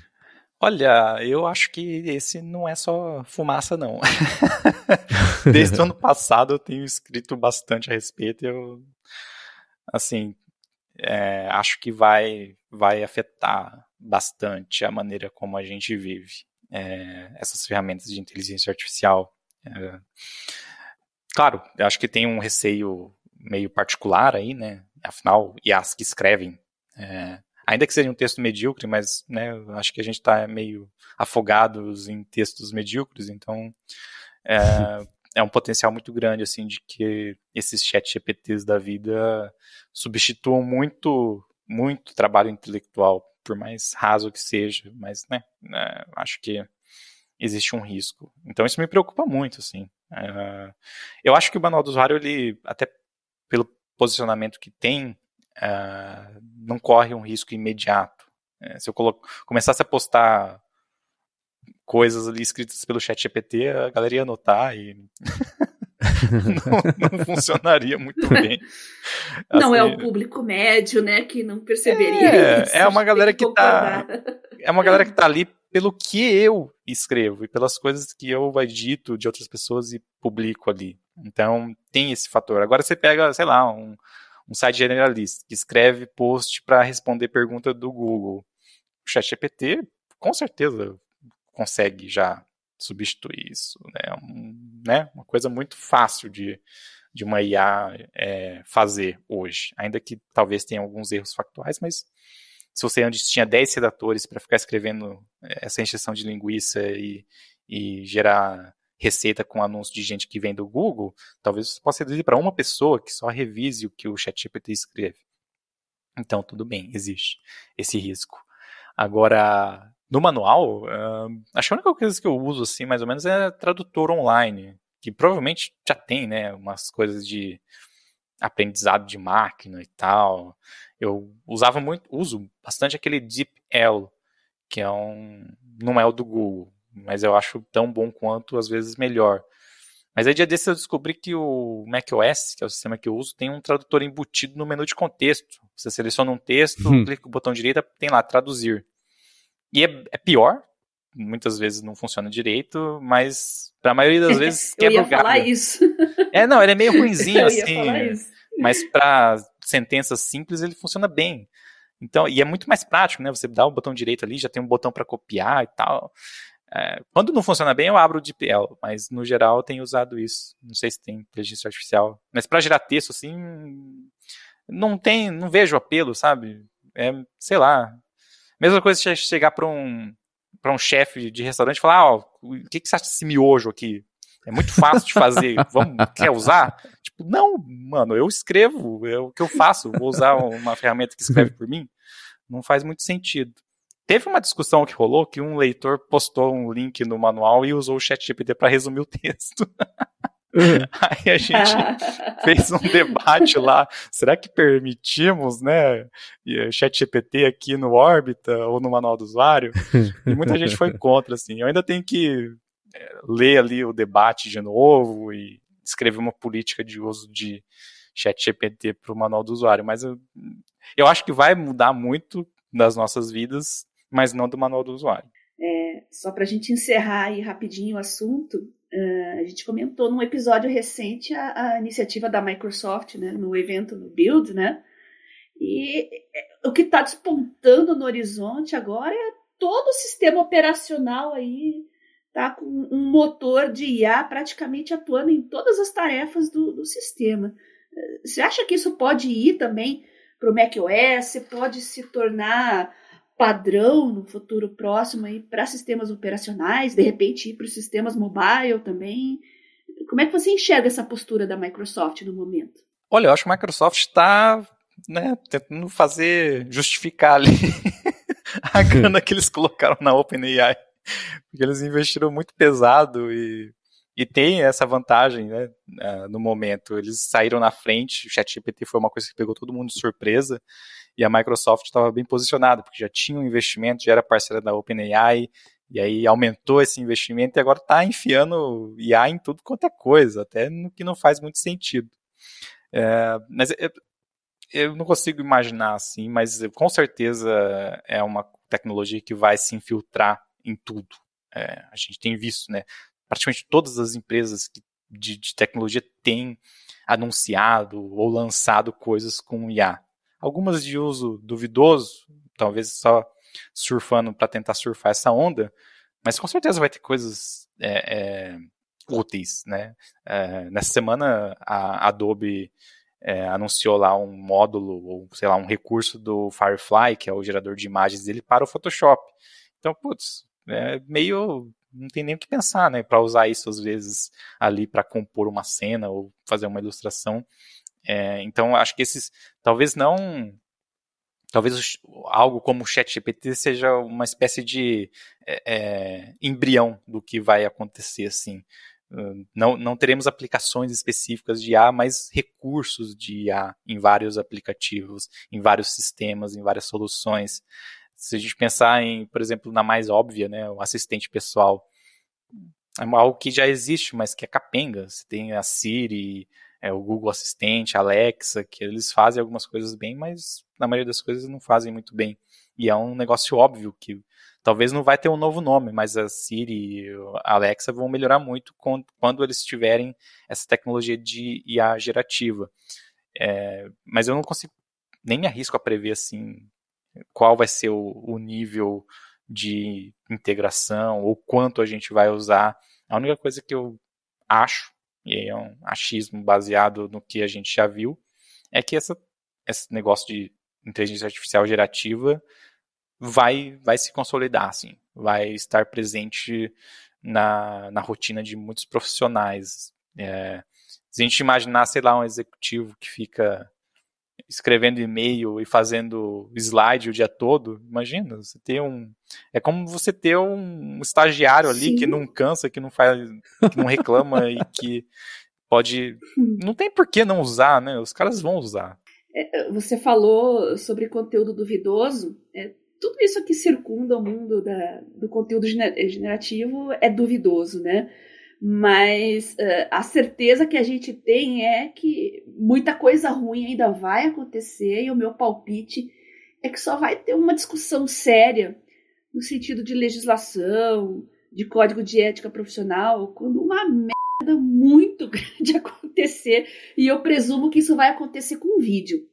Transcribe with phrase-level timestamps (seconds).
[0.59, 4.00] Olha, eu acho que esse não é só fumaça, não.
[5.52, 8.82] Desde o ano passado eu tenho escrito bastante a respeito eu,
[9.92, 10.34] assim,
[10.98, 17.66] é, acho que vai, vai afetar bastante a maneira como a gente vive é, essas
[17.66, 19.34] ferramentas de inteligência artificial.
[19.64, 20.00] É,
[21.34, 24.82] claro, eu acho que tem um receio meio particular aí, né?
[25.07, 26.59] Afinal, IAs que escrevem,
[26.96, 30.90] é, ainda que seja um texto medíocre, mas né, acho que a gente está meio
[31.18, 33.74] afogados em textos medíocres, então
[34.44, 34.57] é,
[35.36, 39.52] é, um potencial muito grande assim de que esses chat GPTs da vida
[39.92, 46.64] substituam muito muito trabalho intelectual, por mais raso que seja, mas, né, né acho que
[47.38, 48.32] existe um risco.
[48.46, 49.84] Então isso me preocupa muito, assim.
[50.12, 50.72] Uh,
[51.24, 52.88] eu acho que o manual do usuário, ele, até
[53.48, 53.64] pelo
[53.97, 55.16] posicionamento que tem,
[55.59, 58.26] uh, não corre um risco imediato.
[58.62, 58.94] Uh, se eu
[59.47, 60.61] começasse a postar
[61.84, 64.94] coisas ali escritas pelo chat GPT, a galera ia notar e
[67.01, 68.61] não, não, funcionaria muito bem.
[69.53, 72.76] Não é assim, o público médio, né, que não perceberia é, isso.
[72.76, 74.07] É uma galera que, que tá
[74.61, 78.53] é uma galera que tá ali pelo que eu escrevo e pelas coisas que eu
[78.61, 80.99] edito de outras pessoas e publico ali.
[81.24, 82.62] Então, tem esse fator.
[82.62, 83.96] Agora você pega, sei lá, um,
[84.48, 88.46] um site generalista que escreve post para responder pergunta do Google.
[89.04, 89.82] O ChatGPT,
[90.18, 90.98] com certeza,
[91.52, 92.44] consegue já
[92.78, 93.78] substituir isso.
[93.94, 94.14] Né?
[94.22, 95.10] Um, né?
[95.14, 96.60] Uma coisa muito fácil de,
[97.12, 99.72] de uma IA é, fazer hoje.
[99.76, 102.04] Ainda que talvez tenha alguns erros factuais, mas
[102.74, 107.24] se você antes tinha 10 redatores para ficar escrevendo é, essa injeção de linguiça e,
[107.66, 112.24] e gerar receita com anúncio de gente que vem do Google, talvez você possa reduzir
[112.24, 115.18] para uma pessoa que só revise o que o ChatGPT escreve.
[116.18, 117.38] Então, tudo bem, existe
[117.76, 118.38] esse risco.
[118.97, 123.07] Agora, no manual, uh, acho que a única coisa que eu uso, assim, mais ou
[123.07, 127.61] menos, é tradutor online, que provavelmente já tem, né, umas coisas de
[128.40, 130.57] aprendizado de máquina e tal.
[130.99, 134.11] Eu usava muito, uso bastante aquele DeepL,
[134.68, 135.47] que é um,
[135.82, 139.42] não é o do Google, mas eu acho tão bom quanto, às vezes melhor.
[140.14, 143.14] Mas aí dia desses eu descobri que o macOS, que é o sistema que eu
[143.14, 145.61] uso, tem um tradutor embutido no menu de contexto.
[145.76, 147.05] Você seleciona um texto, hum.
[147.05, 148.86] clica o botão direito, tem lá traduzir.
[149.70, 150.62] E é, é pior,
[151.14, 155.12] muitas vezes não funciona direito, mas para a maioria das vezes quebra o galho.
[155.12, 155.84] Eu ia falar isso.
[156.32, 157.59] É, não, ele é meio ruinzinho eu assim.
[157.59, 158.26] Ia falar isso.
[158.59, 161.47] Mas para sentenças simples ele funciona bem.
[162.01, 163.30] Então, e é muito mais prático, né?
[163.30, 166.12] Você dá o botão direito ali, já tem um botão para copiar e tal.
[166.74, 170.18] É, quando não funciona bem, eu abro o DPL, mas no geral eu tenho usado
[170.18, 170.54] isso.
[170.62, 173.34] Não sei se tem inteligência artificial, mas para gerar texto assim,
[174.68, 176.64] não tem, não vejo apelo, sabe?
[176.94, 177.94] É, sei lá,
[178.60, 180.14] Mesma coisa se chegar para um
[180.62, 183.24] para um chefe de restaurante e falar, ó, oh, o que, que você acha desse
[183.24, 184.04] miojo aqui?
[184.44, 185.54] É muito fácil de fazer.
[185.70, 186.76] Vamos, quer usar?
[187.02, 189.92] Tipo, não, mano, eu escrevo, é o que eu faço.
[189.92, 191.88] Vou usar uma ferramenta que escreve por mim?
[192.48, 193.52] Não faz muito sentido.
[194.07, 197.96] Teve uma discussão que rolou que um leitor postou um link no manual e usou
[197.96, 199.68] o ChatGPT para resumir o texto.
[200.54, 200.78] Uhum.
[201.26, 201.74] Aí a gente
[202.44, 203.86] fez um debate lá.
[204.11, 206.09] Será que permitimos, né,
[206.72, 209.72] chat GPT aqui no Orbita ou no manual do usuário?
[210.24, 211.61] E muita gente foi contra, assim.
[211.61, 212.48] Eu ainda tenho que
[212.94, 217.62] é, ler ali o debate de novo e escrever uma política de uso de
[218.14, 219.84] chat GPT para o manual do usuário.
[219.84, 220.18] Mas eu,
[220.96, 225.28] eu acho que vai mudar muito das nossas vidas, mas não do manual do usuário.
[225.61, 228.59] É, só para a gente encerrar aí rapidinho o assunto,
[228.92, 233.96] Uh, a gente comentou num episódio recente a, a, iniciativa da Microsoft, né, no evento
[233.96, 234.80] no Build, né?
[235.61, 241.84] E é, o que está despontando no horizonte agora é todo o sistema operacional aí
[242.32, 247.54] tá com um motor de IA praticamente atuando em todas as tarefas do, do sistema.
[248.24, 250.04] Você acha que isso pode ir também
[250.38, 251.42] para o macOS?
[251.50, 252.94] Pode se tornar
[253.37, 258.80] padrão no futuro próximo aí para sistemas operacionais, de repente ir para os sistemas mobile
[258.82, 259.39] também.
[260.09, 262.80] Como é que você enxerga essa postura da Microsoft no momento?
[263.11, 264.66] Olha, eu acho que a Microsoft está
[265.09, 267.51] né, tentando fazer, justificar ali
[268.72, 270.75] a grana que eles colocaram na OpenAI.
[271.50, 273.72] Porque eles investiram muito pesado e,
[274.17, 275.71] e tem essa vantagem né,
[276.29, 276.99] no momento.
[276.99, 280.61] Eles saíram na frente, o ChatGPT foi uma coisa que pegou todo mundo de surpresa
[281.17, 284.75] e a Microsoft estava bem posicionada, porque já tinha um investimento, já era parceira da
[284.75, 285.49] OpenAI,
[285.88, 290.43] e aí aumentou esse investimento e agora está enfiando IA em tudo quanto é coisa,
[290.43, 292.11] até no que não faz muito sentido.
[292.93, 293.91] É, mas eu,
[294.72, 297.51] eu, não consigo imaginar assim, mas com certeza
[298.07, 301.17] é uma tecnologia que vai se infiltrar em tudo.
[301.55, 302.83] É, a gente tem visto, né?
[303.29, 306.59] Praticamente todas as empresas que, de, de tecnologia têm
[307.07, 310.01] anunciado ou lançado coisas com IA
[310.41, 312.26] algumas de uso duvidoso,
[312.57, 313.25] talvez só
[313.72, 315.72] surfando para tentar surfar essa onda,
[316.25, 318.58] mas com certeza vai ter coisas é, é,
[319.11, 319.95] úteis, né?
[320.25, 322.71] É, nessa semana a Adobe
[323.22, 327.42] é, anunciou lá um módulo ou sei lá um recurso do Firefly, que é o
[327.42, 329.22] gerador de imagens dele para o Photoshop.
[329.79, 333.03] Então, putz, é meio não tem nem o que pensar, né?
[333.03, 334.30] Para usar isso às vezes
[334.61, 337.45] ali para compor uma cena ou fazer uma ilustração.
[338.07, 339.30] É, então, acho que esses,
[339.62, 340.54] talvez não
[341.53, 341.96] talvez
[342.26, 345.11] algo como o ChatGPT seja uma espécie de
[345.46, 348.62] é, é, embrião do que vai acontecer assim.
[349.54, 355.61] Não, não teremos aplicações específicas de IA, mas recursos de IA em vários aplicativos, em
[355.61, 357.62] vários sistemas, em várias soluções.
[358.16, 361.88] Se a gente pensar em, por exemplo, na mais óbvia, né, o assistente pessoal,
[362.99, 365.08] é algo que já existe, mas que é capenga.
[365.08, 366.49] Você tem a Siri,
[366.87, 371.21] é, o Google Assistente, Alexa, que eles fazem algumas coisas bem, mas na maioria das
[371.21, 372.38] coisas não fazem muito bem.
[372.79, 374.21] E é um negócio óbvio que
[374.63, 377.11] talvez não vai ter um novo nome, mas a Siri e
[377.45, 378.75] a Alexa vão melhorar muito
[379.18, 380.14] quando eles tiverem
[380.49, 382.71] essa tecnologia de IA gerativa.
[383.38, 384.72] É, mas eu não consigo,
[385.25, 386.68] nem me arrisco a prever assim
[387.33, 389.04] qual vai ser o, o nível
[389.49, 392.76] de integração ou quanto a gente vai usar.
[393.08, 393.99] A única coisa que eu
[394.49, 394.92] acho
[395.26, 398.18] e é um achismo baseado no que a gente já viu,
[398.70, 399.16] é que essa,
[399.66, 400.53] esse negócio de
[400.86, 402.42] inteligência artificial gerativa
[403.18, 406.72] vai, vai se consolidar, assim, vai estar presente
[407.22, 409.92] na, na rotina de muitos profissionais.
[410.16, 410.62] É,
[411.11, 413.70] se a gente imaginar, sei lá, um executivo que fica
[414.49, 419.11] escrevendo e-mail e fazendo slide o dia todo, imagina, você ter um.
[419.53, 421.96] É como você ter um estagiário ali Sim.
[421.96, 423.29] que não cansa, que não faz,
[423.71, 425.04] que não reclama e que
[425.68, 426.17] pode.
[426.63, 427.99] Não tem por que não usar, né?
[427.99, 428.99] Os caras vão usar.
[429.34, 432.38] É, você falou sobre conteúdo duvidoso.
[432.54, 438.11] É, tudo isso que circunda o mundo da, do conteúdo generativo é duvidoso, né?
[438.61, 444.26] Mas uh, a certeza que a gente tem é que muita coisa ruim ainda vai
[444.26, 446.11] acontecer e o meu palpite
[446.62, 448.76] é que só vai ter uma discussão séria
[449.33, 456.66] no sentido de legislação, de código de ética profissional, quando uma merda muito grande acontecer
[456.96, 459.28] e eu presumo que isso vai acontecer com vídeo.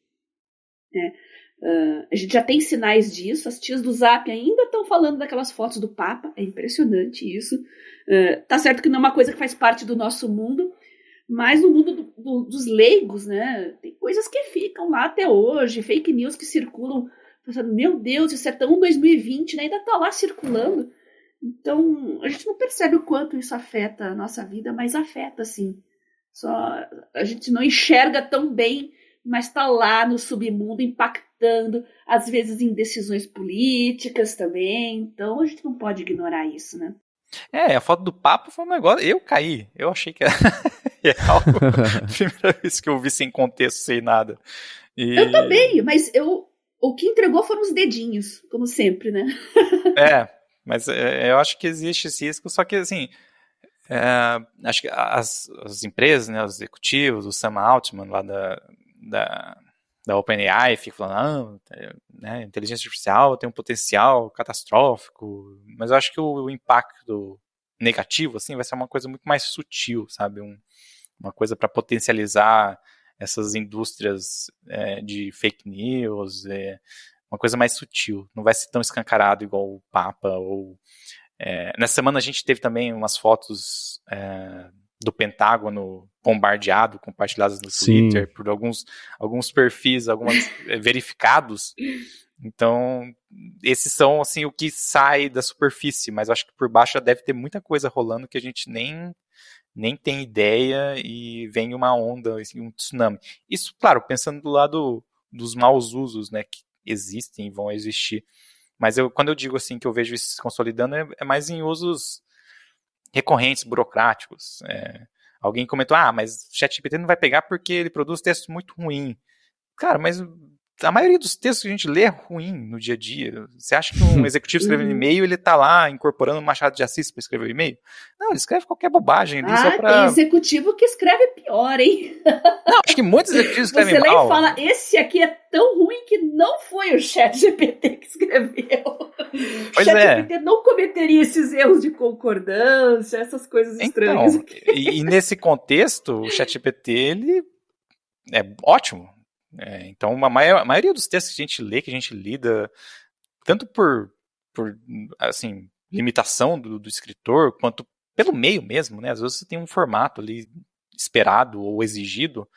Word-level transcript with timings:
Né? 0.93 1.13
Uh, 1.63 2.05
a 2.11 2.15
gente 2.17 2.33
já 2.33 2.43
tem 2.43 2.59
sinais 2.59 3.15
disso, 3.15 3.47
as 3.47 3.57
tias 3.57 3.81
do 3.81 3.89
Zap 3.93 4.29
ainda 4.29 4.63
estão 4.63 4.83
falando 4.83 5.19
daquelas 5.19 5.49
fotos 5.49 5.77
do 5.77 5.87
Papa, 5.87 6.33
é 6.35 6.43
impressionante 6.43 7.25
isso. 7.25 7.55
Uh, 7.55 8.41
tá 8.49 8.59
certo 8.59 8.83
que 8.83 8.89
não 8.89 8.97
é 8.97 8.99
uma 8.99 9.13
coisa 9.13 9.31
que 9.31 9.39
faz 9.39 9.53
parte 9.53 9.85
do 9.85 9.95
nosso 9.95 10.27
mundo, 10.27 10.73
mas 11.25 11.61
no 11.61 11.69
mundo 11.69 11.95
do, 11.95 12.03
do, 12.17 12.43
dos 12.43 12.65
leigos, 12.65 13.25
né, 13.25 13.75
tem 13.81 13.95
coisas 13.95 14.27
que 14.27 14.43
ficam 14.51 14.89
lá 14.89 15.05
até 15.05 15.25
hoje, 15.25 15.81
fake 15.81 16.11
news 16.11 16.35
que 16.35 16.43
circulam, 16.43 17.09
pensando, 17.45 17.73
meu 17.73 17.97
Deus, 17.97 18.33
isso 18.33 18.49
é 18.49 18.51
tão 18.51 18.77
2020, 18.77 19.55
né, 19.55 19.63
ainda 19.63 19.79
tá 19.85 19.95
lá 19.95 20.11
circulando. 20.11 20.91
Então, 21.41 22.19
a 22.23 22.27
gente 22.27 22.45
não 22.45 22.57
percebe 22.57 22.97
o 22.97 23.03
quanto 23.03 23.37
isso 23.37 23.55
afeta 23.55 24.07
a 24.07 24.15
nossa 24.15 24.45
vida, 24.45 24.73
mas 24.73 24.95
afeta 24.95 25.45
sim. 25.45 25.81
Só 26.33 26.51
a 27.15 27.23
gente 27.23 27.51
não 27.53 27.63
enxerga 27.63 28.21
tão 28.21 28.53
bem 28.53 28.91
mas 29.23 29.47
está 29.47 29.67
lá 29.67 30.05
no 30.05 30.19
submundo 30.19 30.81
impactando, 30.81 31.32
às 32.07 32.29
vezes 32.29 32.61
em 32.61 32.73
decisões 32.73 33.25
políticas 33.25 34.35
também. 34.35 34.99
Então 34.99 35.41
a 35.41 35.45
gente 35.45 35.63
não 35.63 35.73
pode 35.73 36.01
ignorar 36.01 36.45
isso, 36.45 36.77
né? 36.77 36.93
É, 37.51 37.75
a 37.75 37.81
foto 37.81 38.03
do 38.03 38.13
Papa 38.13 38.51
foi 38.51 38.65
um 38.65 38.69
negócio. 38.69 39.05
Eu 39.05 39.19
caí. 39.19 39.67
Eu 39.75 39.89
achei 39.89 40.13
que 40.13 40.23
era 40.23 40.33
real. 41.03 41.41
Primeira 42.15 42.59
vez 42.61 42.79
que 42.79 42.89
eu 42.89 42.99
vi 42.99 43.09
sem 43.09 43.31
contexto, 43.31 43.77
sem 43.77 44.01
nada. 44.01 44.37
E... 44.95 45.17
Eu 45.17 45.31
também, 45.31 45.81
mas 45.81 46.11
eu, 46.13 46.47
o 46.79 46.95
que 46.95 47.07
entregou 47.07 47.43
foram 47.43 47.61
os 47.61 47.73
dedinhos, 47.73 48.41
como 48.51 48.67
sempre, 48.67 49.11
né? 49.11 49.25
é, 49.97 50.29
mas 50.65 50.87
é, 50.87 51.31
eu 51.31 51.37
acho 51.37 51.57
que 51.57 51.67
existe 51.67 52.07
esse 52.07 52.25
risco, 52.25 52.49
só 52.49 52.63
que 52.63 52.75
assim. 52.75 53.09
É, 53.89 54.39
acho 54.63 54.81
que 54.81 54.89
as, 54.89 55.49
as 55.61 55.83
empresas, 55.83 56.29
né, 56.29 56.43
os 56.43 56.55
executivos, 56.55 57.25
o 57.25 57.33
Sam 57.33 57.59
Altman 57.59 58.09
lá 58.09 58.21
da, 58.21 58.61
da, 59.01 59.57
da 60.05 60.17
OpenAI 60.17 60.75
fica 60.75 60.97
falando, 60.97 61.61
ah, 61.71 61.95
né, 62.13 62.43
inteligência 62.43 62.85
artificial 62.85 63.37
tem 63.37 63.47
um 63.47 63.53
potencial 63.53 64.29
catastrófico, 64.31 65.57
mas 65.77 65.91
eu 65.91 65.97
acho 65.97 66.11
que 66.11 66.19
o, 66.19 66.45
o, 66.45 66.49
impacto 66.49 67.39
negativo 67.79 68.37
assim 68.37 68.55
vai 68.55 68.65
ser 68.65 68.75
uma 68.75 68.87
coisa 68.87 69.07
muito 69.07 69.23
mais 69.23 69.43
sutil, 69.43 70.05
sabe, 70.09 70.41
um, 70.41 70.57
uma 71.19 71.31
coisa 71.31 71.55
para 71.55 71.69
potencializar 71.69 72.77
essas 73.19 73.55
indústrias 73.55 74.51
é, 74.67 75.01
de 75.01 75.31
fake 75.31 75.69
news, 75.69 76.45
é, 76.45 76.79
uma 77.31 77.37
coisa 77.37 77.55
mais 77.55 77.73
sutil, 77.73 78.29
não 78.35 78.43
vai 78.43 78.53
ser 78.53 78.69
tão 78.69 78.81
escancarado 78.81 79.43
igual 79.43 79.75
o 79.75 79.83
Papa 79.89 80.29
ou 80.29 80.77
é, 81.39 81.73
nessa 81.79 81.95
semana 81.95 82.19
a 82.19 82.21
gente 82.21 82.43
teve 82.43 82.59
também 82.59 82.93
umas 82.93 83.17
fotos 83.17 84.01
é, 84.11 84.69
do 85.03 85.11
Pentágono 85.11 86.09
bombardeado, 86.23 86.99
compartilhadas 86.99 87.61
no 87.61 87.69
Sim. 87.69 88.09
Twitter 88.09 88.33
por 88.33 88.47
alguns, 88.47 88.85
alguns 89.19 89.51
perfis, 89.51 90.07
alguns 90.07 90.33
eh, 90.67 90.79
verificados. 90.79 91.75
Então, 92.41 93.13
esses 93.61 93.91
são 93.93 94.21
assim 94.21 94.45
o 94.45 94.51
que 94.51 94.71
sai 94.71 95.29
da 95.29 95.41
superfície, 95.41 96.11
mas 96.11 96.29
acho 96.29 96.45
que 96.45 96.53
por 96.57 96.69
baixo 96.69 96.93
já 96.93 96.99
deve 96.99 97.23
ter 97.23 97.33
muita 97.33 97.61
coisa 97.61 97.89
rolando 97.89 98.27
que 98.27 98.37
a 98.37 98.41
gente 98.41 98.69
nem 98.69 99.13
nem 99.75 99.95
tem 99.97 100.21
ideia 100.21 100.95
e 101.03 101.47
vem 101.47 101.73
uma 101.73 101.95
onda, 101.95 102.39
assim, 102.39 102.61
um 102.61 102.69
tsunami. 102.69 103.17
Isso, 103.49 103.73
claro, 103.79 104.01
pensando 104.01 104.39
do 104.39 104.49
lado 104.49 105.03
dos 105.31 105.55
maus 105.55 105.93
usos, 105.93 106.29
né, 106.29 106.43
que 106.43 106.61
existem 106.85 107.47
e 107.47 107.49
vão 107.49 107.71
existir. 107.71 108.23
Mas 108.77 108.97
eu, 108.97 109.09
quando 109.09 109.29
eu 109.29 109.35
digo 109.35 109.55
assim 109.55 109.79
que 109.79 109.87
eu 109.87 109.93
vejo 109.93 110.13
isso 110.13 110.35
se 110.35 110.41
consolidando, 110.41 110.95
é, 110.95 111.07
é 111.19 111.25
mais 111.25 111.49
em 111.49 111.63
usos 111.63 112.21
recorrentes, 113.13 113.63
burocráticos. 113.63 114.61
É, 114.63 115.05
alguém 115.41 115.65
comentou, 115.65 115.95
ah, 115.95 116.11
mas 116.11 116.47
o 116.47 116.57
ChatGPT 116.57 116.97
não 116.97 117.07
vai 117.07 117.17
pegar 117.17 117.43
porque 117.43 117.73
ele 117.73 117.89
produz 117.89 118.21
textos 118.21 118.47
muito 118.47 118.73
ruins. 118.75 119.15
Cara, 119.77 119.99
mas 119.99 120.21
a 120.81 120.91
maioria 120.91 121.19
dos 121.19 121.35
textos 121.35 121.61
que 121.61 121.67
a 121.67 121.71
gente 121.71 121.87
lê 121.87 122.03
é 122.03 122.09
ruim 122.09 122.51
no 122.51 122.79
dia 122.79 122.95
a 122.95 122.97
dia. 122.97 123.45
Você 123.57 123.75
acha 123.75 123.93
que 123.93 124.03
um 124.03 124.25
executivo 124.25 124.63
escrevendo 124.63 124.87
uhum. 124.87 124.95
e-mail, 124.95 125.23
ele 125.23 125.37
tá 125.37 125.55
lá 125.55 125.89
incorporando 125.89 126.39
um 126.39 126.43
Machado 126.43 126.75
de 126.75 126.83
Assis 126.83 127.11
para 127.11 127.19
escrever 127.19 127.45
o 127.45 127.49
e-mail? 127.49 127.77
Não, 128.19 128.29
ele 128.29 128.37
escreve 128.37 128.65
qualquer 128.65 128.89
bobagem 128.89 129.39
ali 129.43 129.51
ah, 129.51 129.57
só 129.57 129.77
pra... 129.77 129.93
tem 129.93 130.05
executivo 130.05 130.75
que 130.75 130.85
esceve 130.85 131.27
pior, 131.35 131.79
hein? 131.79 132.21
Não, 132.65 132.79
acho 132.85 132.95
que 132.95 133.01
muitos 133.01 133.33
executivos 133.33 133.69
escrevem 133.69 133.95
Você 133.95 134.07
mal. 134.07 134.23
Você 134.23 134.29
fala, 134.29 134.55
esse 134.57 134.97
aqui 134.97 135.21
é 135.21 135.27
tão 135.51 135.77
ruim 135.77 136.05
que 136.07 136.17
não 136.17 136.59
foi 136.59 136.95
o 136.95 136.99
chat 136.99 137.37
GPT 137.37 137.89
que 137.97 138.07
escreveu. 138.07 139.13
Pois 139.73 139.87
o 139.87 139.89
chat 139.89 139.97
é. 139.97 140.15
GPT 140.17 140.39
não 140.39 140.63
cometeria 140.63 141.21
esses 141.21 141.53
erros 141.53 141.81
de 141.81 141.89
concordância, 141.91 143.17
essas 143.17 143.47
coisas 143.47 143.75
então, 143.75 143.87
estranhas. 143.87 144.35
Então, 144.35 144.73
e, 144.75 144.99
e 144.99 145.03
nesse 145.03 145.35
contexto, 145.35 146.21
o 146.21 146.29
chat 146.29 146.51
GPT, 146.51 146.91
ele 146.91 147.43
é 148.31 148.43
ótimo 148.63 149.09
é, 149.57 149.87
então, 149.87 150.23
a, 150.23 150.27
a 150.27 150.65
maioria 150.65 150.93
dos 150.93 151.07
textos 151.07 151.35
que 151.35 151.41
a 151.41 151.45
gente 151.45 151.61
lê, 151.61 151.81
que 151.81 151.89
a 151.89 151.93
gente 151.93 152.13
lida, 152.13 152.71
tanto 153.45 153.65
por, 153.67 154.11
por 154.53 154.77
assim, 155.19 155.69
limitação 155.91 156.59
do, 156.59 156.79
do 156.79 156.89
escritor, 156.89 157.57
quanto 157.59 157.85
pelo 158.15 158.33
meio 158.33 158.61
mesmo, 158.61 159.01
né? 159.01 159.11
Às 159.11 159.19
vezes 159.19 159.37
você 159.37 159.45
tem 159.45 159.59
um 159.59 159.67
formato 159.67 160.21
ali 160.21 160.49
esperado 160.95 161.61
ou 161.61 161.83
exigido, 161.83 162.47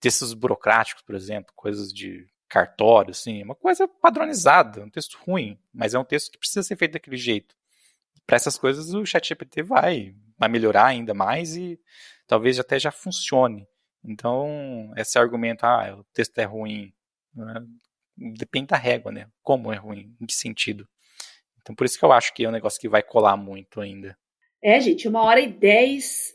textos 0.00 0.32
burocráticos, 0.34 1.02
por 1.02 1.14
exemplo, 1.14 1.52
coisas 1.56 1.92
de 1.92 2.26
cartório, 2.48 3.10
assim, 3.10 3.42
uma 3.42 3.54
coisa 3.54 3.86
padronizada, 3.86 4.84
um 4.84 4.90
texto 4.90 5.18
ruim, 5.20 5.58
mas 5.72 5.94
é 5.94 5.98
um 5.98 6.04
texto 6.04 6.32
que 6.32 6.38
precisa 6.38 6.62
ser 6.62 6.76
feito 6.76 6.92
daquele 6.92 7.16
jeito. 7.16 7.54
Para 8.26 8.36
essas 8.36 8.56
coisas 8.56 8.92
o 8.94 9.04
ChatGPT 9.04 9.62
vai, 9.62 10.14
vai 10.36 10.48
melhorar 10.48 10.86
ainda 10.86 11.14
mais 11.14 11.56
e 11.56 11.78
talvez 12.26 12.58
até 12.58 12.78
já 12.78 12.90
funcione. 12.90 13.66
Então, 14.04 14.92
esse 14.96 15.18
argumento, 15.18 15.64
ah, 15.64 15.96
o 15.98 16.04
texto 16.12 16.38
é 16.38 16.44
ruim, 16.44 16.92
né? 17.34 17.62
depende 18.18 18.68
da 18.68 18.76
régua, 18.76 19.12
né? 19.12 19.26
Como 19.42 19.72
é 19.72 19.76
ruim, 19.76 20.14
em 20.20 20.26
que 20.26 20.34
sentido. 20.34 20.86
Então 21.60 21.74
por 21.74 21.84
isso 21.84 21.98
que 21.98 22.04
eu 22.04 22.12
acho 22.12 22.34
que 22.34 22.44
é 22.44 22.48
um 22.48 22.52
negócio 22.52 22.80
que 22.80 22.88
vai 22.88 23.02
colar 23.02 23.36
muito 23.36 23.80
ainda. 23.80 24.16
É, 24.62 24.80
gente, 24.80 25.06
uma 25.06 25.22
hora 25.22 25.40
e 25.40 25.48
dez. 25.48 26.34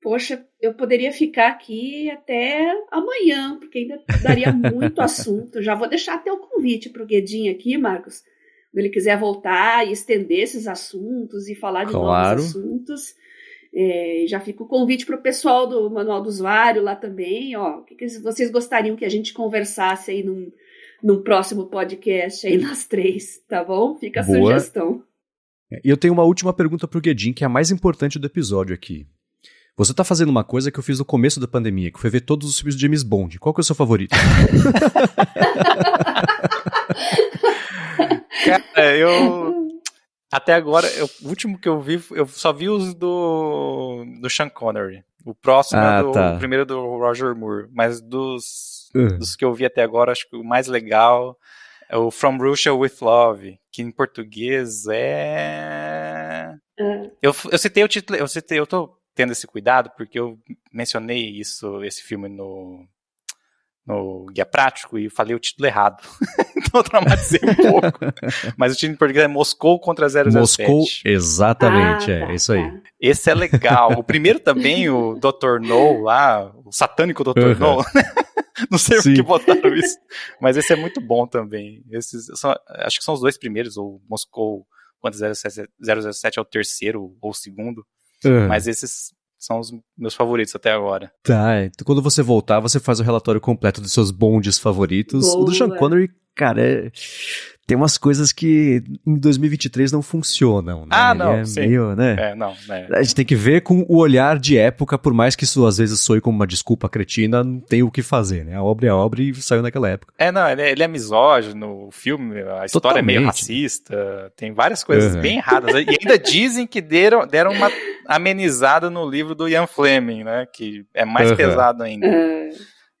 Poxa, 0.00 0.46
eu 0.60 0.74
poderia 0.74 1.12
ficar 1.12 1.48
aqui 1.48 2.08
até 2.10 2.70
amanhã, 2.92 3.58
porque 3.58 3.78
ainda 3.78 4.00
daria 4.22 4.52
muito 4.52 5.00
assunto. 5.02 5.62
Já 5.62 5.74
vou 5.74 5.88
deixar 5.88 6.14
até 6.14 6.30
o 6.30 6.38
convite 6.38 6.90
para 6.90 7.02
o 7.02 7.06
Guedinho 7.06 7.52
aqui, 7.52 7.76
Marcos. 7.76 8.16
Se 8.16 8.80
ele 8.80 8.90
quiser 8.90 9.18
voltar 9.18 9.86
e 9.86 9.92
estender 9.92 10.40
esses 10.40 10.68
assuntos 10.68 11.48
e 11.48 11.54
falar 11.54 11.84
de 11.84 11.92
claro. 11.92 12.38
novos 12.38 12.50
assuntos. 12.50 13.14
É, 13.78 14.24
já 14.26 14.40
fica 14.40 14.62
o 14.62 14.66
convite 14.66 15.04
para 15.04 15.16
o 15.16 15.22
pessoal 15.22 15.66
do 15.66 15.90
Manual 15.90 16.22
do 16.22 16.28
Usuário 16.28 16.82
lá 16.82 16.96
também. 16.96 17.54
Ó, 17.56 17.80
o 17.80 17.84
que, 17.84 17.94
que 17.94 18.08
vocês 18.20 18.50
gostariam 18.50 18.96
que 18.96 19.04
a 19.04 19.08
gente 19.08 19.34
conversasse 19.34 20.10
aí 20.10 20.22
num, 20.22 20.50
num 21.02 21.22
próximo 21.22 21.66
podcast 21.66 22.46
aí 22.46 22.56
nós 22.62 22.86
três, 22.86 23.38
tá 23.46 23.62
bom? 23.62 23.98
Fica 23.98 24.20
a 24.20 24.22
Boa. 24.22 24.38
sugestão. 24.38 25.02
E 25.84 25.90
eu 25.90 25.96
tenho 25.96 26.14
uma 26.14 26.22
última 26.22 26.54
pergunta 26.54 26.88
pro 26.88 27.00
Guedin, 27.00 27.34
que 27.34 27.44
é 27.44 27.46
a 27.46 27.50
mais 27.50 27.70
importante 27.70 28.18
do 28.18 28.26
episódio 28.26 28.74
aqui. 28.74 29.06
Você 29.76 29.92
tá 29.92 30.04
fazendo 30.04 30.30
uma 30.30 30.42
coisa 30.42 30.70
que 30.70 30.78
eu 30.78 30.82
fiz 30.82 30.98
no 30.98 31.04
começo 31.04 31.38
da 31.38 31.46
pandemia, 31.46 31.92
que 31.92 32.00
foi 32.00 32.08
ver 32.08 32.22
todos 32.22 32.48
os 32.48 32.56
filmes 32.56 32.76
de 32.76 32.80
James 32.80 33.02
Bond. 33.02 33.38
Qual 33.38 33.52
que 33.52 33.60
é 33.60 33.62
o 33.62 33.64
seu 33.64 33.74
favorito? 33.74 34.16
Cara, 38.74 38.96
eu. 38.96 39.68
Até 40.36 40.52
agora, 40.52 40.86
eu, 40.88 41.08
o 41.22 41.28
último 41.30 41.58
que 41.58 41.66
eu 41.66 41.80
vi, 41.80 41.98
eu 42.10 42.28
só 42.28 42.52
vi 42.52 42.68
os 42.68 42.92
do. 42.92 44.04
do 44.20 44.28
Sean 44.28 44.50
Connery. 44.50 45.02
O 45.24 45.34
próximo 45.34 45.80
ah, 45.80 45.98
é 45.98 46.02
do. 46.02 46.12
Tá. 46.12 46.34
O 46.34 46.38
primeiro 46.38 46.66
do 46.66 46.78
Roger 46.98 47.34
Moore. 47.34 47.68
Mas 47.72 48.02
dos. 48.02 48.90
Uh. 48.94 49.16
Dos 49.16 49.34
que 49.34 49.46
eu 49.46 49.54
vi 49.54 49.64
até 49.64 49.82
agora, 49.82 50.12
acho 50.12 50.28
que 50.28 50.36
o 50.36 50.44
mais 50.44 50.66
legal 50.66 51.38
é 51.88 51.96
o 51.96 52.10
From 52.10 52.36
Russia 52.36 52.74
with 52.74 52.96
Love, 53.00 53.58
que 53.72 53.80
em 53.80 53.90
português 53.90 54.84
é. 54.90 56.54
Uh. 56.78 57.10
Eu, 57.22 57.34
eu 57.50 57.56
citei 57.56 57.82
o 57.82 57.88
título. 57.88 58.18
Eu 58.18 58.28
citei, 58.28 58.58
eu 58.58 58.66
tô 58.66 58.94
tendo 59.14 59.32
esse 59.32 59.46
cuidado 59.46 59.90
porque 59.96 60.20
eu 60.20 60.38
mencionei 60.70 61.30
isso, 61.30 61.82
esse 61.82 62.02
filme 62.02 62.28
no 62.28 62.86
no 63.86 64.26
guia 64.26 64.44
prático 64.44 64.98
e 64.98 65.08
falei 65.08 65.34
o 65.34 65.38
título 65.38 65.66
errado. 65.66 66.02
então 66.56 66.80
eu 66.80 66.82
traumatizei 66.82 67.40
um 67.42 67.54
pouco. 67.54 67.98
Mas 68.56 68.72
o 68.72 68.76
título 68.76 68.94
em 68.94 68.98
português 68.98 69.24
é 69.24 69.28
Moscou 69.28 69.78
contra 69.78 70.08
007. 70.08 70.36
Moscou, 70.36 70.84
exatamente, 71.04 72.10
ah, 72.10 72.14
é, 72.14 72.26
tá, 72.26 72.34
isso 72.34 72.52
aí. 72.52 72.70
Tá. 72.70 72.80
Esse 73.00 73.30
é 73.30 73.34
legal. 73.34 73.92
O 73.92 74.02
primeiro 74.02 74.40
também, 74.40 74.88
o 74.88 75.14
Dr. 75.14 75.60
No 75.60 76.02
lá, 76.02 76.52
o 76.64 76.72
satânico 76.72 77.22
Dr. 77.22 77.38
Uhum. 77.38 77.54
No. 77.54 77.84
Não 78.70 78.78
sei 78.78 79.00
Sim. 79.00 79.10
por 79.10 79.16
que 79.16 79.22
botaram 79.22 79.74
isso. 79.74 79.98
Mas 80.40 80.56
esse 80.56 80.72
é 80.72 80.76
muito 80.76 81.00
bom 81.00 81.26
também. 81.26 81.84
Esses 81.90 82.26
são, 82.38 82.54
acho 82.68 82.98
que 82.98 83.04
são 83.04 83.14
os 83.14 83.20
dois 83.20 83.38
primeiros, 83.38 83.76
o 83.76 84.00
Moscou 84.08 84.66
contra 84.98 85.34
007, 85.34 85.68
007 85.80 86.38
é 86.38 86.42
o 86.42 86.44
terceiro 86.44 87.14
ou 87.20 87.30
o 87.30 87.34
segundo. 87.34 87.86
Uhum. 88.24 88.48
Mas 88.48 88.66
esses 88.66 89.12
são 89.46 89.60
os 89.60 89.72
meus 89.96 90.14
favoritos 90.14 90.54
até 90.54 90.72
agora. 90.72 91.10
Tá, 91.22 91.64
então 91.64 91.84
quando 91.84 92.02
você 92.02 92.22
voltar, 92.22 92.60
você 92.60 92.80
faz 92.80 93.00
o 93.00 93.02
relatório 93.02 93.40
completo 93.40 93.80
dos 93.80 93.92
seus 93.92 94.10
bondes 94.10 94.58
favoritos. 94.58 95.24
Boa. 95.24 95.42
O 95.42 95.44
do 95.44 95.54
Sean 95.54 95.70
Connery, 95.70 96.10
cara, 96.34 96.60
é 96.60 96.90
tem 97.66 97.76
umas 97.76 97.98
coisas 97.98 98.30
que 98.32 98.82
em 99.04 99.16
2023 99.16 99.90
não 99.90 100.00
funcionam, 100.00 100.82
né? 100.82 100.90
Ah, 100.90 101.12
não, 101.12 101.32
é 101.32 101.44
sim. 101.44 101.60
Meio, 101.60 101.96
né? 101.96 102.16
É, 102.18 102.34
não, 102.34 102.54
é. 102.70 102.86
A 102.92 103.02
gente 103.02 103.14
tem 103.14 103.24
que 103.24 103.34
ver 103.34 103.62
com 103.62 103.84
o 103.88 103.96
olhar 103.96 104.38
de 104.38 104.56
época, 104.56 104.96
por 104.96 105.12
mais 105.12 105.34
que 105.34 105.42
isso 105.42 105.66
às 105.66 105.78
vezes 105.78 106.00
soe 106.00 106.20
como 106.20 106.36
uma 106.36 106.46
desculpa 106.46 106.88
cretina, 106.88 107.42
não 107.42 107.58
tem 107.58 107.82
o 107.82 107.90
que 107.90 108.02
fazer, 108.02 108.44
né? 108.44 108.54
A 108.54 108.62
obra 108.62 108.86
é 108.86 108.90
a 108.90 108.96
obra 108.96 109.20
e 109.20 109.34
saiu 109.34 109.62
naquela 109.62 109.88
época. 109.88 110.14
É, 110.16 110.30
não, 110.30 110.48
ele 110.48 110.62
é, 110.62 110.70
ele 110.70 110.82
é 110.82 110.86
misógino, 110.86 111.88
o 111.88 111.90
filme, 111.90 112.40
a 112.40 112.66
história 112.66 112.70
Totalmente. 112.70 113.00
é 113.00 113.18
meio 113.18 113.26
racista, 113.26 114.32
tem 114.36 114.52
várias 114.52 114.84
coisas 114.84 115.16
uhum. 115.16 115.20
bem 115.20 115.38
erradas. 115.38 115.74
E 115.74 115.98
ainda 116.00 116.18
dizem 116.18 116.68
que 116.68 116.80
deram, 116.80 117.26
deram 117.26 117.50
uma 117.50 117.70
amenizada 118.06 118.88
no 118.88 119.08
livro 119.08 119.34
do 119.34 119.48
Ian 119.48 119.66
Fleming, 119.66 120.22
né? 120.22 120.46
Que 120.52 120.84
é 120.94 121.04
mais 121.04 121.30
uhum. 121.30 121.36
pesado 121.36 121.82
ainda. 121.82 122.06
Uhum. 122.06 122.50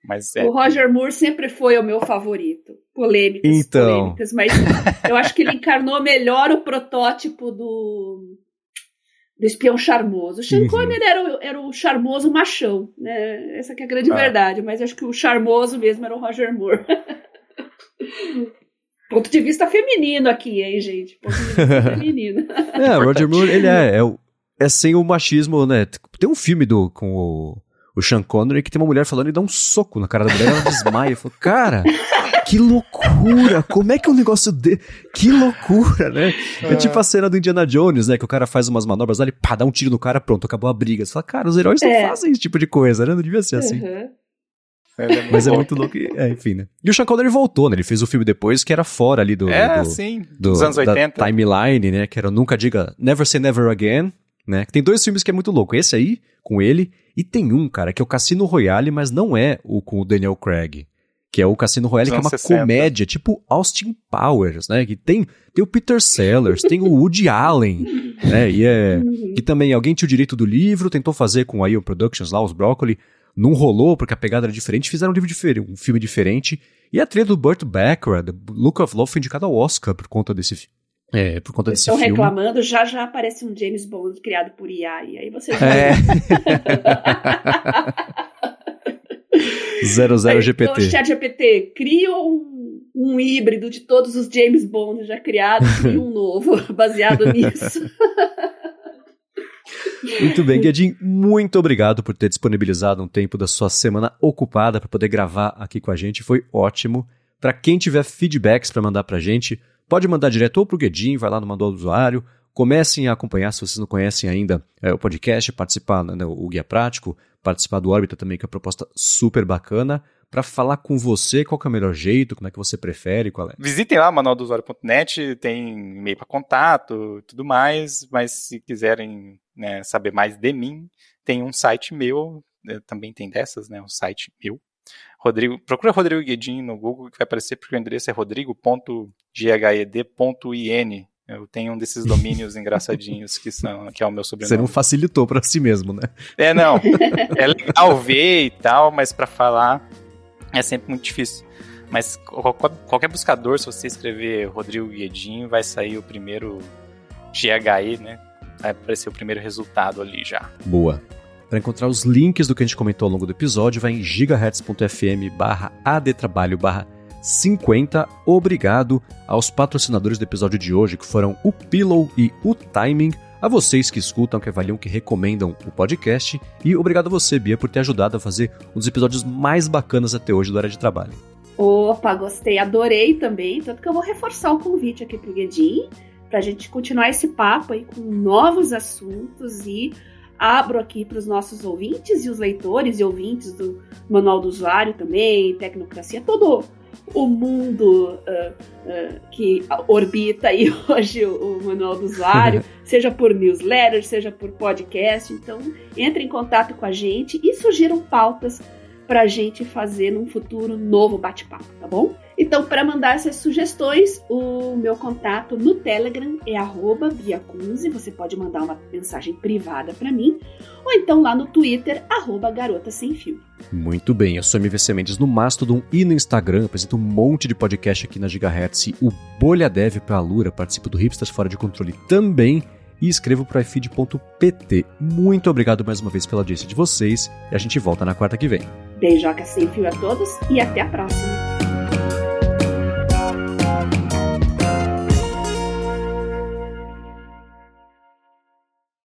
Mas 0.08 0.34
é 0.36 0.44
o 0.44 0.52
Roger 0.52 0.92
Moore 0.92 1.12
sempre 1.12 1.48
foi 1.48 1.78
o 1.78 1.82
meu 1.82 2.00
favorito. 2.00 2.72
Polêmicas, 2.94 3.50
então. 3.54 3.98
polêmicas, 3.98 4.32
mas 4.32 4.52
eu 5.08 5.16
acho 5.16 5.34
que 5.34 5.42
ele 5.42 5.52
encarnou 5.52 6.02
melhor 6.02 6.50
o 6.50 6.62
protótipo 6.62 7.50
do, 7.50 8.38
do 9.38 9.46
espião 9.46 9.76
charmoso. 9.76 10.40
O 10.40 10.44
Sean 10.44 10.60
uhum. 10.60 10.68
Connery 10.68 11.04
era, 11.04 11.22
o, 11.22 11.38
era 11.42 11.60
o 11.60 11.72
charmoso 11.72 12.32
machão, 12.32 12.88
né? 12.96 13.58
Essa 13.58 13.74
que 13.74 13.82
é 13.82 13.86
a 13.86 13.88
grande 13.88 14.10
ah. 14.10 14.14
verdade, 14.14 14.62
mas 14.62 14.80
acho 14.80 14.96
que 14.96 15.04
o 15.04 15.12
charmoso 15.12 15.78
mesmo 15.78 16.06
era 16.06 16.16
o 16.16 16.20
Roger 16.20 16.54
Moore. 16.54 16.86
Ponto 19.10 19.30
de 19.30 19.40
vista 19.40 19.66
feminino 19.66 20.28
aqui, 20.28 20.62
hein, 20.62 20.80
gente? 20.80 21.18
Ponto 21.20 21.36
de 21.36 21.44
vista 21.44 21.82
feminino. 21.94 22.46
é, 22.72 22.96
o 22.98 23.04
Roger 23.04 23.28
Moore, 23.28 23.50
ele 23.50 23.66
é, 23.66 23.98
é, 23.98 24.00
é 24.58 24.68
sem 24.68 24.94
o 24.94 25.04
machismo, 25.04 25.66
né? 25.66 25.86
Tem 26.18 26.28
um 26.28 26.34
filme 26.34 26.64
do, 26.64 26.90
com 26.90 27.14
o 27.14 27.62
o 27.96 28.02
Sean 28.02 28.22
Connery, 28.22 28.62
que 28.62 28.70
tem 28.70 28.80
uma 28.80 28.86
mulher 28.86 29.06
falando 29.06 29.28
e 29.28 29.32
dá 29.32 29.40
um 29.40 29.48
soco 29.48 29.98
na 29.98 30.06
cara 30.06 30.26
da 30.26 30.34
mulher, 30.34 30.48
ela 30.48 30.60
desmaia. 30.60 31.10
Eu 31.12 31.16
falo, 31.16 31.34
cara, 31.40 31.82
que 32.46 32.58
loucura! 32.58 33.62
Como 33.62 33.90
é 33.90 33.98
que 33.98 34.08
é 34.08 34.12
um 34.12 34.14
negócio 34.14 34.52
de. 34.52 34.78
Que 35.14 35.30
loucura, 35.30 36.10
né? 36.10 36.34
É. 36.62 36.74
é. 36.74 36.76
tipo 36.76 36.98
a 36.98 37.02
cena 37.02 37.30
do 37.30 37.38
Indiana 37.38 37.66
Jones, 37.66 38.08
né? 38.08 38.18
Que 38.18 38.24
o 38.24 38.28
cara 38.28 38.46
faz 38.46 38.68
umas 38.68 38.84
manobras 38.84 39.18
ali, 39.18 39.32
pá, 39.32 39.56
dá 39.56 39.64
um 39.64 39.70
tiro 39.70 39.90
no 39.90 39.98
cara, 39.98 40.20
pronto, 40.20 40.44
acabou 40.44 40.68
a 40.68 40.74
briga. 40.74 41.06
Você 41.06 41.12
fala, 41.12 41.22
cara, 41.22 41.48
os 41.48 41.56
heróis 41.56 41.80
é. 41.80 42.02
não 42.02 42.08
fazem 42.10 42.30
esse 42.32 42.40
tipo 42.40 42.58
de 42.58 42.66
coisa, 42.66 43.06
né? 43.06 43.14
Não 43.14 43.22
devia 43.22 43.42
ser 43.42 43.56
assim. 43.56 43.80
Uhum. 43.80 44.10
É 44.98 45.30
Mas 45.30 45.46
é 45.46 45.50
muito 45.50 45.74
louco. 45.74 45.96
É, 46.16 46.28
enfim, 46.28 46.54
né? 46.54 46.68
E 46.82 46.90
o 46.90 46.94
Sean 46.94 47.04
Connery 47.04 47.28
voltou, 47.28 47.68
né? 47.68 47.76
Ele 47.76 47.82
fez 47.82 48.00
o 48.02 48.06
filme 48.06 48.24
depois 48.24 48.64
que 48.64 48.72
era 48.72 48.84
fora 48.84 49.22
ali 49.22 49.36
do. 49.36 49.48
É, 49.48 49.82
do, 49.82 49.88
sim. 49.88 50.20
Do, 50.38 50.50
dos 50.50 50.62
anos 50.62 50.76
80. 50.76 51.24
timeline, 51.24 51.90
né? 51.90 52.06
Que 52.06 52.18
era 52.18 52.30
Nunca 52.30 52.56
Diga 52.56 52.94
Never 52.98 53.26
Say 53.26 53.40
Never 53.40 53.68
Again, 53.70 54.12
né? 54.46 54.64
Tem 54.70 54.82
dois 54.82 55.02
filmes 55.02 55.22
que 55.22 55.30
é 55.30 55.34
muito 55.34 55.50
louco. 55.50 55.74
Esse 55.74 55.96
aí, 55.96 56.20
com 56.42 56.62
ele, 56.62 56.92
e 57.16 57.24
tem 57.24 57.52
um, 57.52 57.68
cara, 57.68 57.92
que 57.92 58.00
é 58.00 58.04
o 58.04 58.06
Cassino 58.06 58.44
Royale, 58.44 58.90
mas 58.90 59.10
não 59.10 59.36
é 59.36 59.58
o 59.64 59.80
com 59.80 60.00
o 60.00 60.04
Daniel 60.04 60.36
Craig. 60.36 60.86
Que 61.32 61.42
é 61.42 61.46
o 61.46 61.56
Cassino 61.56 61.88
Royale, 61.88 62.10
que 62.10 62.16
é 62.16 62.20
uma 62.20 62.30
60. 62.30 62.60
comédia, 62.60 63.04
tipo 63.04 63.42
Austin 63.48 63.96
Powers, 64.10 64.68
né? 64.68 64.86
Que 64.86 64.96
tem, 64.96 65.26
tem 65.52 65.62
o 65.62 65.66
Peter 65.66 66.00
Sellers, 66.00 66.62
tem 66.62 66.80
o 66.80 66.88
Woody 66.88 67.28
Allen, 67.28 68.14
né? 68.24 68.50
E 68.50 68.64
é. 68.64 69.02
Que 69.34 69.42
também 69.42 69.72
alguém 69.72 69.94
tinha 69.94 70.06
o 70.06 70.08
direito 70.08 70.36
do 70.36 70.46
livro, 70.46 70.88
tentou 70.88 71.12
fazer 71.12 71.44
com 71.44 71.64
a 71.64 71.68
Ion 71.68 71.82
Productions 71.82 72.30
lá, 72.30 72.42
os 72.42 72.52
Broccoli. 72.52 72.98
Não 73.36 73.52
rolou, 73.52 73.96
porque 73.98 74.14
a 74.14 74.16
pegada 74.16 74.46
era 74.46 74.52
diferente, 74.52 74.88
fizeram 74.88 75.10
um 75.10 75.14
livro 75.14 75.28
diferente, 75.28 75.70
um 75.70 75.76
filme 75.76 76.00
diferente. 76.00 76.58
E 76.90 77.00
a 77.00 77.06
trilha 77.06 77.26
do 77.26 77.36
Burt 77.36 77.64
Bacharach, 77.64 78.32
Look 78.48 78.80
of 78.80 78.96
Love, 78.96 79.10
foi 79.12 79.18
indicada 79.18 79.44
ao 79.44 79.54
Oscar 79.54 79.94
por 79.94 80.08
conta 80.08 80.32
desse, 80.32 80.68
é, 81.12 81.40
por 81.40 81.54
conta 81.54 81.70
desse 81.70 81.82
Estão 81.82 81.96
filme. 81.96 82.10
reclamando, 82.10 82.60
já 82.62 82.84
já 82.84 83.04
aparece 83.04 83.44
um 83.44 83.56
James 83.56 83.84
Bond 83.86 84.20
criado 84.20 84.50
por 84.56 84.70
IA, 84.70 85.04
e 85.04 85.18
aí 85.18 85.30
você 85.30 85.52
é. 85.52 85.92
00 89.84 90.40
GPT. 90.40 90.72
Então, 90.72 90.90
chat 90.90 91.06
GPT, 91.06 91.72
cria 91.76 92.10
um, 92.12 92.80
um 92.94 93.20
híbrido 93.20 93.70
de 93.70 93.80
todos 93.80 94.16
os 94.16 94.26
James 94.26 94.64
Bond 94.64 95.04
já 95.04 95.20
criados 95.20 95.84
e 95.84 95.96
um 95.96 96.10
novo, 96.10 96.60
baseado 96.72 97.32
nisso. 97.32 97.80
Muito 100.20 100.44
bem, 100.44 100.60
Guedin, 100.60 100.96
muito 101.00 101.58
obrigado 101.58 102.02
por 102.02 102.16
ter 102.16 102.28
disponibilizado 102.28 103.02
um 103.02 103.08
tempo 103.08 103.36
da 103.36 103.46
sua 103.46 103.68
semana 103.68 104.12
ocupada 104.20 104.80
para 104.80 104.88
poder 104.88 105.08
gravar 105.08 105.48
aqui 105.58 105.80
com 105.80 105.90
a 105.90 105.96
gente. 105.96 106.22
Foi 106.22 106.44
ótimo. 106.52 107.06
Para 107.40 107.52
quem 107.52 107.76
tiver 107.76 108.02
feedbacks 108.02 108.70
para 108.70 108.82
mandar 108.82 109.04
para 109.04 109.18
a 109.18 109.20
gente, 109.20 109.60
Pode 109.88 110.08
mandar 110.08 110.30
direto 110.30 110.58
ou 110.58 110.66
para 110.66 110.74
o 110.74 110.78
Guedin, 110.78 111.16
vai 111.16 111.30
lá 111.30 111.40
no 111.40 111.46
Manual 111.46 111.70
do 111.70 111.76
Usuário. 111.76 112.24
Comecem 112.52 113.06
a 113.06 113.12
acompanhar, 113.12 113.52
se 113.52 113.60
vocês 113.60 113.78
não 113.78 113.86
conhecem 113.86 114.28
ainda 114.30 114.64
é, 114.80 114.92
o 114.92 114.98
podcast, 114.98 115.52
participar, 115.52 116.02
né, 116.02 116.24
o 116.24 116.48
Guia 116.48 116.64
Prático, 116.64 117.16
participar 117.42 117.80
do 117.80 117.90
Órbita 117.90 118.16
também, 118.16 118.38
que 118.38 118.44
é 118.44 118.46
uma 118.46 118.50
proposta 118.50 118.88
super 118.94 119.44
bacana 119.44 120.02
para 120.30 120.42
falar 120.42 120.78
com 120.78 120.98
você 120.98 121.44
qual 121.44 121.60
é 121.64 121.68
o 121.68 121.70
melhor 121.70 121.94
jeito, 121.94 122.34
como 122.34 122.48
é 122.48 122.50
que 122.50 122.58
você 122.58 122.76
prefere, 122.76 123.30
qual 123.30 123.50
é. 123.50 123.54
Visitem 123.58 123.98
lá 123.98 124.10
manualdosuário.net, 124.10 125.36
tem 125.36 125.96
e-mail 125.96 126.16
para 126.16 126.26
contato, 126.26 127.22
tudo 127.26 127.44
mais, 127.44 128.06
mas 128.10 128.32
se 128.32 128.60
quiserem 128.60 129.38
né, 129.54 129.82
saber 129.82 130.12
mais 130.12 130.36
de 130.36 130.52
mim, 130.52 130.88
tem 131.24 131.42
um 131.42 131.52
site 131.52 131.94
meu, 131.94 132.44
né, 132.64 132.80
também 132.86 133.12
tem 133.12 133.30
dessas, 133.30 133.68
né, 133.68 133.80
um 133.80 133.88
site 133.88 134.32
meu, 134.42 134.60
Rodrigo, 135.26 135.58
procura 135.58 135.92
Rodrigo 135.92 136.22
Guedin 136.22 136.62
no 136.62 136.78
Google 136.78 137.10
que 137.10 137.18
vai 137.18 137.24
aparecer 137.24 137.56
porque 137.56 137.74
o 137.74 137.78
endereço 137.78 138.08
é 138.08 138.12
rodrigo.ghed.in. 138.12 141.06
Eu 141.28 141.44
tenho 141.48 141.72
um 141.72 141.78
desses 141.78 142.04
domínios 142.04 142.54
engraçadinhos 142.58 143.36
que 143.36 143.50
são 143.50 143.90
que 143.92 144.04
é 144.04 144.06
o 144.06 144.12
meu 144.12 144.22
sobrenome. 144.22 144.48
Você 144.48 144.56
não 144.56 144.68
facilitou 144.68 145.26
para 145.26 145.42
si 145.42 145.58
mesmo, 145.58 145.92
né? 145.92 146.02
É, 146.38 146.54
não. 146.54 146.80
É 147.36 147.46
legal 147.48 147.98
ver 147.98 148.44
e 148.44 148.50
tal, 148.50 148.92
mas 148.92 149.12
para 149.12 149.26
falar 149.26 149.90
é 150.52 150.62
sempre 150.62 150.88
muito 150.88 151.02
difícil. 151.02 151.44
Mas 151.90 152.18
qualquer 152.86 153.08
buscador, 153.08 153.58
se 153.58 153.66
você 153.66 153.86
escrever 153.86 154.46
Rodrigo 154.46 154.88
Guedin, 154.88 155.46
vai 155.46 155.62
sair 155.62 155.98
o 155.98 156.02
primeiro 156.02 156.58
GHE, 157.32 158.02
né? 158.02 158.18
Vai 158.60 158.70
aparecer 158.70 159.08
o 159.08 159.12
primeiro 159.12 159.40
resultado 159.40 160.00
ali 160.00 160.24
já. 160.24 160.48
Boa. 160.64 161.02
Para 161.48 161.58
encontrar 161.58 161.86
os 161.86 162.04
links 162.04 162.48
do 162.48 162.54
que 162.54 162.62
a 162.62 162.66
gente 162.66 162.76
comentou 162.76 163.06
ao 163.06 163.12
longo 163.12 163.26
do 163.26 163.32
episódio, 163.32 163.80
vai 163.80 163.92
em 163.92 164.02
gigahertz.fm 164.02 165.30
barra 165.36 165.72
adtrabalho 165.84 166.58
barra 166.58 166.86
50. 167.22 168.08
Obrigado 168.24 169.02
aos 169.26 169.48
patrocinadores 169.48 170.18
do 170.18 170.24
episódio 170.24 170.58
de 170.58 170.74
hoje, 170.74 170.96
que 170.96 171.06
foram 171.06 171.36
o 171.44 171.52
Pillow 171.52 172.10
e 172.16 172.32
o 172.44 172.54
Timing. 172.54 173.12
A 173.40 173.48
vocês 173.48 173.90
que 173.90 173.98
escutam, 173.98 174.40
que 174.40 174.48
avaliam, 174.48 174.76
que 174.76 174.88
recomendam 174.88 175.56
o 175.66 175.70
podcast. 175.70 176.40
E 176.64 176.74
obrigado 176.74 177.06
a 177.06 177.10
você, 177.10 177.38
Bia, 177.38 177.56
por 177.56 177.68
ter 177.68 177.80
ajudado 177.80 178.16
a 178.16 178.20
fazer 178.20 178.50
um 178.74 178.78
dos 178.78 178.88
episódios 178.88 179.22
mais 179.22 179.68
bacanas 179.68 180.14
até 180.14 180.32
hoje 180.32 180.50
do 180.50 180.58
Área 180.58 180.70
de 180.70 180.78
Trabalho. 180.78 181.12
Opa, 181.56 182.14
gostei, 182.14 182.58
adorei 182.58 183.14
também. 183.14 183.62
Tanto 183.62 183.80
que 183.80 183.88
eu 183.88 183.92
vou 183.92 184.02
reforçar 184.02 184.52
o 184.52 184.58
convite 184.58 185.04
aqui 185.04 185.16
pro 185.16 185.32
Guedin, 185.32 185.88
pra 186.28 186.40
gente 186.40 186.68
continuar 186.68 187.08
esse 187.08 187.28
papo 187.28 187.72
aí 187.72 187.84
com 187.84 188.00
novos 188.00 188.72
assuntos 188.72 189.64
e 189.66 189.92
abro 190.38 190.78
aqui 190.78 191.04
para 191.04 191.18
os 191.18 191.26
nossos 191.26 191.64
ouvintes 191.64 192.24
e 192.24 192.30
os 192.30 192.38
leitores 192.38 192.98
e 192.98 193.04
ouvintes 193.04 193.52
do 193.52 193.82
Manual 194.08 194.40
do 194.40 194.48
Usuário 194.48 194.94
também, 194.94 195.54
Tecnocracia, 195.56 196.20
todo 196.20 196.64
o 197.14 197.26
mundo 197.26 198.18
uh, 198.26 198.50
uh, 198.50 199.20
que 199.30 199.64
orbita 199.86 200.48
aí 200.48 200.72
hoje 200.88 201.24
o, 201.24 201.58
o 201.58 201.64
Manual 201.64 201.96
do 201.96 202.04
Usuário, 202.04 202.62
seja 202.84 203.10
por 203.10 203.34
newsletter, 203.34 204.04
seja 204.04 204.30
por 204.32 204.50
podcast. 204.52 205.32
Então, 205.32 205.58
entre 205.96 206.24
em 206.24 206.28
contato 206.28 206.74
com 206.74 206.84
a 206.84 206.92
gente 206.92 207.40
e 207.42 207.54
sugiram 207.54 208.00
pautas 208.00 208.60
para 209.06 209.22
a 209.22 209.26
gente 209.26 209.64
fazer 209.64 210.10
num 210.10 210.26
futuro 210.26 210.76
novo 210.76 211.16
bate-papo, 211.16 211.64
tá 211.80 211.86
bom? 211.86 212.14
Então, 212.38 212.64
para 212.64 212.84
mandar 212.84 213.16
essas 213.16 213.36
sugestões, 213.36 214.22
o 214.28 214.76
meu 214.76 214.94
contato 214.96 215.56
no 215.56 215.74
Telegram 215.76 216.38
é 216.46 216.54
@biacunze. 217.14 217.88
Você 217.88 218.10
pode 218.10 218.36
mandar 218.36 218.62
uma 218.62 218.78
mensagem 218.92 219.34
privada 219.34 219.94
para 219.94 220.12
mim, 220.12 220.38
ou 220.84 220.92
então 220.92 221.22
lá 221.22 221.34
no 221.34 221.46
Twitter 221.46 222.04
@garota 222.54 222.90
sem 222.90 223.14
fio. 223.14 223.40
Muito 223.72 224.12
bem, 224.12 224.36
eu 224.36 224.42
sou 224.42 224.60
MVC 224.60 224.92
Mendes 224.92 225.18
no 225.18 225.26
Mastodon 225.26 225.82
e 225.90 226.04
no 226.04 226.12
Instagram, 226.12 226.66
apresento 226.66 226.96
um 226.96 227.00
monte 227.00 227.48
de 227.48 227.54
podcast 227.54 228.04
aqui 228.04 228.18
na 228.18 228.28
Gigahertz. 228.28 228.92
O 229.00 229.10
Bolha 229.40 229.70
Dev 229.70 229.98
para 230.00 230.16
a 230.16 230.20
Lura, 230.20 230.52
participo 230.52 230.90
do 230.90 230.98
Hipsters 230.98 231.30
Fora 231.30 231.48
de 231.48 231.56
Controle 231.56 231.94
também 232.06 232.62
e 233.00 233.08
escrevo 233.08 233.44
para 233.44 233.60
ifeed.pt. 233.60 234.84
Muito 235.00 235.50
obrigado 235.50 235.84
mais 235.84 236.00
uma 236.00 236.10
vez 236.10 236.26
pela 236.26 236.42
audiência 236.42 236.68
de 236.68 236.74
vocês 236.74 237.30
e 237.50 237.54
a 237.54 237.58
gente 237.58 237.78
volta 237.78 238.04
na 238.04 238.14
quarta 238.14 238.36
que 238.36 238.48
vem. 238.48 238.62
Beijoca 238.98 239.44
sem 239.44 239.68
fio 239.68 239.86
a 239.86 239.90
todos 239.90 240.28
e 240.50 240.60
até 240.60 240.80
a 240.80 240.88
próxima. 240.88 241.35